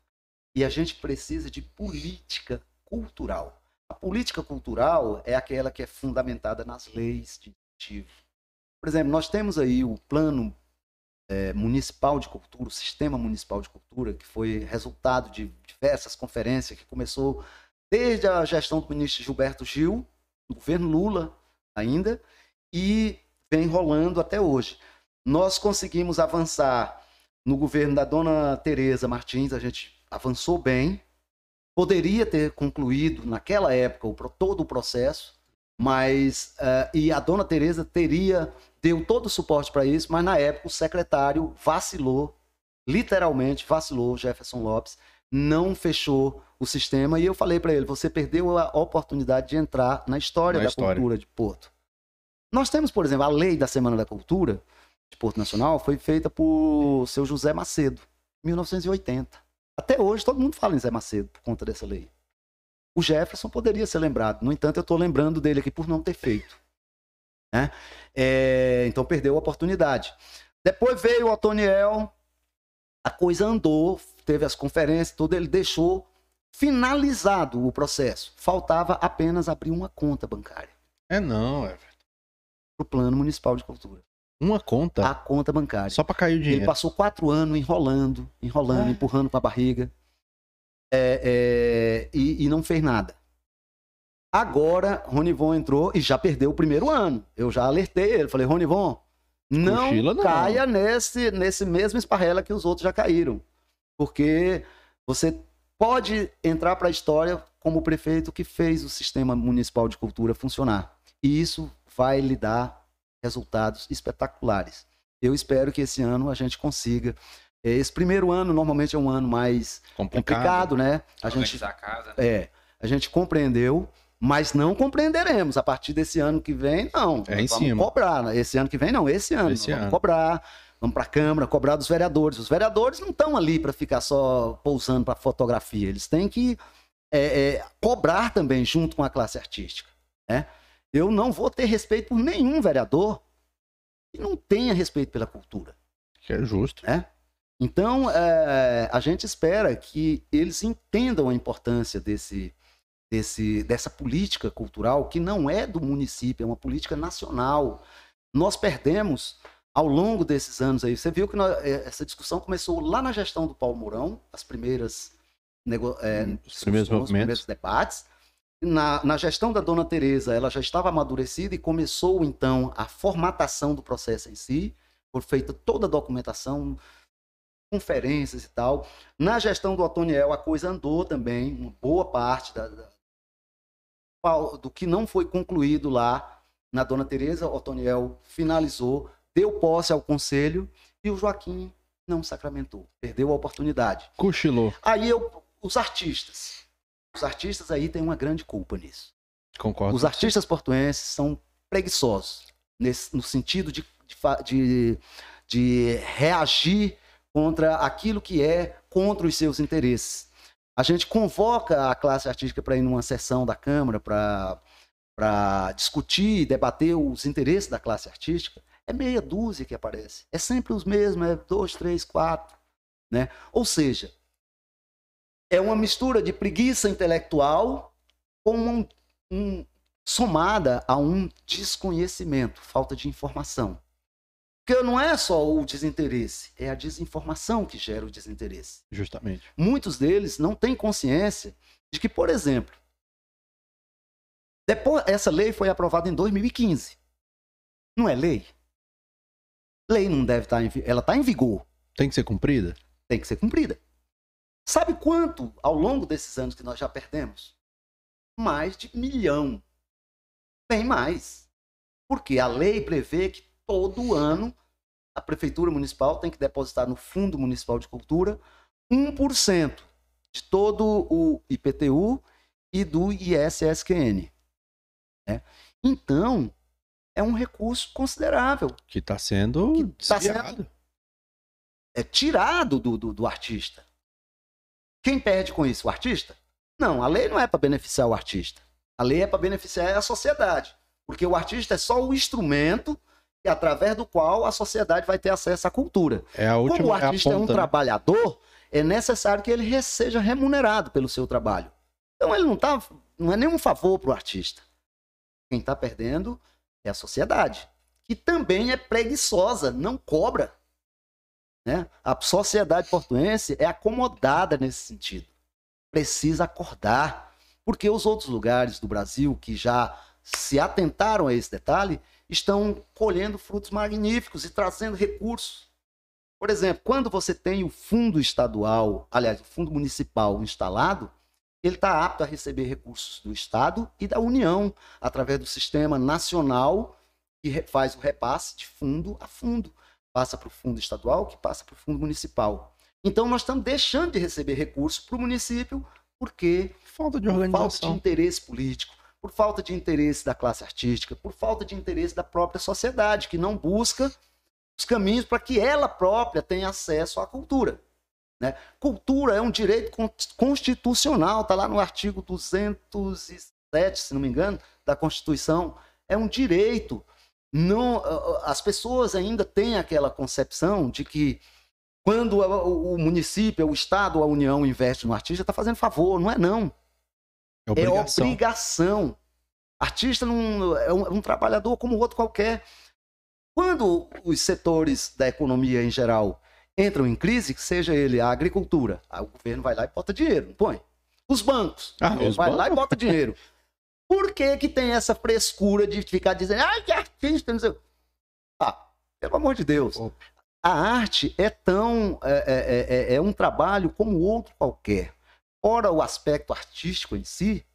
E 0.54 0.66
a 0.66 0.70
gente 0.70 0.96
precisa 0.96 1.50
de 1.50 1.62
política 1.62 2.62
cultural. 2.84 3.64
A 3.90 3.94
política 3.94 4.44
cultural 4.44 5.24
é 5.26 5.34
aquela 5.34 5.72
que 5.72 5.82
é 5.82 5.88
fundamentada 5.88 6.66
nas 6.66 6.88
leis 6.88 7.40
de 7.42 7.50
incentivo. 7.50 8.12
Por 8.82 8.90
exemplo, 8.90 9.14
nós 9.14 9.30
temos 9.30 9.58
aí 9.58 9.86
o 9.86 9.98
plano 10.10 10.54
eh, 11.30 11.54
municipal 11.54 12.20
de 12.20 12.28
cultura, 12.28 12.68
o 12.68 12.72
sistema 12.72 13.18
municipal 13.18 13.62
de 13.62 13.70
cultura, 13.70 14.14
que 14.14 14.26
foi 14.26 14.60
resultado 14.60 15.32
de 15.32 15.48
diversas 15.66 16.18
conferências 16.18 16.78
que 16.78 16.86
começou 16.86 17.46
desde 17.94 18.28
a 18.28 18.44
gestão 18.44 18.80
do 18.80 18.90
ministro 18.90 19.24
Gilberto 19.24 19.64
Gil, 19.64 20.04
do 20.50 20.56
governo 20.56 20.90
Lula 20.90 21.38
ainda, 21.76 22.20
e 22.74 23.20
vem 23.52 23.68
rolando 23.68 24.20
até 24.20 24.42
hoje. 24.42 24.80
Nós 25.24 25.60
conseguimos 25.60 26.18
avançar 26.18 27.06
no 27.46 27.56
governo 27.56 27.94
da 27.94 28.04
dona 28.04 28.58
Tereza 28.58 29.08
Martins, 29.08 29.54
a 29.54 29.60
gente 29.60 29.96
avançou 30.10 30.58
bem. 30.58 31.00
Poderia 31.76 32.26
ter 32.26 32.54
concluído 32.54 33.28
naquela 33.28 33.72
época 33.76 34.08
o, 34.08 34.30
todo 34.40 34.62
o 34.62 34.66
processo, 34.66 35.40
mas 35.80 36.56
eh, 36.58 36.90
e 36.96 37.12
a 37.12 37.20
dona 37.20 37.44
Tereza 37.44 37.86
teria 37.86 38.52
deu 38.82 39.06
todo 39.06 39.28
o 39.28 39.30
suporte 39.30 39.72
para 39.72 39.86
isso, 39.86 40.12
mas 40.12 40.26
na 40.26 40.40
época 40.40 40.66
o 40.66 40.72
secretário 40.72 41.54
vacilou, 41.64 42.36
literalmente 42.88 43.68
vacilou, 43.68 44.18
Jefferson 44.18 44.64
Lopes, 44.64 44.98
não 45.36 45.74
fechou 45.74 46.44
o 46.60 46.66
sistema 46.68 47.20
e 47.20 47.26
eu 47.26 47.34
falei 47.34 47.60
para 47.60 47.74
ele, 47.74 47.88
você 47.88 48.08
perdeu 48.08 48.56
a 48.56 48.68
oportunidade 48.78 49.48
de 49.50 49.58
entrar 49.58 50.04
na 50.08 50.16
história 50.16 50.60
Na 50.60 50.66
da 50.66 50.70
história. 50.70 50.96
cultura 50.96 51.18
de 51.18 51.26
Porto. 51.26 51.74
Nós 52.54 52.70
temos, 52.70 52.92
por 52.92 53.04
exemplo, 53.04 53.24
a 53.24 53.28
lei 53.30 53.58
da 53.58 53.66
Semana 53.66 53.98
da 53.98 54.06
Cultura 54.06 54.62
de 55.10 55.18
Porto 55.18 55.38
Nacional 55.38 55.80
foi 55.80 55.98
feita 55.98 56.30
por 56.30 57.08
seu 57.08 57.26
José 57.26 57.52
Macedo, 57.52 58.00
em 58.44 58.50
1980. 58.50 59.40
Até 59.76 60.00
hoje 60.00 60.24
todo 60.24 60.40
mundo 60.40 60.56
fala 60.56 60.76
em 60.76 60.80
Zé 60.80 60.92
Macedo 60.92 61.30
por 61.30 61.42
conta 61.42 61.66
dessa 61.66 61.86
lei. 61.88 62.08
O 62.96 63.02
Jefferson 63.02 63.50
poderia 63.50 63.88
ser 63.88 63.98
lembrado, 63.98 64.44
no 64.44 64.52
entanto, 64.52 64.78
eu 64.78 64.82
estou 64.82 64.98
lembrando 64.98 65.42
dele 65.42 65.62
aqui 65.62 65.72
por 65.72 65.88
não 65.88 66.00
ter 66.04 66.14
feito. 66.14 66.56
né? 67.52 67.72
É, 68.14 68.86
então 68.88 69.04
perdeu 69.04 69.34
a 69.34 69.40
oportunidade. 69.40 70.14
Depois 70.64 71.02
veio 71.02 71.26
o 71.28 71.32
Otoniel, 71.32 72.14
a 73.04 73.10
coisa 73.10 73.48
andou, 73.48 74.00
teve 74.24 74.46
as 74.46 74.56
conferências, 74.56 75.12
tudo, 75.12 75.36
ele 75.36 75.48
deixou 75.48 76.08
finalizado 76.56 77.66
o 77.66 77.72
processo. 77.72 78.32
Faltava 78.38 78.94
apenas 78.96 79.50
abrir 79.50 79.72
uma 79.72 79.90
conta 79.90 80.28
bancária 80.28 80.70
É 81.10 81.20
não, 81.20 81.66
Everton. 81.66 81.86
para 82.78 82.84
o 82.84 82.86
Plano 82.86 83.18
Municipal 83.18 83.56
de 83.56 83.64
Cultura. 83.64 84.02
Uma 84.42 84.60
conta 84.60 85.08
A 85.10 85.16
conta 85.16 85.52
bancária. 85.54 85.90
só 85.90 86.04
pra 86.04 86.14
cair 86.16 86.34
o 86.34 86.36
Ele 86.38 86.44
dinheiro. 86.44 86.66
passou 86.66 86.92
quatro 86.92 87.30
anos 87.32 87.58
enrolando, 87.58 88.30
enrolando, 88.42 88.88
É. 88.88 88.92
empurrando 88.92 89.30
com 89.30 89.38
a 89.38 89.42
barriga. 89.42 89.92
é, 90.96 91.22
é, 91.24 92.10
e, 92.18 92.46
e 92.46 92.50
não 92.50 92.62
fez 92.62 92.84
nada. 92.84 93.16
Agora, 94.32 95.04
Ronivon 95.08 95.54
entrou 95.56 95.92
e 95.96 96.02
já 96.02 96.18
perdeu 96.18 96.52
o 96.52 96.54
primeiro 96.54 96.90
ano. 96.90 97.26
Eu 97.36 97.52
já 97.52 97.66
alertei 97.66 98.12
ele. 98.14 98.28
Falei, 98.30 98.46
Ronivon, 98.46 99.00
não, 99.50 99.92
não. 99.92 100.18
caia 100.24 100.66
nesse, 100.66 101.30
nesse 101.32 101.66
mesmo 101.66 101.98
esparrela 102.00 102.42
que 102.44 102.54
os 102.54 102.66
outros 102.66 102.84
já 102.84 102.92
caíram. 102.94 103.40
Porque 104.04 104.66
você 105.08 105.34
pode 105.80 106.30
entrar 106.44 106.76
para 106.76 106.90
a 106.90 106.92
história 106.92 107.42
como 107.58 107.80
o 107.80 107.82
prefeito 107.82 108.34
que 108.34 108.44
fez 108.44 108.84
o 108.84 108.90
sistema 108.90 109.34
municipal 109.34 109.88
de 109.88 109.98
cultura 109.98 110.36
funcionar. 110.36 110.94
E 111.24 111.40
isso 111.40 111.72
vai 111.96 112.20
lhe 112.20 112.36
dar 112.36 112.86
resultados 113.24 113.88
espetaculares. 113.90 114.86
Eu 115.22 115.34
espero 115.34 115.72
que 115.72 115.80
esse 115.80 116.02
ano 116.02 116.30
a 116.30 116.34
gente 116.34 116.58
consiga. 116.58 117.16
Esse 117.64 117.94
primeiro 117.94 118.30
ano 118.30 118.52
normalmente 118.54 118.94
é 118.94 119.00
um 119.00 119.10
ano 119.10 119.26
mais 119.26 119.82
Complicado. 119.96 120.72
complicado, 120.72 120.78
né? 120.78 121.02
A 121.22 121.30
gente 121.30 121.64
a 121.64 121.72
casa. 121.72 122.14
é, 122.18 122.50
a 122.82 122.88
gente 122.88 123.10
compreendeu, 123.10 123.88
mas 124.20 124.54
não 124.54 124.76
compreenderemos 124.76 125.56
a 125.56 125.64
partir 125.64 125.94
desse 125.94 126.20
ano 126.20 126.42
que 126.42 126.52
vem, 126.54 126.90
não. 126.94 127.24
É 127.26 127.40
em 127.40 127.48
vamos 127.48 127.66
cima. 127.66 127.82
cobrar, 127.82 128.22
né? 128.24 128.36
esse 128.36 128.58
ano 128.58 128.68
que 128.68 128.78
vem 128.78 128.92
não, 128.92 129.08
esse 129.08 129.34
ano. 129.34 129.52
Esse 129.52 129.68
vamos 129.72 129.84
ano. 129.84 129.92
cobrar, 129.92 130.44
vamos 130.84 130.94
para 130.94 131.04
a 131.04 131.08
Câmara, 131.08 131.48
cobrar 131.48 131.78
dos 131.78 131.88
vereadores. 131.88 132.38
Os 132.38 132.50
vereadores 132.50 133.00
não 133.00 133.12
estão 133.12 133.38
ali 133.38 133.58
para 133.58 133.72
ficar 133.72 134.02
só 134.02 134.60
pousando 134.66 135.06
para 135.06 135.16
fotografia, 135.16 135.88
eles 135.88 136.08
têm 136.08 136.28
que 136.28 136.58
é, 137.10 137.54
é, 137.56 137.66
cobrar 137.80 138.34
também 138.34 138.66
junto 138.66 138.98
com 138.98 139.04
a 139.04 139.10
classe 139.10 139.38
artística, 139.38 139.90
né? 140.30 140.46
Eu 140.92 141.10
não 141.10 141.32
vou 141.32 141.50
ter 141.50 141.66
respeito 141.66 142.10
por 142.10 142.20
nenhum 142.20 142.62
vereador 142.62 143.22
que 144.14 144.22
não 144.22 144.36
tenha 144.36 144.74
respeito 144.74 145.12
pela 145.12 145.26
cultura. 145.26 145.76
Que 146.22 146.34
é 146.34 146.44
justo. 146.44 146.84
Então, 147.60 148.12
é, 148.12 148.90
a 148.92 149.00
gente 149.00 149.26
espera 149.26 149.76
que 149.76 150.24
eles 150.32 150.62
entendam 150.64 151.30
a 151.30 151.34
importância 151.34 152.00
desse, 152.00 152.54
desse, 153.12 153.64
dessa 153.64 153.90
política 153.90 154.52
cultural, 154.52 155.08
que 155.08 155.20
não 155.20 155.50
é 155.50 155.66
do 155.66 155.82
município, 155.82 156.44
é 156.44 156.46
uma 156.46 156.56
política 156.56 156.96
nacional. 156.96 157.82
Nós 158.36 158.56
perdemos, 158.56 159.40
ao 159.76 159.88
longo 159.88 160.24
desses 160.24 160.62
anos 160.62 160.84
aí, 160.84 160.96
você 160.96 161.10
viu 161.10 161.28
que 161.28 161.36
nós- 161.36 161.58
é, 161.64 161.86
essa 161.88 162.06
discussão 162.06 162.40
começou 162.40 162.80
lá 162.80 163.02
na 163.02 163.12
gestão 163.12 163.48
do 163.48 163.56
Paulo 163.56 163.76
Mourão, 163.76 164.20
as 164.32 164.44
primeiras 164.44 165.14
nego, 165.66 165.98
é, 166.02 166.26
Hum, 166.26 166.38
Os 166.46 166.60
primeiros 166.62 166.88
os 166.90 166.92
movimentos. 166.92 167.08
primeiros 167.10 167.46
debates. 167.46 168.06
Na, 168.62 169.04
na 169.04 169.18
gestão 169.18 169.52
da 169.52 169.60
dona 169.62 169.84
Tereza, 169.84 170.34
ela 170.34 170.50
já 170.50 170.60
estava 170.60 170.90
amadurecida 170.90 171.54
e 171.56 171.58
começou, 171.58 172.24
então, 172.24 172.72
a 172.78 172.86
formatação 172.86 173.74
do 173.76 173.82
processo 173.84 174.30
em 174.30 174.36
si. 174.36 174.76
Foi 175.12 175.22
feita 175.22 175.52
toda 175.54 175.86
a 175.86 175.90
documentação, 175.90 176.78
conferências 177.72 178.46
e 178.46 178.50
tal. 178.50 178.88
Na 179.18 179.38
gestão 179.40 179.76
do 179.76 179.84
Otoniel, 179.84 180.32
a 180.32 180.38
coisa 180.38 180.70
andou 180.70 181.04
também, 181.04 181.54
uma 181.56 181.74
boa 181.82 182.06
parte 182.06 182.54
da- 182.54 182.68
da- 182.68 182.90
do 184.62 184.70
que 184.70 184.86
não 184.88 185.06
foi 185.06 185.26
concluído 185.26 185.90
lá 185.90 186.42
na 186.74 186.84
Dona 186.84 187.04
Tereza, 187.06 187.48
o 187.48 187.56
Otoniel 187.56 188.18
finalizou, 188.24 189.10
deu 189.36 189.52
posse 189.60 189.92
ao 189.92 190.02
conselho 190.02 190.70
e 191.04 191.10
o 191.10 191.18
Joaquim 191.18 191.72
não 192.08 192.22
sacramentou, 192.22 192.88
perdeu 193.02 193.32
a 193.32 193.36
oportunidade. 193.36 194.10
Cochilou. 194.18 194.74
Aí 194.82 195.08
eu, 195.08 195.44
os 195.62 195.78
artistas, 195.78 196.66
os 197.16 197.24
artistas 197.24 197.72
aí 197.72 197.88
têm 197.88 198.02
uma 198.02 198.16
grande 198.16 198.44
culpa 198.44 198.78
nisso. 198.78 199.14
Concordo. 199.58 199.96
Os 199.96 200.04
artistas 200.04 200.46
portuenses 200.46 201.04
são 201.04 201.40
preguiçosos 201.70 202.48
nesse, 202.80 203.16
no 203.16 203.22
sentido 203.24 203.72
de, 203.72 203.86
de, 204.46 204.98
de- 205.48 205.96
reagir 206.16 206.98
contra 207.34 207.78
aquilo 207.78 208.22
que 208.22 208.42
é 208.44 208.78
contra 208.90 209.26
os 209.26 209.36
seus 209.36 209.60
interesses. 209.60 210.30
A 210.78 210.84
gente 210.84 211.06
convoca 211.08 211.90
a 211.90 211.96
classe 211.96 212.28
artística 212.28 212.62
para 212.62 212.76
ir 212.76 212.82
numa 212.82 213.02
sessão 213.02 213.46
da 213.46 213.56
Câmara 213.56 214.00
para 214.00 215.72
discutir 215.74 216.42
e 216.42 216.46
debater 216.46 216.96
os 216.96 217.26
interesses 217.26 217.70
da 217.70 217.80
classe 217.80 218.10
artística. 218.10 218.62
É 218.88 218.94
meia 218.94 219.22
dúzia 219.22 219.66
que 219.66 219.74
aparece. 219.76 220.26
É 220.32 220.38
sempre 220.38 220.74
os 220.74 220.84
mesmos, 220.84 221.28
é 221.28 221.36
dois, 221.36 221.74
três, 221.74 222.04
quatro. 222.04 222.58
Né? 223.12 223.30
Ou 223.52 223.64
seja, 223.64 224.14
é 225.50 225.62
uma 225.62 225.76
mistura 225.76 226.22
de 226.22 226.34
preguiça 226.34 226.90
intelectual 226.90 227.96
com 228.44 228.58
um, 228.58 228.88
um- 229.32 229.66
somada 230.08 230.84
a 230.88 230.98
um 230.98 231.30
desconhecimento, 231.46 232.60
falta 232.62 232.96
de 232.96 233.08
informação. 233.08 233.82
Porque 234.66 234.82
não 234.82 235.00
é 235.00 235.16
só 235.18 235.46
o 235.46 235.66
desinteresse, 235.66 236.52
é 236.58 236.70
a 236.70 236.76
desinformação 236.76 237.66
que 237.66 237.78
gera 237.78 238.06
o 238.06 238.12
desinteresse. 238.12 238.84
Justamente. 238.92 239.46
Muitos 239.58 239.98
deles 239.98 240.38
não 240.40 240.56
têm 240.56 240.76
consciência 240.76 241.56
de 241.94 242.00
que, 242.00 242.10
por 242.10 242.30
exemplo, 242.30 242.74
depois 244.68 245.04
essa 245.06 245.30
lei 245.30 245.52
foi 245.52 245.70
aprovada 245.70 246.10
em 246.10 246.16
2015. 246.16 246.98
Não 247.98 248.08
é 248.08 248.16
lei? 248.16 248.46
Lei 249.90 250.08
não 250.10 250.26
deve 250.26 250.46
estar 250.46 250.64
em, 250.64 250.70
vi- 250.70 250.84
ela 250.86 251.02
está 251.02 251.16
em 251.16 251.22
vigor 251.22 251.66
Tem 251.96 252.08
que 252.10 252.16
ser 252.16 252.24
cumprida? 252.24 252.76
tem 253.08 253.20
que 253.20 253.28
ser 253.28 253.36
cumprida. 253.38 253.80
Sabe 254.68 254.94
quanto 254.96 255.54
ao 255.62 255.76
longo 255.76 256.06
desses 256.06 256.38
anos 256.40 256.56
que 256.56 256.64
nós 256.64 256.80
já 256.80 256.88
perdemos? 256.90 257.56
Mais 258.40 258.76
de 258.78 258.90
milhão. 258.98 259.62
Bem 260.72 260.84
mais. 260.86 261.50
Porque 262.10 262.40
a 262.40 262.48
lei 262.48 262.82
prevê 262.82 263.30
que 263.30 263.44
todo 263.68 264.16
ano 264.16 264.56
a 265.16 265.22
Prefeitura 265.22 265.70
Municipal 265.70 266.20
tem 266.20 266.32
que 266.32 266.40
depositar 266.40 266.88
no 266.88 266.96
Fundo 266.96 267.38
Municipal 267.38 267.78
de 267.78 267.88
Cultura 267.88 268.40
1% 268.92 269.84
de 270.34 270.44
todo 270.44 271.08
o 271.12 271.44
IPTU 271.50 272.24
e 272.74 272.84
do 272.84 273.12
ISSQN. 273.14 274.32
né? 275.28 275.44
Então, 275.84 276.52
é 277.16 277.22
um 277.22 277.34
recurso 277.34 277.92
considerável 277.94 278.70
Que 278.88 279.02
tá 279.02 279.18
sendo 279.18 279.74
Que 279.74 280.08
tá 280.08 280.18
desviado. 280.18 280.66
é 281.96 282.04
tirado 282.04 282.80
do, 282.80 282.98
do, 282.98 283.14
do 283.14 283.26
artista. 283.28 283.86
Quem 285.04 285.20
perde 285.20 285.54
com 285.54 285.66
isso? 285.66 285.88
O 285.88 285.90
artista? 285.90 286.36
Não, 286.80 287.04
a 287.04 287.08
lei 287.08 287.28
não 287.28 287.40
é 287.40 287.46
para 287.46 287.60
beneficiar 287.60 288.08
o 288.08 288.14
artista. 288.14 288.62
A 288.98 289.04
lei 289.04 289.22
é 289.22 289.28
para 289.28 289.38
beneficiar 289.40 289.96
a 289.96 290.02
sociedade. 290.02 290.76
Porque 291.06 291.26
o 291.26 291.36
artista 291.36 291.76
é 291.76 291.78
só 291.78 292.02
o 292.04 292.14
instrumento 292.14 292.98
e 293.46 293.50
através 293.50 293.96
do 293.96 294.06
qual 294.06 294.46
a 294.46 294.52
sociedade 294.52 295.06
vai 295.06 295.20
ter 295.20 295.30
acesso 295.30 295.68
à 295.68 295.72
cultura. 295.72 296.24
É 296.34 296.48
a 296.48 296.58
última 296.58 296.78
Como 296.78 296.90
o 296.94 296.98
é 296.98 297.04
artista 297.04 297.30
é, 297.30 297.36
um 297.36 297.40
ponta, 297.42 297.54
né? 297.54 297.58
trabalhador, 297.58 298.40
é 298.72 298.82
necessário 298.82 299.44
que 299.44 299.52
ele 299.52 299.82
seja 299.84 300.20
remunerado 300.20 300.90
pelo 300.92 301.10
seu 301.10 301.28
trabalho. 301.28 301.70
Então 302.16 302.34
ele 302.34 302.46
não 302.46 302.56
tá, 302.56 302.82
não 303.18 303.34
é 303.34 303.38
nenhum 303.38 303.60
favor 303.60 304.00
para 304.00 304.10
o 304.12 304.14
artista. 304.14 304.62
Quem 305.52 305.60
está 305.60 305.76
perdendo 305.76 306.40
é 306.84 306.90
a 306.90 306.94
sociedade, 306.94 307.68
que 308.04 308.16
também 308.16 308.72
é 308.72 308.78
preguiçosa, 308.78 309.72
não 309.72 309.98
cobra. 309.98 310.54
Né? 311.66 311.90
A 312.04 312.20
sociedade 312.20 312.90
portuense 312.90 313.56
é 313.58 313.66
acomodada 313.66 314.58
nesse 314.58 314.80
sentido. 314.80 315.28
Precisa 315.92 316.44
acordar, 316.44 317.36
porque 317.64 317.90
os 317.90 318.06
outros 318.06 318.30
lugares 318.30 318.80
do 318.80 318.88
Brasil 318.88 319.38
que 319.40 319.56
já 319.56 319.98
se 320.22 320.60
atentaram 320.60 321.28
a 321.28 321.34
esse 321.34 321.52
detalhe 321.52 322.00
estão 322.30 322.84
colhendo 322.94 323.38
frutos 323.38 323.70
magníficos 323.70 324.44
e 324.44 324.50
trazendo 324.50 324.96
recursos. 324.96 325.72
Por 326.40 326.50
exemplo, 326.50 326.82
quando 326.84 327.10
você 327.10 327.34
tem 327.34 327.64
o 327.64 327.70
fundo 327.70 328.20
estadual, 328.20 329.08
aliás, 329.10 329.40
o 329.40 329.46
fundo 329.46 329.72
municipal 329.72 330.42
instalado, 330.44 331.10
ele 331.64 331.76
está 331.76 332.04
apto 332.04 332.24
a 332.24 332.28
receber 332.28 332.66
recursos 332.66 333.22
do 333.24 333.32
Estado 333.32 333.90
e 334.00 334.08
da 334.08 334.20
União, 334.20 334.74
através 335.00 335.40
do 335.40 335.46
sistema 335.46 335.98
nacional 335.98 337.00
que 337.42 337.62
faz 337.64 337.96
o 337.96 338.00
repasse 338.00 338.58
de 338.58 338.68
fundo 338.68 339.18
a 339.20 339.28
fundo. 339.28 339.74
Passa 340.14 340.38
para 340.38 340.48
o 340.48 340.52
fundo 340.52 340.80
estadual, 340.80 341.26
que 341.26 341.38
passa 341.38 341.64
para 341.64 341.74
o 341.74 341.78
fundo 341.78 342.00
municipal. 342.00 342.76
Então, 343.04 343.28
nós 343.28 343.42
estamos 343.42 343.64
deixando 343.64 344.12
de 344.12 344.20
receber 344.20 344.54
recursos 344.54 345.04
para 345.04 345.16
o 345.16 345.22
município 345.22 345.86
porque 346.20 346.74
Falta 346.86 347.20
de 347.20 347.28
por 347.28 347.34
falta 347.34 347.50
de 347.50 347.56
organização. 347.56 347.96
interesse 347.96 348.42
político, 348.42 348.94
por 349.22 349.32
falta 349.32 349.64
de 349.64 349.74
interesse 349.74 350.24
da 350.24 350.34
classe 350.34 350.64
artística, 350.64 351.16
por 351.16 351.34
falta 351.34 351.66
de 351.66 351.76
interesse 351.76 352.16
da 352.16 352.24
própria 352.24 352.60
sociedade, 352.60 353.28
que 353.28 353.38
não 353.38 353.58
busca 353.58 354.10
os 354.78 354.86
caminhos 354.86 355.26
para 355.26 355.40
que 355.40 355.60
ela 355.60 355.88
própria 355.90 356.42
tenha 356.42 356.70
acesso 356.70 357.20
à 357.20 357.28
cultura. 357.28 357.82
Né? 358.42 358.56
Cultura 358.80 359.36
é 359.36 359.42
um 359.42 359.52
direito 359.52 359.92
con- 359.92 360.10
constitucional, 360.38 361.42
está 361.42 361.56
lá 361.56 361.68
no 361.68 361.80
artigo 361.80 362.22
207, 362.22 364.00
se 364.00 364.14
não 364.14 364.22
me 364.22 364.28
engano, 364.28 364.60
da 364.86 364.96
Constituição. 364.96 365.78
É 366.08 366.18
um 366.18 366.28
direito. 366.28 367.04
Não, 367.52 368.04
as 368.44 368.62
pessoas 368.62 369.16
ainda 369.16 369.46
têm 369.46 369.78
aquela 369.78 370.10
concepção 370.10 370.90
de 370.90 371.06
que 371.06 371.40
quando 372.06 372.40
o 372.42 372.98
município, 372.98 373.68
o 373.70 373.74
Estado 373.74 374.22
a 374.22 374.26
União 374.26 374.66
investe 374.66 375.08
no 375.08 375.14
artista, 375.14 375.44
está 375.44 375.54
fazendo 375.54 375.76
favor. 375.78 376.20
Não 376.20 376.30
é 376.30 376.38
não. 376.38 376.64
É 377.66 377.70
É 377.70 377.72
obrigação. 377.72 378.26
obrigação. 378.26 379.18
Artista 379.80 380.26
não, 380.26 380.78
é, 380.78 380.92
um, 380.94 381.06
é 381.06 381.10
um 381.10 381.22
trabalhador 381.22 381.78
como 381.78 381.98
outro 381.98 382.16
qualquer. 382.18 382.64
Quando 383.56 384.10
os 384.24 384.42
setores 384.42 385.14
da 385.16 385.28
economia 385.28 385.84
em 385.84 385.90
geral 385.92 386.42
entram 386.78 387.06
em 387.08 387.16
crise, 387.16 387.54
que 387.54 387.62
seja 387.62 387.94
ele 387.94 388.20
a 388.20 388.30
agricultura, 388.30 389.02
aí 389.10 389.22
o 389.22 389.28
governo 389.28 389.62
vai 389.64 389.76
lá 389.76 389.84
e 389.84 389.88
bota 389.88 390.14
dinheiro, 390.14 390.48
não 390.48 390.54
põe. 390.54 390.82
Os 391.28 391.42
bancos, 391.42 391.96
Ah, 392.02 392.16
os 392.16 392.36
vai 392.36 392.50
lá 392.50 392.64
bancos. 392.64 392.72
e 392.72 392.76
bota 392.76 392.96
dinheiro. 392.96 393.36
Por 394.10 394.34
que 394.34 394.58
que 394.58 394.68
tem 394.70 394.92
essa 394.92 395.16
frescura 395.16 395.88
de 395.88 396.02
ficar 396.02 396.34
dizendo, 396.34 396.62
ai, 396.62 396.84
que 396.84 396.92
artista, 396.92 397.52
não 397.54 397.60
sei 397.60 397.70
o-" 397.70 397.82
Ah, 398.62 398.88
pelo 399.20 399.36
amor 399.38 399.56
de 399.56 399.64
Deus. 399.64 399.98
A 400.62 400.72
arte 400.72 401.34
é 401.38 401.50
tão. 401.50 402.20
É, 402.24 402.44
é- 402.48 402.96
é- 403.14 403.16
é 403.16 403.22
um 403.22 403.34
trabalho 403.34 403.90
como 403.90 404.20
outro 404.20 404.54
qualquer. 404.58 405.14
Ora, 405.62 405.92
o 405.92 406.02
aspecto 406.02 406.54
artístico 406.54 407.16
em 407.16 407.24
si, 407.24 407.66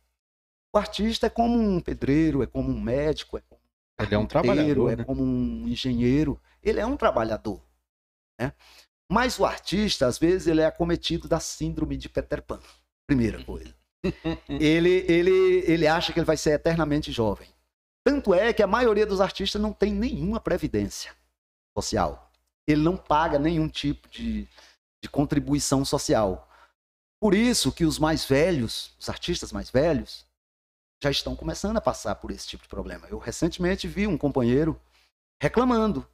o 0.74 0.78
artista 0.78 1.26
é 1.26 1.30
como 1.30 1.58
um 1.58 1.80
pedreiro, 1.80 2.42
é 2.42 2.46
como 2.46 2.70
um 2.70 2.80
médico, 2.80 3.36
é 3.38 3.40
como 3.42 3.60
um 3.60 4.04
Ele 4.04 4.14
é 4.14 4.18
um 4.18 4.26
trabalhador, 4.26 4.92
é 4.92 4.96
né? 4.96 5.04
como 5.04 5.22
um 5.22 5.66
engenheiro. 5.68 6.40
Ele 6.62 6.78
é 6.80 6.86
um 6.86 6.96
trabalhador. 6.96 7.60
Né? 8.40 8.52
Mas 9.10 9.38
o 9.38 9.44
artista, 9.44 10.06
às 10.06 10.18
vezes, 10.18 10.46
ele 10.46 10.60
é 10.60 10.66
acometido 10.66 11.26
da 11.26 11.40
síndrome 11.40 11.96
de 11.96 12.08
Peter 12.08 12.42
Pan. 12.42 12.60
Primeira 13.06 13.42
coisa. 13.42 13.74
ele, 14.48 15.04
ele, 15.08 15.64
ele 15.66 15.86
acha 15.86 16.12
que 16.12 16.18
ele 16.18 16.26
vai 16.26 16.36
ser 16.36 16.50
eternamente 16.50 17.10
jovem. 17.10 17.48
Tanto 18.06 18.34
é 18.34 18.52
que 18.52 18.62
a 18.62 18.66
maioria 18.66 19.06
dos 19.06 19.20
artistas 19.20 19.60
não 19.60 19.72
tem 19.72 19.92
nenhuma 19.92 20.40
previdência 20.40 21.14
social. 21.76 22.30
Ele 22.66 22.82
não 22.82 22.96
paga 22.96 23.38
nenhum 23.38 23.68
tipo 23.68 24.08
de, 24.08 24.46
de 25.02 25.08
contribuição 25.08 25.84
social. 25.84 26.48
Por 27.20 27.34
isso 27.34 27.72
que 27.72 27.84
os 27.84 27.98
mais 27.98 28.24
velhos, 28.24 28.94
os 28.98 29.08
artistas 29.08 29.52
mais 29.52 29.70
velhos, 29.70 30.26
já 31.02 31.10
estão 31.10 31.34
começando 31.34 31.76
a 31.76 31.80
passar 31.80 32.14
por 32.16 32.30
esse 32.30 32.46
tipo 32.46 32.62
de 32.62 32.68
problema. 32.68 33.06
Eu 33.08 33.18
recentemente 33.18 33.88
vi 33.88 34.06
um 34.06 34.18
companheiro 34.18 34.80
reclamando. 35.40 36.06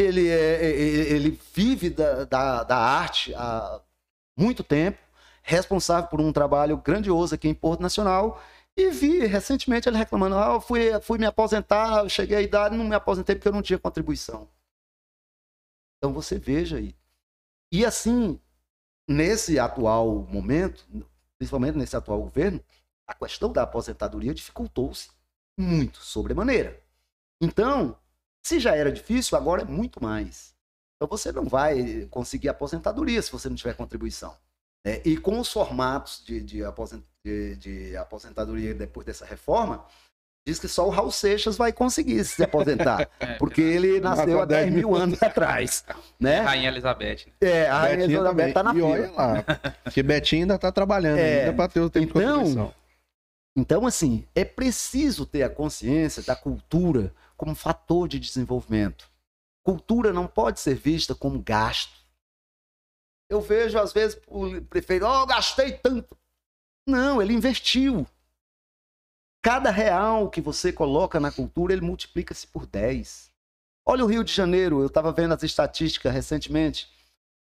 Ele, 0.00 0.28
é, 0.28 0.64
ele 0.64 1.40
vive 1.52 1.90
da, 1.90 2.24
da, 2.24 2.62
da 2.62 2.76
arte 2.76 3.34
há 3.34 3.80
muito 4.36 4.62
tempo, 4.62 4.98
responsável 5.42 6.08
por 6.08 6.20
um 6.20 6.32
trabalho 6.32 6.76
grandioso 6.76 7.34
aqui 7.34 7.48
em 7.48 7.54
Porto 7.54 7.80
Nacional, 7.80 8.40
e 8.76 8.90
vi 8.90 9.26
recentemente 9.26 9.88
ele 9.88 9.98
reclamando: 9.98 10.36
ah, 10.36 10.52
eu 10.54 10.60
fui, 10.60 11.00
fui 11.00 11.18
me 11.18 11.26
aposentar, 11.26 12.08
cheguei 12.08 12.36
à 12.36 12.40
idade 12.40 12.76
não 12.76 12.84
me 12.84 12.94
aposentei 12.94 13.34
porque 13.34 13.48
eu 13.48 13.52
não 13.52 13.62
tinha 13.62 13.78
contribuição. 13.78 14.48
Então 15.96 16.12
você 16.12 16.38
veja 16.38 16.76
aí. 16.76 16.94
E 17.72 17.84
assim, 17.84 18.40
nesse 19.08 19.58
atual 19.58 20.22
momento, 20.30 20.86
principalmente 21.36 21.76
nesse 21.76 21.96
atual 21.96 22.22
governo, 22.22 22.62
a 23.04 23.14
questão 23.14 23.52
da 23.52 23.62
aposentadoria 23.62 24.32
dificultou-se 24.32 25.10
muito, 25.58 25.98
sobremaneira. 25.98 26.80
Então, 27.40 27.98
se 28.44 28.58
já 28.60 28.74
era 28.74 28.90
difícil, 28.92 29.36
agora 29.36 29.62
é 29.62 29.64
muito 29.64 30.02
mais. 30.02 30.54
Então 30.96 31.08
você 31.08 31.30
não 31.30 31.44
vai 31.44 32.06
conseguir 32.10 32.48
aposentadoria 32.48 33.20
se 33.22 33.30
você 33.30 33.48
não 33.48 33.56
tiver 33.56 33.74
contribuição. 33.74 34.34
né? 34.84 35.00
E 35.04 35.16
com 35.16 35.38
os 35.38 35.52
formatos 35.52 36.22
de, 36.24 36.40
de, 36.40 36.64
aposen- 36.64 37.04
de- 37.24 37.56
de 37.56 37.96
aposentadoria 37.96 38.74
depois 38.74 39.06
dessa 39.06 39.24
reforma, 39.24 39.84
diz 40.46 40.58
que 40.58 40.66
só 40.66 40.86
o 40.86 40.90
Raul 40.90 41.10
Seixas 41.12 41.56
vai 41.56 41.72
conseguir 41.72 42.24
se 42.24 42.42
aposentar, 42.42 43.08
É, 43.20 43.34
porque 43.34 43.60
ele 43.60 44.00
nasceu 44.00 44.40
há 44.40 44.44
10 44.46 44.72
mil 44.72 44.96
anos 44.96 45.22
atrás. 45.22 45.84
Né? 46.18 46.40
Rainha 46.40 46.68
Elizabeth. 46.70 47.26
É, 47.40 47.68
a 47.68 47.80
Rainha 47.80 47.96
Betinho 47.98 48.18
Elizabeth 48.20 48.52
também. 48.52 48.54
tá 48.54 48.62
na 48.62 48.70
e 48.72 48.74
fila. 48.74 48.88
olha 48.88 49.10
lá, 49.12 49.44
porque 49.84 50.02
Betinho 50.02 50.42
ainda 50.42 50.58
tá 50.58 50.72
trabalhando 50.72 51.18
É, 51.18 51.40
ainda 51.40 51.52
pra 51.52 51.68
ter 51.68 51.80
o 51.80 51.90
tempo 51.90 52.06
de 52.18 52.24
então, 52.24 52.38
contribuição. 52.38 52.74
Então, 53.56 53.86
assim, 53.86 54.24
é 54.34 54.44
preciso 54.44 55.26
ter 55.26 55.42
a 55.42 55.50
consciência 55.50 56.22
da 56.22 56.34
cultura 56.36 57.12
como 57.38 57.54
fator 57.54 58.08
de 58.08 58.18
desenvolvimento. 58.18 59.08
Cultura 59.64 60.12
não 60.12 60.26
pode 60.26 60.58
ser 60.58 60.74
vista 60.74 61.14
como 61.14 61.40
gasto. 61.40 61.96
Eu 63.30 63.40
vejo, 63.40 63.78
às 63.78 63.92
vezes, 63.92 64.20
o 64.26 64.60
prefeito, 64.62 65.06
oh, 65.06 65.24
gastei 65.24 65.72
tanto. 65.72 66.18
Não, 66.86 67.22
ele 67.22 67.32
investiu. 67.32 68.06
Cada 69.40 69.70
real 69.70 70.28
que 70.28 70.40
você 70.40 70.72
coloca 70.72 71.20
na 71.20 71.30
cultura, 71.30 71.72
ele 71.72 71.82
multiplica-se 71.82 72.46
por 72.46 72.66
10. 72.66 73.30
Olha 73.86 74.04
o 74.04 74.08
Rio 74.08 74.24
de 74.24 74.32
Janeiro, 74.32 74.80
eu 74.80 74.88
estava 74.88 75.12
vendo 75.12 75.32
as 75.32 75.42
estatísticas 75.42 76.12
recentemente. 76.12 76.90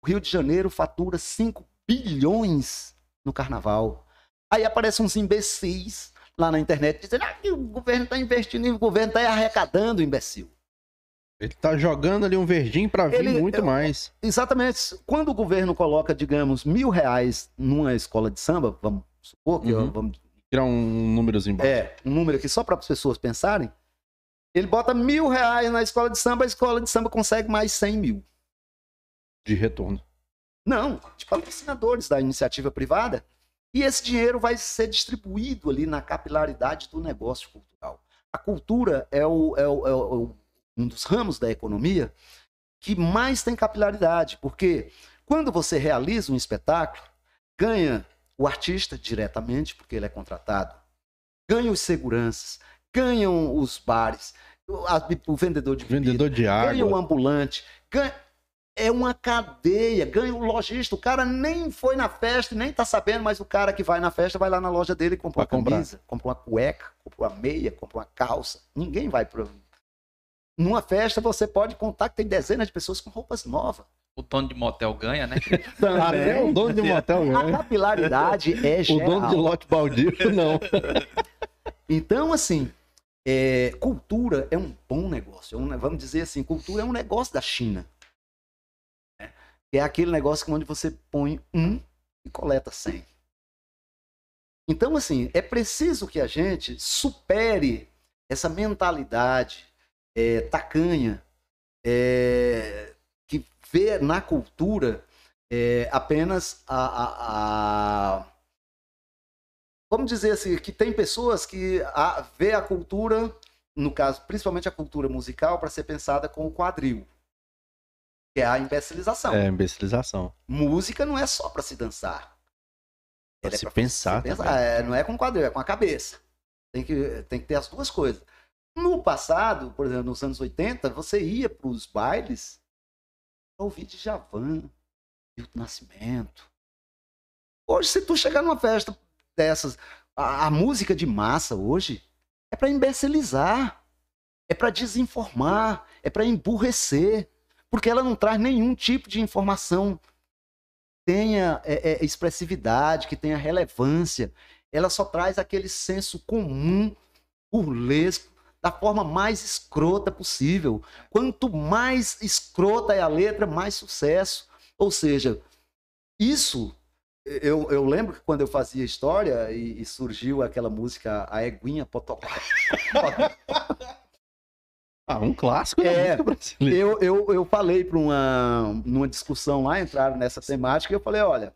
O 0.03 0.07
Rio 0.07 0.19
de 0.19 0.29
Janeiro 0.29 0.69
fatura 0.69 1.17
5 1.17 1.65
bilhões 1.87 2.93
no 3.23 3.31
carnaval. 3.31 4.05
Aí 4.51 4.65
aparecem 4.65 5.05
uns 5.05 5.15
imbecis 5.15 6.13
lá 6.39 6.51
na 6.51 6.59
internet 6.59 6.99
dizendo 7.01 7.23
ah, 7.23 7.33
que 7.33 7.51
o 7.51 7.57
governo 7.57 8.03
está 8.03 8.17
investindo, 8.17 8.65
e 8.67 8.71
o 8.71 8.77
governo 8.79 9.07
está 9.09 9.21
arrecadando, 9.31 10.01
imbecil. 10.01 10.51
Ele 11.39 11.53
tá 11.53 11.77
jogando 11.77 12.25
ali 12.25 12.37
um 12.37 12.45
verdinho 12.45 12.89
pra 12.89 13.07
vir 13.07 13.19
Ele- 13.19 13.41
muito 13.41 13.57
eu- 13.59 13.65
mais. 13.65 14.13
Exatamente. 14.21 14.97
Quando 15.05 15.29
o 15.29 15.33
governo 15.33 15.75
coloca, 15.75 16.13
digamos, 16.15 16.63
mil 16.63 16.89
reais 16.89 17.51
numa 17.57 17.93
escola 17.93 18.31
de 18.31 18.39
samba, 18.39 18.77
vamos 18.81 19.03
supor 19.21 19.61
que 19.61 19.73
Uhum. 19.73 19.91
vamos, 19.91 20.19
Tirar 20.51 20.63
um 20.63 21.13
númerozinho 21.15 21.55
embaixo. 21.55 21.71
é 21.71 21.95
um 22.05 22.11
número 22.11 22.37
aqui 22.37 22.47
só 22.47 22.63
para 22.63 22.75
as 22.77 22.87
pessoas 22.87 23.17
pensarem, 23.17 23.71
ele 24.53 24.67
bota 24.67 24.93
mil 24.93 25.27
reais 25.27 25.69
na 25.71 25.81
escola 25.81 26.09
de 26.09 26.17
samba, 26.17 26.45
a 26.45 26.47
escola 26.47 26.79
de 26.79 26.89
samba 26.89 27.09
consegue 27.09 27.49
mais 27.49 27.71
100 27.73 27.97
mil. 27.97 28.23
De 29.45 29.53
retorno. 29.55 30.01
Não, 30.65 30.99
de 31.17 31.25
patrocinadores 31.25 32.07
da 32.07 32.19
iniciativa 32.21 32.71
privada. 32.71 33.25
E 33.75 33.83
esse 33.83 34.01
dinheiro 34.01 34.39
vai 34.39 34.55
ser 34.55 34.87
distribuído 34.87 35.69
ali 35.69 35.85
na 35.85 36.01
capilaridade 36.01 36.87
do 36.89 37.01
negócio 37.01 37.49
cultural. 37.49 38.01
A 38.31 38.37
cultura 38.37 39.05
é, 39.11 39.25
o- 39.27 39.53
é 39.57 39.67
o- 39.67 39.85
é 39.87 39.93
o- 39.93 40.35
um 40.77 40.87
dos 40.87 41.03
ramos 41.03 41.37
da 41.37 41.51
economia 41.51 42.13
que 42.79 42.95
mais 42.95 43.43
tem 43.43 43.53
capilaridade, 43.53 44.37
porque 44.41 44.91
quando 45.25 45.51
você 45.51 45.77
realiza 45.77 46.31
um 46.31 46.37
espetáculo, 46.37 47.03
ganha 47.59 48.05
o 48.37 48.47
artista 48.47 48.97
diretamente, 48.97 49.75
porque 49.75 49.95
ele 49.97 50.05
é 50.05 50.09
contratado, 50.09 50.73
ganha 51.49 51.69
os 51.69 51.81
seguranças, 51.81 52.59
ganham 52.93 53.57
os 53.57 53.77
bares, 53.77 54.33
o, 54.69 55.35
vendedor 55.35 55.75
de 55.75 55.83
bebida, 55.83 56.11
Vendedor 56.11 56.29
de 56.29 56.43
ganha 56.43 56.85
o 56.85 56.87
água. 56.89 56.99
ambulante, 56.99 57.65
ganha... 57.91 58.13
é 58.77 58.91
uma 58.91 59.13
cadeia, 59.13 60.05
ganha 60.05 60.33
o 60.35 60.43
lojista. 60.45 60.95
O 60.95 60.97
cara 60.97 61.23
nem 61.23 61.71
foi 61.71 61.95
na 61.95 62.09
festa 62.09 62.53
e 62.53 62.57
nem 62.57 62.73
tá 62.73 62.83
sabendo, 62.83 63.23
mas 63.23 63.39
o 63.39 63.45
cara 63.45 63.71
que 63.71 63.83
vai 63.83 63.99
na 63.99 64.11
festa 64.11 64.37
vai 64.37 64.49
lá 64.49 64.59
na 64.59 64.69
loja 64.69 64.93
dele 64.93 65.15
e 65.15 65.17
compra 65.17 65.41
uma 65.41 65.47
comprar. 65.47 65.71
camisa, 65.71 66.01
compra 66.05 66.27
uma 66.27 66.35
cueca, 66.35 66.85
compra 67.03 67.29
uma 67.29 67.35
meia, 67.41 67.71
compra 67.71 67.99
uma 67.99 68.07
calça. 68.13 68.59
Ninguém 68.75 69.07
vai 69.09 69.25
para. 69.25 69.45
Numa 70.57 70.81
festa 70.81 71.19
você 71.21 71.45
pode 71.47 71.75
contar 71.75 72.09
que 72.09 72.15
tem 72.17 72.27
dezenas 72.27 72.67
de 72.67 72.73
pessoas 72.73 72.99
com 73.01 73.09
roupas 73.09 73.45
novas. 73.45 73.85
O 74.17 74.21
dono 74.21 74.47
de 74.47 74.55
motel 74.55 74.93
ganha, 74.93 75.27
né? 75.27 75.35
Até 76.07 76.41
o 76.41 76.53
dono 76.53 76.73
de 76.73 76.81
motel 76.81 77.23
A 77.37 77.43
ganha. 77.43 77.57
capilaridade 77.57 78.65
é 78.65 78.79
O 78.79 78.83
geral. 78.83 79.09
dono 79.09 79.29
de 79.29 79.35
lote 79.35 79.67
baldio, 79.67 80.13
não. 80.33 80.57
Então, 81.89 82.31
assim, 82.31 82.71
é, 83.27 83.71
cultura 83.79 84.47
é 84.49 84.57
um 84.57 84.73
bom 84.87 85.09
negócio. 85.09 85.55
É 85.57 85.61
um- 85.61 85.77
vamos 85.77 85.97
dizer 85.97 86.21
assim, 86.21 86.41
cultura 86.43 86.81
é 86.81 86.85
um 86.85 86.93
negócio 86.93 87.33
da 87.33 87.41
China. 87.41 87.85
É 89.77 89.81
aquele 89.81 90.11
negócio 90.11 90.51
onde 90.53 90.65
você 90.65 90.91
põe 91.11 91.39
um 91.53 91.79
e 92.25 92.29
coleta 92.29 92.71
cem. 92.71 93.05
Então, 94.67 94.95
assim, 94.95 95.29
é 95.33 95.41
preciso 95.41 96.07
que 96.07 96.19
a 96.19 96.27
gente 96.27 96.79
supere 96.79 97.87
essa 98.29 98.49
mentalidade 98.49 99.65
é, 100.15 100.41
tacanha 100.41 101.23
é, 101.85 102.93
que 103.27 103.45
vê 103.71 103.99
na 103.99 104.21
cultura 104.21 105.05
é, 105.51 105.89
apenas 105.91 106.63
a- 106.67 107.03
a- 107.03 108.19
a 108.21 108.27
vamos 109.89 110.09
dizer 110.09 110.31
assim, 110.31 110.57
que 110.57 110.71
tem 110.71 110.91
pessoas 110.91 111.45
que 111.45 111.81
a, 111.93 112.21
vê 112.37 112.53
a 112.53 112.61
cultura, 112.61 113.33
no 113.75 113.91
caso, 113.91 114.21
principalmente 114.27 114.67
a 114.67 114.71
cultura 114.71 115.07
musical, 115.07 115.59
para 115.59 115.69
ser 115.69 115.83
pensada 115.83 116.27
com 116.27 116.45
o 116.47 116.51
quadril, 116.51 117.05
que 118.35 118.41
é 118.41 118.45
a 118.45 118.59
imbecilização. 118.59 119.33
É, 119.33 119.47
imbecilização. 119.47 120.35
Música 120.45 121.05
não 121.05 121.17
é 121.17 121.25
só 121.25 121.47
para 121.47 121.63
se 121.63 121.77
dançar. 121.77 122.37
Pra 123.41 123.47
Ela 123.47 123.55
é 123.55 123.57
se 123.57 123.65
pra 123.65 123.71
pensar 123.71 124.21
se 124.21 124.35
também. 124.35 124.53
É, 124.53 124.83
não 124.83 124.93
é 124.93 125.05
com 125.05 125.15
o 125.15 125.17
quadril, 125.17 125.45
é 125.45 125.49
com 125.49 125.59
a 125.59 125.63
cabeça. 125.63 126.19
Tem 126.73 126.83
que, 126.83 127.23
tem 127.29 127.39
que 127.39 127.45
ter 127.45 127.55
as 127.55 127.69
duas 127.69 127.89
coisas. 127.89 128.21
No 128.77 129.01
passado, 129.01 129.71
por 129.71 129.85
exemplo, 129.85 130.03
nos 130.03 130.21
anos 130.21 130.41
80, 130.41 130.89
você 130.89 131.23
ia 131.23 131.49
para 131.49 131.69
os 131.69 131.85
bailes 131.85 132.61
para 133.57 133.63
ouvir 133.63 133.85
Djavan, 133.85 134.69
Milton 135.37 135.57
Nascimento. 135.57 136.51
Hoje, 137.65 137.87
se 137.87 138.01
tu 138.01 138.17
chegar 138.17 138.41
numa 138.41 138.59
festa 138.59 138.97
dessas, 139.37 139.77
a, 140.13 140.47
a 140.47 140.51
música 140.51 140.93
de 140.93 141.05
massa 141.05 141.55
hoje 141.55 142.03
é 142.51 142.57
para 142.57 142.69
imbecilizar, 142.69 143.81
é 144.49 144.53
para 144.53 144.71
desinformar, 144.71 145.87
é 146.03 146.09
para 146.09 146.25
emburrecer, 146.25 147.29
porque 147.75 147.89
ela 147.89 148.01
não 148.01 148.15
traz 148.15 148.39
nenhum 148.39 148.73
tipo 148.73 149.09
de 149.09 149.19
informação 149.19 149.97
que 149.97 150.09
tenha 151.05 151.61
é, 151.65 151.91
é, 151.91 152.05
expressividade, 152.05 153.05
que 153.05 153.17
tenha 153.17 153.35
relevância. 153.35 154.31
Ela 154.71 154.89
só 154.89 155.03
traz 155.03 155.37
aquele 155.37 155.67
senso 155.67 156.19
comum, 156.19 156.95
burlesco, 157.51 158.31
da 158.61 158.71
forma 158.71 159.03
mais 159.03 159.43
escrota 159.43 160.09
possível. 160.09 160.81
Quanto 161.09 161.49
mais 161.49 162.17
escrota 162.21 162.93
é 162.93 163.01
a 163.01 163.09
letra, 163.09 163.45
mais 163.45 163.75
sucesso. 163.75 164.47
Ou 164.77 164.89
seja, 164.89 165.41
isso 166.17 166.73
eu, 167.25 167.69
eu 167.69 167.83
lembro 167.83 168.13
que 168.13 168.21
quando 168.21 168.39
eu 168.39 168.47
fazia 168.47 168.85
história 168.85 169.51
e, 169.51 169.81
e 169.81 169.85
surgiu 169.85 170.41
aquela 170.41 170.69
música 170.69 171.27
A 171.29 171.45
Eguinha 171.45 171.85
Potocó. 171.85 172.25
ah, 175.07 175.19
um 175.19 175.33
clássico 175.33 175.83
da 175.83 175.89
É, 175.89 176.15
brasileira. 176.21 176.75
eu, 176.77 176.99
eu, 176.99 177.33
eu 177.33 177.45
falei 177.45 177.83
para 177.83 177.97
uma 177.97 178.73
numa 178.85 179.07
discussão 179.07 179.63
lá, 179.63 179.79
entraram 179.79 180.17
nessa 180.17 180.41
temática, 180.41 180.93
e 180.93 180.95
eu 180.95 180.99
falei, 180.99 181.21
olha, 181.21 181.55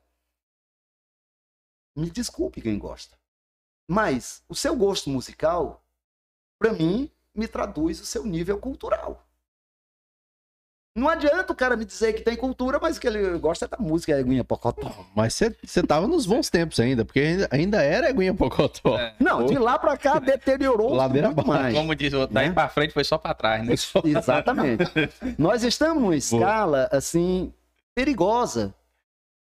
me 1.95 2.09
desculpe 2.09 2.61
quem 2.61 2.77
gosta, 2.77 3.17
mas 3.89 4.43
o 4.47 4.55
seu 4.55 4.75
gosto 4.75 5.09
musical, 5.09 5.83
para 6.59 6.73
mim, 6.73 7.11
me 7.33 7.47
traduz 7.47 7.99
o 7.99 8.05
seu 8.05 8.25
nível 8.25 8.59
cultural. 8.59 9.25
Não 10.95 11.07
adianta 11.07 11.53
o 11.53 11.55
cara 11.55 11.77
me 11.77 11.85
dizer 11.85 12.13
que 12.13 12.21
tem 12.21 12.35
cultura, 12.35 12.79
mas 12.81 12.97
que 12.97 13.07
ele 13.07 13.37
gosta 13.37 13.67
da 13.67 13.77
música 13.77 14.19
Eguinha 14.19 14.43
Pocotó. 14.43 15.05
Mas 15.15 15.33
você- 15.35 15.83
tava 15.87 16.07
nos 16.07 16.25
bons 16.25 16.49
tempos 16.49 16.79
ainda, 16.79 17.05
porque 17.05 17.19
ainda, 17.19 17.47
ainda 17.51 17.83
era 17.83 18.09
Eguinha 18.09 18.33
Pocotó. 18.33 18.97
É, 18.97 19.13
Não, 19.19 19.45
de 19.45 19.57
lá 19.57 19.77
para 19.77 19.95
cá 19.95 20.17
deteriorou 20.19 20.93
Ladeira 20.93 21.27
muito 21.29 21.47
mais. 21.47 21.73
como 21.75 21.95
diz 21.95 22.11
o 22.13 22.19
outro, 22.21 22.33
daí 22.33 22.47
Né? 22.49 22.53
pra 22.53 22.67
frente 22.69 22.91
foi 22.93 23.03
só 23.03 23.17
pra 23.17 23.33
trás, 23.33 23.65
né? 23.65 23.73
Exatamente. 24.03 24.83
Nós 25.37 25.63
estamos 25.63 26.01
numa 26.01 26.15
escala 26.15 26.89
assim 26.91 27.53
perigosa, 27.95 28.73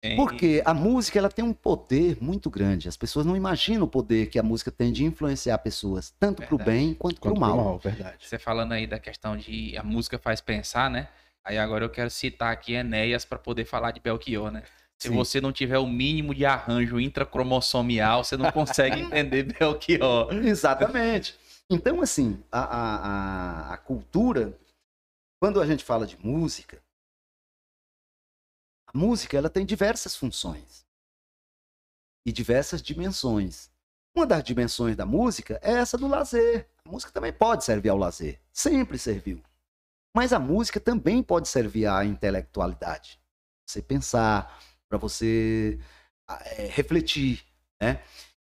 Tem- 0.02 0.16
porque 0.16 0.62
a 0.64 0.74
música 0.74 1.18
ela 1.18 1.30
tem 1.30 1.44
um 1.44 1.52
poder 1.54 2.18
muito 2.20 2.50
grande. 2.50 2.88
As 2.88 2.96
pessoas 2.96 3.24
não 3.24 3.36
imaginam 3.36 3.84
o 3.84 3.88
poder 3.88 4.26
que 4.28 4.38
a 4.38 4.42
música 4.42 4.70
tem 4.70 4.92
de 4.92 5.04
influenciar 5.04 5.58
pessoas, 5.58 6.12
tanto 6.20 6.42
para 6.42 6.54
o 6.54 6.58
Verdade. 6.58 6.78
bem 6.78 6.94
quanto 6.94 7.20
para 7.20 7.30
o 7.30 7.34
Quanto 7.34 7.40
pro 7.40 7.56
mal. 7.56 7.64
mal, 7.64 7.78
verdade. 7.78 8.16
Você 8.20 8.38
falando 8.38 8.72
aí 8.72 8.86
da 8.86 8.98
questão 9.00 9.36
de 9.36 9.76
a 9.76 9.82
música 9.82 10.18
faz 10.18 10.40
pensar, 10.40 10.88
né? 10.90 11.08
Aí 11.48 11.56
agora 11.56 11.82
eu 11.82 11.88
quero 11.88 12.10
citar 12.10 12.52
aqui 12.52 12.74
Enéas 12.74 13.24
para 13.24 13.38
poder 13.38 13.64
falar 13.64 13.90
de 13.90 14.00
Belchior, 14.00 14.50
né? 14.50 14.62
Se 14.98 15.08
Sim. 15.08 15.14
você 15.14 15.40
não 15.40 15.50
tiver 15.50 15.78
o 15.78 15.86
mínimo 15.86 16.34
de 16.34 16.44
arranjo 16.44 17.00
intracromossomial, 17.00 18.22
você 18.22 18.36
não 18.36 18.52
consegue 18.52 19.00
entender 19.00 19.44
Belchior. 19.44 20.30
Exatamente. 20.44 21.38
Então, 21.70 22.02
assim, 22.02 22.42
a, 22.52 22.60
a, 22.60 22.96
a, 22.96 23.74
a 23.74 23.76
cultura, 23.78 24.58
quando 25.40 25.58
a 25.58 25.66
gente 25.66 25.82
fala 25.82 26.06
de 26.06 26.18
música, 26.22 26.82
a 28.86 28.98
música 28.98 29.38
ela 29.38 29.48
tem 29.48 29.64
diversas 29.64 30.14
funções 30.14 30.84
e 32.26 32.32
diversas 32.32 32.82
dimensões. 32.82 33.70
Uma 34.14 34.26
das 34.26 34.44
dimensões 34.44 34.94
da 34.94 35.06
música 35.06 35.58
é 35.62 35.72
essa 35.72 35.96
do 35.96 36.08
lazer. 36.08 36.68
A 36.84 36.90
música 36.90 37.10
também 37.10 37.32
pode 37.32 37.64
servir 37.64 37.88
ao 37.88 37.96
lazer, 37.96 38.38
sempre 38.52 38.98
serviu. 38.98 39.42
Mas 40.14 40.32
a 40.32 40.38
música 40.38 40.80
também 40.80 41.22
pode 41.22 41.48
servir 41.48 41.86
à 41.86 42.04
intelectualidade. 42.04 43.20
Você 43.66 43.82
pensar, 43.82 44.58
para 44.88 44.98
você 44.98 45.78
ah, 46.26 46.40
é, 46.44 46.66
refletir, 46.66 47.44
né? 47.80 48.02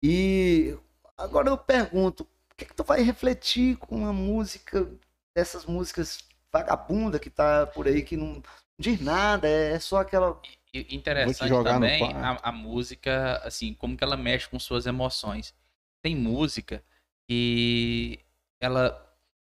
E 0.02 0.76
agora 1.16 1.48
eu 1.48 1.58
pergunto, 1.58 2.24
por 2.48 2.56
que, 2.56 2.64
que 2.64 2.74
tu 2.74 2.84
vai 2.84 3.02
refletir 3.02 3.76
com 3.76 3.96
uma 3.96 4.12
música, 4.12 4.88
dessas 5.36 5.66
músicas 5.66 6.24
vagabunda 6.52 7.18
que 7.18 7.30
tá 7.30 7.66
por 7.66 7.86
aí, 7.86 8.02
que 8.02 8.16
não 8.16 8.42
diz 8.78 9.00
nada, 9.00 9.48
é 9.48 9.78
só 9.78 9.98
aquela. 9.98 10.40
E 10.72 10.94
interessante 10.94 11.50
também 11.64 12.12
a, 12.12 12.38
a 12.42 12.52
música, 12.52 13.40
assim, 13.44 13.74
como 13.74 13.96
que 13.96 14.04
ela 14.04 14.16
mexe 14.16 14.48
com 14.48 14.58
suas 14.58 14.86
emoções. 14.86 15.54
Tem 16.02 16.14
música 16.14 16.82
que 17.26 18.20
ela. 18.60 19.04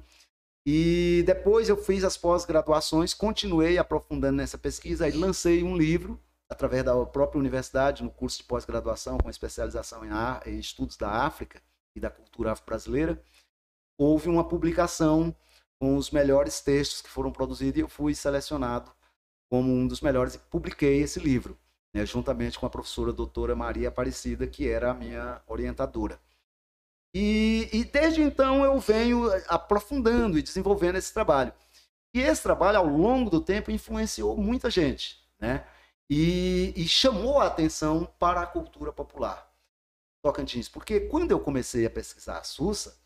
E 0.65 1.23
depois 1.27 1.69
eu 1.69 1.77
fiz 1.77 2.03
as 2.03 2.17
pós-graduações, 2.17 3.13
continuei 3.13 3.77
aprofundando 3.77 4.37
nessa 4.37 4.57
pesquisa 4.57 5.07
e 5.07 5.11
lancei 5.11 5.63
um 5.63 5.77
livro 5.77 6.19
através 6.49 6.83
da 6.83 7.05
própria 7.05 7.39
universidade, 7.39 8.03
no 8.03 8.09
curso 8.09 8.39
de 8.39 8.45
pós-graduação 8.45 9.17
com 9.17 9.29
especialização 9.29 10.03
em, 10.03 10.09
em 10.51 10.59
estudos 10.59 10.97
da 10.97 11.09
África 11.09 11.61
e 11.95 11.99
da 11.99 12.09
cultura 12.09 12.51
afro-brasileira 12.51 13.21
houve 13.97 14.29
uma 14.29 14.47
publicação 14.47 15.35
com 15.79 15.97
os 15.97 16.11
melhores 16.11 16.61
textos 16.61 17.01
que 17.01 17.09
foram 17.09 17.31
produzidos 17.31 17.77
e 17.77 17.81
eu 17.81 17.89
fui 17.89 18.13
selecionado 18.13 18.91
como 19.49 19.71
um 19.71 19.87
dos 19.87 20.01
melhores 20.01 20.35
e 20.35 20.39
publiquei 20.39 21.01
esse 21.01 21.19
livro, 21.19 21.57
né, 21.93 22.05
juntamente 22.05 22.59
com 22.59 22.65
a 22.65 22.69
professora 22.69 23.13
doutora 23.13 23.55
Maria 23.55 23.89
Aparecida, 23.89 24.47
que 24.47 24.67
era 24.67 24.91
a 24.91 24.93
minha 24.93 25.41
orientadora. 25.47 26.19
E, 27.17 27.69
e 27.71 27.85
desde 27.85 28.21
então 28.21 28.65
eu 28.65 28.77
venho 28.77 29.31
aprofundando 29.47 30.37
e 30.37 30.41
desenvolvendo 30.41 30.97
esse 30.97 31.13
trabalho. 31.13 31.53
E 32.13 32.19
esse 32.19 32.43
trabalho, 32.43 32.77
ao 32.77 32.85
longo 32.85 33.29
do 33.29 33.39
tempo, 33.39 33.71
influenciou 33.71 34.35
muita 34.35 34.69
gente, 34.69 35.23
né? 35.39 35.63
E, 36.09 36.73
e 36.75 36.85
chamou 36.89 37.39
a 37.39 37.47
atenção 37.47 38.05
para 38.19 38.41
a 38.41 38.45
cultura 38.45 38.91
popular. 38.91 39.49
Tocantins, 40.21 40.67
porque 40.67 40.99
quando 40.99 41.31
eu 41.31 41.39
comecei 41.39 41.85
a 41.85 41.89
pesquisar 41.89 42.39
a 42.39 42.43
Sussa, 42.43 42.97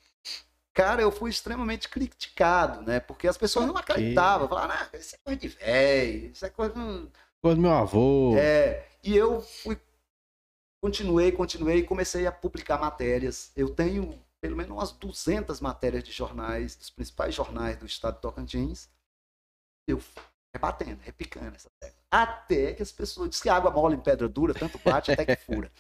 cara, 0.74 1.04
eu 1.04 1.12
fui 1.12 1.30
extremamente 1.30 1.88
criticado, 1.88 2.82
né? 2.82 3.00
Porque 3.00 3.28
as 3.28 3.38
pessoas 3.38 3.68
não 3.68 3.78
acreditavam, 3.78 4.48
falavam, 4.48 4.76
ah, 4.76 4.90
isso 4.98 5.16
é 5.16 5.20
coisa 5.24 5.40
de 5.40 5.48
velho, 5.50 6.32
isso 6.32 6.46
é 6.46 6.50
coisa... 6.50 6.74
Coisa 7.42 7.56
do 7.56 7.62
meu 7.62 7.74
avô. 7.74 8.36
É, 8.38 8.88
e 9.04 9.16
eu 9.16 9.40
fui, 9.40 9.78
continuei, 10.82 11.32
continuei 11.32 11.80
e 11.80 11.84
comecei 11.84 12.26
a 12.26 12.32
publicar 12.32 12.80
matérias. 12.80 13.52
Eu 13.56 13.70
tenho 13.70 14.20
pelo 14.42 14.56
menos 14.56 14.72
umas 14.72 14.92
200 14.94 15.60
matérias 15.60 16.04
de 16.04 16.12
jornais, 16.12 16.76
dos 16.76 16.90
principais 16.90 17.36
jornais 17.36 17.78
do 17.78 17.86
estado 17.86 18.16
de 18.16 18.22
Tocantins. 18.22 18.90
Eu 19.88 20.02
rebatendo, 20.54 21.00
repicando 21.02 21.56
essa 21.56 21.70
tecla. 21.80 22.00
Até 22.10 22.74
que 22.74 22.82
as 22.82 22.92
pessoas 22.92 23.30
dizem 23.30 23.44
que 23.44 23.50
água 23.50 23.70
mole 23.70 23.96
em 23.96 24.00
pedra 24.00 24.28
dura, 24.28 24.54
tanto 24.54 24.80
bate 24.80 25.12
até 25.12 25.26
que 25.26 25.36
fura. 25.36 25.72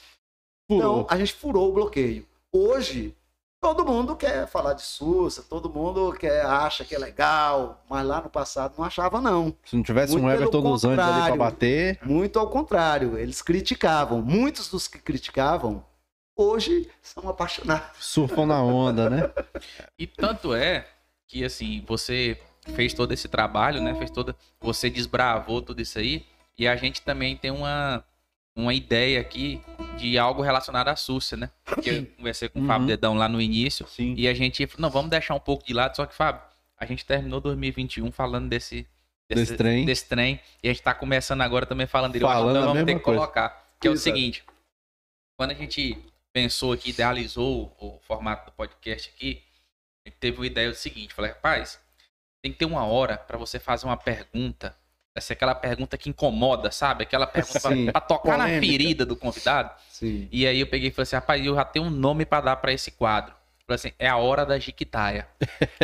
Então, 0.71 1.07
a 1.09 1.17
gente 1.17 1.33
furou 1.33 1.71
o 1.71 1.73
bloqueio. 1.73 2.27
Hoje, 2.53 3.17
todo 3.61 3.85
mundo 3.85 4.15
quer 4.15 4.47
falar 4.47 4.73
de 4.73 4.81
Sussa, 4.81 5.43
todo 5.43 5.69
mundo 5.69 6.13
quer, 6.13 6.45
acha 6.45 6.85
que 6.85 6.95
é 6.95 6.97
legal, 6.97 7.83
mas 7.89 8.05
lá 8.05 8.21
no 8.21 8.29
passado 8.29 8.75
não 8.77 8.85
achava, 8.85 9.19
não. 9.21 9.53
Se 9.65 9.75
não 9.75 9.83
tivesse 9.83 10.13
Muito 10.13 10.25
um 10.25 10.31
Everton 10.31 10.61
dos 10.61 10.85
Anjos 10.85 10.99
ali 10.99 11.11
pra 11.11 11.19
contrário. 11.19 11.37
bater. 11.37 11.99
Muito 12.03 12.39
ao 12.39 12.49
contrário, 12.49 13.17
eles 13.17 13.41
criticavam. 13.41 14.21
Muitos 14.21 14.69
dos 14.69 14.87
que 14.87 14.99
criticavam, 14.99 15.83
hoje 16.35 16.89
são 17.01 17.27
apaixonados. 17.29 17.97
Surfam 17.99 18.45
na 18.45 18.61
onda, 18.63 19.09
né? 19.09 19.29
E 19.97 20.07
tanto 20.07 20.53
é 20.53 20.87
que, 21.27 21.43
assim, 21.43 21.83
você 21.87 22.39
fez 22.75 22.93
todo 22.93 23.11
esse 23.11 23.27
trabalho, 23.27 23.81
né? 23.81 23.93
Fez 23.95 24.09
toda. 24.09 24.35
Você 24.61 24.89
desbravou 24.89 25.61
tudo 25.61 25.81
isso 25.81 25.99
aí. 25.99 26.25
E 26.57 26.67
a 26.67 26.75
gente 26.75 27.01
também 27.01 27.37
tem 27.37 27.51
uma, 27.51 28.03
uma 28.61 28.73
ideia 28.73 29.19
aqui 29.21 29.61
de 29.97 30.17
algo 30.17 30.41
relacionado 30.41 30.87
à 30.89 30.95
Súcia, 30.95 31.37
né? 31.37 31.49
Porque 31.65 31.89
eu 31.89 32.05
conversei 32.17 32.49
com 32.49 32.61
o 32.61 32.65
Fábio 32.67 32.81
Uhum. 32.81 32.87
Dedão 32.87 33.13
lá 33.15 33.27
no 33.29 33.41
início. 33.41 33.87
Sim. 33.87 34.13
E 34.17 34.27
a 34.27 34.33
gente. 34.33 34.65
falou, 34.67 34.81
Não, 34.83 34.89
vamos 34.89 35.09
deixar 35.09 35.33
um 35.35 35.39
pouco 35.39 35.65
de 35.65 35.73
lado. 35.73 35.95
Só 35.95 36.05
que, 36.05 36.13
Fábio, 36.15 36.41
a 36.77 36.85
gente 36.85 37.05
terminou 37.05 37.39
2021 37.41 38.11
falando 38.11 38.47
desse. 38.49 38.87
Desse 39.29 39.55
trem. 39.55 39.85
Desse 39.85 40.07
trem. 40.07 40.39
E 40.63 40.69
a 40.69 40.73
gente 40.73 40.81
tá 40.81 40.93
começando 40.93 41.41
agora 41.41 41.65
também 41.65 41.85
falando 41.85 42.13
dele. 42.13 42.25
Falando 42.25 42.57
a 42.57 42.61
vamos 42.65 42.83
ter 42.85 42.95
que 42.95 42.99
coisa. 43.01 43.19
colocar. 43.19 43.73
Que 43.79 43.87
é 43.87 43.91
o 43.91 43.93
Exato. 43.93 44.03
seguinte. 44.03 44.43
Quando 45.37 45.51
a 45.51 45.53
gente 45.53 45.97
pensou 46.33 46.73
aqui, 46.73 46.89
idealizou 46.89 47.75
o 47.79 47.99
formato 48.07 48.45
do 48.49 48.51
podcast 48.53 49.09
aqui, 49.15 49.43
a 50.05 50.09
gente 50.09 50.17
teve 50.19 50.37
uma 50.37 50.47
ideia 50.47 50.69
do 50.69 50.75
seguinte, 50.75 51.13
falei, 51.13 51.31
rapaz, 51.31 51.79
tem 52.41 52.51
que 52.51 52.57
ter 52.57 52.65
uma 52.65 52.83
hora 52.85 53.17
pra 53.17 53.37
você 53.37 53.59
fazer 53.59 53.85
uma 53.85 53.97
pergunta, 53.97 54.75
vai 55.13 55.21
ser 55.21 55.33
aquela 55.33 55.55
pergunta 55.55 55.97
que 55.97 56.09
incomoda, 56.09 56.71
sabe? 56.71 57.03
Aquela 57.03 57.27
pergunta 57.27 57.59
pra, 57.59 57.71
Sim. 57.71 57.91
pra 57.91 58.01
tocar 58.01 58.37
na 58.37 58.45
Polêmica. 58.45 58.65
ferida 58.71 59.05
do 59.05 59.15
convidado. 59.15 59.71
Sim. 59.89 60.27
E 60.31 60.45
aí 60.47 60.59
eu 60.59 60.67
peguei 60.67 60.89
e 60.89 60.91
falei 60.91 61.03
assim, 61.03 61.15
rapaz, 61.15 61.45
eu 61.45 61.55
já 61.55 61.65
tenho 61.65 61.85
um 61.85 61.89
nome 61.89 62.25
pra 62.25 62.41
dar 62.41 62.55
pra 62.57 62.71
esse 62.71 62.91
quadro. 62.91 63.33
Falei 63.67 63.75
assim, 63.75 63.91
é 63.99 64.07
a 64.07 64.17
hora 64.17 64.45
da 64.47 64.57
jiquitaia. 64.57 65.27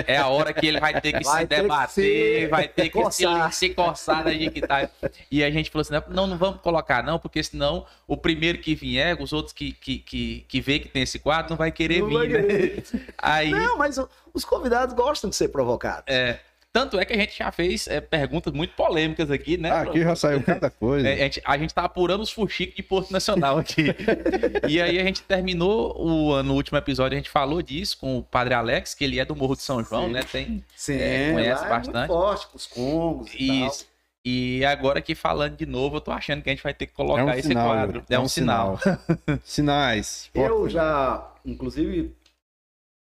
É 0.08 0.18
a 0.18 0.28
hora 0.28 0.52
que 0.52 0.66
ele 0.66 0.80
vai 0.80 1.00
ter 1.00 1.14
que 1.14 1.24
Vai 1.24 1.42
se 1.44 1.48
ter 1.48 1.56
que 1.58 1.62
debater, 1.62 1.94
se 1.94 2.48
vai 2.48 2.68
ter 2.68 2.90
que 2.90 2.98
se, 3.12 3.24
coçar. 3.26 3.54
se 3.54 3.70
coçar 3.70 4.24
na 4.24 4.32
jiquitaia. 4.34 4.90
E 5.30 5.44
a 5.44 5.52
gente 5.52 5.70
falou 5.70 5.82
assim, 5.82 5.94
não, 6.12 6.26
não 6.26 6.36
vamos 6.38 6.62
colocar 6.62 7.04
não, 7.04 7.20
porque 7.20 7.44
senão 7.44 7.86
o 8.08 8.18
primeiro 8.18 8.58
que 8.58 8.74
vier, 8.74 9.22
os 9.22 9.32
outros 9.34 9.54
que, 9.54 9.72
que, 9.72 10.00
que, 10.00 10.46
que 10.48 10.62
vê 10.62 10.80
que 10.80 10.88
tem 10.90 11.04
esse 11.04 11.20
quadro, 11.20 11.52
não 11.52 11.58
vai 11.58 11.72
querer 11.72 12.02
Não 12.02 12.10
vai 12.10 12.28
vir, 12.28 12.44
né? 12.48 12.84
Aí, 13.20 13.52
Não, 13.52 13.78
mas 13.78 14.00
os 14.34 14.44
convidados 14.46 14.96
gostam 14.96 15.30
de 15.30 15.36
ser 15.36 15.50
provocados. 15.50 16.06
é, 16.08 16.40
tanto 16.76 17.00
é 17.00 17.06
que 17.06 17.14
a 17.14 17.18
gente 17.18 17.38
já 17.38 17.50
fez 17.54 17.88
é, 17.88 18.02
perguntas 18.02 18.52
muito 18.52 18.76
polêmicas 18.76 19.32
aqui, 19.32 19.56
né? 19.56 19.72
Ah, 19.72 19.82
aqui 19.84 20.02
já 20.02 20.14
saiu 20.14 20.44
cada 20.44 20.70
coisa. 20.70 21.08
É, 21.08 21.14
a, 21.14 21.18
gente, 21.24 21.42
a 21.46 21.58
gente 21.58 21.74
tá 21.74 21.86
apurando 21.86 22.20
os 22.22 22.30
fuxicos 22.30 22.76
de 22.76 22.84
Porto 22.84 23.12
Nacional 23.12 23.58
aqui. 23.58 23.86
e 24.68 24.82
aí 24.82 25.00
a 25.00 25.04
gente 25.06 25.22
terminou 25.24 25.96
o, 25.98 26.44
no 26.44 26.54
último 26.54 26.78
episódio, 26.78 27.16
a 27.16 27.18
gente 27.18 27.30
falou 27.30 27.62
disso 27.62 27.98
com 27.98 28.18
o 28.18 28.24
Padre 28.24 28.56
Alex, 28.56 28.94
que 28.94 29.06
ele 29.06 29.22
é 29.22 29.24
do 29.24 29.34
Morro 29.34 29.56
de 29.56 29.62
São 29.62 29.82
João, 29.82 30.08
Sim. 30.08 30.12
né? 30.12 30.24
Tem 30.30 30.64
Sim, 30.76 30.98
É, 30.98 31.32
conhece 31.32 31.62
lá 31.62 31.68
É 31.68 31.70
bastante. 31.70 31.96
muito 31.96 32.08
forte, 32.08 32.48
com 32.48 32.58
os 32.58 32.68
congos 32.68 33.34
e 33.40 33.66
isso. 33.66 33.88
E 34.26 34.66
agora 34.66 35.00
aqui 35.00 35.16
falando 35.16 35.56
de 35.56 35.66
novo, 35.66 35.96
eu 35.96 36.02
tô 36.02 36.12
achando 36.12 36.42
que 36.42 36.50
a 36.50 36.54
gente 36.54 36.64
vai 36.64 36.74
ter 36.74 36.88
que 36.88 36.94
colocar 36.94 37.22
É 37.22 37.24
um 37.24 37.30
esse 37.30 37.48
sinal, 37.48 37.68
quadro. 37.70 38.04
é 38.10 38.16
É 38.16 38.20
um 38.20 38.24
um 38.24 38.28
sinal. 38.28 38.80
Sinais. 39.46 40.30
tal. 40.34 40.44
Eu 40.44 40.68
já, 40.68 41.32
inclusive, 41.46 42.14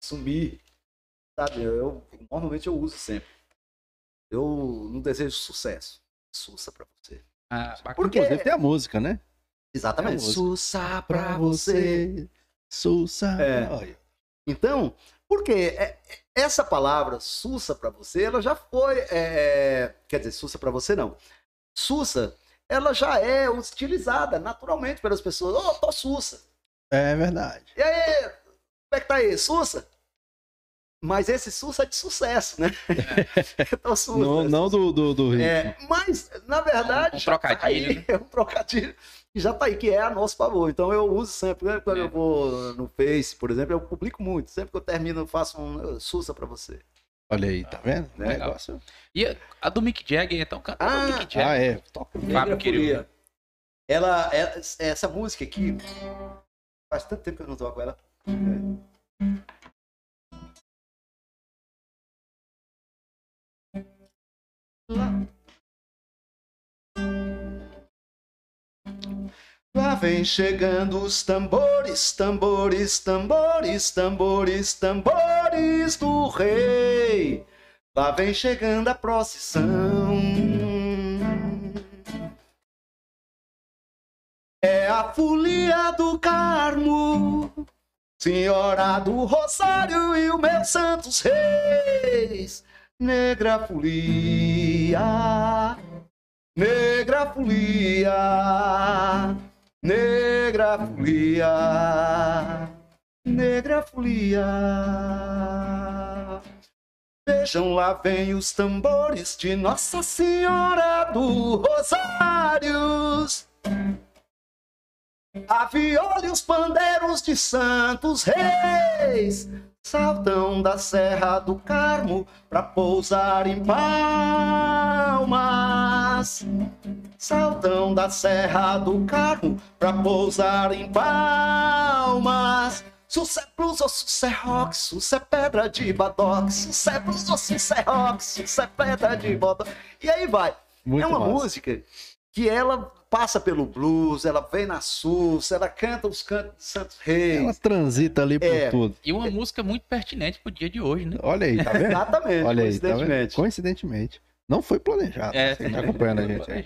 sumi, 0.03 0.59
sabe? 1.39 1.63
Eu, 1.65 2.03
normalmente 2.31 2.67
eu 2.67 2.75
uso 2.75 2.97
sempre. 2.97 3.29
Eu 4.31 4.89
não 4.93 5.01
desejo 5.01 5.35
sucesso. 5.37 6.01
Sussa 6.35 6.71
pra 6.71 6.87
você. 7.03 7.25
Ah. 7.51 7.75
Porque, 7.97 8.19
Inclusive 8.19 8.45
tem 8.45 8.53
a 8.53 8.59
música, 8.59 9.01
né? 9.01 9.21
exatamente, 9.75 10.15
música. 10.15 10.33
sussa 10.33 11.03
pra 11.03 11.37
você. 11.39 12.29
Sussa. 12.73 13.27
É. 13.41 13.69
Olha. 13.71 13.99
Então, 14.47 14.95
porque 15.29 15.53
é- 15.53 15.99
é- 16.09 16.19
essa 16.35 16.65
palavra 16.65 17.21
sussa 17.21 17.75
pra 17.75 17.91
você, 17.91 18.25
ela 18.25 18.41
já 18.43 18.55
foi, 18.57 18.99
é, 19.11 19.95
quer 20.09 20.19
dizer, 20.19 20.33
sussa 20.33 20.59
pra 20.59 20.71
você 20.71 20.95
não. 20.97 21.17
Sussa, 21.77 22.37
ela 22.69 22.93
já 22.93 23.19
é 23.21 23.49
utilizada 23.49 24.39
naturalmente 24.39 25.01
pelas 25.01 25.21
pessoas. 25.21 25.55
Ô, 25.65 25.75
tô 25.75 25.93
sussa. 25.93 26.43
É 26.91 27.15
verdade. 27.15 27.65
E 27.77 27.83
aí, 27.83 28.23
como 28.31 28.93
é 28.93 29.01
que 29.01 29.07
tá 29.09 29.15
aí? 29.17 29.37
Sussa? 29.39 29.87
Mas 31.01 31.29
esse 31.29 31.53
sussa 31.53 31.85
é 31.85 31.87
de 31.87 31.95
sucesso, 31.95 32.61
né? 32.61 32.71
tô 33.83 33.95
sussa. 33.95 34.19
Não, 34.19 34.45
não 34.49 34.69
do, 34.69 34.93
do, 34.93 35.15
do 35.15 35.31
ritmo. 35.31 35.45
É, 35.45 35.77
mas, 35.89 36.29
na 36.47 36.61
verdade, 36.61 37.15
Um- 37.15 37.17
um 37.17 37.21
já 37.21 37.39
tá 37.39 37.49
trocadilho, 37.55 37.89
aí, 37.91 37.95
né? 37.99 38.05
é 38.09 38.17
um 38.19 38.25
trocadilho 38.25 38.95
que 39.33 39.41
já 39.41 39.55
tá 39.55 39.67
aí, 39.67 39.77
que 39.77 39.91
é 39.91 40.01
a 40.03 40.11
nosso 40.11 40.37
favor. 40.37 40.69
Então 40.69 40.93
eu 40.93 41.07
uso 41.15 41.31
sempre, 41.31 41.67
né? 41.67 41.81
quando 41.81 41.99
É. 41.99 42.01
eu 42.01 42.09
vou 42.09 42.75
no 42.75 42.89
Face, 42.89 43.37
por 43.37 43.51
exemplo, 43.51 43.75
eu 43.75 43.81
publico 43.81 44.21
muito. 44.23 44.51
Sempre 44.51 44.73
que 44.73 44.77
eu 44.77 44.81
termino, 44.81 45.21
eu 45.21 45.27
faço 45.27 45.61
um 45.61 45.81
eu, 45.81 46.01
sussa 46.01 46.35
pra 46.35 46.47
você. 46.47 46.81
Olha 47.31 47.49
aí, 47.49 47.65
tá 47.65 47.79
vendo? 47.85 48.11
Né? 48.17 48.37
Negócio. 48.39 48.81
E 49.15 49.25
a- 49.25 49.37
a 49.63 49.69
do 49.69 49.81
Mick 49.81 50.03
Jagger, 50.05 50.41
então 50.41 50.61
canta 50.61 50.85
Ah, 50.85 51.07
do 51.07 51.19
Mick 51.19 51.33
Jagger. 51.35 51.47
Ah, 51.47 51.57
é. 51.57 51.75
Toca. 51.93 52.19
Fábio 52.19 52.59
Folia. 52.61 53.09
Ela, 53.89 54.31
ela- 54.35 54.61
essa 54.81 55.07
música 55.09 55.45
aqui, 55.45 55.77
faz 56.93 57.05
tanto 57.05 57.23
tempo 57.23 57.37
que 57.37 57.43
eu 57.45 57.49
não 57.49 57.57
toco 57.57 57.81
ela. 57.81 57.97
Lá. 58.27 58.35
Lá 69.79 69.95
vem 69.95 70.25
chegando 70.25 71.03
os 71.03 71.23
tambores, 71.23 72.13
tambores, 72.13 72.99
tambores, 72.99 73.91
tambores, 73.91 74.75
tambores 74.75 75.97
do 75.97 76.29
rei. 76.29 77.47
Lá 77.95 78.11
vem 78.13 78.33
chegando 78.33 78.89
a 78.89 78.95
procissão. 78.95 80.19
É 84.63 84.89
a 84.89 85.13
folia 85.13 85.93
do 85.93 86.19
Carmo, 86.19 87.53
Senhora 88.19 88.99
do 88.99 89.25
Rosário 89.25 90.17
e 90.17 90.31
o 90.31 90.39
meu 90.39 90.65
Santos 90.65 91.21
Reis. 91.21 92.65
Negra 93.01 93.61
folia, 93.61 94.99
negra 96.57 97.27
folia, 97.27 98.13
negra 99.81 100.79
folia, 100.79 102.69
negra 103.25 103.83
folia. 103.83 104.45
Vejam 107.29 107.73
lá 107.73 107.93
vem 107.93 108.35
os 108.35 108.51
tambores 108.51 109.37
de 109.37 109.55
Nossa 109.55 110.03
Senhora 110.03 111.05
do 111.13 111.55
Rosários. 111.55 113.47
A 115.47 115.67
viola 115.67 116.25
e 116.25 116.31
os 116.31 116.41
pandeiros 116.41 117.21
de 117.23 117.37
santos 117.37 118.25
reis 118.25 119.49
saltam 119.83 120.63
da 120.63 120.79
Serra 120.79 121.39
do 121.39 121.57
Carmo 121.57 122.27
pra 122.49 122.63
pousar 122.63 123.47
em 123.47 123.63
palmas. 123.65 123.85
Saltam 127.17 127.95
da 127.95 128.09
Serra 128.11 128.79
do 128.79 129.05
Carmo 129.07 129.61
pra 129.79 129.93
pousar 129.93 130.73
em 130.73 130.91
palmas. 130.91 132.85
Sucé 133.07 133.47
blues 133.57 133.81
ou 133.81 133.89
sucé 133.89 134.29
rock, 134.29 134.77
sucé 134.77 135.19
pedra 135.19 135.69
de 135.69 135.93
badoque, 135.93 136.53
sucé 136.53 137.01
blues 137.01 137.29
ou 137.31 137.39
sucé 137.39 137.81
rock, 137.81 138.23
sucé 138.23 138.67
pedra 138.67 139.17
de 139.17 139.35
badoque. 139.35 139.71
E 140.03 140.11
aí 140.11 140.27
vai. 140.27 140.55
Muito 140.85 141.05
é 141.05 141.07
uma 141.07 141.19
massa. 141.19 141.33
música 141.33 141.83
que 142.33 142.49
ela 142.49 142.93
passa 143.11 143.41
pelo 143.41 143.65
blues, 143.65 144.25
ela 144.25 144.41
vem 144.53 144.67
na 144.67 144.81
sus, 144.81 145.51
ela 145.51 145.69
canta 145.69 146.07
os 146.07 146.23
cantos 146.23 146.57
de 146.59 146.63
Santos 146.65 146.99
Reis. 147.01 147.39
Ela 147.43 147.55
transita 147.55 148.23
ali 148.23 148.39
por 148.39 148.47
É. 148.47 148.71
tudo. 148.71 148.95
E 149.05 149.13
uma 149.13 149.31
música 149.31 149.63
muito 149.63 149.83
pertinente 149.89 150.39
pro 150.41 150.53
dia 150.53 150.69
de 150.69 150.81
hoje, 150.81 151.07
né? 151.07 151.17
Olha 151.23 151.47
aí, 151.47 151.63
tá 151.63 151.73
vendo? 151.73 151.87
Exatamente, 151.87 152.45
Olha 152.45 152.65
aí, 152.65 152.79
tá 152.79 152.89
vendo? 152.89 152.97
coincidentemente. 152.99 153.35
Coincidentemente. 153.37 154.23
Não 154.49 154.63
foi 154.63 154.79
planejado. 154.79 155.37
É, 155.37 155.55
Você 155.55 155.65
que 155.65 155.71
tá 155.73 155.81
acompanhando 155.81 156.21
a 156.21 156.27
gente 156.29 156.51
aí. 156.51 156.65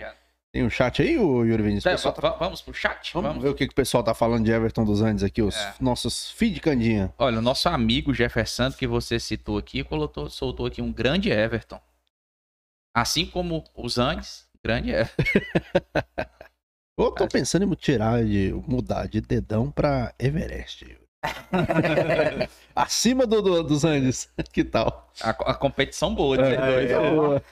Tem 0.53 0.63
um 0.65 0.69
chat 0.69 1.01
aí, 1.01 1.17
ô 1.19 1.45
Yuri 1.45 1.63
Vinícius? 1.63 2.03
Tá, 2.03 2.11
va- 2.11 2.37
vamos 2.37 2.61
pro 2.61 2.75
chat? 2.75 3.11
Vamos, 3.15 3.29
Vamos. 3.31 3.43
ver 3.43 3.49
o 3.49 3.55
que, 3.55 3.67
que 3.67 3.73
o 3.73 3.75
pessoal 3.75 4.05
tá 4.05 4.13
falando 4.13 4.45
de 4.45 4.51
Everton 4.53 4.85
dos 4.85 5.01
Andes 5.01 5.25
aqui, 5.25 5.41
os 5.41 5.57
É. 5.57 5.75
nossos 5.81 6.31
feed 6.33 6.61
Candinha. 6.61 7.11
Olha, 7.17 7.39
o 7.39 7.43
nosso 7.43 7.69
amigo 7.71 8.13
Jefferson, 8.13 8.71
que 8.71 8.87
você 8.87 9.19
citou 9.19 9.57
aqui, 9.57 9.83
colocou, 9.83 10.29
soltou 10.29 10.67
aqui 10.67 10.83
um 10.83 10.93
grande 10.93 11.31
Everton. 11.31 11.81
Assim 12.95 13.25
como 13.25 13.65
os 13.75 13.97
Andes, 13.97 14.47
grande 14.65 14.91
Everton. 14.95 15.23
Eu 16.99 17.11
tô 17.11 17.27
pensando 17.27 17.65
em 17.65 17.75
tirar 17.75 18.23
de 18.25 18.53
mudar 18.67 19.07
de 19.09 19.21
dedão 19.21 19.71
pra 19.71 20.15
Everest. 20.19 20.99
Acima 22.75 23.27
do, 23.27 23.41
do- 23.43 23.63
dos 23.63 23.85
Andes. 23.85 24.29
Que 24.53 24.65
tal? 24.65 25.11
A, 25.21 25.31
a 25.31 25.55
competição 25.55 26.15
boa, 26.15 26.37
de 26.37 26.43
É, 26.45 26.57
dois, 26.57 26.91
é. 26.91 27.01
né? 27.01 27.11
boa. 27.11 27.43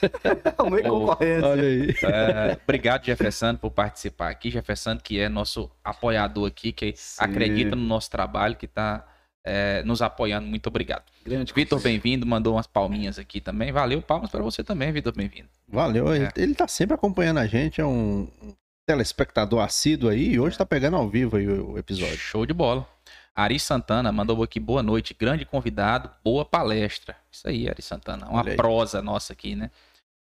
É 0.59 0.63
uma 0.63 0.83
concorrência. 0.83 1.47
Olha 1.49 1.63
aí. 1.63 1.91
É, 2.05 2.59
obrigado, 2.63 3.05
Jefferson, 3.05 3.55
por 3.57 3.71
participar 3.71 4.31
aqui. 4.31 4.51
Jefferson, 4.51 4.97
que 4.99 5.21
é 5.21 5.29
nosso 5.29 5.71
apoiador 5.85 6.49
aqui, 6.49 6.73
que 6.73 6.93
Sim. 6.97 7.25
acredita 7.25 7.77
no 7.77 7.83
nosso 7.83 8.11
trabalho, 8.11 8.57
que 8.57 8.67
está 9.45 9.87
nos 9.87 10.03
apoiando. 10.03 10.47
Muito 10.47 10.67
obrigado. 10.67 11.05
Grande 11.25 11.53
Vitor, 11.53 11.81
bem-vindo. 11.81 12.27
Mandou 12.27 12.55
umas 12.55 12.67
palminhas 12.67 13.19
aqui 13.19 13.41
também. 13.41 13.73
Valeu, 13.73 14.01
palmas 14.03 14.31
para 14.31 14.43
você 14.43 14.63
também, 14.63 14.93
Vitor, 14.93 15.15
bem-vindo. 15.15 15.49
Valeu. 15.69 16.15
Ele, 16.15 16.25
É. 16.25 16.33
ele 16.37 16.55
tá 16.55 16.69
sempre 16.69 16.95
acompanhando 16.95 17.39
a 17.39 17.47
gente, 17.47 17.81
é 17.81 17.87
um, 17.87 18.29
telespectador 18.87 19.61
assíduo 19.61 20.11
aí 20.11 20.33
e 20.33 20.41
hoje 20.41 20.59
tá 20.59 20.67
pegando 20.67 20.97
ao 20.97 21.09
vivo 21.09 21.37
aí 21.37 21.49
o, 21.49 21.79
episódio. 21.79 22.17
Show 22.17 22.45
de 22.45 22.53
bola. 22.53 22.87
Ari 23.35 23.61
Santana 23.61 24.11
mandou 24.11 24.43
aqui 24.43 24.59
boa 24.59 24.83
noite, 24.83 25.15
grande 25.19 25.45
convidado, 25.45 26.11
boa 26.25 26.45
palestra. 26.45 27.17
Isso 27.31 27.49
aí, 27.49 27.69
Ari 27.69 27.81
Santana. 27.83 28.27
Uma 28.29 28.45
prosa 28.45 29.01
nossa 29.01 29.33
aqui, 29.33 29.55
né? 29.55 29.71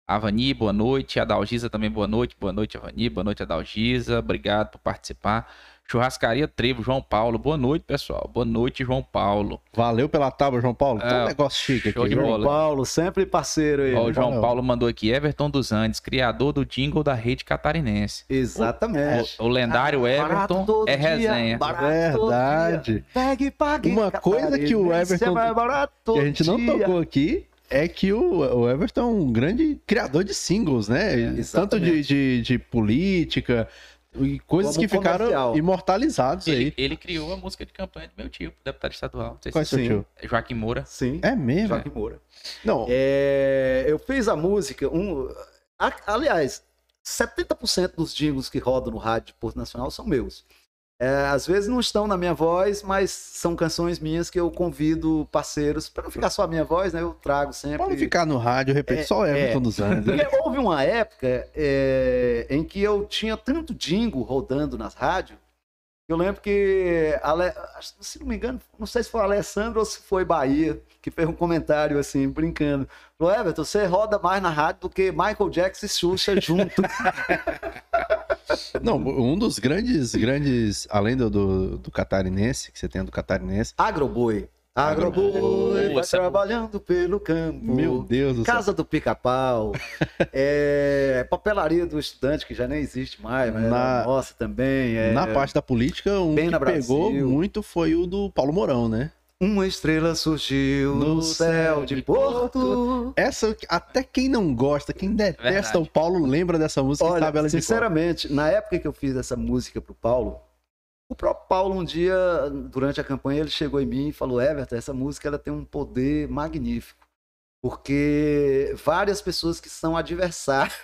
Avani, 0.06 0.52
boa 0.54 0.72
noite. 0.72 1.20
Adalgisa 1.20 1.70
também, 1.70 1.90
boa 1.90 2.08
noite. 2.08 2.34
Boa 2.38 2.52
noite, 2.52 2.76
Avani. 2.76 3.08
Boa 3.08 3.22
noite, 3.22 3.42
Adalgisa. 3.42 4.18
Obrigado 4.18 4.70
por 4.70 4.78
participar. 4.78 5.48
Churrascaria 5.90 6.46
Trevo, 6.46 6.82
João 6.82 7.00
Paulo. 7.00 7.38
Boa 7.38 7.56
noite, 7.56 7.82
pessoal. 7.86 8.30
Boa 8.32 8.44
noite, 8.44 8.84
João 8.84 9.02
Paulo. 9.02 9.58
Valeu 9.74 10.06
pela 10.06 10.30
tábua, 10.30 10.60
João 10.60 10.74
Paulo. 10.74 11.00
Tem 11.00 11.08
um 11.08 11.22
É, 11.22 11.28
negócio 11.28 11.58
chique 11.64 11.88
aqui. 11.88 12.08
de 12.10 12.14
viu? 12.14 12.22
bola. 12.22 12.44
Paulo, 12.44 12.84
sempre 12.84 13.24
parceiro 13.24 13.82
aí. 13.82 13.94
Ó, 13.94 14.04
o? 14.04 14.12
João 14.12 14.26
Valeu. 14.28 14.42
Paulo 14.42 14.62
mandou 14.62 14.86
aqui. 14.86 15.08
Everton 15.10 15.48
dos 15.48 15.72
Andes, 15.72 15.98
criador 15.98 16.52
do 16.52 16.66
jingle 16.66 17.02
da 17.02 17.14
rede 17.14 17.42
catarinense. 17.42 18.24
Exatamente. 18.28 19.36
O, 19.38 19.44
o 19.44 19.48
lendário 19.48 20.06
É. 20.06 20.18
Barato 20.18 20.54
Everton 20.54 20.84
é 20.86 20.96
dia, 20.96 21.08
resenha. 21.32 21.58
Verdade. 21.58 23.04
Pegue 23.14 23.44
e 23.46 23.50
pague. 23.50 23.88
Uma 23.90 24.10
coisa 24.10 24.58
que 24.58 24.76
o 24.76 24.92
Everton- 24.92 25.38
é 25.38 25.88
Que 26.04 26.18
a 26.20 26.24
gente 26.24 26.44
não 26.46 26.66
tocou 26.66 26.98
aqui 26.98 27.46
é 27.70 27.88
que 27.88 28.12
o, 28.12 28.38
o 28.40 28.68
Everton 28.70 29.00
é 29.00 29.04
um 29.04 29.32
grande 29.32 29.78
criador 29.86 30.22
de 30.24 30.34
singles, 30.34 30.88
né? 30.88 31.34
Tanto 31.50 31.80
de, 31.80 32.02
de, 32.02 32.42
de 32.42 32.58
política 32.58 33.66
e 34.14 34.38
coisas 34.40 34.74
Como 34.76 34.88
que 34.88 34.94
ficaram 34.96 35.18
comercial. 35.26 35.56
imortalizados 35.56 36.46
Ele, 36.46 36.56
aí. 36.66 36.74
ele 36.76 36.96
criou 36.96 37.32
a 37.32 37.36
música 37.36 37.64
de 37.66 37.72
campanha 37.72 38.08
do 38.08 38.14
meu 38.16 38.28
tio, 38.28 38.52
deputado 38.64 38.92
estadual. 38.92 39.32
Não 39.34 39.38
sei 39.42 39.52
Qual 39.52 39.62
é 39.62 39.64
se 39.64 39.70
seu 39.76 39.78
tio? 39.84 40.06
é 40.16 40.26
Joaquim 40.26 40.54
Moura. 40.54 40.84
Sim. 40.86 41.20
É 41.22 41.34
mesmo? 41.36 41.68
Joaquim 41.68 41.90
Moura. 41.90 42.20
Não, 42.64 42.86
É, 42.88 43.84
eu 43.86 43.98
fiz 43.98 44.26
a 44.28 44.34
música. 44.36 44.88
Um, 44.88 45.28
a- 45.78 45.92
aliás, 46.06 46.62
70% 47.04 47.94
dos 47.96 48.14
jingles 48.14 48.48
que 48.48 48.58
rodam 48.58 48.92
no 48.92 48.98
rádio 48.98 49.28
de 49.28 49.34
Porto 49.34 49.56
Nacional 49.56 49.90
são 49.90 50.06
meus. 50.06 50.44
É, 51.00 51.26
às 51.26 51.46
vezes 51.46 51.68
não 51.68 51.78
estão 51.78 52.08
na 52.08 52.16
minha 52.16 52.34
voz, 52.34 52.82
mas 52.82 53.12
são 53.12 53.54
canções 53.54 54.00
minhas 54.00 54.28
que 54.28 54.38
eu 54.38 54.50
convido 54.50 55.28
parceiros. 55.30 55.88
Para 55.88 56.04
não 56.04 56.10
ficar 56.10 56.28
só 56.28 56.42
a 56.42 56.48
minha 56.48 56.64
voz, 56.64 56.92
né? 56.92 57.00
Eu 57.00 57.14
trago 57.14 57.52
sempre. 57.52 57.78
pode 57.78 57.96
ficar 57.96 58.26
no 58.26 58.36
rádio, 58.36 58.74
repete 58.74 59.02
É, 59.02 59.04
só 59.04 59.20
o 59.20 59.26
Everton 59.26 59.58
é. 59.58 59.60
dos. 59.60 59.76
Porque 59.76 60.36
houve 60.42 60.58
uma 60.58 60.82
época 60.82 61.48
é, 61.54 62.46
em 62.50 62.64
que 62.64 62.82
eu 62.82 63.04
tinha 63.04 63.36
tanto 63.36 63.72
jingle 63.72 64.22
rodando 64.22 64.76
nas 64.76 64.94
rádios. 64.94 65.38
Eu 66.08 66.16
lembro 66.16 66.40
que, 66.40 67.12
se 68.00 68.18
não 68.18 68.26
me 68.26 68.36
engano, 68.36 68.58
não 68.78 68.86
sei 68.86 69.02
se 69.02 69.10
foi 69.10 69.20
Alessandro 69.20 69.80
ou 69.80 69.84
se 69.84 70.00
foi 70.00 70.24
Bahia, 70.24 70.80
que 71.02 71.10
fez 71.10 71.28
um 71.28 71.34
comentário 71.34 71.98
assim, 71.98 72.26
brincando. 72.26 72.88
Falou, 73.18 73.34
Everton, 73.34 73.62
você 73.62 73.84
roda 73.84 74.18
mais 74.18 74.42
na 74.42 74.48
rádio 74.48 74.82
do 74.82 74.88
que 74.88 75.12
Michael 75.12 75.50
Jackson 75.50 75.84
e 75.84 75.88
Xuxa 75.90 76.40
junto. 76.40 76.80
Não, 78.82 78.96
um 78.96 79.38
dos 79.38 79.58
grandes, 79.58 80.14
grandes, 80.14 80.88
além 80.90 81.14
do, 81.14 81.28
do, 81.28 81.76
do 81.76 81.90
catarinense, 81.90 82.72
que 82.72 82.78
você 82.78 82.88
tem 82.88 83.04
do 83.04 83.12
catarinense. 83.12 83.74
Agroboi. 83.76 84.48
Agroboi, 84.78 85.28
Agroboi, 85.28 85.94
vai 85.94 86.02
é 86.02 86.06
trabalhando 86.06 86.78
pelo 86.80 87.18
campo. 87.18 87.58
Meu 87.64 88.02
Deus 88.02 88.36
do 88.36 88.44
céu. 88.44 88.54
Casa 88.54 88.72
do 88.72 88.84
Pica-Pau, 88.84 89.72
é, 90.32 91.26
papelaria 91.28 91.86
do 91.86 91.98
estudante, 91.98 92.46
que 92.46 92.54
já 92.54 92.66
nem 92.68 92.78
existe 92.80 93.22
mais, 93.22 93.52
mas 93.52 93.64
Na- 93.64 93.98
era 94.00 94.04
nossa 94.06 94.34
também. 94.34 94.96
é, 94.96 95.12
Na 95.12 95.26
parte 95.26 95.52
da 95.54 95.62
política, 95.62 96.20
um 96.20 96.34
que 96.34 96.44
na 96.50 96.60
pegou 96.60 97.08
Brasil. 97.10 97.26
muito 97.28 97.62
foi 97.62 97.94
o 97.94 98.06
do 98.06 98.30
Paulo 98.30 98.52
Mourão, 98.52 98.88
né? 98.88 99.10
Uma 99.40 99.68
estrela 99.68 100.16
surgiu 100.16 100.96
No 100.96 101.14
no, 101.16 101.22
céu 101.22 101.84
de 101.84 102.02
Porto. 102.02 103.12
Essa, 103.16 103.56
até 103.68 104.02
quem 104.02 104.28
não 104.28 104.52
gosta, 104.52 104.92
quem 104.92 105.12
detesta 105.14 105.44
Verdade. 105.52 105.78
o 105.78 105.86
Paulo, 105.86 106.26
lembra 106.26 106.58
dessa 106.58 106.82
música 106.82 107.04
e 107.06 107.08
sabe 107.10 107.22
Olha, 107.24 107.38
ela 107.38 107.48
de 107.48 107.52
cor. 107.56 107.60
sinceramente, 107.62 108.32
na 108.32 108.48
época 108.50 108.80
que 108.80 108.86
eu 108.88 108.92
fiz 108.92 109.14
essa 109.16 109.36
música 109.36 109.80
pro 109.80 109.94
Paulo, 109.94 110.40
o 111.08 111.14
próprio 111.14 111.46
Paulo 111.48 111.74
um 111.74 111.84
dia, 111.84 112.16
durante 112.70 113.00
a 113.00 113.04
campanha, 113.04 113.40
ele 113.40 113.50
chegou 113.50 113.80
em 113.80 113.86
mim 113.86 114.08
e 114.08 114.12
falou: 114.12 114.40
Everton, 114.40 114.76
essa 114.76 114.92
música 114.92 115.28
ela 115.28 115.38
tem 115.38 115.52
um 115.52 115.64
poder 115.64 116.28
magnífico. 116.28 117.06
Porque 117.60 118.72
várias 118.84 119.20
pessoas 119.20 119.60
que 119.60 119.68
são 119.68 119.96
adversários 119.96 120.76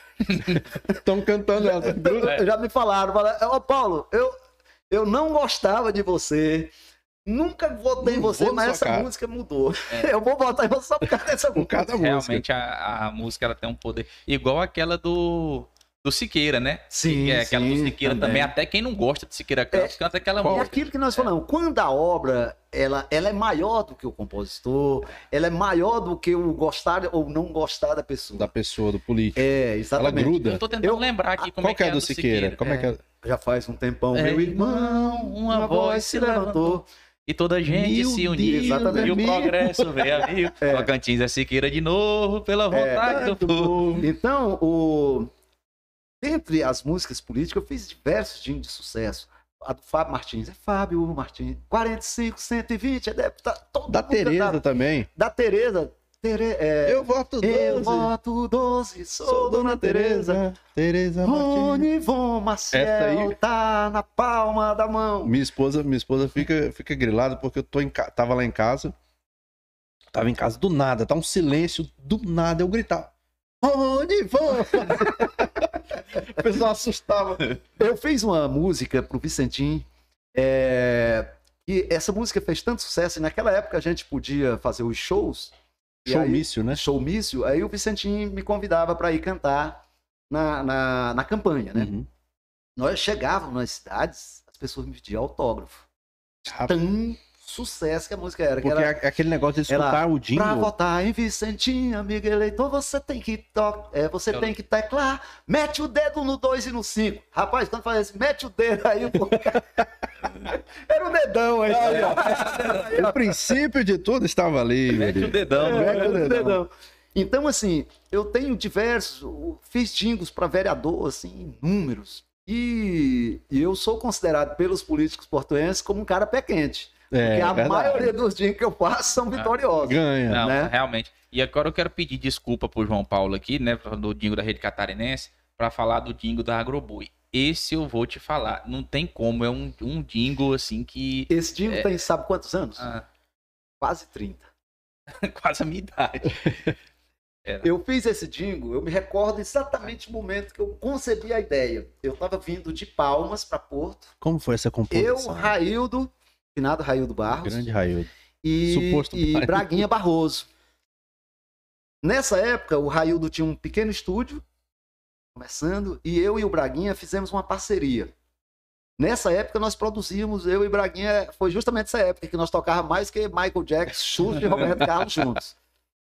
Estão 0.89 1.21
cantando 1.23 1.69
ela. 1.69 1.83
já 2.45 2.57
me 2.57 2.69
falaram, 2.69 3.13
falaram, 3.13 3.53
ô 3.53 3.61
Paulo, 3.61 4.07
eu, 4.13 4.35
eu 4.91 5.07
não 5.07 5.33
gostava 5.33 5.93
de 5.93 6.03
você, 6.03 6.71
nunca 7.27 7.69
votei 7.69 8.17
em 8.17 8.21
você, 8.21 8.51
mas 8.51 8.71
essa 8.71 8.87
cara." 8.87 9.03
música 9.03 9.27
mudou. 9.27 9.75
É. 9.91 10.13
Eu 10.15 10.21
vou 10.21 10.37
votar 10.37 10.67
em 10.67 10.69
você 10.69 10.89
só 10.89 10.99
por 10.99 11.09
causa 11.09 11.25
dessa 11.25 11.49
Por 11.49 11.57
música. 11.57 11.77
causa 11.77 11.87
da 11.87 11.97
música. 11.97 12.09
Realmente 12.09 12.53
a, 12.53 13.07
a 13.07 13.11
música 13.11 13.45
ela 13.45 13.55
tem 13.55 13.69
um 13.69 13.75
poder 13.75 14.07
igual 14.27 14.61
aquela 14.61 14.97
do, 14.97 15.67
do 16.05 16.13
Siqueira, 16.13 16.61
né? 16.61 16.81
Sim, 16.87 17.31
é 17.31 17.41
aquela 17.41 17.65
do 17.67 17.75
sim, 17.75 17.85
Siqueira 17.87 18.15
também. 18.15 18.43
Até 18.43 18.67
quem 18.67 18.83
não 18.83 18.95
gosta 18.95 19.25
de 19.25 19.35
Siqueira 19.35 19.65
canta, 19.65 19.89
canta 19.99 20.19
aquela 20.19 20.41
É 20.41 20.43
música. 20.43 20.63
aquilo 20.63 20.91
que 20.91 20.99
nós 20.99 21.15
falamos, 21.17 21.45
quando 21.49 21.79
a 21.79 21.91
obra 21.91 22.55
ela, 22.71 23.07
ela 23.11 23.31
é 23.31 23.33
maior 23.33 23.83
do 23.85 23.95
que 23.95 24.07
o 24.07 24.13
compositor, 24.13 25.07
ela 25.33 25.47
é 25.47 25.51
maior 25.51 26.01
do 26.01 26.15
que 26.15 26.35
o 26.35 26.53
gostar 26.53 27.09
ou 27.11 27.31
não 27.31 27.45
gostar 27.47 27.95
da 27.95 28.03
pessoa. 28.03 28.39
Da 28.39 28.47
pessoa, 28.47 28.93
do 28.93 29.01
político. 29.01 29.41
É, 29.41 29.69
ela 29.71 29.77
exatamente. 29.79 30.25
gruda. 30.25 30.51
Eu 30.51 30.59
tô 30.59 30.69
tentando 30.69 30.85
Eu- 30.85 30.99
lembrar 30.99 31.33
aqui 31.33 31.51
como 31.51 31.67
Qual 31.67 31.73
é 31.73 31.75
que 31.75 31.83
é 31.83 31.87
a 31.87 31.91
do 31.91 31.95
do 31.97 32.01
Siqueira? 32.03 32.55
Como 32.55 32.71
é 32.71 32.77
que 32.77 32.87
é? 32.87 32.99
Já 33.25 33.39
faz 33.39 33.67
um 33.71 33.73
tempão, 33.73 34.15
É, 34.15 34.23
meu 34.25 34.39
irmão, 34.39 35.33
uma 35.35 35.67
voz 35.67 36.05
se 36.05 36.21
levantou. 36.21 36.85
E 37.27 37.33
toda 37.33 37.55
a 37.57 37.63
gente 37.63 38.01
Meu 38.03 38.11
se 38.11 38.29
uniu. 38.29 38.53
Deus, 38.53 38.65
exatamente. 38.67 39.09
E 39.09 39.11
o 39.13 39.17
progresso 39.17 39.91
veio 39.91 40.23
amigo. 40.23 40.53
É. 40.61 40.77
Tocantins 40.77 41.21
é 41.23 41.29
Siqueira 41.29 41.71
de 41.71 41.81
novo, 41.81 42.43
pela 42.43 42.69
vontade 42.69 43.25
do 43.25 43.35
povo. 43.47 44.05
Então, 44.05 44.59
o... 44.61 45.27
entre 46.27 46.63
as 46.63 46.83
músicas 46.83 47.21
políticas, 47.21 47.63
eu 47.63 47.67
fiz 47.67 47.89
diversos 47.89 48.43
jingles 48.43 48.67
de 48.67 48.73
sucesso. 48.73 49.29
A 49.63 49.73
do 49.73 49.81
Fábio 49.83 50.13
Martins 50.13 50.49
é 50.49 50.53
Fábio 50.53 51.07
Martins. 51.15 51.57
45, 51.69 52.39
120, 52.41 53.11
é 53.11 53.15
deputado. 53.15 53.65
Todo 53.73 53.91
Da 53.91 54.03
Tereza 54.03 54.31
cantava. 54.39 54.61
também. 54.61 55.09
Da 55.17 55.31
Tereza. 55.31 55.91
Tere... 56.21 56.57
é, 56.59 56.91
Eu 56.91 57.05
voto 57.05 57.39
12. 57.41 57.47
Eu 57.59 57.83
voto 57.83 58.49
12, 58.49 59.05
sou 59.05 59.51
Dona 59.51 59.77
Tereza. 59.77 60.55
Tereza 60.75 61.27
Martins. 61.27 61.45
Rony 61.47 61.99
Von 61.99 62.37
Essa 62.53 62.77
aí- 63.05 63.15
Maciel 63.17 63.35
tá 63.37 63.91
na 63.93 64.03
palma 64.03 64.75
da 64.75 64.87
mão. 64.89 65.27
Minha 65.27 65.43
esposa, 65.43 65.83
minha 65.83 65.97
esposa 65.99 66.27
fica, 66.29 66.73
fica 66.73 66.95
grilada 66.95 67.37
porque 67.37 67.59
eu 67.59 67.63
tô 67.63 67.79
em 67.81 67.91
tava 67.91 68.33
lá 68.35 68.43
em 68.45 68.51
casa. 68.51 68.95
Tava 70.13 70.31
em 70.31 70.35
casa 70.35 70.59
do 70.59 70.71
nada, 70.71 71.05
tá 71.05 71.15
um 71.15 71.23
silêncio, 71.23 71.87
do 71.99 72.19
nada 72.25 72.63
eu 72.63 72.69
gritava. 72.69 73.13
Onde 73.63 74.23
vão? 74.25 74.59
o 76.19 76.43
pessoal 76.43 76.71
assustava. 76.71 77.37
Eu 77.79 77.97
fiz 77.97 78.23
uma 78.23 78.49
música 78.49 79.03
pro 79.03 79.19
Vicentim. 79.19 79.85
É... 80.37 81.33
E 81.67 81.87
essa 81.91 82.13
música 82.13 82.41
fez 82.41 82.61
tanto 82.63 82.83
sucesso, 82.83 83.19
e 83.19 83.23
naquela 83.23 83.51
época 83.51 83.79
a 83.79 83.81
gente 83.81 84.05
podia 84.05 84.59
fazer 84.59 84.83
os 84.83 84.97
shows. 84.97 85.53
E 86.07 86.11
aí- 86.15 86.21
Showmício, 86.27 86.63
né? 86.63 86.77
showmício, 86.77 87.45
aí 87.45 87.65
o 87.65 87.69
Vicentinho 87.69 88.31
me 88.31 88.43
convidava 88.43 88.95
para 88.95 89.11
ir 89.13 89.21
cantar 89.21 89.89
na, 90.31 90.63
na, 90.63 91.15
na 91.15 91.25
campanha, 91.25 91.73
né? 91.73 91.85
Uhum. 91.85 92.07
Nós 92.77 92.99
chegávamos 92.99 93.55
nas 93.55 93.71
cidades, 93.71 94.43
as 94.47 94.57
pessoas 94.59 94.85
me 94.87 94.93
pediam 94.93 95.23
autógrafo. 95.23 95.89
Tão 96.69 97.17
sucesso 97.47 98.09
que 98.09 98.15
a 98.15 98.17
música 98.17 98.43
era. 98.43 98.57
que 98.61 98.69
Porque 98.69 98.83
era 98.83 98.99
é 99.03 99.07
aquele 99.09 99.29
negócio 99.29 99.55
de 99.57 99.61
escutar 99.63 100.07
o 100.09 100.15
Pra 100.19 100.19
jingle. 100.19 100.57
votar 100.57 101.05
em 101.07 101.13
Vicentinho, 101.13 101.99
amigo 101.99 102.27
eleitor, 102.27 102.69
você 102.71 102.99
tem 103.01 103.21
que 103.21 103.37
to... 103.37 103.85
é, 103.93 104.09
você 104.09 104.35
Eu- 104.35 104.41
tem 104.41 104.53
que 104.55 104.63
teclar, 104.63 105.21
mete 105.47 105.81
o 105.83 105.89
dedo 105.89 106.25
no 106.25 106.37
2 106.37 106.67
e 106.67 106.71
no 106.73 106.83
5. 106.83 107.23
Rapaz, 107.31 107.69
quando 107.69 107.83
faz 107.83 108.09
isso, 108.09 108.19
mete 108.19 108.47
o 108.47 108.49
dedo 108.51 108.87
aí, 108.87 109.11
pô. 109.11 109.29
Era 110.89 111.09
um 111.09 111.13
dedão 111.13 111.63
aí. 111.63 111.73
O 113.09 113.13
princípio 113.13 113.85
de 113.85 113.99
tudo 113.99 114.25
estava 114.27 114.61
ali, 114.61 114.93
Mete 114.93 115.25
o 115.25 115.31
dedão. 115.31 115.67
É, 115.69 115.73
né? 115.73 115.87
era 116.01 116.09
um 116.09 116.13
dedão. 116.13 116.29
dedão. 116.29 116.71
Então, 117.15 117.47
assim, 117.47 117.87
eu 118.11 118.25
tenho 118.25 118.57
diversos, 118.57 119.31
fiz 119.71 119.95
jingles 119.95 120.31
para 120.31 120.47
vereador, 120.49 121.07
assim, 121.09 121.55
inúmeros. 121.63 122.25
E, 122.47 123.41
e 123.51 123.63
eu 123.63 123.75
sou 123.77 123.99
considerado 123.99 124.57
pelos 124.57 124.83
políticos 124.83 125.27
portuenses 125.27 125.81
como 125.81 126.01
um 126.01 126.05
cara 126.05 126.27
pé 126.27 126.43
quente. 126.43 126.91
É, 127.15 127.29
porque 127.29 127.43
a 127.43 127.53
verdade. 127.53 127.69
maioria 127.69 128.13
dos 128.13 128.35
jingles 128.35 128.59
que 128.59 128.65
eu 128.65 128.73
faço 128.73 129.11
são 129.15 129.31
vitoriosos. 129.31 129.89
Ganha. 129.89 130.31
Não, 130.31 130.49
né? 130.49 130.69
realmente. 130.71 131.13
E 131.31 131.41
agora 131.43 131.69
eu 131.69 131.73
quero 131.73 131.91
pedir 131.91 132.19
desculpa 132.19 132.69
pro 132.69 132.87
João 132.87 133.05
Paulo 133.05 133.35
aqui, 133.35 133.59
né, 133.59 133.77
do 133.99 134.15
Dingo 134.15 134.37
da 134.37 134.43
Rede 134.43 134.61
Catarinense, 134.61 135.31
para 135.57 135.71
falar 135.71 136.01
do 136.01 136.15
Dingo 136.15 136.43
da 136.43 136.59
Agroboi. 136.59 137.11
Esse 137.33 137.75
eu 137.75 137.89
vou 137.89 138.07
te 138.07 138.21
falar. 138.21 138.63
Não 138.67 138.83
tem 138.83 139.07
como, 139.07 139.45
é 139.45 139.51
um, 139.51 139.73
um 139.83 140.03
Dingo 140.03 140.55
assim 140.55 140.85
que. 140.85 141.27
Esse 141.29 141.55
jingle 141.55 141.83
tem, 141.83 141.99
sabe 141.99 142.27
quantos 142.27 142.55
anos? 142.55 142.79
ah, 142.79 143.05
Quase 143.81 144.07
30. 144.07 144.39
quase 145.43 145.63
a 145.63 145.67
minha 145.67 145.81
idade. 145.81 146.23
Eu 147.63 147.79
fiz 147.85 148.07
esse 148.07 148.27
jingle, 148.27 148.73
eu 148.73 148.81
me 148.81 148.91
recordo 148.91 149.39
exatamente 149.39 150.09
o 150.09 150.13
momento 150.13 150.55
que 150.55 150.61
eu 150.61 150.69
concebi 150.81 151.31
a 151.31 151.39
ideia. 151.39 151.87
Eu 152.03 152.15
estava 152.15 152.39
vindo 152.39 152.73
de 152.73 152.87
Palmas 152.87 153.45
para 153.45 153.59
Porto. 153.59 154.09
Como 154.19 154.39
foi 154.39 154.55
essa 154.55 154.69
Eu, 154.69 154.73
composição? 154.73 155.35
Raildo, 155.35 156.11
finado 156.57 156.83
Raildo 156.83 157.13
Barros, 157.13 157.53
Grande 157.53 157.71
Raildo. 157.71 158.09
e, 158.43 158.75
suposto 158.75 159.17
e. 159.17 159.33
Braguinha 159.45 159.89
Barroso. 159.89 160.47
Nessa 162.03 162.39
época, 162.39 162.79
o 162.79 162.87
Raildo 162.87 163.31
tinha 163.31 163.45
um 163.45 163.57
pequeno 163.57 163.91
estúdio, 163.91 164.43
começando, 165.35 166.01
e 166.05 166.19
eu 166.19 166.39
e 166.39 166.45
o 166.45 166.51
Braguinha 166.51 166.95
fizemos 166.95 167.33
uma 167.33 167.43
parceria. 167.43 168.15
Nessa 168.99 169.33
época, 169.33 169.59
nós 169.59 169.75
produzimos, 169.75 170.47
eu 170.47 170.65
e 170.65 170.69
Braguinha, 170.69 171.33
foi 171.33 171.51
justamente 171.51 171.87
essa 171.87 171.99
época 171.99 172.29
que 172.29 172.37
nós 172.37 172.51
tocávamos 172.51 172.89
mais 172.89 173.11
que 173.11 173.27
Michael 173.27 173.65
Jackson, 173.65 174.05
Xuxa 174.05 174.41
e 174.41 174.47
Roberto 174.47 174.79
Carlos 174.87 175.13
juntos. 175.13 175.57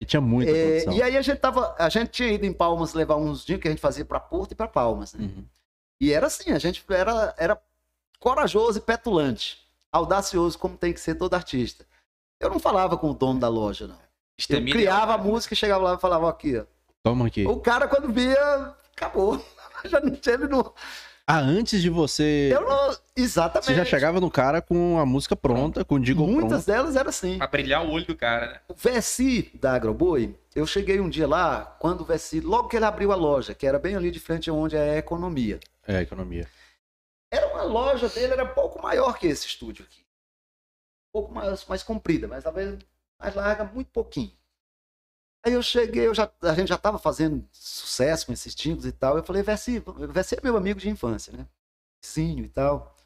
E 0.00 0.04
tinha 0.04 0.20
muita 0.20 0.52
É, 0.52 0.84
e 0.92 1.02
aí 1.02 1.16
a 1.16 1.22
gente 1.22 1.38
tava, 1.38 1.74
a 1.78 1.88
gente 1.88 2.10
tinha 2.10 2.30
ido 2.30 2.44
em 2.44 2.52
Palmas 2.52 2.94
levar 2.94 3.16
uns 3.16 3.44
dias 3.44 3.58
que 3.58 3.66
a 3.66 3.70
gente 3.70 3.80
fazia 3.80 4.04
para 4.04 4.20
Porto 4.20 4.52
e 4.52 4.54
para 4.54 4.68
Palmas, 4.68 5.14
né? 5.14 5.24
Uhum. 5.24 5.44
E 6.00 6.12
era 6.12 6.26
assim, 6.26 6.52
a 6.52 6.58
gente 6.58 6.84
era, 6.90 7.34
era 7.38 7.60
corajoso 8.20 8.78
e 8.78 8.82
petulante, 8.82 9.65
audacioso 9.92 10.58
como 10.58 10.76
tem 10.76 10.92
que 10.92 11.00
ser 11.00 11.14
todo 11.14 11.34
artista. 11.34 11.84
Eu 12.40 12.50
não 12.50 12.58
falava 12.58 12.96
com 12.96 13.10
o 13.10 13.14
dono 13.14 13.40
da 13.40 13.48
loja, 13.48 13.86
não. 13.86 13.98
Eu 14.50 14.62
criava 14.64 15.14
a 15.14 15.18
música 15.18 15.54
e 15.54 15.56
chegava 15.56 15.82
lá 15.82 15.94
e 15.94 15.98
falava 16.00 16.26
ó, 16.26 16.28
aqui, 16.28 16.58
ó. 16.58 16.64
Toma 17.02 17.26
aqui. 17.26 17.46
O 17.46 17.58
cara 17.58 17.88
quando 17.88 18.12
via, 18.12 18.74
acabou. 18.94 19.42
Já 19.86 20.00
não 20.00 20.10
tinha, 20.10 20.34
ele 20.34 20.48
não, 20.48 20.72
Ah, 21.26 21.38
antes 21.38 21.80
de 21.80 21.88
você. 21.88 22.50
eu 22.52 22.60
não, 22.62 22.96
exatamente. 23.16 23.66
Você 23.66 23.74
já 23.74 23.84
chegava 23.84 24.20
no 24.20 24.30
cara 24.30 24.60
com 24.60 24.98
a 24.98 25.06
música 25.06 25.34
pronta, 25.36 25.84
com 25.84 25.94
o 25.96 26.00
jingle 26.00 26.26
Muitas 26.26 26.64
pronto. 26.64 26.66
delas 26.66 26.96
eram 26.96 27.08
assim. 27.10 27.38
Pra 27.38 27.46
brilhar 27.46 27.84
o 27.86 27.90
olho 27.90 28.06
do 28.06 28.14
cara, 28.16 28.46
né? 28.46 28.60
O 28.68 28.74
Vessi 28.74 29.50
da 29.54 29.74
Agroboi, 29.74 30.34
eu 30.54 30.66
cheguei 30.66 30.98
um 31.00 31.08
dia 31.08 31.26
lá, 31.28 31.76
quando 31.78 32.00
o 32.00 32.04
Vessi, 32.04 32.40
logo 32.40 32.68
que 32.68 32.76
ele 32.76 32.84
abriu 32.84 33.12
a 33.12 33.16
loja, 33.16 33.54
que 33.54 33.66
era 33.66 33.78
bem 33.78 33.94
ali 33.96 34.10
de 34.10 34.18
frente 34.20 34.50
onde 34.50 34.76
é 34.76 34.90
a 34.94 34.98
economia. 34.98 35.60
É, 35.86 36.00
economia. 36.00 36.48
Era 37.30 37.48
uma 37.48 37.62
loja 37.62 38.08
dele, 38.08 38.32
era 38.32 38.44
um 38.44 38.54
pouco 38.54 38.80
maior 38.80 39.18
que 39.18 39.26
esse 39.26 39.46
estúdio 39.46 39.84
aqui. 39.84 40.00
Um 40.00 41.20
pouco 41.20 41.34
mais, 41.34 41.64
mais 41.66 41.82
comprida, 41.82 42.28
mas 42.28 42.44
talvez 42.44 42.78
mais 43.18 43.34
larga, 43.34 43.64
muito 43.64 43.90
pouquinho. 43.90 44.32
Aí 45.44 45.52
eu 45.52 45.62
cheguei, 45.62 46.06
eu 46.06 46.14
já, 46.14 46.30
a 46.42 46.54
gente 46.54 46.68
já 46.68 46.74
estava 46.74 46.98
fazendo 46.98 47.46
sucesso 47.52 48.26
com 48.26 48.32
esses 48.32 48.54
timbres 48.54 48.84
e 48.84 48.92
tal. 48.92 49.16
Eu 49.16 49.22
falei, 49.22 49.42
Vessi, 49.42 49.82
Vessi 50.10 50.34
é 50.34 50.40
meu 50.42 50.56
amigo 50.56 50.80
de 50.80 50.88
infância, 50.88 51.32
né? 51.32 51.46
Vizinho 52.02 52.44
e 52.44 52.48
tal. 52.48 52.96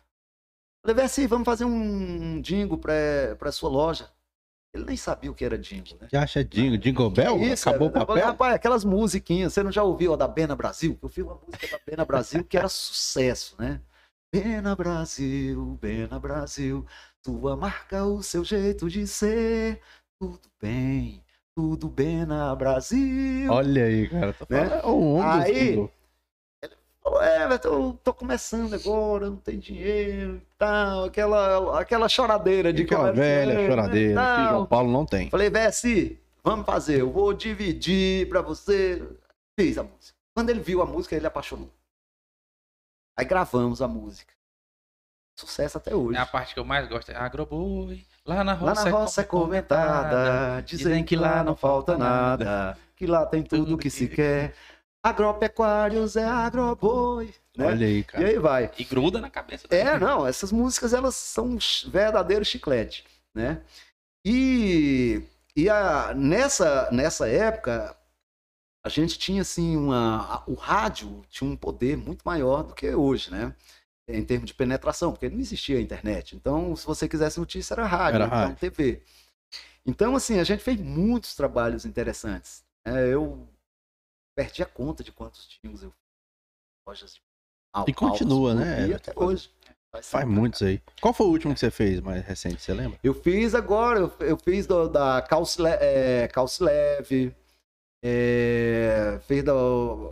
Falei, 0.82 1.02
Vessi, 1.02 1.26
vamos 1.26 1.44
fazer 1.44 1.66
um 1.66 2.40
jingle 2.40 2.78
para 2.78 3.52
sua 3.52 3.68
loja. 3.68 4.10
Ele 4.72 4.84
nem 4.84 4.96
sabia 4.96 5.30
o 5.30 5.34
que 5.34 5.44
era 5.44 5.58
jingle, 5.58 5.98
né? 6.00 6.08
Já 6.10 6.22
acha 6.22 6.44
jingle? 6.44 6.78
Jingle 6.78 7.10
Bell? 7.10 7.42
Isso, 7.42 7.68
Acabou 7.68 7.88
o 7.88 7.90
eu 7.90 8.06
papel? 8.06 8.24
Rapaz, 8.24 8.54
aquelas 8.54 8.84
musiquinhas, 8.84 9.52
você 9.52 9.62
não 9.62 9.72
já 9.72 9.82
ouviu 9.82 10.14
a 10.14 10.16
da 10.16 10.28
Bena 10.28 10.56
Brasil? 10.56 10.98
Eu 11.02 11.08
fiz 11.08 11.24
uma 11.24 11.34
música 11.34 11.68
da 11.68 11.80
Bena 11.84 12.04
Brasil 12.04 12.44
que 12.44 12.56
era 12.56 12.68
sucesso, 12.68 13.56
né? 13.58 13.82
Bena 14.34 14.76
Brasil, 14.76 15.76
Bena 15.80 16.18
Brasil, 16.20 16.86
tua 17.20 17.56
marca, 17.56 18.04
o 18.04 18.22
seu 18.22 18.44
jeito 18.44 18.88
de 18.88 19.04
ser, 19.06 19.80
tudo 20.20 20.40
bem, 20.62 21.20
tudo 21.52 21.88
Bena 21.88 22.54
Brasil. 22.54 23.50
Olha 23.50 23.84
aí, 23.86 24.08
cara. 24.08 24.32
Tô 24.32 24.46
Né? 24.48 24.68
falando, 24.68 25.18
é 25.18 25.22
Aí- 25.24 25.70
jingle. 25.70 25.92
Falou, 27.02 27.22
é, 27.22 27.48
eu 27.64 27.98
tô 28.04 28.12
começando 28.14 28.74
agora, 28.74 29.30
não 29.30 29.36
tem 29.38 29.58
dinheiro 29.58 30.36
e 30.36 30.42
tal, 30.58 31.04
aquela, 31.06 31.80
aquela 31.80 32.08
choradeira 32.08 32.72
de 32.72 32.82
Aquela 32.82 33.10
comerciante 33.10 33.46
velha 33.46 33.60
e 33.62 33.66
choradeira 33.68 34.20
que. 34.36 34.48
João 34.50 34.66
Paulo 34.66 34.92
não 34.92 35.06
tem. 35.06 35.30
Falei, 35.30 35.48
Vessi, 35.50 36.20
vamos 36.44 36.66
fazer, 36.66 37.00
eu 37.00 37.10
vou 37.10 37.32
dividir 37.32 38.28
pra 38.28 38.42
você. 38.42 39.02
Fiz 39.58 39.76
a 39.78 39.82
música. 39.82 40.16
Quando 40.36 40.50
ele 40.50 40.60
viu 40.60 40.82
a 40.82 40.86
música, 40.86 41.16
ele 41.16 41.26
apaixonou. 41.26 41.70
Aí 43.20 43.26
gravamos 43.26 43.82
a 43.82 43.86
música. 43.88 44.32
Sucesso 45.38 45.76
até 45.76 45.94
hoje. 45.94 46.16
É 46.18 46.20
a 46.20 46.26
parte 46.26 46.54
que 46.54 46.60
eu 46.60 46.64
mais 46.64 46.88
gosto. 46.88 47.10
É 47.10 47.16
Agroboi. 47.16 48.06
Lá 48.24 48.42
na 48.44 48.52
Lá 48.52 48.58
roça, 48.72 48.84
na 48.84 48.90
roça 48.90 49.20
é 49.20 49.24
comentada, 49.24 50.62
dizem 50.62 51.04
que 51.04 51.16
lá 51.16 51.42
não 51.42 51.56
falta 51.56 51.96
nada, 51.98 52.76
que 52.94 53.06
lá 53.06 53.26
tem 53.26 53.42
tudo 53.42 53.78
que 53.78 53.90
se 53.90 54.08
quer. 54.08 54.54
Agropecuários 55.02 56.16
é 56.16 56.24
agroboi. 56.24 57.34
Né? 57.56 57.66
Olha 57.66 57.86
aí, 57.86 57.98
E 57.98 58.04
cara. 58.04 58.26
aí 58.26 58.38
vai. 58.38 58.70
E 58.78 58.84
gruda 58.84 59.20
na 59.20 59.30
cabeça. 59.30 59.66
É, 59.70 59.98
não, 59.98 60.26
essas 60.26 60.52
músicas 60.52 60.92
elas 60.94 61.14
são 61.14 61.46
um 61.46 61.58
verdadeiro 61.88 62.44
chiclete, 62.44 63.04
né? 63.34 63.62
E, 64.24 65.22
e 65.56 65.68
a, 65.68 66.12
nessa, 66.14 66.90
nessa 66.92 67.26
época 67.28 67.96
a 68.82 68.88
gente 68.88 69.18
tinha 69.18 69.42
assim 69.42 69.76
uma 69.76 70.42
o 70.46 70.54
rádio 70.54 71.22
tinha 71.28 71.48
um 71.50 71.56
poder 71.56 71.96
muito 71.96 72.22
maior 72.24 72.62
do 72.62 72.74
que 72.74 72.88
hoje, 72.94 73.30
né? 73.30 73.54
Em 74.08 74.24
termos 74.24 74.48
de 74.48 74.54
penetração, 74.54 75.12
porque 75.12 75.28
não 75.28 75.38
existia 75.38 75.78
a 75.78 75.80
internet. 75.80 76.34
Então, 76.34 76.74
se 76.74 76.84
você 76.84 77.08
quisesse 77.08 77.38
notícia 77.38 77.74
era 77.74 77.86
rádio, 77.86 78.16
Era 78.16 78.24
então 78.26 78.38
rádio. 78.38 78.56
TV. 78.56 79.02
Então, 79.86 80.16
assim, 80.16 80.38
a 80.38 80.44
gente 80.44 80.62
fez 80.62 80.80
muitos 80.80 81.34
trabalhos 81.34 81.84
interessantes. 81.84 82.64
É, 82.84 83.06
eu 83.08 83.48
perdi 84.36 84.62
a 84.62 84.66
conta 84.66 85.04
de 85.04 85.12
quantos 85.12 85.46
tínhamos 85.46 85.82
eu 85.82 85.92
lojas 86.86 87.14
de 87.14 87.20
E 87.86 87.94
continua, 87.94 88.50
altas, 88.52 88.66
né, 88.66 88.80
E 88.80 88.84
Everton? 88.84 89.10
até 89.10 89.24
hoje. 89.24 89.50
Faz 89.92 90.06
sempre. 90.06 90.26
muitos 90.26 90.62
aí. 90.62 90.80
Qual 91.00 91.12
foi 91.12 91.26
o 91.26 91.30
último 91.30 91.52
que 91.52 91.60
você 91.60 91.70
fez 91.70 92.00
mais 92.00 92.24
recente, 92.24 92.62
você 92.62 92.72
lembra? 92.72 92.98
Eu 93.02 93.12
fiz 93.12 93.54
agora, 93.54 93.98
eu, 94.00 94.12
eu 94.20 94.36
fiz 94.36 94.66
do- 94.66 94.88
da 94.88 95.20
Le- 95.58 95.68
é, 95.80 96.28
Calce 96.28 96.62
Leve, 96.62 97.34
é, 98.02 99.18
fiz 99.26 99.42
da, 99.42 99.52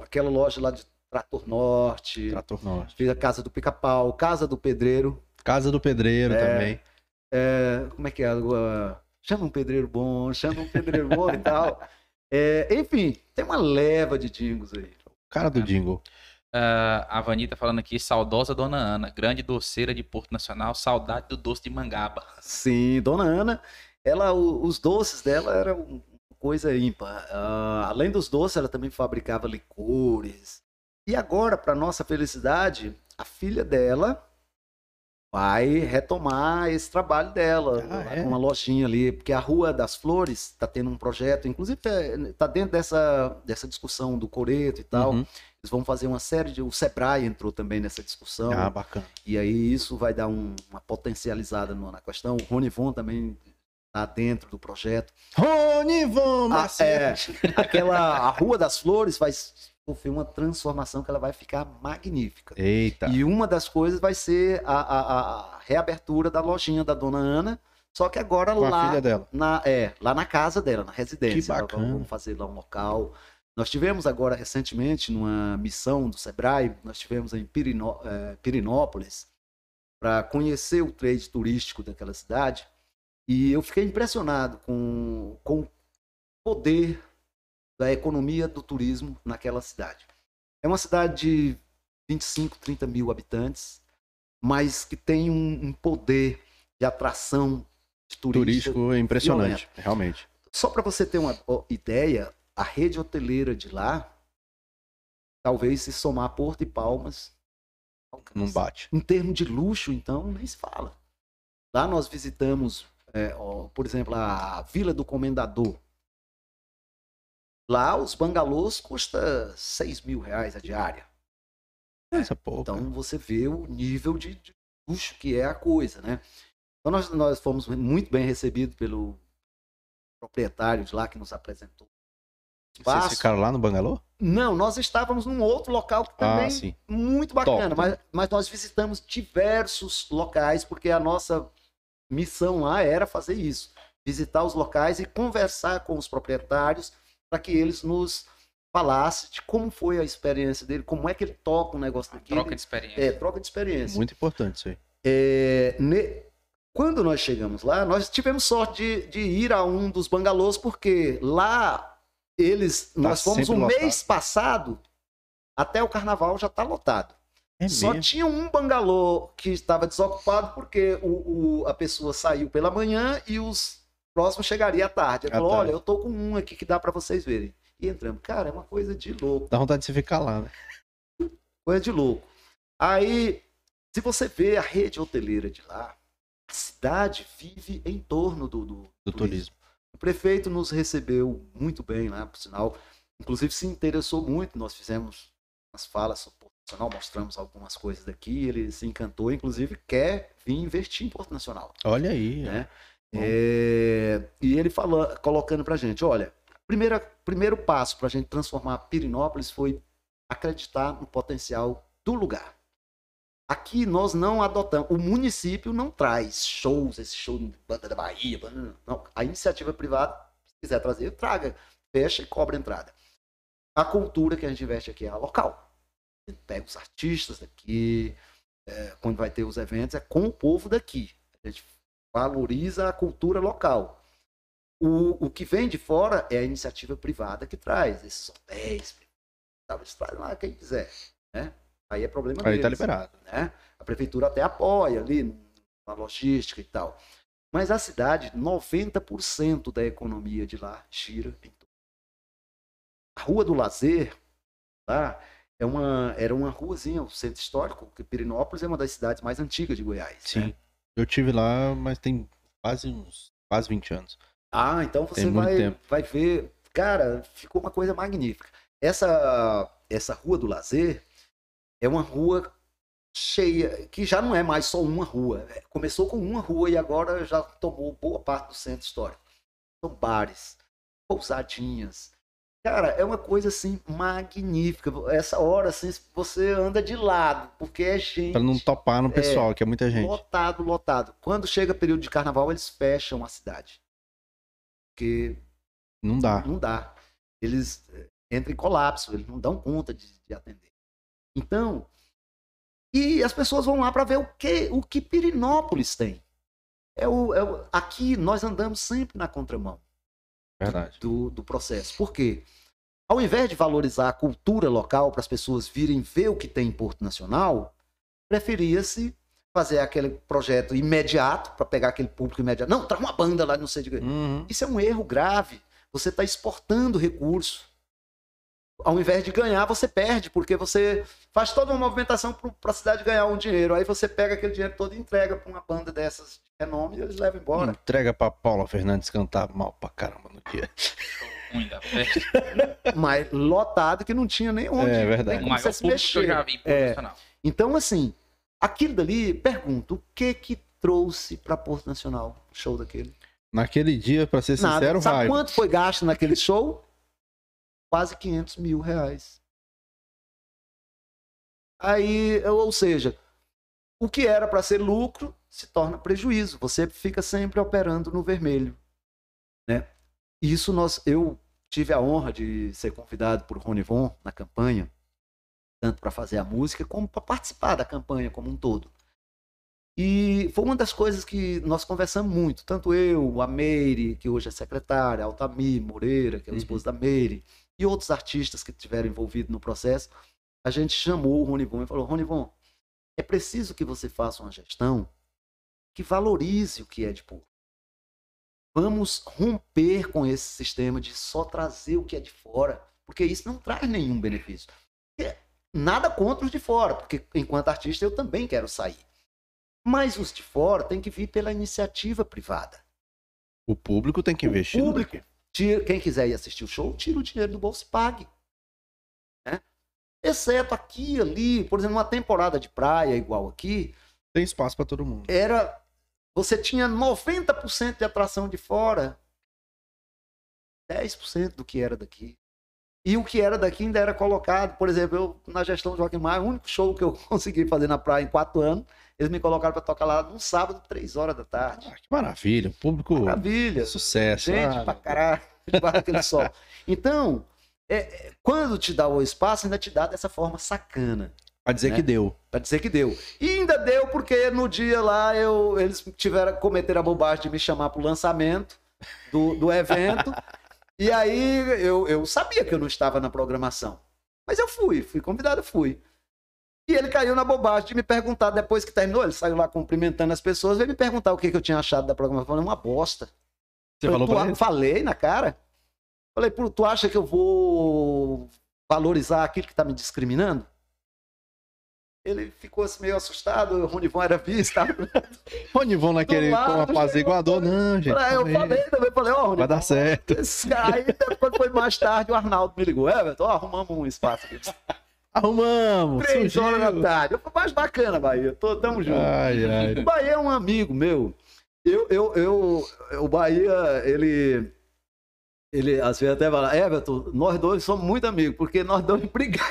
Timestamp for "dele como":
150.66-151.08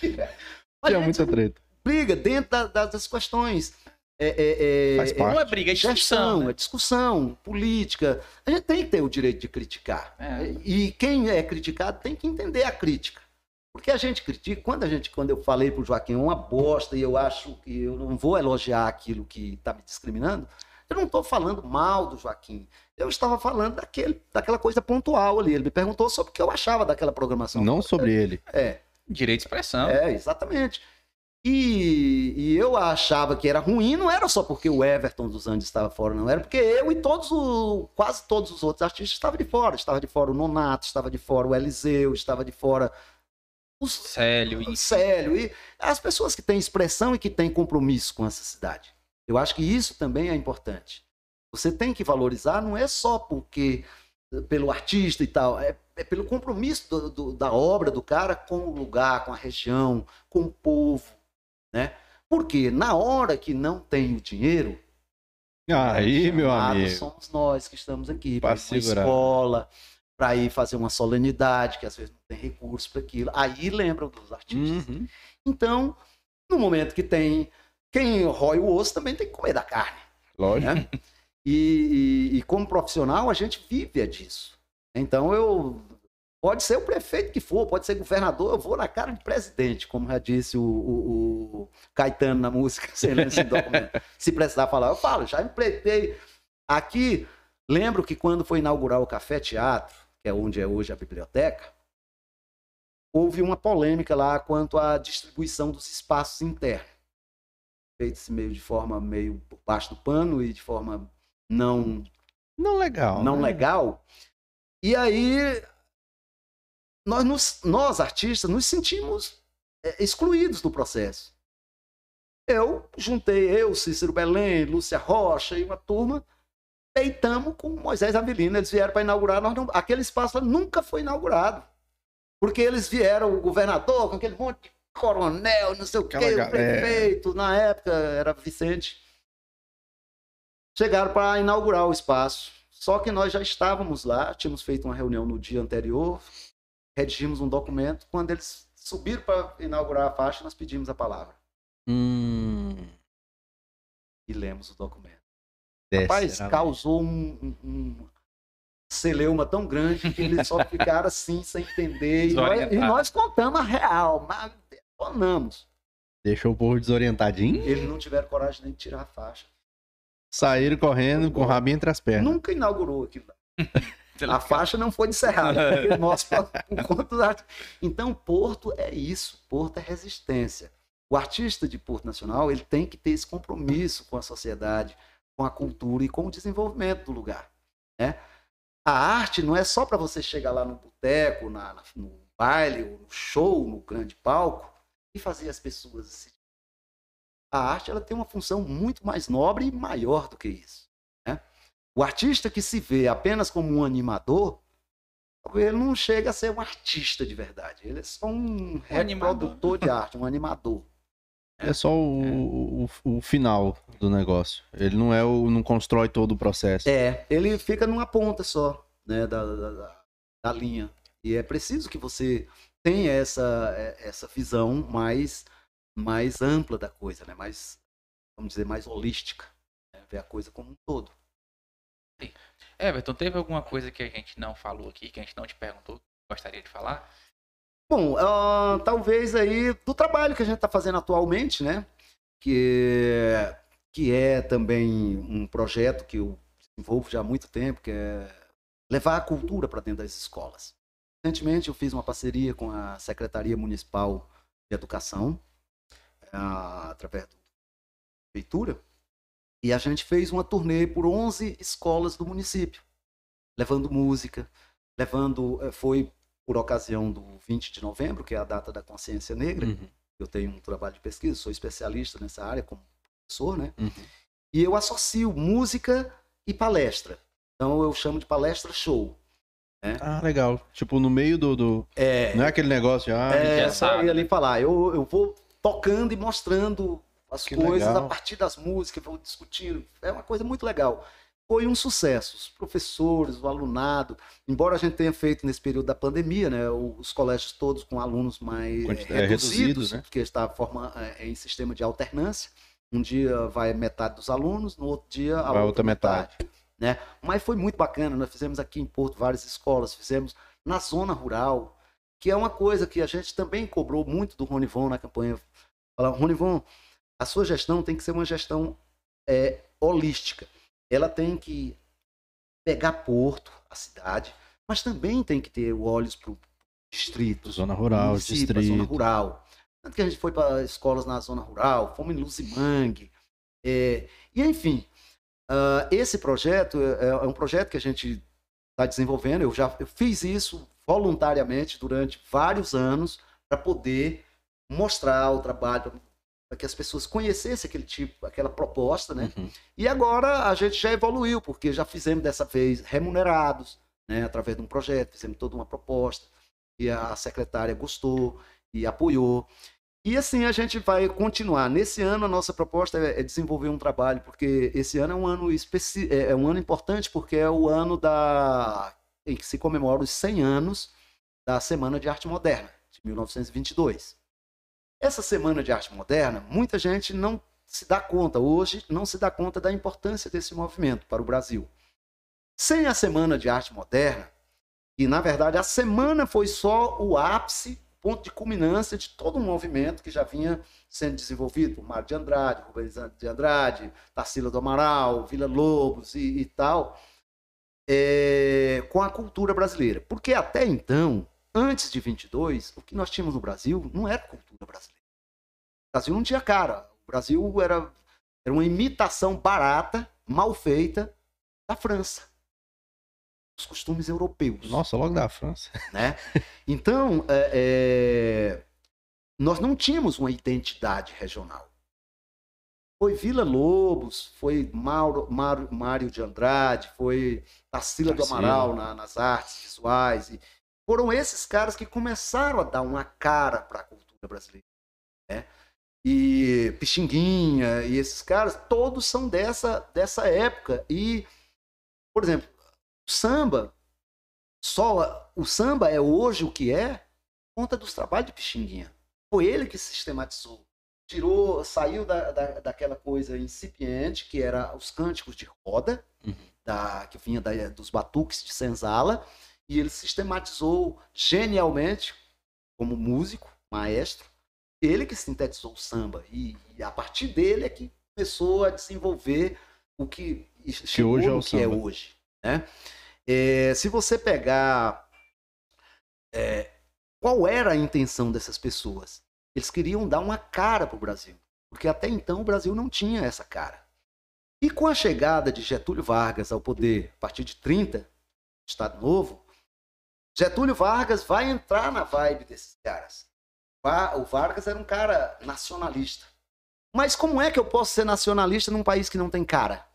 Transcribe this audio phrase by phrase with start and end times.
[0.84, 1.60] Tinha muita treta.
[1.84, 3.74] Briga dentro da, das questões.
[4.18, 5.34] É, é, é, Faz parte.
[5.34, 6.40] Não é briga, é discussão.
[6.40, 6.50] né?
[6.50, 8.20] É discussão, política.
[8.46, 10.14] A gente tem que ter o direito de criticar.
[10.18, 10.54] É.
[10.64, 13.20] E quem é criticado tem que entender a crítica.
[13.72, 16.96] Porque a gente critica, quando a gente, quando eu falei pro Joaquim, é uma bosta,
[16.96, 20.48] e eu acho que eu não vou elogiar aquilo que está me discriminando,
[20.88, 22.66] eu não estou falando mal do Joaquim.
[22.96, 25.54] Eu estava falando daquele, daquela coisa pontual ali.
[25.54, 27.62] Ele me perguntou sobre o que eu achava daquela programação.
[27.62, 28.40] Não sobre ele.
[28.52, 28.78] É.
[29.08, 29.88] Direito de expressão.
[29.88, 30.80] É, exatamente.
[31.48, 35.68] E, e, eu achava que era ruim, não era só porque o Everton dos Andes
[35.68, 36.28] estava fora, não.
[36.28, 39.76] Era porque eu e todos o, quase todos os outros artistas estavam de fora.
[39.76, 42.90] Estava de fora o Nonato, estava de fora o Eliseu, estava de fora
[43.78, 44.58] o Célio.
[44.68, 45.36] O Célio.
[45.36, 48.92] E as pessoas que têm expressão e que têm compromisso com essa cidade.
[49.28, 51.05] Eu acho que isso também é importante.
[51.56, 53.84] Você tem que valorizar, não é só porque
[54.48, 58.58] pelo artista e tal, é, é pelo compromisso do, do, da obra do cara com
[58.58, 61.04] o lugar, com a região, com o povo,
[61.72, 61.94] né?
[62.28, 64.78] Porque na hora que não tem o dinheiro,
[65.72, 69.68] aí, meu amigo, somos nós que estamos aqui para uma escola,
[70.16, 73.30] para ir fazer uma solenidade, que às vezes não tem recurso para aquilo.
[73.32, 74.88] Aí lembram dos artistas.
[74.88, 75.06] Uhum.
[75.46, 75.96] Então,
[76.50, 77.48] no momento que tem
[77.92, 79.98] quem rói o osso também tem que comer da carne.
[80.38, 80.74] Lógico.
[80.74, 80.88] Né?
[81.46, 84.58] E, e, e, como profissional, a gente vive é disso.
[84.94, 85.80] Então, eu.
[86.42, 89.88] Pode ser o prefeito que for, pode ser governador, eu vou na cara de presidente,
[89.88, 92.88] como já disse o, o, o Caetano na música.
[94.18, 96.16] Se precisar falar, eu falo, já empretei.
[96.68, 97.26] Aqui,
[97.68, 101.72] lembro que quando foi inaugurar o Café Teatro, que é onde é hoje a biblioteca,
[103.12, 106.96] houve uma polêmica lá quanto à distribuição dos espaços internos
[108.00, 111.10] feito meio de forma meio baixo do pano e de forma
[111.48, 112.04] não
[112.58, 113.48] não legal, não né?
[113.48, 114.04] legal.
[114.82, 115.62] E aí
[117.06, 119.40] nós, nos, nós artistas nos sentimos
[119.84, 121.34] é, excluídos do processo.
[122.48, 126.24] Eu juntei eu, Cícero Belém, Lúcia Rocha e uma turma,
[126.94, 128.56] peitamos com Moisés Avelino.
[128.56, 131.64] Eles vieram para inaugurar, nós não, aquele espaço nunca foi inaugurado.
[132.40, 136.50] Porque eles vieram, o governador, com aquele monte de coronel, não sei o quê, o
[136.50, 139.05] prefeito, na época era Vicente.
[140.76, 142.52] Chegaram para inaugurar o espaço.
[142.70, 146.20] Só que nós já estávamos lá, tínhamos feito uma reunião no dia anterior,
[146.96, 148.06] redigimos um documento.
[148.10, 151.34] Quando eles subiram para inaugurar a faixa, nós pedimos a palavra.
[151.88, 152.76] Hum,
[154.28, 155.16] E lemos o documento.
[155.90, 158.08] desce, Rapaz, causou um, um- um
[158.92, 162.30] celeuma tão grande que eles só ficaram assim, sem entender.
[162.30, 165.66] E nós, e nós contamos a real, mas detonamos.
[166.24, 167.62] Deixou o povo desorientadinho.
[167.64, 169.46] Eles não tiveram coragem nem de tirar a faixa.
[170.36, 172.24] Saíram correndo com o rabinho entre as pernas.
[172.30, 173.24] Nunca inaugurou aquilo.
[174.30, 175.72] A faixa não foi encerrada.
[175.82, 176.50] porque nós, por
[176.86, 177.36] conta da-
[177.80, 179.42] Então, Porto é isso.
[179.48, 180.70] Porto é resistência.
[181.10, 184.96] O artista de Porto Nacional ele tem que ter esse compromisso com a sociedade,
[185.38, 187.50] com a cultura e com o desenvolvimento do lugar.
[187.98, 188.18] Né?
[188.86, 192.82] A arte não é só para você chegar lá no boteco, na, na- no baile,
[192.82, 194.70] ou no show, no grande palco
[195.14, 196.32] e fazer as pessoas se
[197.52, 200.88] a arte ela tem uma função muito mais nobre e maior do que isso.
[201.26, 201.40] né?
[201.94, 204.60] O artista que se vê apenas como um animador,
[205.54, 207.82] ele não chega a ser um artista de verdade.
[207.88, 209.48] Ele é só um, animador.
[209.50, 210.82] reprodutor de arte, um animador.
[211.58, 214.62] É só o, o, o final do negócio.
[214.74, 215.48] Ele não é o.
[215.48, 216.86] não constrói todo o processo.
[216.88, 220.02] É, ele fica numa ponta só né, da, da, da-
[220.44, 220.90] da linha.
[221.24, 222.46] E é preciso que você
[222.84, 225.46] tenha essa, é, essa visão mais,
[225.96, 227.34] mais ampla da coisa, né?
[227.34, 227.80] mais,
[228.38, 229.46] vamos dizer, mais holística.
[229.94, 230.04] né?
[230.08, 231.10] Ver a coisa como um todo.
[232.78, 235.54] Everton, teve alguma coisa que a gente não falou aqui, que a gente não te
[235.54, 236.00] perguntou,
[236.30, 237.10] gostaria de falar?
[237.90, 241.86] Bom, ah, talvez aí do trabalho que a gente está fazendo atualmente, né?
[242.40, 243.32] Que,
[243.92, 248.28] que é também um projeto que eu desenvolvo já há muito tempo, que é
[248.90, 250.74] levar a cultura para dentro das escolas.
[251.24, 254.28] Recentemente eu fiz uma parceria com a Secretaria Municipal
[254.70, 255.40] de Educação,
[256.36, 257.36] ah, através da
[258.32, 258.80] prefeitura,
[259.62, 262.82] e a gente fez uma turnê por 11 escolas do município,
[263.58, 264.48] levando música,
[264.98, 266.12] levando, eh, foi
[266.46, 269.66] por ocasião do 20 de novembro, que é a data da consciência negra.
[269.66, 269.88] Uhum,
[270.18, 272.80] Eu tenho um trabalho de pesquisa, sou especialista nessa área como
[273.26, 273.72] professor, né?
[273.78, 273.90] uhum.
[274.54, 276.10] E eu associo música
[276.46, 277.18] e palestra.
[277.54, 279.14] Então eu chamo de palestra show.
[280.00, 280.60] Ah, legal.
[280.72, 281.54] Tipo, no meio do.
[281.54, 283.18] do- É, Não é aquele negócio de.
[283.18, 284.60] Ah, é só ir ali falar.
[284.60, 285.34] Eu, eu vou
[285.72, 288.04] tocando e mostrando as Que coisas legal.
[288.04, 289.84] a partir das músicas, vou discutindo.
[290.00, 291.04] É uma coisa muito legal.
[291.48, 292.36] Foi um sucesso.
[292.36, 294.16] Os professores, o alunado,
[294.48, 298.38] embora a gente tenha feito nesse período da pandemia, né, os colégios todos com alunos
[298.40, 300.00] mais eh, Quanti- é, reduzidos, reduzidos, né?
[300.02, 302.50] porque está forma, eh, em sistema de alternância.
[302.92, 306.36] Um dia vai metade dos alunos, no outro dia a Vai outra, outra metade.
[306.78, 306.98] né?
[307.22, 308.16] Mas foi muito bacana.
[308.16, 310.34] Nós fizemos aqui em Porto várias escolas, fizemos
[310.64, 311.75] na zona rural,
[312.20, 315.38] que é uma coisa que a gente também cobrou muito do Ronivon na campanha.
[315.96, 316.62] Falar, Ronivon,
[317.18, 318.76] a sua gestão tem que ser uma gestão
[319.28, 320.46] é, holística.
[320.90, 321.76] Ela tem que
[322.64, 324.34] pegar Porto, a cidade,
[324.68, 326.38] mas também tem que ter olhos para o
[326.90, 328.84] distrito, Zona rural, a zona distrito.
[328.84, 329.46] rural.
[329.82, 333.10] Tanto que a gente foi para escolas na zona rural, fomos em Luzimangue.
[333.64, 334.84] É, e, enfim,
[335.48, 338.22] ah, esse projeto é, é um projeto que a gente
[338.72, 339.42] está desenvolvendo.
[339.42, 343.18] Eu já eu fiz isso voluntariamente durante vários anos
[343.48, 344.24] para poder
[344.70, 346.00] mostrar o trabalho,
[346.48, 349.32] para que as pessoas conhecessem aquele tipo, aquela proposta, né?
[349.36, 349.50] Uhum.
[349.76, 354.62] E agora a gente já evoluiu, porque já fizemos dessa vez remunerados, né, através de
[354.62, 356.26] um projeto, fizemos toda uma proposta,
[356.78, 358.40] e a secretária gostou
[358.72, 359.46] e apoiou.
[360.04, 361.68] E assim a gente vai continuar.
[361.68, 365.26] Nesse ano a nossa proposta é é desenvolver um trabalho, porque esse ano é um
[365.26, 366.08] ano especi...
[366.12, 368.94] é é um ano importante porque é o ano da
[369.26, 370.94] em que se comemora os 100 anos
[371.44, 374.16] da Semana de Arte Moderna, de 1922.
[375.00, 379.30] Essa Semana de Arte Moderna, muita gente não se dá conta hoje, não se dá
[379.30, 381.68] conta da importância desse movimento para o Brasil.
[382.56, 384.30] Sem a Semana de Arte Moderna,
[384.98, 389.42] e na verdade a semana foi só o ápice, ponto de culminância de todo um
[389.42, 394.58] movimento que já vinha sendo desenvolvido por Mário de Andrade, Rubens de Andrade, Tarsila do
[394.58, 396.98] Amaral, Vila Lobos e, e tal,
[397.88, 400.00] é, com a cultura brasileira.
[400.00, 404.66] Porque até então, antes de 22, o que nós tínhamos no Brasil não era cultura
[404.66, 405.02] brasileira.
[405.88, 406.88] O Brasil não tinha cara.
[407.06, 407.92] O Brasil era,
[408.44, 411.14] era uma imitação barata, mal feita,
[411.68, 412.22] da França.
[413.58, 415.70] Os costumes europeus Nossa, logo da França.
[415.92, 416.18] né?
[416.66, 418.64] Então, é, é,
[419.38, 421.70] nós não tínhamos uma identidade regional.
[422.98, 428.24] Foi Vila Lobos, foi Mauro, Mário, Mário de Andrade, foi Tarsila do.
[428.24, 430.30] Amaral na- nas artes visuais.
[430.30, 430.40] E
[430.88, 434.66] foram esses caras que começaram a dar uma cara para a cultura brasileira.
[435.30, 435.46] Né?
[436.06, 440.86] E Pixinguinha e esses caras, todos são dessa, dessa época.
[440.88, 441.26] E,
[442.14, 442.48] por exemplo,
[443.06, 443.74] o samba,
[444.64, 448.90] só o samba é hoje o que é por conta dos trabalhos de Pixinguinha.
[449.30, 450.65] Foi ele que sistematizou
[451.06, 456.34] tirou, saiu da, da, daquela coisa incipiente, que era os cânticos de roda, Uhum.
[456.64, 459.24] da, que vinha da, dos batuques de senzala,
[459.68, 462.14] e ele sistematizou genialmente,
[462.76, 464.28] como músico, maestro,
[464.82, 469.56] ele que sintetizou o samba, e, e a partir dele é que começou a desenvolver
[469.96, 471.76] o que, chegou hoje é o que é samba.
[471.76, 472.16] hoje.
[472.44, 472.68] Né?
[473.26, 475.08] É, se você pegar
[476.32, 476.70] é,
[477.20, 479.22] qual era a intenção dessas pessoas,
[479.56, 481.34] eles queriam dar uma cara para o Brasil,
[481.70, 483.82] porque até então o Brasil não tinha essa cara.
[484.60, 488.06] E com a chegada de Getúlio Vargas ao poder a partir de 30,
[488.66, 489.42] Estado Novo,
[490.38, 493.26] Getúlio Vargas vai entrar na vibe desses caras.
[494.16, 496.26] O Vargas era um cara nacionalista.
[496.94, 499.86] Mas como é que eu posso ser nacionalista num país que não tem cara?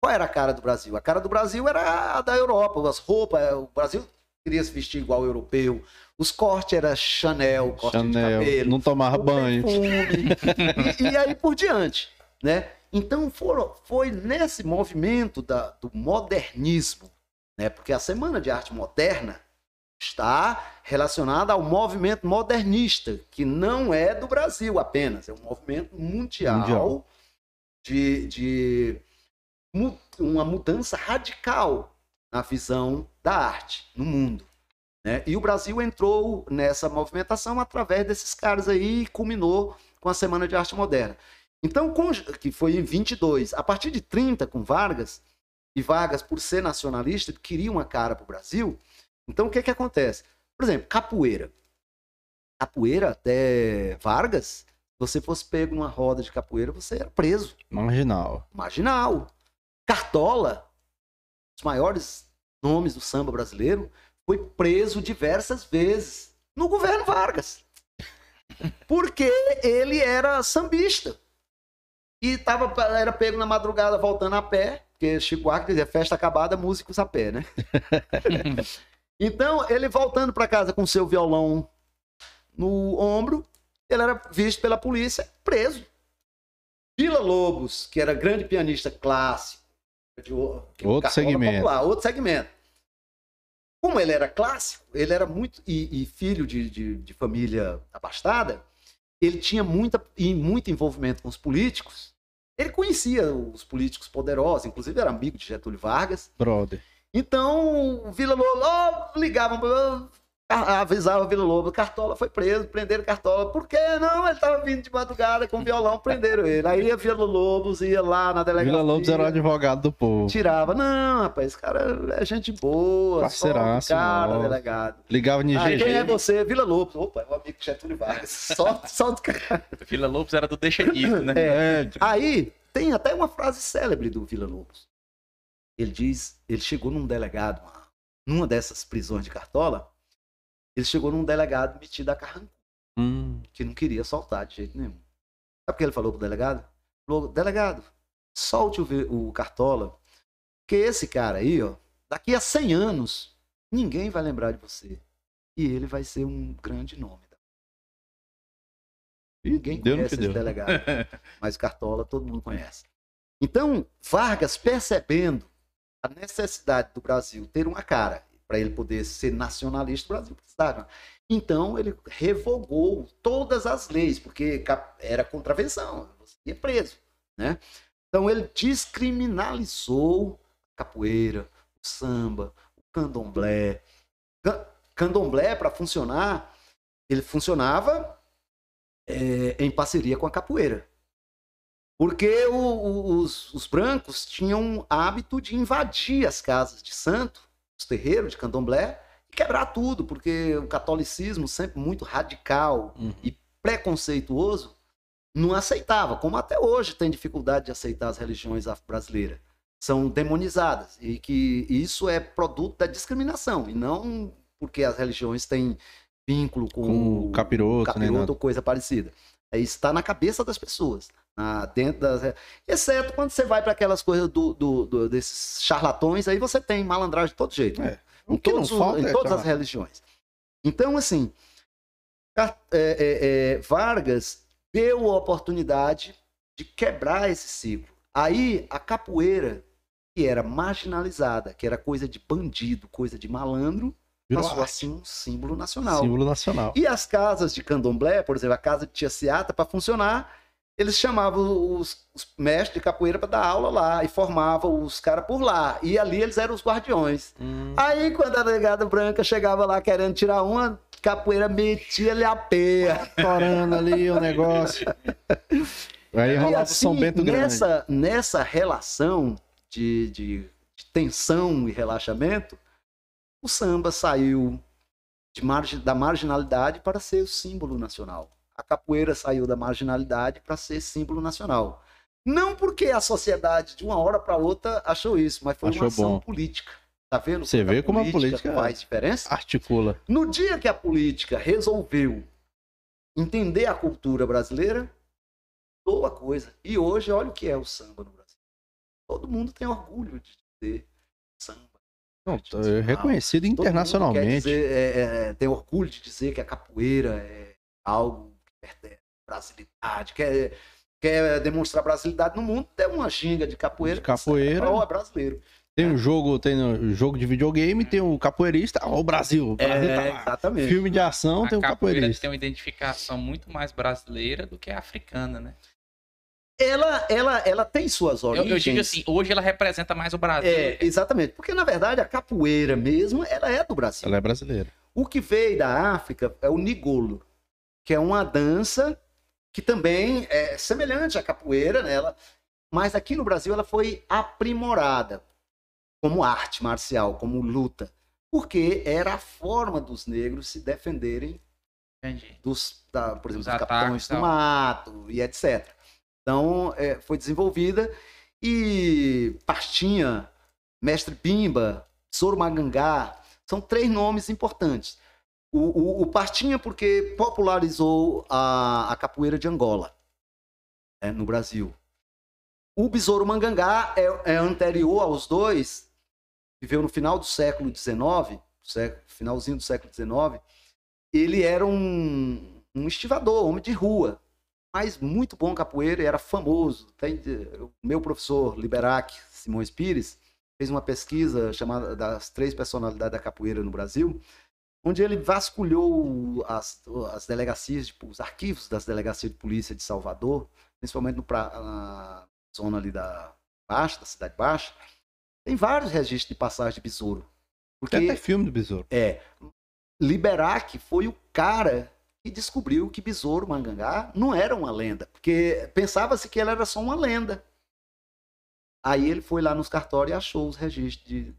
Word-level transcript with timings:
Qual 0.00 0.10
era 0.10 0.24
a 0.24 0.28
cara 0.28 0.54
do 0.54 0.62
Brasil? 0.62 0.96
A 0.96 1.00
cara 1.00 1.20
do 1.20 1.28
Brasil 1.28 1.68
era 1.68 2.16
a 2.16 2.22
da 2.22 2.36
Europa, 2.36 2.88
as 2.88 2.98
roupas, 2.98 3.52
o 3.52 3.66
Brasil 3.74 4.08
queria 4.44 4.62
se 4.62 4.70
vestir 4.70 5.00
igual 5.00 5.24
europeu, 5.24 5.82
os 6.18 6.30
cortes 6.30 6.74
era 6.74 6.94
Chanel, 6.94 7.72
corte 7.72 7.96
de 7.96 8.12
Chanel, 8.12 8.40
cabelo, 8.40 8.70
não 8.70 8.80
tomava 8.80 9.16
banho. 9.16 9.64
e, 11.00 11.02
e 11.02 11.16
aí 11.16 11.34
por 11.34 11.54
diante, 11.54 12.10
né? 12.42 12.70
Então 12.92 13.30
foram, 13.30 13.74
foi 13.84 14.10
nesse 14.10 14.62
movimento 14.62 15.40
da- 15.42 15.70
do 15.80 15.90
modernismo, 15.94 17.10
né? 17.58 17.68
Porque 17.70 17.92
a 17.92 17.98
Semana 17.98 18.40
de 18.40 18.50
Arte 18.50 18.72
Moderna 18.72 19.40
está 20.00 20.78
relacionada 20.82 21.54
ao 21.54 21.62
movimento 21.62 22.26
modernista, 22.26 23.18
que 23.30 23.44
não 23.44 23.94
é 23.94 24.14
do 24.14 24.28
Brasil 24.28 24.78
apenas, 24.78 25.28
é 25.28 25.32
um 25.32 25.38
movimento 25.42 25.96
mundial, 25.98 26.58
Mundial. 26.60 27.06
De, 27.86 28.26
de 28.28 28.96
uma 30.18 30.44
mudança 30.44 30.96
radical 30.96 31.93
na 32.34 32.42
visão 32.42 33.08
da 33.22 33.32
arte 33.36 33.88
no 33.94 34.04
mundo. 34.04 34.44
né? 35.06 35.22
E 35.24 35.36
o 35.36 35.40
Brasil 35.40 35.80
entrou 35.80 36.44
nessa 36.50 36.88
movimentação 36.88 37.60
através 37.60 38.04
desses 38.06 38.34
caras 38.34 38.68
aí 38.68 39.02
e 39.02 39.06
culminou 39.06 39.76
com 40.00 40.08
a 40.08 40.14
Semana 40.14 40.48
de 40.48 40.56
Arte 40.56 40.74
Moderna. 40.74 41.16
Então, 41.62 41.94
com- 41.94 42.10
que 42.40 42.50
foi 42.50 42.76
em 42.76 42.82
22, 42.82 43.54
a 43.54 43.62
partir 43.62 43.90
de 43.92 44.00
30, 44.00 44.46
com 44.48 44.64
Vargas, 44.64 45.22
e 45.76 45.82
Vargas, 45.82 46.22
por 46.22 46.40
ser 46.40 46.62
nacionalista, 46.62 47.32
queria 47.32 47.70
uma 47.70 47.84
cara 47.84 48.14
para 48.16 48.24
o 48.24 48.26
Brasil. 48.26 48.78
Então, 49.28 49.46
o 49.46 49.50
que, 49.50 49.62
que 49.62 49.70
acontece? 49.70 50.24
Por 50.56 50.64
exemplo, 50.64 50.88
capoeira. 50.88 51.52
Capoeira, 52.60 53.10
até 53.10 53.96
Vargas, 54.00 54.46
se 54.66 54.66
você 54.98 55.20
fosse 55.20 55.44
pego 55.44 55.74
numa 55.74 55.88
roda 55.88 56.22
de 56.22 56.32
capoeira, 56.32 56.72
você 56.72 56.96
era 56.96 57.10
preso 57.10 57.56
Marginal. 57.70 58.48
marginal. 58.52 59.26
Cartola, 59.86 60.70
os 61.58 61.62
maiores 61.64 62.23
nomes 62.64 62.94
do 62.94 63.00
samba 63.00 63.30
brasileiro, 63.30 63.90
foi 64.26 64.38
preso 64.38 65.02
diversas 65.02 65.64
vezes 65.64 66.34
no 66.56 66.68
governo 66.68 67.04
Vargas. 67.04 67.62
Porque 68.88 69.30
ele 69.62 69.98
era 69.98 70.42
sambista. 70.42 71.18
E 72.22 72.38
tava, 72.38 72.72
era 72.96 73.12
pego 73.12 73.36
na 73.36 73.44
madrugada 73.44 73.98
voltando 73.98 74.34
a 74.36 74.42
pé, 74.42 74.82
porque 74.92 75.20
Chico 75.20 75.42
Buarque 75.42 75.66
dizia 75.66 75.84
festa 75.84 76.14
acabada, 76.14 76.56
músicos 76.56 76.98
a 76.98 77.04
pé, 77.04 77.30
né? 77.30 77.44
então, 79.20 79.68
ele 79.68 79.88
voltando 79.88 80.32
para 80.32 80.48
casa 80.48 80.72
com 80.72 80.86
seu 80.86 81.06
violão 81.06 81.68
no 82.56 82.98
ombro, 82.98 83.44
ele 83.90 84.02
era 84.02 84.22
visto 84.32 84.62
pela 84.62 84.78
polícia, 84.78 85.28
preso. 85.42 85.84
Vila 86.98 87.18
Lobos, 87.18 87.88
que 87.90 88.00
era 88.00 88.14
grande 88.14 88.44
pianista 88.44 88.90
clássico, 88.90 89.63
de 90.22 90.32
Outro 90.32 91.10
segmento. 91.10 91.52
popular, 91.56 91.82
outro 91.82 92.02
segmento. 92.02 92.48
Como 93.82 94.00
ele 94.00 94.12
era 94.12 94.28
clássico, 94.28 94.84
ele 94.94 95.12
era 95.12 95.26
muito. 95.26 95.62
E, 95.66 96.02
e 96.02 96.06
filho 96.06 96.46
de, 96.46 96.70
de, 96.70 96.96
de 96.96 97.12
família 97.14 97.80
abastada, 97.92 98.64
ele 99.20 99.38
tinha 99.38 99.62
muita, 99.62 100.02
e 100.16 100.34
muito 100.34 100.70
envolvimento 100.70 101.22
com 101.22 101.28
os 101.28 101.36
políticos. 101.36 102.14
Ele 102.58 102.70
conhecia 102.70 103.34
os 103.34 103.64
políticos 103.64 104.08
poderosos, 104.08 104.64
inclusive 104.66 104.98
era 105.00 105.10
amigo 105.10 105.36
de 105.36 105.44
Getúlio 105.46 105.78
Vargas. 105.78 106.30
Brother. 106.38 106.80
Então, 107.12 108.06
o 108.06 108.12
Vila 108.12 108.34
Lobo 108.34 109.18
ligavam, 109.18 109.58
pra- 109.60 110.08
avisava 110.50 111.24
o 111.24 111.28
Vila 111.28 111.42
Lobo, 111.42 111.72
Cartola 111.72 112.14
foi 112.14 112.28
preso, 112.28 112.66
prenderam 112.66 113.02
Cartola. 113.02 113.50
Por 113.50 113.66
quê? 113.66 113.78
Não, 114.00 114.24
ele 114.26 114.34
estava 114.34 114.62
vindo 114.62 114.82
de 114.82 114.92
madrugada 114.92 115.48
com 115.48 115.64
violão, 115.64 115.98
prenderam 115.98 116.46
ele. 116.46 116.66
Aí 116.68 116.90
a 116.90 116.96
Vila 116.96 117.24
Lobos 117.24 117.80
ia 117.80 118.02
lá 118.02 118.32
na 118.34 118.42
delegacia. 118.42 118.72
Vila 118.72 118.82
Lobos 118.84 119.08
era 119.08 119.22
o 119.22 119.26
advogado 119.26 119.82
do 119.82 119.92
povo. 119.92 120.26
Tirava. 120.28 120.74
Não, 120.74 121.22
rapaz, 121.22 121.48
esse 121.48 121.58
cara 121.58 122.14
é 122.20 122.24
gente 122.24 122.52
boa. 122.52 123.22
Parceiraço, 123.22 123.88
cara, 123.88 124.34
nossa. 124.34 124.48
delegado. 124.48 124.96
Ligava 125.10 125.42
em 125.42 125.56
Aí, 125.56 125.78
quem 125.78 125.94
é 125.94 126.02
GG. 126.02 126.12
você? 126.12 126.44
Vila 126.44 126.62
Lobos. 126.64 126.94
Opa, 126.94 127.22
é 127.22 127.26
o 127.32 127.34
amigo 127.34 127.58
de 127.58 127.64
Getúlio 127.64 127.96
Vargas. 127.96 128.30
Solta, 128.30 128.86
solta 128.88 129.20
o 129.20 129.24
cara. 129.24 129.64
Vila 129.86 130.06
Lobos 130.06 130.34
era 130.34 130.46
do 130.46 130.56
deixa 130.56 130.84
disso, 130.84 131.20
né? 131.24 131.32
É, 131.36 131.90
Aí 132.00 132.52
tem 132.72 132.92
até 132.92 133.14
uma 133.14 133.28
frase 133.28 133.60
célebre 133.60 134.10
do 134.10 134.24
Vila 134.24 134.46
Lobos. 134.46 134.86
Ele 135.78 135.90
diz, 135.90 136.38
ele 136.48 136.60
chegou 136.60 136.90
num 136.90 137.06
delegado, 137.06 137.60
uma- 137.62 137.84
numa 138.28 138.46
dessas 138.46 138.84
prisões 138.84 139.24
de 139.24 139.30
cartola, 139.30 139.90
ele 140.76 140.86
chegou 140.86 141.10
num 141.10 141.24
delegado 141.24 141.78
metido 141.78 142.10
a 142.10 142.16
carranco, 142.16 142.52
hum, 142.98 143.42
que 143.52 143.64
não 143.64 143.74
queria 143.74 144.04
soltar 144.04 144.46
de 144.46 144.56
jeito 144.56 144.76
nenhum. 144.76 144.98
Sabe 145.66 145.74
o 145.74 145.76
que 145.76 145.84
ele 145.84 145.92
falou 145.92 146.12
pro 146.12 146.20
delegado? 146.20 146.68
Falou, 147.06 147.28
delegado, 147.28 147.84
solte 148.36 148.80
o, 148.80 149.28
o 149.28 149.32
cartola, 149.32 149.98
porque 150.62 150.76
esse 150.76 151.06
cara 151.06 151.38
aí, 151.38 151.62
ó, 151.62 151.76
daqui 152.08 152.34
a 152.34 152.40
100 152.40 152.74
anos, 152.74 153.38
ninguém 153.70 154.10
vai 154.10 154.22
lembrar 154.22 154.52
de 154.52 154.58
você. 154.58 155.00
E 155.56 155.66
ele 155.66 155.86
vai 155.86 156.02
ser 156.02 156.24
um 156.24 156.54
grande 156.54 156.98
nome. 156.98 157.24
Ninguém 159.44 159.80
deu 159.80 159.96
conhece 159.96 160.16
que 160.16 160.22
esse 160.22 160.32
deu. 160.32 160.32
delegado. 160.32 160.70
Mas 161.40 161.56
Cartola 161.56 162.04
todo 162.04 162.26
mundo 162.26 162.40
conhece. 162.40 162.84
Então, 163.40 163.86
Vargas, 164.00 164.56
percebendo 164.56 165.46
a 166.02 166.08
necessidade 166.08 166.92
do 166.94 167.00
Brasil 167.00 167.46
ter 167.48 167.66
uma 167.66 167.82
cara, 167.82 168.26
para 168.46 168.58
ele 168.58 168.70
poder 168.70 169.04
ser 169.04 169.32
nacionalista, 169.32 170.12
o 170.12 170.16
Brasil 170.16 170.36
precisava. 170.36 170.86
Então, 171.28 171.78
ele 171.78 171.96
revogou 172.06 173.06
todas 173.22 173.66
as 173.66 173.88
leis, 173.88 174.18
porque 174.18 174.62
era 174.98 175.24
contravenção, 175.24 176.08
você 176.18 176.36
ia 176.46 176.54
preso. 176.54 176.96
Né? 177.38 177.58
Então, 178.08 178.28
ele 178.30 178.48
descriminalizou 178.54 180.38
a 180.76 180.84
capoeira, 180.84 181.48
o 181.82 181.86
samba, 181.86 182.54
o 182.76 182.82
candomblé. 182.92 183.82
Can- 184.42 184.66
Candomblé, 184.94 185.56
para 185.56 185.70
funcionar, 185.70 186.54
ele 187.08 187.22
funcionava 187.22 188.20
é, 189.06 189.62
em 189.62 189.70
parceria 189.70 190.16
com 190.16 190.26
a 190.26 190.30
capoeira. 190.30 190.88
Porque 191.98 192.46
o- 192.46 192.54
o- 192.54 193.16
os, 193.18 193.52
os 193.54 193.66
brancos 193.66 194.24
tinham 194.26 194.86
hábito 194.88 195.40
de 195.40 195.54
invadir 195.56 196.26
as 196.26 196.40
casas 196.40 196.82
de 196.82 196.94
santo, 196.94 197.48
os 197.78 197.86
terreiros 197.86 198.32
de 198.32 198.36
candomblé, 198.38 199.00
e 199.30 199.36
quebrar 199.36 199.66
tudo, 199.66 200.04
porque 200.04 200.56
o 200.56 200.66
catolicismo, 200.66 201.48
sempre 201.48 201.78
muito 201.80 202.04
radical 202.04 202.94
Uhum. 202.98 203.12
e 203.22 203.36
preconceituoso, 203.62 204.76
não 205.34 205.52
aceitava, 205.52 206.16
como 206.16 206.36
até 206.36 206.58
hoje 206.58 206.94
tem 206.94 207.10
dificuldade 207.10 207.66
de 207.66 207.72
aceitar 207.72 208.08
as 208.08 208.18
religiões 208.18 208.66
afro-brasileiras. 208.68 209.38
São 209.82 210.08
demonizadas, 210.08 210.96
e 211.00 211.18
que 211.18 211.66
isso 211.68 212.08
é 212.08 212.20
produto 212.20 212.78
da 212.78 212.86
discriminação, 212.86 213.68
e 213.68 213.74
não 213.74 214.32
porque 214.58 214.84
as 214.84 214.96
religiões 214.96 215.44
têm 215.44 215.76
vínculo 216.26 216.68
com, 216.72 216.82
Com 216.82 217.28
o 217.28 217.32
capiroto, 217.32 217.78
né, 217.80 217.92
capiroto 217.94 218.18
nada. 218.20 218.32
ou 218.32 218.38
coisa 218.38 218.62
parecida. 218.62 219.12
É, 219.54 219.58
está 219.58 219.92
na 219.92 220.02
cabeça 220.02 220.44
das 220.44 220.58
pessoas. 220.58 221.08
dentro 221.74 222.00
das, 222.00 222.34
exceto 222.66 223.12
quando 223.12 223.30
você 223.30 223.44
vai 223.44 223.62
para 223.62 223.72
aquelas 223.72 224.02
coisas 224.02 224.28
do, 224.28 224.54
do- 224.54 224.86
do- 224.86 225.08
desses 225.08 225.62
charlatões, 225.62 226.28
aí 226.28 226.38
você 226.38 226.60
tem 226.60 226.84
malandragem 226.84 227.30
de 227.30 227.34
todo 227.34 227.52
jeito. 227.54 227.82
É, 227.82 228.00
Em, 228.28 228.36
que 228.36 228.52
não 228.52 228.62
todos 228.64 229.00
em 229.00 229.06
é 229.06 229.12
todas 229.12 229.32
as 229.32 229.42
religiões. 229.44 230.02
Então, 230.64 230.96
assim, 230.96 231.32
é, 232.36 232.44
é, 232.72 233.54
é, 233.54 233.58
Vargas 233.58 234.44
deu 234.72 235.10
a 235.10 235.16
oportunidade 235.16 236.14
de 236.58 236.64
quebrar 236.64 237.30
esse 237.30 237.48
ciclo. 237.48 237.94
Aí 238.14 238.66
a 238.70 238.78
capoeira, 238.78 239.64
que 240.16 240.26
era 240.26 240.42
marginalizada, 240.42 241.52
que 241.52 241.66
era 241.66 241.76
coisa 241.76 242.08
de 242.08 242.18
bandido, 242.18 242.88
coisa 242.88 243.18
de 243.18 243.28
malandro, 243.28 243.94
Virou 244.28 244.42
passou 244.44 244.60
arte. 244.60 244.70
assim 244.70 244.90
um 244.90 245.04
símbolo 245.04 245.54
nacional. 245.56 246.00
Símbolo 246.00 246.24
nacional. 246.24 246.72
E 246.74 246.86
as 246.86 247.04
casas 247.06 247.54
de 247.54 247.62
candomblé, 247.62 248.22
por 248.22 248.36
exemplo, 248.36 248.54
a 248.54 248.58
casa 248.58 248.86
de 248.86 248.92
Tia 248.92 249.10
Seata, 249.10 249.52
para 249.52 249.64
funcionar, 249.64 250.32
eles 250.78 250.98
chamavam 250.98 251.76
os, 251.76 252.04
os 252.14 252.26
mestres 252.38 252.74
de 252.74 252.80
capoeira 252.80 253.18
para 253.18 253.28
dar 253.28 253.44
aula 253.46 253.70
lá 253.70 254.02
e 254.04 254.08
formavam 254.08 254.82
os 254.82 254.98
caras 254.98 255.24
por 255.26 255.40
lá. 255.40 255.78
E 255.82 255.98
ali 255.98 256.20
eles 256.22 256.38
eram 256.38 256.54
os 256.54 256.64
guardiões. 256.64 257.34
Hum. 257.40 257.74
Aí 257.76 258.10
quando 258.12 258.36
a 258.36 258.44
negada 258.44 258.84
branca 258.86 259.22
chegava 259.22 259.66
lá 259.66 259.80
querendo 259.80 260.14
tirar 260.14 260.42
uma, 260.42 260.80
capoeira 261.02 261.48
metia-lhe 261.48 262.24
a 262.24 262.34
peia. 262.34 263.02
Estourando 263.16 263.74
ali 263.76 264.10
o 264.10 264.18
negócio. 264.18 264.86
Aí 266.16 266.36
rolava 266.36 266.62
assim, 266.62 266.74
São 266.74 266.96
Bento 266.96 267.22
Grande. 267.24 267.40
nessa, 267.42 267.84
nessa 267.88 268.42
relação 268.42 269.36
de, 269.68 270.08
de- 270.10 270.38
de 270.76 270.86
tensão 270.92 271.68
e 271.68 271.72
relaxamento, 271.72 272.56
o 273.44 273.48
samba 273.48 273.92
saiu 273.92 274.58
margi- 275.42 275.76
da 275.78 275.94
marginalidade 275.94 276.80
para 276.80 276.98
ser 276.98 277.22
o 277.22 277.26
símbolo 277.26 277.76
nacional. 277.76 278.30
A 278.56 278.62
capoeira 278.62 279.14
saiu 279.14 279.46
da 279.46 279.54
marginalidade 279.54 280.40
para 280.40 280.56
ser 280.56 280.80
símbolo 280.80 281.20
nacional. 281.20 281.84
Não 282.24 282.56
porque 282.56 282.86
a 282.86 283.00
sociedade, 283.02 283.76
de 283.76 283.84
uma 283.84 283.98
hora 283.98 284.18
para 284.18 284.36
outra, 284.38 284.82
achou 284.86 285.18
isso, 285.18 285.44
mas 285.44 285.58
foi 285.58 285.68
Achou 285.68 285.82
uma 285.82 285.88
ação 285.88 286.10
bom. 286.12 286.20
política. 286.20 286.72
Tá 287.10 287.18
vendo? 287.18 287.44
Você 287.44 287.62
vê 287.62 287.82
como 287.82 287.98
a 288.00 288.10
política- 288.10 288.54
faz 288.54 288.80
diferença? 288.80 289.28
Articula. 289.32 290.00
No 290.08 290.24
dia 290.30 290.58
que 290.58 290.66
a 290.66 290.72
política 290.74 291.36
resolveu 291.36 292.26
entender 293.16 293.66
a 293.66 293.74
cultura 293.74 294.26
brasileira, 294.26 294.90
boa 295.86 296.10
coisa. 296.10 296.54
E 296.64 296.78
hoje, 296.78 297.12
olha 297.12 297.28
o 297.28 297.32
que 297.32 297.48
é 297.48 297.56
o 297.56 297.64
samba 297.64 298.04
no 298.04 298.10
Brasil. 298.10 298.38
Todo 299.06 299.28
mundo 299.28 299.52
tem 299.52 299.66
orgulho 299.66 300.18
de 300.18 300.32
dizer 300.62 300.88
samba. 301.38 301.73
Não, 302.26 302.36
é 302.36 302.80
reconhecido 302.80 303.46
internacionalmente. 303.46 304.36
dizer, 304.36 304.70
é, 304.70 305.00
é, 305.28 305.34
tem 305.34 305.46
orgulho 305.46 305.90
de 305.90 306.00
dizer 306.00 306.32
que 306.32 306.40
a 306.40 306.44
capoeira 306.44 307.16
é 307.16 307.54
algo 307.84 308.34
que 308.46 308.52
pertence 308.60 309.00
à 309.28 309.30
brasilidade, 309.32 310.14
quer, 310.14 310.52
quer 311.00 311.40
demonstrar 311.40 311.84
brasilidade 311.84 312.34
no 312.36 312.42
mundo, 312.42 312.66
tem 312.74 312.86
uma 312.86 313.10
ginga 313.10 313.46
de 313.46 313.56
capoeira. 313.56 313.96
De 313.96 314.06
capoeira. 314.06 314.70
Oh, 314.70 314.82
é 314.82 314.86
brasileiro. 314.86 315.40
Tem 315.76 315.86
um 315.86 315.98
jogo, 315.98 316.38
tem 316.38 316.56
um 316.56 316.94
jogo 316.94 317.18
de 317.18 317.26
videogame, 317.26 317.84
tem 317.84 318.00
o 318.00 318.16
capoeirista, 318.16 318.78
ó, 318.84 319.00
o 319.00 319.02
Brasil. 319.02 319.50
O 319.50 319.56
Brasil 319.56 319.90
É, 319.90 319.96
tá 320.12 320.20
exatamente. 320.22 320.68
Filme 320.68 320.88
de 320.88 321.00
ação, 321.00 321.44
a 321.44 321.48
tem 321.48 321.58
o 321.58 321.60
capoeira 321.60 321.96
capoeirista. 321.98 322.20
tem 322.22 322.30
uma 322.30 322.36
identificação 322.36 323.18
muito 323.18 323.50
mais 323.50 323.72
brasileira 323.72 324.46
do 324.46 324.56
que 324.56 324.70
a 324.70 324.78
africana, 324.78 325.40
né? 325.40 325.54
Ela, 326.58 327.06
ela, 327.10 327.38
ela 327.40 327.64
tem 327.64 327.88
suas 327.88 328.22
Eu, 328.22 328.30
origens. 328.30 328.50
eu 328.50 328.58
digo 328.58 328.80
assim, 328.80 329.02
hoje 329.06 329.32
ela 329.32 329.40
representa 329.40 329.94
mais 329.94 330.14
o 330.14 330.18
Brasil. 330.18 330.48
É, 330.50 330.78
exatamente. 330.80 331.32
Porque, 331.32 331.52
na 331.52 331.64
verdade, 331.64 332.00
a 332.00 332.04
capoeira 332.04 332.76
mesmo, 332.76 333.24
ela 333.24 333.50
é 333.50 333.64
do 333.64 333.74
Brasil. 333.74 334.06
Ela 334.06 334.18
é 334.18 334.20
brasileira. 334.20 334.70
O 334.94 335.04
que 335.04 335.20
veio 335.20 335.58
da 335.58 335.92
África 335.92 336.34
é 336.40 336.48
o 336.48 336.56
nigolo, 336.56 337.20
que 337.84 337.92
é 337.92 337.98
uma 337.98 338.22
dança 338.24 338.98
que 339.52 339.60
também 339.60 340.26
é 340.30 340.56
semelhante 340.56 341.18
à 341.18 341.22
capoeira, 341.22 341.82
né? 341.82 341.92
Ela- 341.94 342.16
mas 342.72 342.94
aqui 342.94 343.16
no 343.16 343.24
Brasil 343.24 343.52
ela 343.52 343.64
foi 343.64 344.04
aprimorada 344.08 345.22
como 346.02 346.22
arte 346.22 346.62
marcial, 346.62 347.14
como 347.18 347.40
luta, 347.40 347.92
porque 348.30 348.82
era 348.84 349.14
a 349.14 349.18
forma 349.18 349.80
dos 349.80 350.06
negros 350.06 350.48
se 350.48 350.60
defenderem 350.60 351.40
Entendi. 352.04 352.38
dos, 352.42 352.84
da, 352.92 353.16
por 353.16 353.30
exemplo, 353.30 353.40
Os 353.40 353.46
dos 353.46 353.54
ataques 353.54 353.68
capitães 353.68 354.04
e 354.06 354.08
do 354.14 354.20
mato 354.20 355.06
e 355.10 355.20
etc. 355.20 355.68
Então, 356.24 356.72
é, 356.78 356.98
foi 357.00 357.18
desenvolvida 357.18 357.94
e 358.42 359.38
Pastinha, 359.44 360.30
Mestre 360.82 361.14
Pimba, 361.14 361.86
Soro 362.10 362.38
Magangá, 362.38 363.20
são 363.46 363.60
três 363.60 363.90
nomes 363.90 364.30
importantes. 364.30 364.98
O, 365.52 365.58
o, 365.58 366.02
o 366.02 366.06
Pastinha 366.06 366.58
porque 366.58 367.14
popularizou 367.18 368.24
a, 368.28 368.90
a 368.90 368.96
capoeira 368.96 369.38
de 369.38 369.46
Angola 369.46 369.94
né, 371.02 371.12
no 371.12 371.26
Brasil. 371.26 371.74
O 372.76 372.88
Besouro 372.88 373.24
Mangangá 373.24 373.94
é, 373.96 374.32
é 374.32 374.36
anterior 374.36 375.00
aos 375.00 375.26
dois, 375.26 375.92
viveu 376.60 376.82
no 376.82 376.88
final 376.88 377.18
do 377.18 377.24
século 377.24 377.70
XIX, 377.74 378.40
sé- 378.62 379.00
finalzinho 379.06 379.58
do 379.58 379.62
século 379.62 379.92
XIX, 379.92 380.42
ele 381.12 381.42
era 381.42 381.64
um, 381.64 382.60
um 382.74 382.88
estivador, 382.88 383.44
homem 383.46 383.62
de 383.62 383.70
rua, 383.72 384.20
mas 384.74 384.98
muito 384.98 385.36
bom 385.36 385.54
capoeira 385.54 386.02
e 386.02 386.06
era 386.06 386.18
famoso. 386.18 386.88
Tem, 386.96 387.14
eh, 387.24 387.62
o 387.62 387.70
meu 387.80 388.00
professor 388.00 388.58
Liberac 388.58 389.14
Simões 389.30 389.70
Pires 389.70 390.18
fez 390.58 390.68
uma 390.68 390.82
pesquisa 390.82 391.52
chamada 391.52 391.94
das 391.94 392.28
três 392.28 392.52
personalidades 392.52 393.12
da 393.12 393.20
capoeira 393.20 393.62
no 393.62 393.70
Brasil, 393.70 394.20
onde 394.84 395.00
ele 395.00 395.16
vasculhou 395.16 396.44
as, 396.48 396.82
as 397.12 397.24
delegacias, 397.24 397.86
tipo, 397.86 398.08
os 398.08 398.18
arquivos 398.18 398.68
das 398.68 398.84
delegacias 398.84 399.30
de 399.30 399.38
polícia 399.38 399.76
de 399.76 399.82
Salvador, 399.82 400.48
principalmente 400.80 401.16
no 401.16 401.24
na 401.30 402.26
zona 402.54 402.78
ali 402.78 402.90
da 402.90 403.32
Baixa, 403.68 404.00
da 404.00 404.06
Cidade 404.06 404.34
Baixa, 404.36 404.74
tem 405.46 405.54
vários 405.54 405.92
registros 405.92 406.28
de 406.28 406.34
passagem 406.34 406.74
de 406.74 406.80
besouro. 406.80 407.24
Porque 407.80 407.96
Tem 407.96 408.10
até 408.10 408.16
filme 408.16 408.44
do 408.44 408.50
Besouro. 408.50 408.86
é. 408.90 409.20
Liberac 410.00 410.78
foi 410.78 411.06
o 411.06 411.14
cara 411.32 411.93
que 412.24 412.30
descobriu 412.30 412.88
que 412.88 413.02
Besouro 413.02 413.46
Mangangá 413.46 414.10
não 414.14 414.34
era 414.34 414.56
uma 414.56 414.70
lenda, 414.72 415.06
porque 415.12 415.70
pensava-se 415.74 416.26
que 416.26 416.40
ela 416.40 416.52
era 416.52 416.64
só 416.64 416.80
uma 416.80 416.94
lenda. 416.94 417.44
Aí 418.82 419.10
ele 419.10 419.20
foi 419.20 419.42
lá 419.42 419.54
nos 419.54 419.68
cartórios 419.68 420.10
e 420.14 420.16
achou 420.16 420.48
os 420.48 420.56
registros 420.56 421.06
de, 421.06 421.34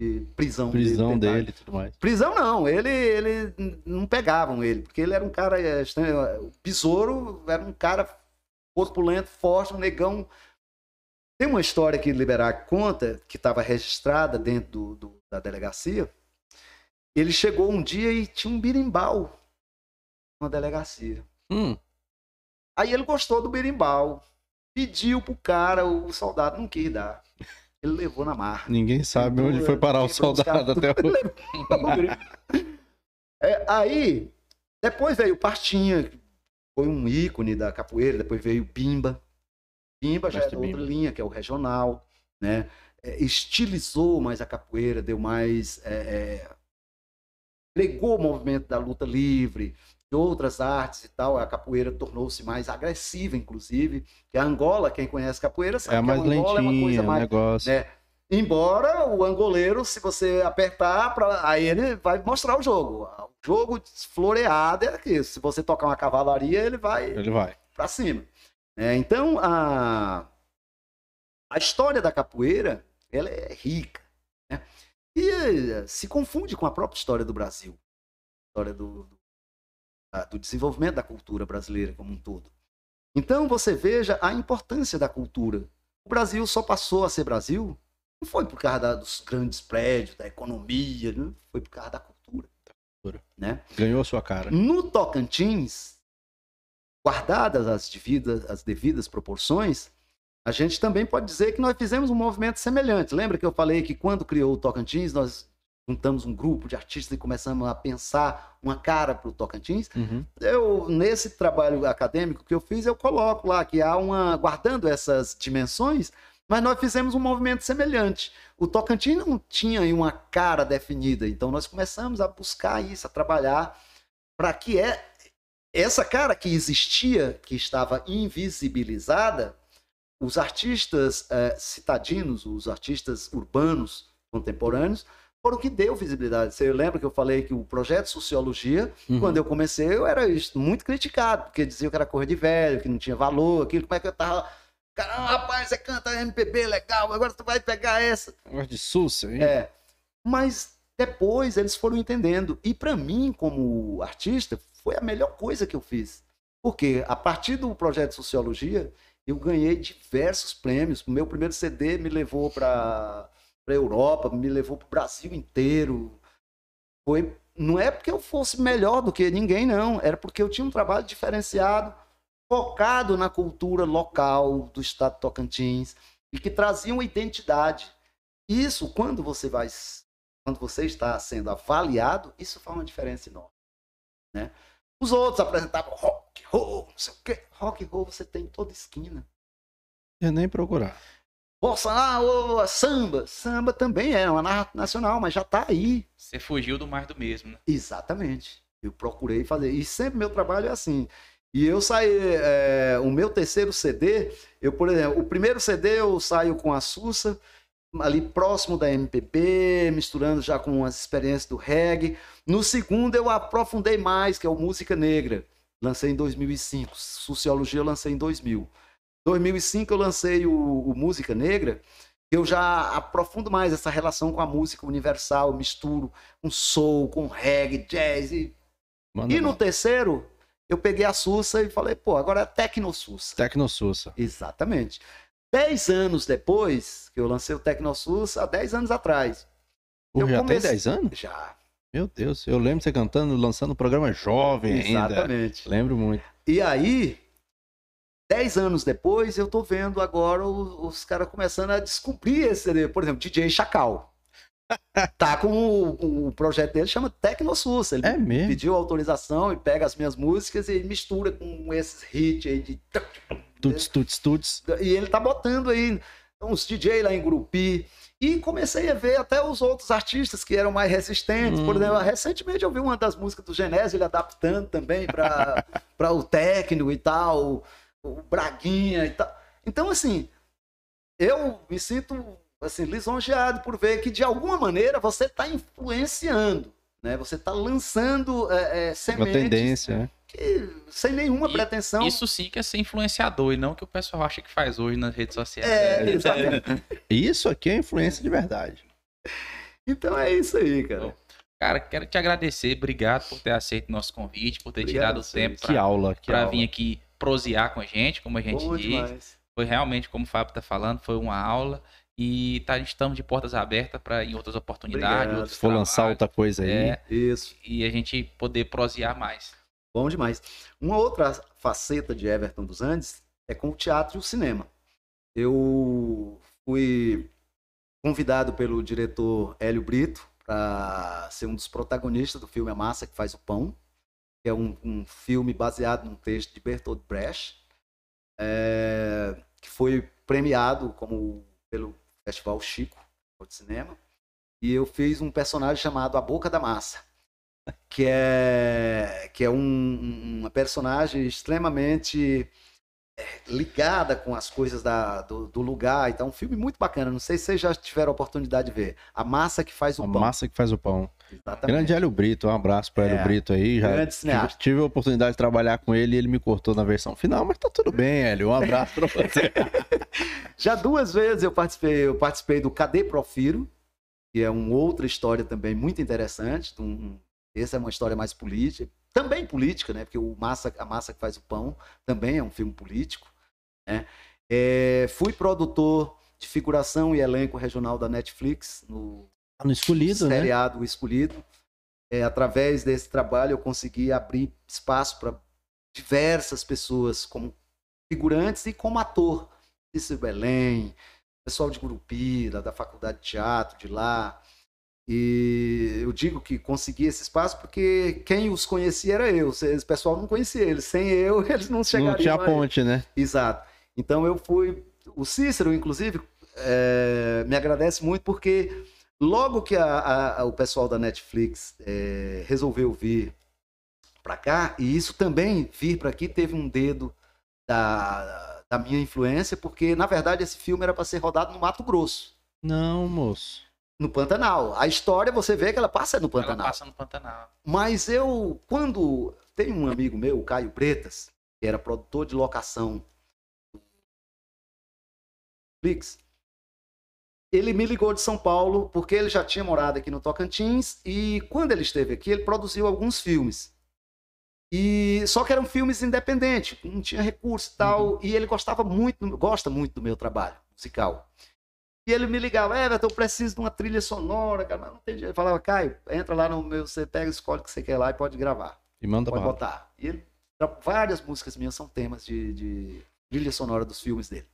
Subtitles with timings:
[0.00, 1.34] de prisão, Prisão dele.
[1.38, 1.96] dele e tudo mais.
[1.96, 6.46] Prisão não, ele, ele não pegavam ele, porque ele era um cara é, estranho.
[6.46, 8.08] O Besouro era um cara
[8.76, 10.28] corpulento, forte, um negão.
[11.40, 16.08] Tem uma história que Liberac conta, que estava registrada dentro do- do- da delegacia.
[17.16, 19.34] Ele chegou um dia e tinha um birimbau
[20.40, 21.24] na delegacia.
[21.50, 21.76] Hum,
[22.78, 24.22] Aí ele gostou do berimbau,
[24.72, 27.24] pediu pro cara, o soldado não quis dar.
[27.82, 28.70] Ele levou na marra.
[28.70, 32.08] ninguém sabe onde foi parar o soldado até hoje.
[33.42, 34.32] É, aí,
[34.82, 36.20] depois veio o Pastinha, que
[36.76, 39.20] foi um ícone da capoeira, depois veio o Pimba.
[40.00, 40.78] Pimba já é outra Pimba.
[40.78, 42.06] linha, que é o regional,
[42.40, 42.70] né?
[43.02, 45.84] É, estilizou mais a capoeira, deu mais...
[45.84, 45.94] É,
[46.44, 46.56] é,
[47.76, 49.74] pregou o movimento da luta livre,
[50.10, 51.36] de outras artes e tal.
[51.38, 54.04] A capoeira tornou-se mais agressiva, inclusive.
[54.32, 57.20] Que a Angola, quem conhece capoeira, sabe É que a Angola é uma coisa mais
[57.22, 57.70] negócio.
[57.72, 57.86] né?
[58.30, 63.04] Embora o angoleiro, se você apertar, pra, aí ele vai mostrar o jogo.
[63.04, 63.80] O jogo
[64.10, 65.24] floreado é aqui.
[65.24, 67.56] Se você tocar uma cavalaria, ele vai Ele vai.
[67.74, 68.22] para cima.
[68.76, 70.26] É, então, a,
[71.50, 74.02] a história da capoeira ela é rica.
[74.50, 74.62] né?
[75.16, 77.72] E eh, se confunde com a própria história do Brasil.
[77.72, 79.17] A história do, do,
[80.30, 82.50] do desenvolvimento da cultura brasileira como um todo.
[83.14, 85.68] Então, você veja a importância da cultura.
[86.04, 87.76] O Brasil só passou a ser Brasil
[88.20, 91.32] não foi por causa da- dos grandes prédios, da economia, né?
[91.52, 92.48] foi por causa da cultura.
[93.00, 93.22] cultura.
[93.36, 93.62] Né?
[93.76, 94.50] Ganhou a sua cara.
[94.50, 95.98] No Tocantins,
[97.06, 99.90] guardadas as devidas, as devidas proporções,
[100.44, 103.14] a gente também pode dizer que nós fizemos um movimento semelhante.
[103.14, 105.48] Lembra que eu falei que quando criou o Tocantins, nós
[105.88, 109.88] juntamos um grupo de artistas e começamos a pensar uma cara para o Tocantins?
[109.96, 110.24] Uhum.
[110.38, 114.36] Eu, nesse trabalho acadêmico que eu fiz, eu coloco lá que há uma.
[114.36, 116.12] guardando essas dimensões,
[116.46, 118.30] mas nós fizemos um movimento semelhante.
[118.58, 123.80] O Tocantins não tinha uma cara definida, então nós começamos a buscar isso, a trabalhar
[124.36, 125.04] para que é
[125.72, 129.56] essa cara que existia, que estava invisibilizada,
[130.20, 135.06] os artistas eh, citadinos, os artistas urbanos contemporâneos,
[135.48, 136.54] foram o que deu visibilidade.
[136.54, 139.18] Você lembra que eu falei que o projeto Sociologia, Uhum.
[139.18, 140.22] quando eu comecei, eu era
[140.54, 143.96] muito criticado, porque diziam que era coisa de velho, que não tinha valor, aquilo, como
[143.96, 144.46] é que eu tava.
[144.94, 148.34] Caramba, rapaz, você canta MPB legal, agora tu vai pegar essa.
[148.44, 149.42] Negócio de Sussa, hein?
[149.42, 149.70] É.
[150.22, 152.58] Mas depois eles foram entendendo.
[152.62, 156.22] E para mim, como artista, foi a melhor coisa que eu fiz.
[156.60, 158.92] Porque a partir do projeto Sociologia,
[159.26, 161.02] eu ganhei diversos prêmios.
[161.06, 163.28] O meu primeiro CD me levou para
[163.72, 166.18] a Europa, me levou para o Brasil inteiro.
[167.06, 170.00] Foi, não é porque eu fosse melhor do que ninguém, não.
[170.00, 171.94] Era porque eu tinha um trabalho diferenciado,
[172.50, 175.96] focado na cultura local do estado de Tocantins
[176.32, 177.92] e que trazia uma identidade.
[178.48, 179.68] Isso, quando você vai,
[180.44, 183.50] quando você está sendo avaliado, isso faz uma diferença enorme,
[184.34, 184.50] né?
[185.00, 187.46] Os outros apresentavam rock, roll, não sei o quê.
[187.52, 189.24] Rock roll você tem em toda esquina.
[190.20, 191.00] Eu nem procurar.
[191.60, 193.26] Bossa, ah, ô, samba.
[193.26, 196.06] Samba também é uma narrativa nacional, mas já tá aí.
[196.16, 197.58] Você fugiu do mais do mesmo, né?
[197.66, 198.62] Exatamente.
[198.82, 199.70] Eu procurei fazer.
[199.70, 201.08] E sempre meu trabalho é assim.
[201.52, 204.30] E eu saí, é, o meu terceiro CD,
[204.60, 207.40] eu, por exemplo, o primeiro CD eu saio com a Sussa,
[208.00, 212.18] ali próximo da MPB, misturando já com as experiências do reggae.
[212.46, 215.44] No segundo eu aprofundei mais, que é o Música Negra.
[215.82, 216.92] Lancei em 2005.
[216.94, 218.68] Sociologia eu lancei em 2000.
[219.30, 221.80] 2005 eu lancei o, o Música Negra.
[222.30, 227.78] Eu já aprofundo mais essa relação com a música universal, misturo com soul, com reggae,
[227.86, 228.32] jazz.
[228.32, 228.54] E,
[229.14, 230.26] Manda e no terceiro,
[230.68, 233.34] eu peguei a Sussa e falei, pô, agora é Tecno Sussa.
[233.36, 234.12] Tecno Sussa.
[234.16, 235.00] Exatamente.
[235.52, 239.46] Dez anos depois, que eu lancei o Tecno Sussa, há dez anos atrás.
[240.12, 241.18] Pô, Eu já comecei- tem 10 anos?
[241.18, 241.56] Já.
[241.94, 245.06] Meu Deus, eu lembro você cantando, lançando o programa jovem ainda.
[245.14, 245.66] Exatamente.
[245.68, 246.22] Lembro muito.
[246.46, 247.18] E aí,
[248.28, 252.88] dez anos depois, eu tô vendo agora os, os caras começando a descobrir esse.
[252.88, 254.14] Por exemplo, DJ Chacal.
[255.16, 257.94] Tá com o, o projeto dele, chama Tecnosussa.
[257.96, 258.48] Ele É mesmo?
[258.48, 262.80] pediu autorização e pega as minhas músicas e mistura com esses hits aí de.
[263.62, 264.62] Tuts, tuts, tuts.
[264.80, 265.98] E ele tá botando aí
[266.42, 267.86] uns DJ lá em Grupi.
[268.20, 271.60] E comecei a ver até os outros artistas que eram mais resistentes.
[271.60, 271.78] Por Hum.
[271.78, 275.64] exemplo, recentemente eu vi uma das músicas do Genésio, ele adaptando também para
[276.12, 277.64] o técnico e tal,
[278.02, 279.36] o Braguinha e tal.
[279.66, 280.28] Então, assim,
[281.18, 286.72] eu me sinto assim, lisonjeado por ver que, de alguma maneira, você está influenciando.
[287.02, 287.16] Né?
[287.16, 290.10] Você está lançando é, é, Uma sementes tendência, né?
[290.26, 292.06] que, sem nenhuma E pretensão.
[292.06, 294.78] Isso sim que é ser influenciador, e não o que o pessoal acha que faz
[294.78, 295.70] hoje nas redes sociais.
[295.70, 296.82] É, exatamente.
[297.08, 298.84] Isso aqui é influência de verdade.
[299.86, 301.14] Então é isso aí, cara.
[301.60, 305.24] Cara, quero te agradecer, obrigado por ter aceito nosso convite, por ter Obrigado tirado o
[305.24, 306.50] tempo Que para aula, que aula.
[306.50, 308.86] vir aqui prosear com a gente, como a gente Bom diz.
[308.86, 309.38] demais.
[309.54, 311.82] Foi realmente, como o Fábio está falando, foi uma aula.
[312.16, 315.34] E tá, estamos de portas abertas para em outras oportunidades.
[315.34, 316.70] Outros Se for lançar outra coisa aí.
[316.70, 317.56] É, Isso.
[317.64, 319.52] e a gente poder prosear mais.
[319.94, 320.42] Bom demais.
[320.80, 324.66] Uma outra faceta de Everton dos Andes é com o teatro e o cinema.
[325.34, 327.30] Eu fui
[328.04, 333.14] convidado pelo diretor Hélio Brito para ser um dos protagonistas do filme A Massa que
[333.14, 333.76] Faz o Pão,
[334.42, 337.64] que é um, um filme baseado num texto de Bertolt Brecht,
[338.38, 341.94] é, que foi premiado como pelo
[342.24, 342.98] Festival Chico
[343.46, 343.96] de Cinema.
[344.62, 347.06] E eu fiz um personagem chamado A Boca da Massa
[347.88, 352.48] que é que é um- uma personagem extremamente
[353.18, 356.08] é, ligada com as coisas da, do, do lugar.
[356.10, 357.10] Então, um filme muito bacana.
[357.10, 358.96] Não sei se vocês já tiveram a oportunidade de ver.
[359.12, 360.20] A massa que faz o A pão.
[360.20, 361.10] massa que faz o pão.
[361.32, 361.66] Exatamente.
[361.76, 363.24] Grande Hélio Brito, um abraço para Hélio É.
[363.24, 363.80] Brito aí.
[363.80, 367.14] Já tive, tive a oportunidade de trabalhar com ele e ele me cortou na versão
[367.16, 368.48] final, mas tá tudo bem, Hélio.
[368.48, 369.52] Um abraço pra você.
[370.56, 373.68] Já duas vezes eu participei, eu participei do Cadê Profiro,
[374.34, 376.74] que é uma outra história também muito interessante.
[376.80, 377.18] um-
[377.54, 380.04] essa é uma história mais política, também política, né?
[380.04, 381.76] Porque o massa, a massa que faz o pão
[382.06, 383.26] também é um filme político.
[383.88, 384.06] Né?
[384.48, 389.28] É, fui produtor de figuração e elenco regional da Netflix no
[389.64, 390.36] no escolhido, né?
[390.36, 391.44] seriado O Escolhido.
[392.10, 395.38] É, através desse trabalho eu consegui abrir espaço para
[395.94, 397.54] diversas pessoas como
[398.10, 399.48] figurantes e como ator.
[399.94, 400.94] Cícero Belém,
[401.44, 404.40] pessoal de Gurupi, da, da faculdade de teatro de lá.
[405.08, 409.48] E eu digo que consegui esse espaço porque quem os conhecia era eu.
[409.48, 410.84] Esse pessoal não conhecia eles.
[410.84, 413.04] Sem eu, eles não chegariam Não tinha ponte, né?
[413.16, 413.66] Exato.
[413.96, 414.84] Então eu fui.
[415.16, 416.20] O Cícero, inclusive,
[416.56, 418.84] é, me agradece muito porque
[419.20, 423.34] logo que a- a- o pessoal da Netflix é, resolveu vir
[424.22, 427.14] para cá, e isso também vir para aqui teve um dedo
[427.66, 431.82] da, da minha influência, porque na verdade esse filme era para ser rodado no Mato
[431.82, 433.62] Grosso, Não, moço.
[433.98, 434.74] no Pantanal.
[434.78, 436.66] A história você vê que ela passa no Ela Pantanal.
[436.66, 437.50] passa no Pantanal.
[437.64, 439.34] Mas eu, quando.
[439.56, 443.04] Tem um amigo meu, o Caio Bretas, que era produtor de locação
[443.74, 443.80] do
[445.82, 446.18] Netflix.
[447.52, 451.40] Ele me ligou de São Paulo, porque ele já tinha morado aqui no Tocantins, e
[451.48, 453.74] quando ele esteve aqui, ele produziu alguns filmes.
[454.70, 459.36] E só que eram filmes independentes, não tinha recurso e tal, e ele gostava muito,
[459.38, 461.30] gosta muito do meu trabalho musical.
[462.06, 465.16] E ele me ligava, Everton, eu preciso de uma trilha sonora, cara, mas não tem
[465.18, 465.30] jeito.
[465.30, 468.10] Eu falava, Caio, entra lá no meu, você pega, escolhe o que você quer lá
[468.10, 469.92] e pode gravar, E manda pode pra botar.
[469.98, 470.26] E ele,
[470.82, 474.46] várias músicas minhas são temas de, de trilha sonora dos filmes dele.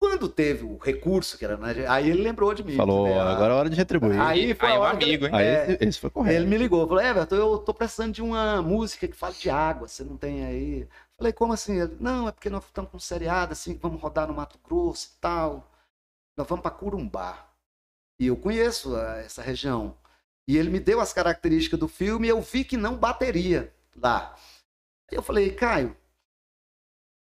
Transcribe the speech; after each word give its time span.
Quando 0.00 0.30
teve 0.30 0.64
o 0.64 0.78
recurso, 0.78 1.36
que 1.36 1.44
era, 1.44 1.58
né, 1.58 1.86
aí 1.86 2.08
ele 2.08 2.22
lembrou 2.22 2.54
de 2.54 2.64
mim. 2.64 2.74
Falou, 2.74 3.06
né, 3.06 3.20
agora 3.20 3.52
é 3.52 3.56
hora 3.56 3.70
de 3.70 3.76
retribuir. 3.76 4.18
Aí 4.18 4.54
foi 4.54 4.68
Aí 4.68 4.72
a 4.72 4.76
é 4.76 4.78
um 4.78 4.84
amigo, 4.84 5.26
hein? 5.26 5.34
Aí 5.34 5.46
é, 5.46 5.72
esse, 5.72 5.84
esse 5.84 6.00
foi 6.00 6.08
correto. 6.08 6.36
ele 6.36 6.46
me 6.46 6.56
ligou, 6.56 6.88
falou, 6.88 7.02
Everton, 7.02 7.36
eu 7.36 7.58
tô 7.58 7.74
precisando 7.74 8.14
de 8.14 8.22
uma 8.22 8.62
música 8.62 9.06
que 9.06 9.14
fale 9.14 9.34
de 9.34 9.50
água, 9.50 9.86
você 9.86 10.02
não 10.02 10.16
tem 10.16 10.46
aí? 10.46 10.88
Falei, 11.18 11.34
como 11.34 11.52
assim? 11.52 11.78
Ele, 11.78 11.98
não, 12.00 12.26
é 12.26 12.32
porque 12.32 12.48
nós 12.48 12.64
estamos 12.64 12.90
com 12.90 12.96
um 12.96 13.00
seriado 13.00 13.52
assim, 13.52 13.74
que 13.74 13.82
vamos 13.82 14.00
rodar 14.00 14.26
no 14.26 14.32
Mato 14.32 14.58
Grosso 14.64 15.10
e 15.14 15.20
tal. 15.20 15.70
Nós 16.34 16.48
vamos 16.48 16.62
para 16.62 16.70
Curumbá. 16.70 17.50
E 18.18 18.28
eu 18.28 18.38
conheço 18.38 18.96
ah, 18.96 19.18
essa 19.18 19.42
região. 19.42 19.94
E 20.48 20.56
ele 20.56 20.70
me 20.70 20.80
deu 20.80 20.98
as 20.98 21.12
características 21.12 21.78
do 21.78 21.86
filme 21.86 22.26
e 22.26 22.30
eu 22.30 22.40
vi 22.40 22.64
que 22.64 22.78
não 22.78 22.96
bateria 22.96 23.70
lá. 23.94 24.34
Aí 25.10 25.18
eu 25.18 25.22
falei, 25.22 25.52
Caio, 25.52 25.94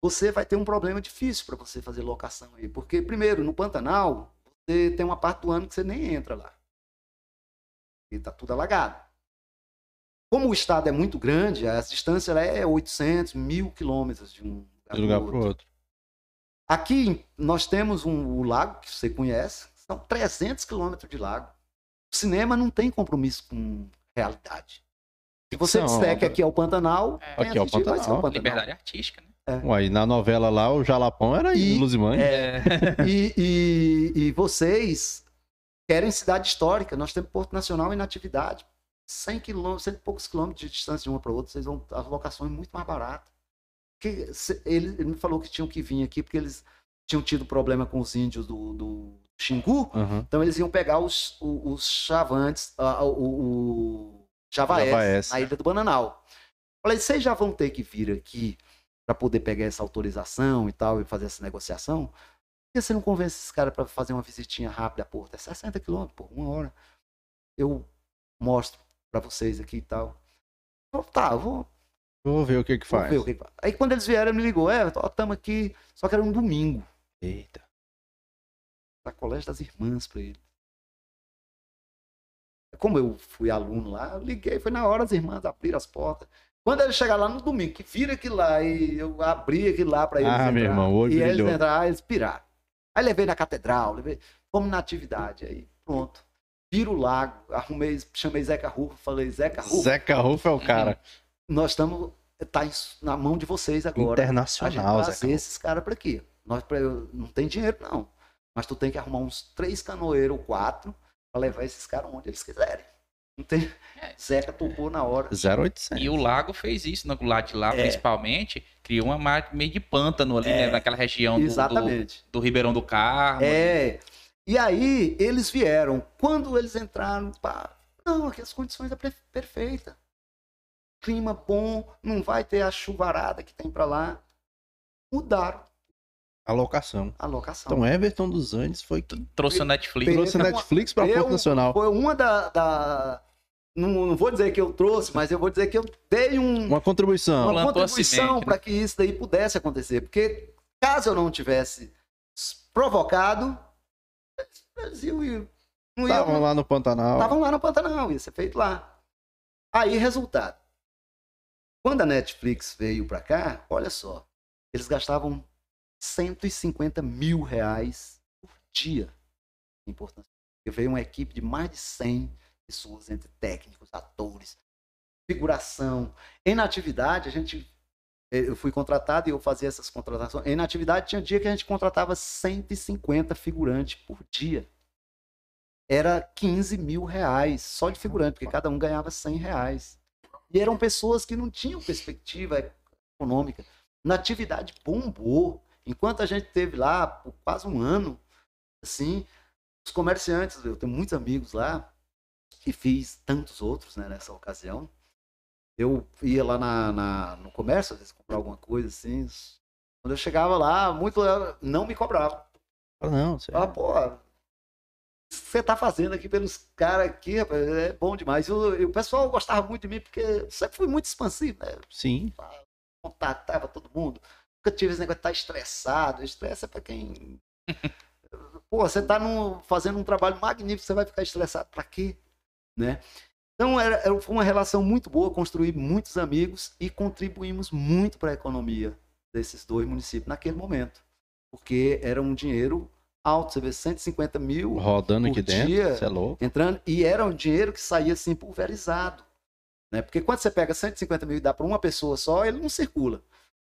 você 0.02 0.32
vai 0.32 0.47
ter 0.47 0.56
um 0.56 0.64
problema 0.64 1.01
difícil 1.01 1.44
para 1.47 1.56
você 1.56 1.82
fazer 1.82 2.02
locação 2.02 2.55
aí. 2.55 2.68
Porque, 2.68 3.02
primeiro, 3.02 3.44
no 3.44 3.55
Pantanal, 3.55 4.35
você 4.66 4.90
tem 4.90 5.05
uma 5.05 5.16
parte 5.16 5.43
do 5.43 5.51
ano 5.51 5.68
que 5.68 5.74
você 5.74 5.85
nem 5.85 6.14
entra 6.14 6.35
lá. 6.35 6.55
E 8.10 8.18
tá 8.18 8.32
tudo 8.32 8.52
alagado. 8.52 9.01
Como 10.32 10.48
o 10.48 10.52
estado 10.52 10.89
é 10.89 10.93
muito 10.93 11.18
grande, 11.18 11.66
a 11.66 11.81
distância 11.81 12.31
ela 12.31 12.40
é 12.40 12.64
800, 12.64 13.35
mil 13.35 13.70
quilômetros 13.72 14.32
de 14.32 14.44
um 14.44 14.66
lugar 14.93 15.20
pro 15.20 15.28
pro 15.28 15.47
outro. 15.47 15.66
Aqui 16.68 17.27
nós 17.36 17.66
temos 17.66 18.06
um, 18.06 18.39
o 18.39 18.44
lago, 18.44 18.81
que 18.81 18.90
você 18.90 19.10
conhece, 19.10 19.68
são 19.74 19.98
300 19.98 20.64
quilômetros 20.64 21.10
de 21.10 21.18
lago. 21.18 21.52
O 22.12 22.16
cinema 22.16 22.56
não 22.56 22.70
tem 22.70 22.90
compromisso 22.90 23.48
com 23.48 23.89
realidade. 24.16 24.85
Se 25.52 25.59
você 25.59 25.82
disser 25.82 26.16
que 26.16 26.24
aqui 26.24 26.40
é 26.40 26.47
o 26.47 26.52
Pantanal, 26.52 27.18
É, 27.20 27.32
Aqui 27.43 27.59
é 27.59 27.62
o 27.62 27.66
vai 27.66 27.98
ser 27.98 28.05
Pantanal. 28.05 28.28
Liberdade 28.28 28.70
artística, 28.70 29.20
né? 29.20 29.30
Uai, 29.64 29.89
na 29.89 30.06
novela 30.06 30.48
lá, 30.48 30.72
o 30.72 30.85
Jalapão 30.85 31.35
era 31.36 31.55
E- 31.55 31.78
Luzimane. 31.78 32.22
É, 32.22 32.62
e, 33.06 33.35
e, 33.36 34.12
e 34.16 34.32
vocês 34.32 35.24
querem 35.89 36.10
cidade 36.10 36.48
histórica. 36.48 36.97
Nós 36.97 37.12
temos 37.12 37.31
Porto 37.31 37.52
Nacional 37.52 37.93
em 37.93 38.01
atividade. 38.01 38.64
100 39.09 39.40
quilômetros, 39.40 39.82
100 39.85 39.94
e 39.94 39.97
poucos 39.98 40.27
quilômetros 40.28 40.60
de 40.60 40.72
distância 40.72 41.02
de 41.02 41.09
uma 41.10 41.18
para 41.18 41.32
outra, 41.32 41.51
vocês 41.51 41.64
vão 41.64 41.85
as 41.90 42.06
locações 42.06 42.51
muito 42.51 42.70
mais 42.72 42.86
baratas. 42.86 43.28
Que, 44.01 44.32
se- 44.32 44.62
ele, 44.64 44.89
ele 44.98 45.05
me 45.10 45.16
falou 45.16 45.40
que 45.40 45.51
tinham 45.51 45.66
que 45.66 45.82
vir 45.82 46.02
aqui 46.05 46.22
porque 46.22 46.36
eles 46.36 46.64
tinham 47.09 47.20
tido 47.20 47.44
problema 47.44 47.85
com 47.85 47.98
os 47.98 48.14
índios 48.14 48.47
do, 48.47 48.72
do 48.72 49.12
Xingu. 49.36 49.90
Aham. 49.93 50.24
Então 50.27 50.43
eles 50.43 50.56
iam 50.59 50.70
pegar 50.70 51.01
os, 51.01 51.36
os, 51.40 51.60
os 51.72 51.89
chavantes, 51.89 52.72
o, 52.78 53.05
o 53.05 54.27
javaés, 54.52 54.90
Javaés. 54.90 55.31
na 55.31 55.40
ilha 55.40 55.56
do 55.56 55.64
Bananal. 55.64 56.24
Falei, 56.82 56.98
vocês 56.98 57.20
já 57.22 57.35
vão 57.35 57.51
ter 57.52 57.70
que 57.70 57.82
vir 57.82 58.10
aqui 58.12 58.56
para 59.11 59.15
poder 59.16 59.41
pegar 59.41 59.65
essa 59.65 59.82
autorização 59.82 60.69
e 60.69 60.73
tal 60.73 61.01
e 61.01 61.05
fazer 61.05 61.27
essa 61.27 61.43
negociação? 61.43 62.07
Por 62.07 62.73
que 62.73 62.81
você 62.81 62.93
não 62.95 63.03
convence 63.03 63.37
esses 63.37 63.51
caras 63.51 63.74
para 63.74 63.85
fazer 63.85 64.12
uma 64.12 64.23
visitinha 64.23 64.70
rápida 64.70 65.03
a 65.03 65.05
Porto? 65.05 65.35
É 65.35 65.39
60 65.39 65.81
quilômetros, 65.81 66.15
por 66.15 66.32
uma 66.32 66.49
hora. 66.49 66.73
Eu 67.59 67.85
mostro 68.41 68.81
para 69.11 69.20
vocês 69.20 69.59
aqui 69.59 69.78
e 69.78 69.82
tal. 69.82 70.16
Eu, 70.95 71.03
tá, 71.03 71.32
eu 71.32 71.41
vou, 71.41 71.69
Vou 72.24 72.47
ver 72.47 72.59
o 72.59 72.65
que 72.65 72.78
que 72.78 72.87
vou 72.87 73.01
faz. 73.01 73.11
ver 73.11 73.19
o 73.19 73.24
que 73.24 73.35
que 73.35 73.41
faz. 73.41 73.53
Aí 73.61 73.73
quando 73.73 73.93
eles 73.93 74.07
vieram, 74.07 74.32
me 74.32 74.43
ligou, 74.45 74.70
é, 74.70 74.87
estamos 74.87 75.35
aqui, 75.35 75.74
só 75.93 76.09
que 76.09 76.15
era 76.15 76.23
um 76.23 76.31
domingo 76.31 76.87
Eita. 77.20 77.69
para 79.03 79.12
colégio 79.12 79.49
das 79.49 79.59
irmãs 79.59 80.06
para 80.06 80.21
ele. 80.21 80.40
Como 82.79 82.97
eu 82.97 83.19
fui 83.19 83.51
aluno 83.51 83.90
lá, 83.90 84.14
eu 84.14 84.21
liguei, 84.21 84.61
foi 84.61 84.71
na 84.71 84.87
hora 84.87 85.03
as 85.03 85.11
irmãs 85.11 85.45
abriram 85.45 85.77
as 85.77 85.87
portas. 85.87 86.29
Quando 86.64 86.82
ele 86.82 86.93
chegar 86.93 87.16
lá 87.16 87.29
no 87.29 87.40
domingo, 87.40 87.72
que 87.72 87.82
vira 87.82 88.13
aquilo 88.13 88.37
lá, 88.37 88.63
e 88.63 88.98
eu 88.98 89.21
abri 89.22 89.69
aquilo 89.69 89.90
lá 89.90 90.06
para 90.06 90.21
eles 90.21 90.32
Ah, 90.32 90.53
meu 90.53 90.64
irmão, 90.64 90.95
olho 90.95 91.13
E 91.13 91.16
eles 91.22 91.35
brilhou. 91.37 91.51
entraram, 91.55 91.87
eles 91.87 92.01
piraram. 92.01 92.43
Aí 92.95 93.05
levei 93.05 93.24
na 93.24 93.35
catedral, 93.35 93.95
levei, 93.95 94.19
fomos 94.53 94.71
na 94.71 94.79
atividade, 94.79 95.47
aí 95.47 95.69
pronto. 95.85 96.22
Vira 96.72 96.90
o 96.90 96.97
lago, 96.97 97.53
arrumei, 97.53 97.98
chamei 98.13 98.45
Zeca 98.45 98.69
Rufo, 98.69 98.97
falei, 98.98 99.30
Zeca 99.30 99.63
Rufo, 99.63 99.82
Zeca 99.82 100.14
Rufo 100.16 100.48
é 100.48 100.51
o 100.53 100.61
cara. 100.61 101.01
nós 101.48 101.72
estamos, 101.72 102.13
tá 102.53 102.61
na 103.03 103.16
mão 103.16 103.37
de 103.39 103.47
vocês 103.47 103.87
agora. 103.87 104.22
Internacional, 104.22 104.97
trazer 104.98 105.13
Zeca 105.13 105.27
Rufo. 105.27 105.35
esses 105.37 105.59
caras 105.59 105.82
para 105.82 105.95
aqui. 105.95 106.22
Nós 106.45 106.63
pra, 106.63 106.79
não 106.80 107.27
tem 107.27 107.48
dinheiro, 107.48 107.77
não. 107.80 108.06
Mas 108.55 108.66
tu 108.66 108.77
tem 108.77 108.90
que 108.90 108.98
arrumar 108.98 109.19
uns 109.21 109.43
três 109.55 109.80
canoeiros 109.82 110.37
ou 110.37 110.45
quatro 110.45 110.95
para 111.32 111.40
levar 111.40 111.64
esses 111.64 111.87
caras 111.87 112.11
onde 112.13 112.29
eles 112.29 112.43
quiserem. 112.43 112.85
Não 113.40 113.44
tem. 113.44 113.70
É. 114.02 114.14
Zeca 114.20 114.52
topou 114.52 114.90
na 114.90 115.02
hora. 115.02 115.28
0800. 115.30 115.98
E 116.02 116.09
o 116.09 116.16
lago 116.16 116.52
fez 116.52 116.85
isso, 116.85 117.06
no 117.09 117.16
lado 117.22 117.48
de 117.48 117.56
lá, 117.56 117.74
É. 117.74 117.82
principalmente, 117.82 118.64
criou 118.82 119.06
uma 119.06 119.19
mar- 119.19 119.48
meio 119.52 119.70
de 119.70 119.80
pântano 119.80 120.36
ali, 120.38 120.48
né, 120.48 120.70
naquela 120.70 120.96
região 120.96 121.35
do, 121.36 121.40
do, 121.40 121.46
Exatamente. 121.46 122.24
do 122.32 122.40
Ribeirão 122.40 122.72
do 122.72 122.82
Carmo. 122.82 123.43
É. 123.44 123.98
E 124.46 124.56
aí 124.59 125.16
eles 125.19 125.51
vieram. 125.51 126.02
Quando 126.19 126.59
eles 126.59 126.74
entraram, 126.77 127.30
pá, 127.43 127.70
não, 128.04 128.28
aqui 128.28 128.40
as 128.43 128.52
condições 128.52 128.90
é 128.90 128.96
perfeita. 129.32 129.96
Clima 131.02 131.32
bom, 131.35 131.86
não 132.02 132.22
vai 132.22 132.43
ter 132.44 132.62
a 132.62 132.70
chuvarada 132.70 133.43
que 133.43 133.54
tem 133.54 133.70
para 133.70 133.85
lá. 133.85 134.20
Mudaram 135.12 135.60
A 136.46 136.52
locação. 136.52 137.14
a 137.19 137.27
locação. 137.27 137.72
Então, 137.72 137.86
Everton 137.86 138.28
dos 138.28 138.54
Andes 138.54 138.82
foi 138.82 139.02
que 139.02 139.16
Trouxe 139.36 139.60
o 139.60 139.64
Netflix. 139.64 140.12
trouxe 140.12 140.36
a 140.38 140.43
Netflix 140.43 140.93
pra 140.93 141.06
eu- 141.06 141.14
Porto 141.20 141.32
Nacional. 141.32 141.72
Foi 141.72 141.88
uma 141.88 142.14
da. 142.14 142.48
da- 142.51 143.22
Não, 143.80 144.06
não 144.06 144.16
vou 144.16 144.30
dizer 144.30 144.50
que 144.52 144.60
eu 144.60 144.72
trouxe, 144.72 145.14
mas 145.14 145.30
eu 145.30 145.38
vou 145.38 145.48
dizer 145.50 145.66
que 145.68 145.78
eu 145.78 145.84
dei 146.10 146.38
um, 146.38 146.66
Uma 146.66 146.80
contribuição. 146.80 147.44
uma 147.50 147.62
Plantou 147.62 147.82
contribuição 147.82 148.38
né? 148.40 148.44
para 148.44 148.59
que 148.59 148.70
isso 148.70 148.96
daí 148.98 149.12
pudesse 149.12 149.56
acontecer. 149.59 150.00
Porque 150.02 150.52
caso 150.80 151.10
eu 151.10 151.14
não 151.14 151.30
tivesse 151.30 151.92
provocado, 152.72 153.59
não 155.04 155.24
iam- 155.24 155.48
Estavam 155.98 156.40
lá 156.40 156.54
no 156.54 156.64
Pantanal. 156.64 157.16
estavam 157.18 157.40
lá 157.40 157.50
no 157.50 157.60
Pantanal, 157.60 158.10
ia 158.12 158.18
ser 158.18 158.32
feito 158.32 158.56
lá. 158.56 158.98
Aí, 159.72 159.96
resultado. 159.98 160.59
Quando 161.84 162.00
a 162.02 162.06
Netflix 162.06 162.74
veio 162.78 163.06
para 163.06 163.20
cá, 163.20 163.64
olha 163.70 163.90
só, 163.90 164.26
eles 164.74 164.86
gastavam 164.88 165.44
150 166.02 167.02
mil 167.02 167.42
reais 167.42 168.20
por 168.40 168.50
dia 168.72 169.12
em 169.86 169.90
importância. 169.90 170.30
Eu 170.64 170.72
veio 170.72 170.88
uma 170.90 171.00
equipe 171.00 171.32
de 171.34 171.40
mais 171.40 171.70
de 171.70 171.76
100 171.78 172.30
pessoas, 172.71 173.11
entre 173.11 173.29
técnicos, 173.40 173.89
atores, 173.93 174.57
figuração. 175.29 176.15
Em 176.47 176.55
natividade, 176.55 177.29
a 177.29 177.32
gente. 177.32 177.69
Eu 178.31 178.55
fui 178.55 178.71
contratado 178.71 179.29
e 179.29 179.32
eu 179.32 179.40
fazia 179.40 179.69
essas 179.69 179.90
contratações. 179.90 180.47
Em 180.47 180.55
natividade, 180.55 181.09
tinha 181.09 181.21
dia 181.21 181.40
que 181.40 181.49
a 181.49 181.51
gente 181.51 181.65
contratava 181.65 182.15
150 182.15 183.35
figurantes 183.35 184.01
por 184.07 184.21
dia. 184.31 184.71
Era 185.90 186.23
15 186.23 186.79
mil 186.79 187.05
reais 187.05 187.61
só 187.61 187.90
de 187.90 187.99
figurante, 187.99 188.35
porque 188.35 188.47
cada 188.47 188.71
um 188.71 188.79
ganhava 188.79 189.11
100 189.11 189.37
reais. 189.37 189.99
E 190.49 190.61
eram 190.61 190.79
pessoas 190.79 191.24
que 191.24 191.35
não 191.35 191.51
tinham 191.51 191.82
perspectiva 191.82 192.73
econômica. 193.19 193.66
Natividade 194.05 194.74
bombou. 194.85 195.66
Enquanto 195.85 196.23
a 196.23 196.27
gente 196.27 196.47
teve 196.53 196.77
lá 196.77 197.09
por 197.09 197.35
quase 197.45 197.66
um 197.66 197.82
ano, 197.82 198.21
assim, 198.81 199.27
os 199.85 199.90
comerciantes, 199.90 200.65
eu 200.65 200.77
tenho 200.77 200.93
muitos 200.93 201.15
amigos 201.15 201.53
lá, 201.53 201.93
e 202.66 202.72
fiz 202.72 203.16
tantos 203.27 203.62
outros 203.62 203.96
né, 203.96 204.09
nessa 204.09 204.32
ocasião. 204.32 204.88
Eu 205.79 206.06
ia 206.22 206.45
lá 206.45 206.59
na, 206.59 206.93
na- 206.93 207.37
no 207.37 207.53
comércio, 207.53 207.95
às 207.95 208.01
vezes 208.01 208.12
comprar 208.12 208.37
alguma 208.37 208.56
coisa 208.56 208.88
assim. 208.88 209.27
Quando 210.03 210.12
eu 210.12 210.16
chegava 210.16 210.56
lá, 210.59 210.93
muito 210.93 211.20
não 211.62 211.87
me 211.87 211.95
cobrava. 211.95 212.46
Não, 213.03 213.38
você... 213.38 213.53
Ah, 213.54 213.66
pô, 213.66 213.93
você 215.29 215.62
tá 215.62 215.77
fazendo 215.77 216.14
aqui 216.14 216.29
pelos 216.29 216.69
caras 216.77 217.09
aqui, 217.09 217.38
rapaz, 217.38 217.66
é 217.69 217.93
bom 217.93 218.16
demais. 218.16 218.48
E 218.48 218.53
o, 218.53 218.74
e 218.80 218.85
o 218.85 218.93
pessoal 218.93 219.30
gostava 219.30 219.66
muito 219.66 219.82
de 219.82 219.88
mim, 219.88 220.01
porque 220.01 220.20
eu 220.20 220.51
sempre 220.51 220.77
fui 220.77 220.87
muito 220.87 221.04
expansivo, 221.06 221.59
né? 221.64 221.72
Sim. 221.90 222.32
Contatava 223.03 223.69
todo 223.69 223.90
mundo. 223.95 224.20
Nunca 224.59 224.77
tive 224.77 224.93
esse 224.93 225.01
negócio 225.01 225.16
de 225.16 225.20
estar 225.20 225.32
estressado. 225.32 226.24
Estresse 226.24 226.64
é 226.64 226.69
pra 226.69 226.80
quem. 226.80 227.40
Pô, 228.70 228.79
você 228.79 229.03
tá 229.03 229.19
num- 229.19 229.61
fazendo 229.62 229.98
um 229.98 230.04
trabalho 230.04 230.38
magnífico, 230.40 230.85
você 230.87 230.95
vai 230.95 231.06
ficar 231.06 231.22
estressado 231.22 231.69
pra 231.70 231.82
quê? 231.85 232.16
Né? 232.77 233.01
Então, 233.55 233.79
era, 233.79 233.97
era- 233.97 234.21
foi 234.21 234.35
uma 234.35 234.45
relação 234.45 234.82
muito 234.82 235.11
boa, 235.11 235.31
construí 235.31 235.73
muitos 235.73 236.16
amigos 236.16 236.73
e 236.81 236.89
contribuímos 236.89 237.71
muito 237.71 238.19
para 238.19 238.31
a 238.31 238.35
economia 238.35 238.97
desses 239.35 239.65
dois 239.65 239.87
municípios 239.87 240.29
naquele 240.29 240.57
momento. 240.57 241.03
Porque 241.53 241.99
era 242.03 242.23
um 242.23 242.35
dinheiro 242.35 242.90
alto, 243.24 243.53
você 243.53 243.61
vê, 243.61 243.73
150 243.73 244.39
mil 244.39 244.79
Rodando 244.79 245.27
aqui 245.27 245.43
Por 245.43 245.47
dentro. 245.53 245.66
dia. 245.66 245.95
Você 245.97 246.05
é 246.05 246.09
louco. 246.09 246.43
entrando, 246.45 246.81
e 246.87 247.05
era 247.05 247.24
um 247.24 247.35
dinheiro 247.35 247.73
que 247.73 247.81
saía 247.81 248.15
assim 248.15 248.35
pulverizado. 248.35 249.23
Né? 249.93 250.01
Porque 250.01 250.21
quando 250.21 250.39
você 250.39 250.51
pega 250.51 250.73
150 250.73 251.27
mil 251.27 251.37
e 251.37 251.40
dá 251.40 251.53
para 251.53 251.66
uma 251.66 251.79
pessoa 251.79 252.16
só, 252.16 252.47
ele 252.47 252.61
não 252.61 252.69
circula. 252.69 253.23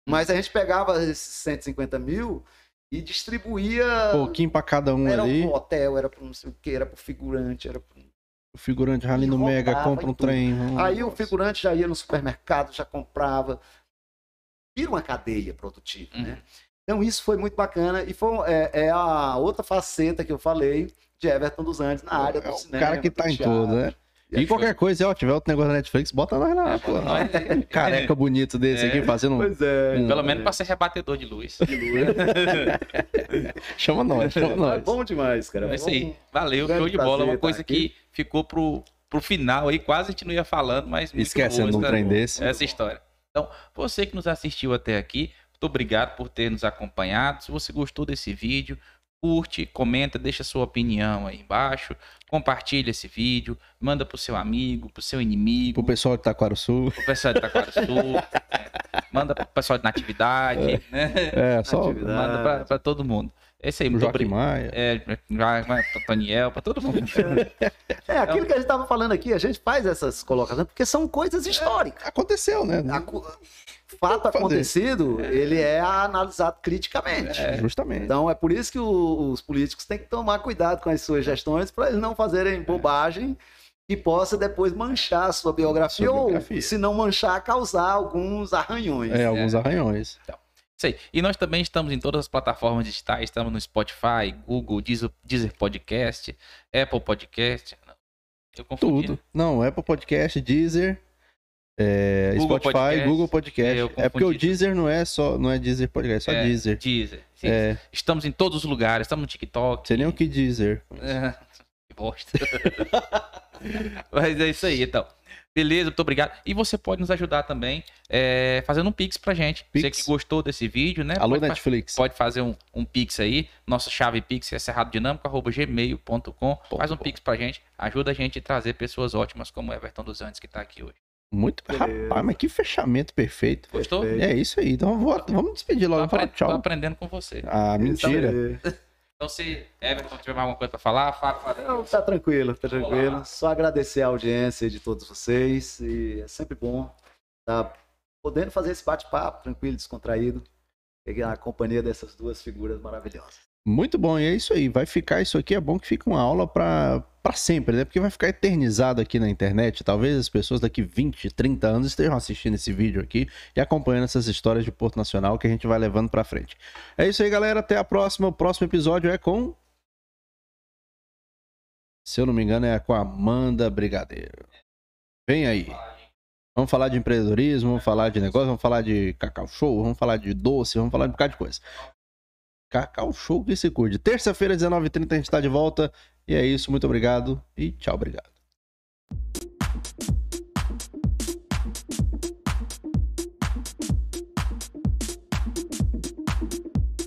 Mas 0.09 0.31
a 0.31 0.35
gente 0.35 0.51
pegava 0.51 1.03
esses 1.03 1.19
150 1.19 1.99
mil 1.99 2.43
e 2.91 3.01
distribuía. 3.03 3.85
Pouquinho 4.13 4.51
pra 4.51 4.63
cada 4.63 4.95
um 4.95 5.07
era 5.07 5.23
ali. 5.23 5.43
pro 5.43 5.55
hotel, 5.55 5.99
era 5.99 6.09
para 6.09 6.25
não 6.25 6.33
sei 6.35 6.51
o 6.51 6.57
que, 6.63 6.71
era 6.71 6.87
para 6.87 6.97
figurante, 6.97 7.69
era 7.69 7.79
pro... 7.81 8.01
O 8.55 8.59
figurante 8.59 9.07
ali 9.07 9.27
no 9.27 9.39
Mega 9.39 9.83
compra 9.83 10.07
um 10.07 10.13
trem. 10.15 10.53
hum, 10.53 10.79
Aí 10.79 11.03
o 11.03 11.11
figurante 11.11 11.63
já 11.63 11.75
ia 11.75 11.89
no 11.89 11.95
supermercado, 11.95 12.73
já 12.73 12.85
comprava. 12.85 13.61
Vira 14.77 14.91
uma 14.91 15.03
cadeia 15.03 15.55
produtiva, 15.55 16.17
Uhum. 16.17 16.23
né? 16.23 16.43
Então 16.85 17.03
isso 17.03 17.23
foi 17.23 17.37
muito 17.37 17.55
bacana 17.57 18.03
e 18.03 18.13
foi 18.13 18.37
é, 18.51 18.87
é 18.87 18.91
a 18.91 19.37
outra 19.37 19.63
faceta 19.63 20.25
que 20.25 20.33
eu 20.33 20.39
falei 20.39 20.93
de 21.19 21.29
Everton 21.29 21.63
dos 21.63 21.81
Andes 21.81 22.03
na 22.03 22.13
área 22.15 22.41
do 22.41 22.49
É 22.49 22.51
o 22.51 22.55
cinema. 22.57 22.85
cara 22.87 22.99
que 23.01 23.11
tá 23.11 23.31
em 23.31 23.37
tudo, 23.37 23.69
né? 23.77 23.95
E 24.33 24.47
qualquer 24.47 24.75
coisa, 24.75 25.09
ó, 25.09 25.15
tiver 25.15 25.33
outro 25.33 25.51
negócio 25.52 25.69
da 25.70 25.77
Netflix, 25.77 26.11
bota 26.11 26.39
nós 26.39 26.57
lá, 26.57 26.75
É, 26.75 26.78
pô. 26.78 26.93
aí. 26.97 27.59
Um 27.59 27.62
careca 27.62 28.15
bonito 28.15 28.59
desse 28.59 28.86
É. 28.86 28.89
aqui, 28.89 29.02
fazendo 29.02 29.35
um... 29.35 29.39
Pois 29.39 29.61
é. 29.61 29.97
Hum. 29.99 30.09
Pelo 30.09 30.23
menos 30.23 30.43
pra 30.43 30.52
ser 30.52 30.65
rebatedor 30.65 31.17
de 31.19 31.27
luz. 31.27 31.59
Chama 33.77 34.05
nós, 34.05 34.31
chama 34.35 34.52
É 34.52 34.57
nós. 34.57 34.83
bom 34.83 35.05
demais, 35.05 35.49
cara. 35.51 35.70
É 35.70 35.75
isso 35.75 35.89
aí. 35.89 36.15
Valeu, 36.33 36.67
grande 36.67 36.81
show 36.83 36.89
de 36.89 36.97
bola. 36.97 37.25
Uma 37.25 37.35
estar 37.35 37.41
coisa 37.41 37.61
aqui. 37.61 37.91
que 37.91 37.94
ficou 38.11 38.44
pro, 38.44 38.83
pro 39.09 39.20
final 39.20 39.69
aí, 39.69 39.78
quase 39.78 40.09
a 40.09 40.12
gente 40.12 40.25
não 40.25 40.33
ia 40.33 40.44
falando, 40.44 40.86
mas. 40.89 41.12
Esquecendo 41.15 41.77
um 41.77 41.81
essa- 41.81 41.89
trem 41.89 42.07
desse. 42.07 42.44
Essa 42.44 42.65
história. 42.65 43.01
Então, 43.31 43.49
você 43.75 44.05
que 44.07 44.15
nos 44.15 44.27
assistiu 44.27 44.75
até 44.75 44.99
aqui, 44.99 45.33
muito 45.52 45.65
obrigado 45.65 46.17
por 46.17 46.28
ter 46.28 46.51
nos 46.51 46.65
acompanhado. 46.65 47.43
Se 47.43 47.51
você 47.51 47.73
gostou 47.73 48.05
desse 48.05 48.33
vídeo, 48.33 48.77
curte, 49.26 49.67
comenta, 49.67 50.18
deixa 50.18 50.42
sua 50.42 50.65
opinião 50.65 51.28
aí 51.28 51.41
embaixo, 51.42 51.94
compartilha 52.28 52.91
esse 52.91 53.07
vídeo, 53.07 53.57
manda 53.81 54.05
pro 54.05 54.18
seu 54.18 54.34
amigo, 54.34 54.91
pro 54.91 55.01
seu 55.01 55.20
inimigo, 55.23 55.75
Pro 55.75 55.84
pessoal 55.84 56.17
de 56.17 56.25
Taquaraçu. 56.25 56.91
pro 56.92 57.07
pessoal 57.07 57.33
de 57.33 57.39
Itaquaraçu, 57.39 57.81
é, 58.51 59.02
manda 59.12 59.33
pro 59.33 59.47
pessoal 59.47 59.78
de 59.78 59.84
Natividade, 59.84 60.83
né? 60.91 61.12
É, 61.33 61.62
só. 61.62 61.92
Manda 61.92 62.42
pra, 62.42 62.65
pra 62.65 62.78
todo 62.81 63.05
mundo. 63.05 63.33
É 63.65 63.68
isso 63.68 63.82
aí, 63.82 63.89
muito 63.89 64.02
Joaquim. 64.02 64.24
Maia. 64.24 64.70
É, 64.74 65.00
Daniel, 66.08 66.50
pra 66.50 66.60
todo 66.60 66.82
mundo. 66.82 67.00
É, 68.08 68.18
aquilo 68.18 68.44
que 68.44 68.52
a 68.52 68.57
gente 68.57 68.65
estava 68.65 68.86
falando 68.86 69.12
aqui, 69.12 69.32
a 69.32 69.39
gente 69.39 69.60
faz 69.65 69.86
essas 69.86 70.23
colocações 70.24 70.66
porque 70.66 70.84
são 70.84 71.07
coisas 71.07 71.47
históricas. 71.47 72.05
Aconteceu, 72.07 72.65
né? 72.66 72.82
Fato 74.00 74.26
acontecido, 74.28 75.20
ele 75.20 75.60
é 75.60 75.78
analisado 75.81 76.57
criticamente. 76.62 77.39
Justamente. 77.60 78.05
Então 78.05 78.28
é 78.28 78.34
por 78.34 78.50
isso 78.50 78.73
que 78.73 78.78
o- 78.78 79.31
os 79.31 79.41
políticos 79.41 79.84
têm 79.86 79.99
que 79.99 80.07
tomar 80.07 80.41
cuidado 80.41 80.82
com 80.82 80.91
as 80.91 81.00
suas 81.02 81.24
gestões 81.24 81.70
para 81.70 81.89
eles 81.91 82.00
não 82.00 82.15
fazerem 82.15 82.60
bobagem 82.62 83.36
que 83.89 83.97
possa 83.97 84.36
depois 84.36 84.73
manchar 84.73 85.28
a 85.28 85.32
sua 85.32 85.52
biografia, 85.52 86.07
Sua 86.07 86.15
biografia. 86.15 86.57
ou, 86.57 86.62
se 86.62 86.76
não 86.78 86.94
manchar, 86.94 87.42
causar 87.44 87.91
alguns 87.92 88.52
arranhões. 88.52 89.12
É, 89.12 89.26
alguns 89.26 89.55
arranhões. 89.55 90.18
Isso 90.26 90.32
aí. 90.86 90.97
E 91.12 91.23
nós 91.23 91.36
também 91.36 91.62
estamos 91.62 91.93
em 91.93 91.99
todas 91.99 92.20
as 92.20 92.28
plataformas 92.28 92.85
digitais, 92.85 93.25
estamos 93.25 93.52
no 93.52 93.61
Spotify, 93.61 94.33
Google, 94.47 94.81
Deezer, 94.81 95.11
Deezer 95.25 95.52
Podcast, 95.57 96.36
Apple 96.73 97.01
Podcast. 97.01 97.77
Eu 98.57 98.65
confundi. 98.65 99.07
Tudo. 99.07 99.19
Não, 99.33 99.62
Apple 99.62 99.83
Podcast, 99.83 100.41
Deezer, 100.41 101.01
é, 101.78 102.35
Google 102.36 102.59
Spotify, 102.59 102.73
Podcast. 102.73 103.09
Google 103.09 103.28
Podcast. 103.28 103.93
É 103.97 104.09
porque 104.09 104.25
o. 104.25 104.35
Deezer 104.35 104.75
não 104.75 104.89
é 104.89 105.05
só, 105.05 105.39
não 105.39 105.51
é 105.51 105.59
Deezer 105.59 105.89
Podcast, 105.89 106.31
é 106.31 106.33
só 106.33 106.39
É, 106.39 106.44
Deezer. 106.44 106.78
Deezer. 106.78 107.23
Sim, 107.35 107.49
É, 107.49 107.78
Estamos 107.91 108.25
em 108.25 108.33
todos 108.33 108.59
os 108.59 108.65
lugares, 108.65 109.07
estamos 109.07 109.23
no 109.23 109.27
TikTok. 109.27 109.89
sei 109.89 109.97
nem 109.97 110.07
o 110.07 110.12
que 110.12 110.27
Deezer. 110.27 110.83
É, 111.01 111.31
que 111.89 111.97
bosta. 111.97 112.39
Mas 114.12 114.39
é 114.39 114.49
isso 114.49 114.67
aí, 114.67 114.83
então. 114.83 115.07
Beleza, 115.55 115.91
muito 115.91 116.01
obrigado. 116.01 116.33
E 116.47 116.55
você 116.55 116.79
pode 116.79 117.01
nos 117.03 117.11
ajudar 117.11 117.43
também 117.43 117.85
é, 118.09 118.63
fazendo 118.67 118.89
um 118.89 118.93
Pix 118.93 119.19
pra 119.19 119.35
gente. 119.35 119.67
Você 119.73 119.83
Pix. 119.83 120.01
que 120.01 120.07
gostou 120.11 120.43
desse 120.43 120.67
vídeo, 120.67 121.05
né? 121.05 121.15
Alô, 121.19 121.35
pode, 121.35 121.47
Netflix. 121.49 121.95
pode 121.95 122.15
fazer 122.15 122.41
um, 122.41 122.55
um 122.75 122.85
Pix 122.87 123.21
aí. 123.21 123.49
Nossa 123.67 123.91
chave 123.91 124.23
Pix 124.23 124.51
é 124.53 124.59
cerradodinâmico.gmail.com. 124.59 126.59
Faz 126.79 126.91
um 126.91 126.97
bom. 126.97 127.03
Pix 127.03 127.21
pra 127.21 127.37
gente. 127.37 127.61
Ajuda 127.77 128.13
a 128.13 128.15
gente 128.15 128.39
a 128.39 128.43
trazer 128.43 128.73
pessoas 128.75 129.15
ótimas 129.15 129.51
como 129.51 129.73
o 129.73 129.75
Everton 129.75 130.05
dos 130.05 130.23
Andes 130.23 130.41
que 130.41 130.49
tá 130.49 130.61
aqui 130.61 130.83
hoje. 130.83 130.95
Muito. 131.31 131.63
Beleza. 131.67 132.09
Rapaz, 132.09 132.25
mas 132.25 132.37
que 132.37 132.49
fechamento 132.49 133.13
perfeito. 133.15 133.69
Gostou? 133.73 134.01
Perfeito. 134.03 134.25
É 134.25 134.35
isso 134.35 134.59
aí. 134.61 134.73
Então 134.73 134.99
vou- 134.99 135.23
vamos 135.29 135.53
despedir 135.55 135.87
Tô, 135.89 135.95
logo. 135.95 136.05
Apre- 136.05 136.27
tô 136.29 136.35
tchau. 136.35 136.51
aprendendo 136.51 136.97
com 136.97 137.09
você. 137.09 137.43
Ah, 137.47 137.77
mentira. 137.79 138.33
Então, 139.23 139.28
se 139.28 139.65
Everton 139.81 140.17
tiver 140.17 140.33
mais 140.33 140.42
alguma 140.42 140.59
coisa 140.59 140.70
pra 140.70 140.81
falar, 140.81 141.12
fala. 141.12 141.39
fala. 141.39 141.62
Não, 141.62 141.84
tá 141.84 142.02
tranquilo, 142.02 142.57
tá 142.57 142.68
tranquilo. 142.68 143.25
Só 143.25 143.52
agradecer 143.52 144.02
a 144.02 144.09
audiência 144.09 144.68
de 144.68 144.81
todos 144.81 145.07
vocês. 145.07 145.78
E 145.78 146.23
é 146.23 146.26
sempre 146.26 146.57
bom 146.57 146.92
estar 147.39 147.73
podendo 148.20 148.51
fazer 148.51 148.73
esse 148.73 148.84
bate-papo 148.84 149.44
tranquilo, 149.44 149.76
descontraído. 149.76 150.42
Pegar 151.07 151.33
a 151.33 151.36
companhia 151.36 151.81
dessas 151.81 152.17
duas 152.17 152.42
figuras 152.42 152.81
maravilhosas. 152.81 153.52
Muito 153.66 153.97
bom, 153.97 154.18
e 154.18 154.24
é 154.24 154.34
isso 154.34 154.52
aí. 154.52 154.68
Vai 154.68 154.86
ficar 154.86 155.23
isso 155.23 155.39
aqui, 155.39 155.55
é 155.55 155.60
bom 155.60 155.78
que 155.78 155.86
fique 155.86 156.07
uma 156.07 156.20
aula 156.20 156.47
pra 156.47 157.07
pra 157.23 157.32
sempre, 157.34 157.76
né? 157.76 157.84
Porque 157.84 158.00
vai 158.00 158.10
ficar 158.10 158.28
eternizado 158.28 159.00
aqui 159.00 159.18
na 159.18 159.28
internet. 159.28 159.84
Talvez 159.84 160.16
as 160.16 160.28
pessoas 160.28 160.60
daqui 160.60 160.82
20, 160.82 161.31
30 161.31 161.68
anos 161.68 161.86
estejam 161.86 162.16
assistindo 162.16 162.55
esse 162.55 162.73
vídeo 162.73 163.00
aqui 163.00 163.28
e 163.55 163.60
acompanhando 163.60 164.05
essas 164.05 164.26
histórias 164.26 164.65
de 164.65 164.73
Porto 164.73 164.97
Nacional 164.97 165.39
que 165.39 165.47
a 165.47 165.50
gente 165.50 165.66
vai 165.66 165.78
levando 165.78 166.10
pra 166.10 166.24
frente. 166.24 166.57
É 166.99 167.07
isso 167.07 167.23
aí, 167.23 167.31
galera. 167.31 167.60
Até 167.60 167.76
a 167.76 167.84
próxima. 167.84 168.28
O 168.28 168.32
próximo 168.32 168.66
episódio 168.66 169.10
é 169.10 169.16
com. 169.16 169.55
Se 172.05 172.20
eu 172.20 172.26
não 172.26 172.34
me 172.34 172.42
engano, 172.42 172.66
é 172.66 172.81
com 172.81 172.92
a 172.92 173.00
Amanda 173.00 173.70
Brigadeiro. 173.70 174.49
Vem 175.28 175.47
aí. 175.47 175.68
Vamos 176.57 176.70
falar 176.70 176.89
de 176.89 176.99
empreendedorismo, 176.99 177.70
vamos 177.70 177.84
falar 177.84 178.10
de 178.10 178.20
negócio, 178.20 178.47
vamos 178.47 178.60
falar 178.60 178.82
de 178.82 179.15
cacau 179.15 179.47
show, 179.47 179.82
vamos 179.82 179.97
falar 179.97 180.18
de 180.18 180.34
doce, 180.34 180.76
vamos 180.76 180.91
falar 180.91 181.07
de 181.07 181.10
um 181.10 181.12
bocado 181.12 181.32
de 181.32 181.39
coisa. 181.39 181.60
Cacau 182.73 183.12
Show 183.12 183.44
que 183.44 183.55
se 183.55 183.70
cuide. 183.70 183.99
Terça-feira, 183.99 184.57
19h30, 184.57 185.12
a 185.12 185.17
gente 185.17 185.31
tá 185.31 185.41
de 185.41 185.49
volta. 185.49 185.92
E 186.26 186.34
é 186.34 186.44
isso, 186.44 186.70
muito 186.70 186.86
obrigado 186.86 187.42
e 187.55 187.73
tchau, 187.73 187.94
obrigado. 187.94 188.31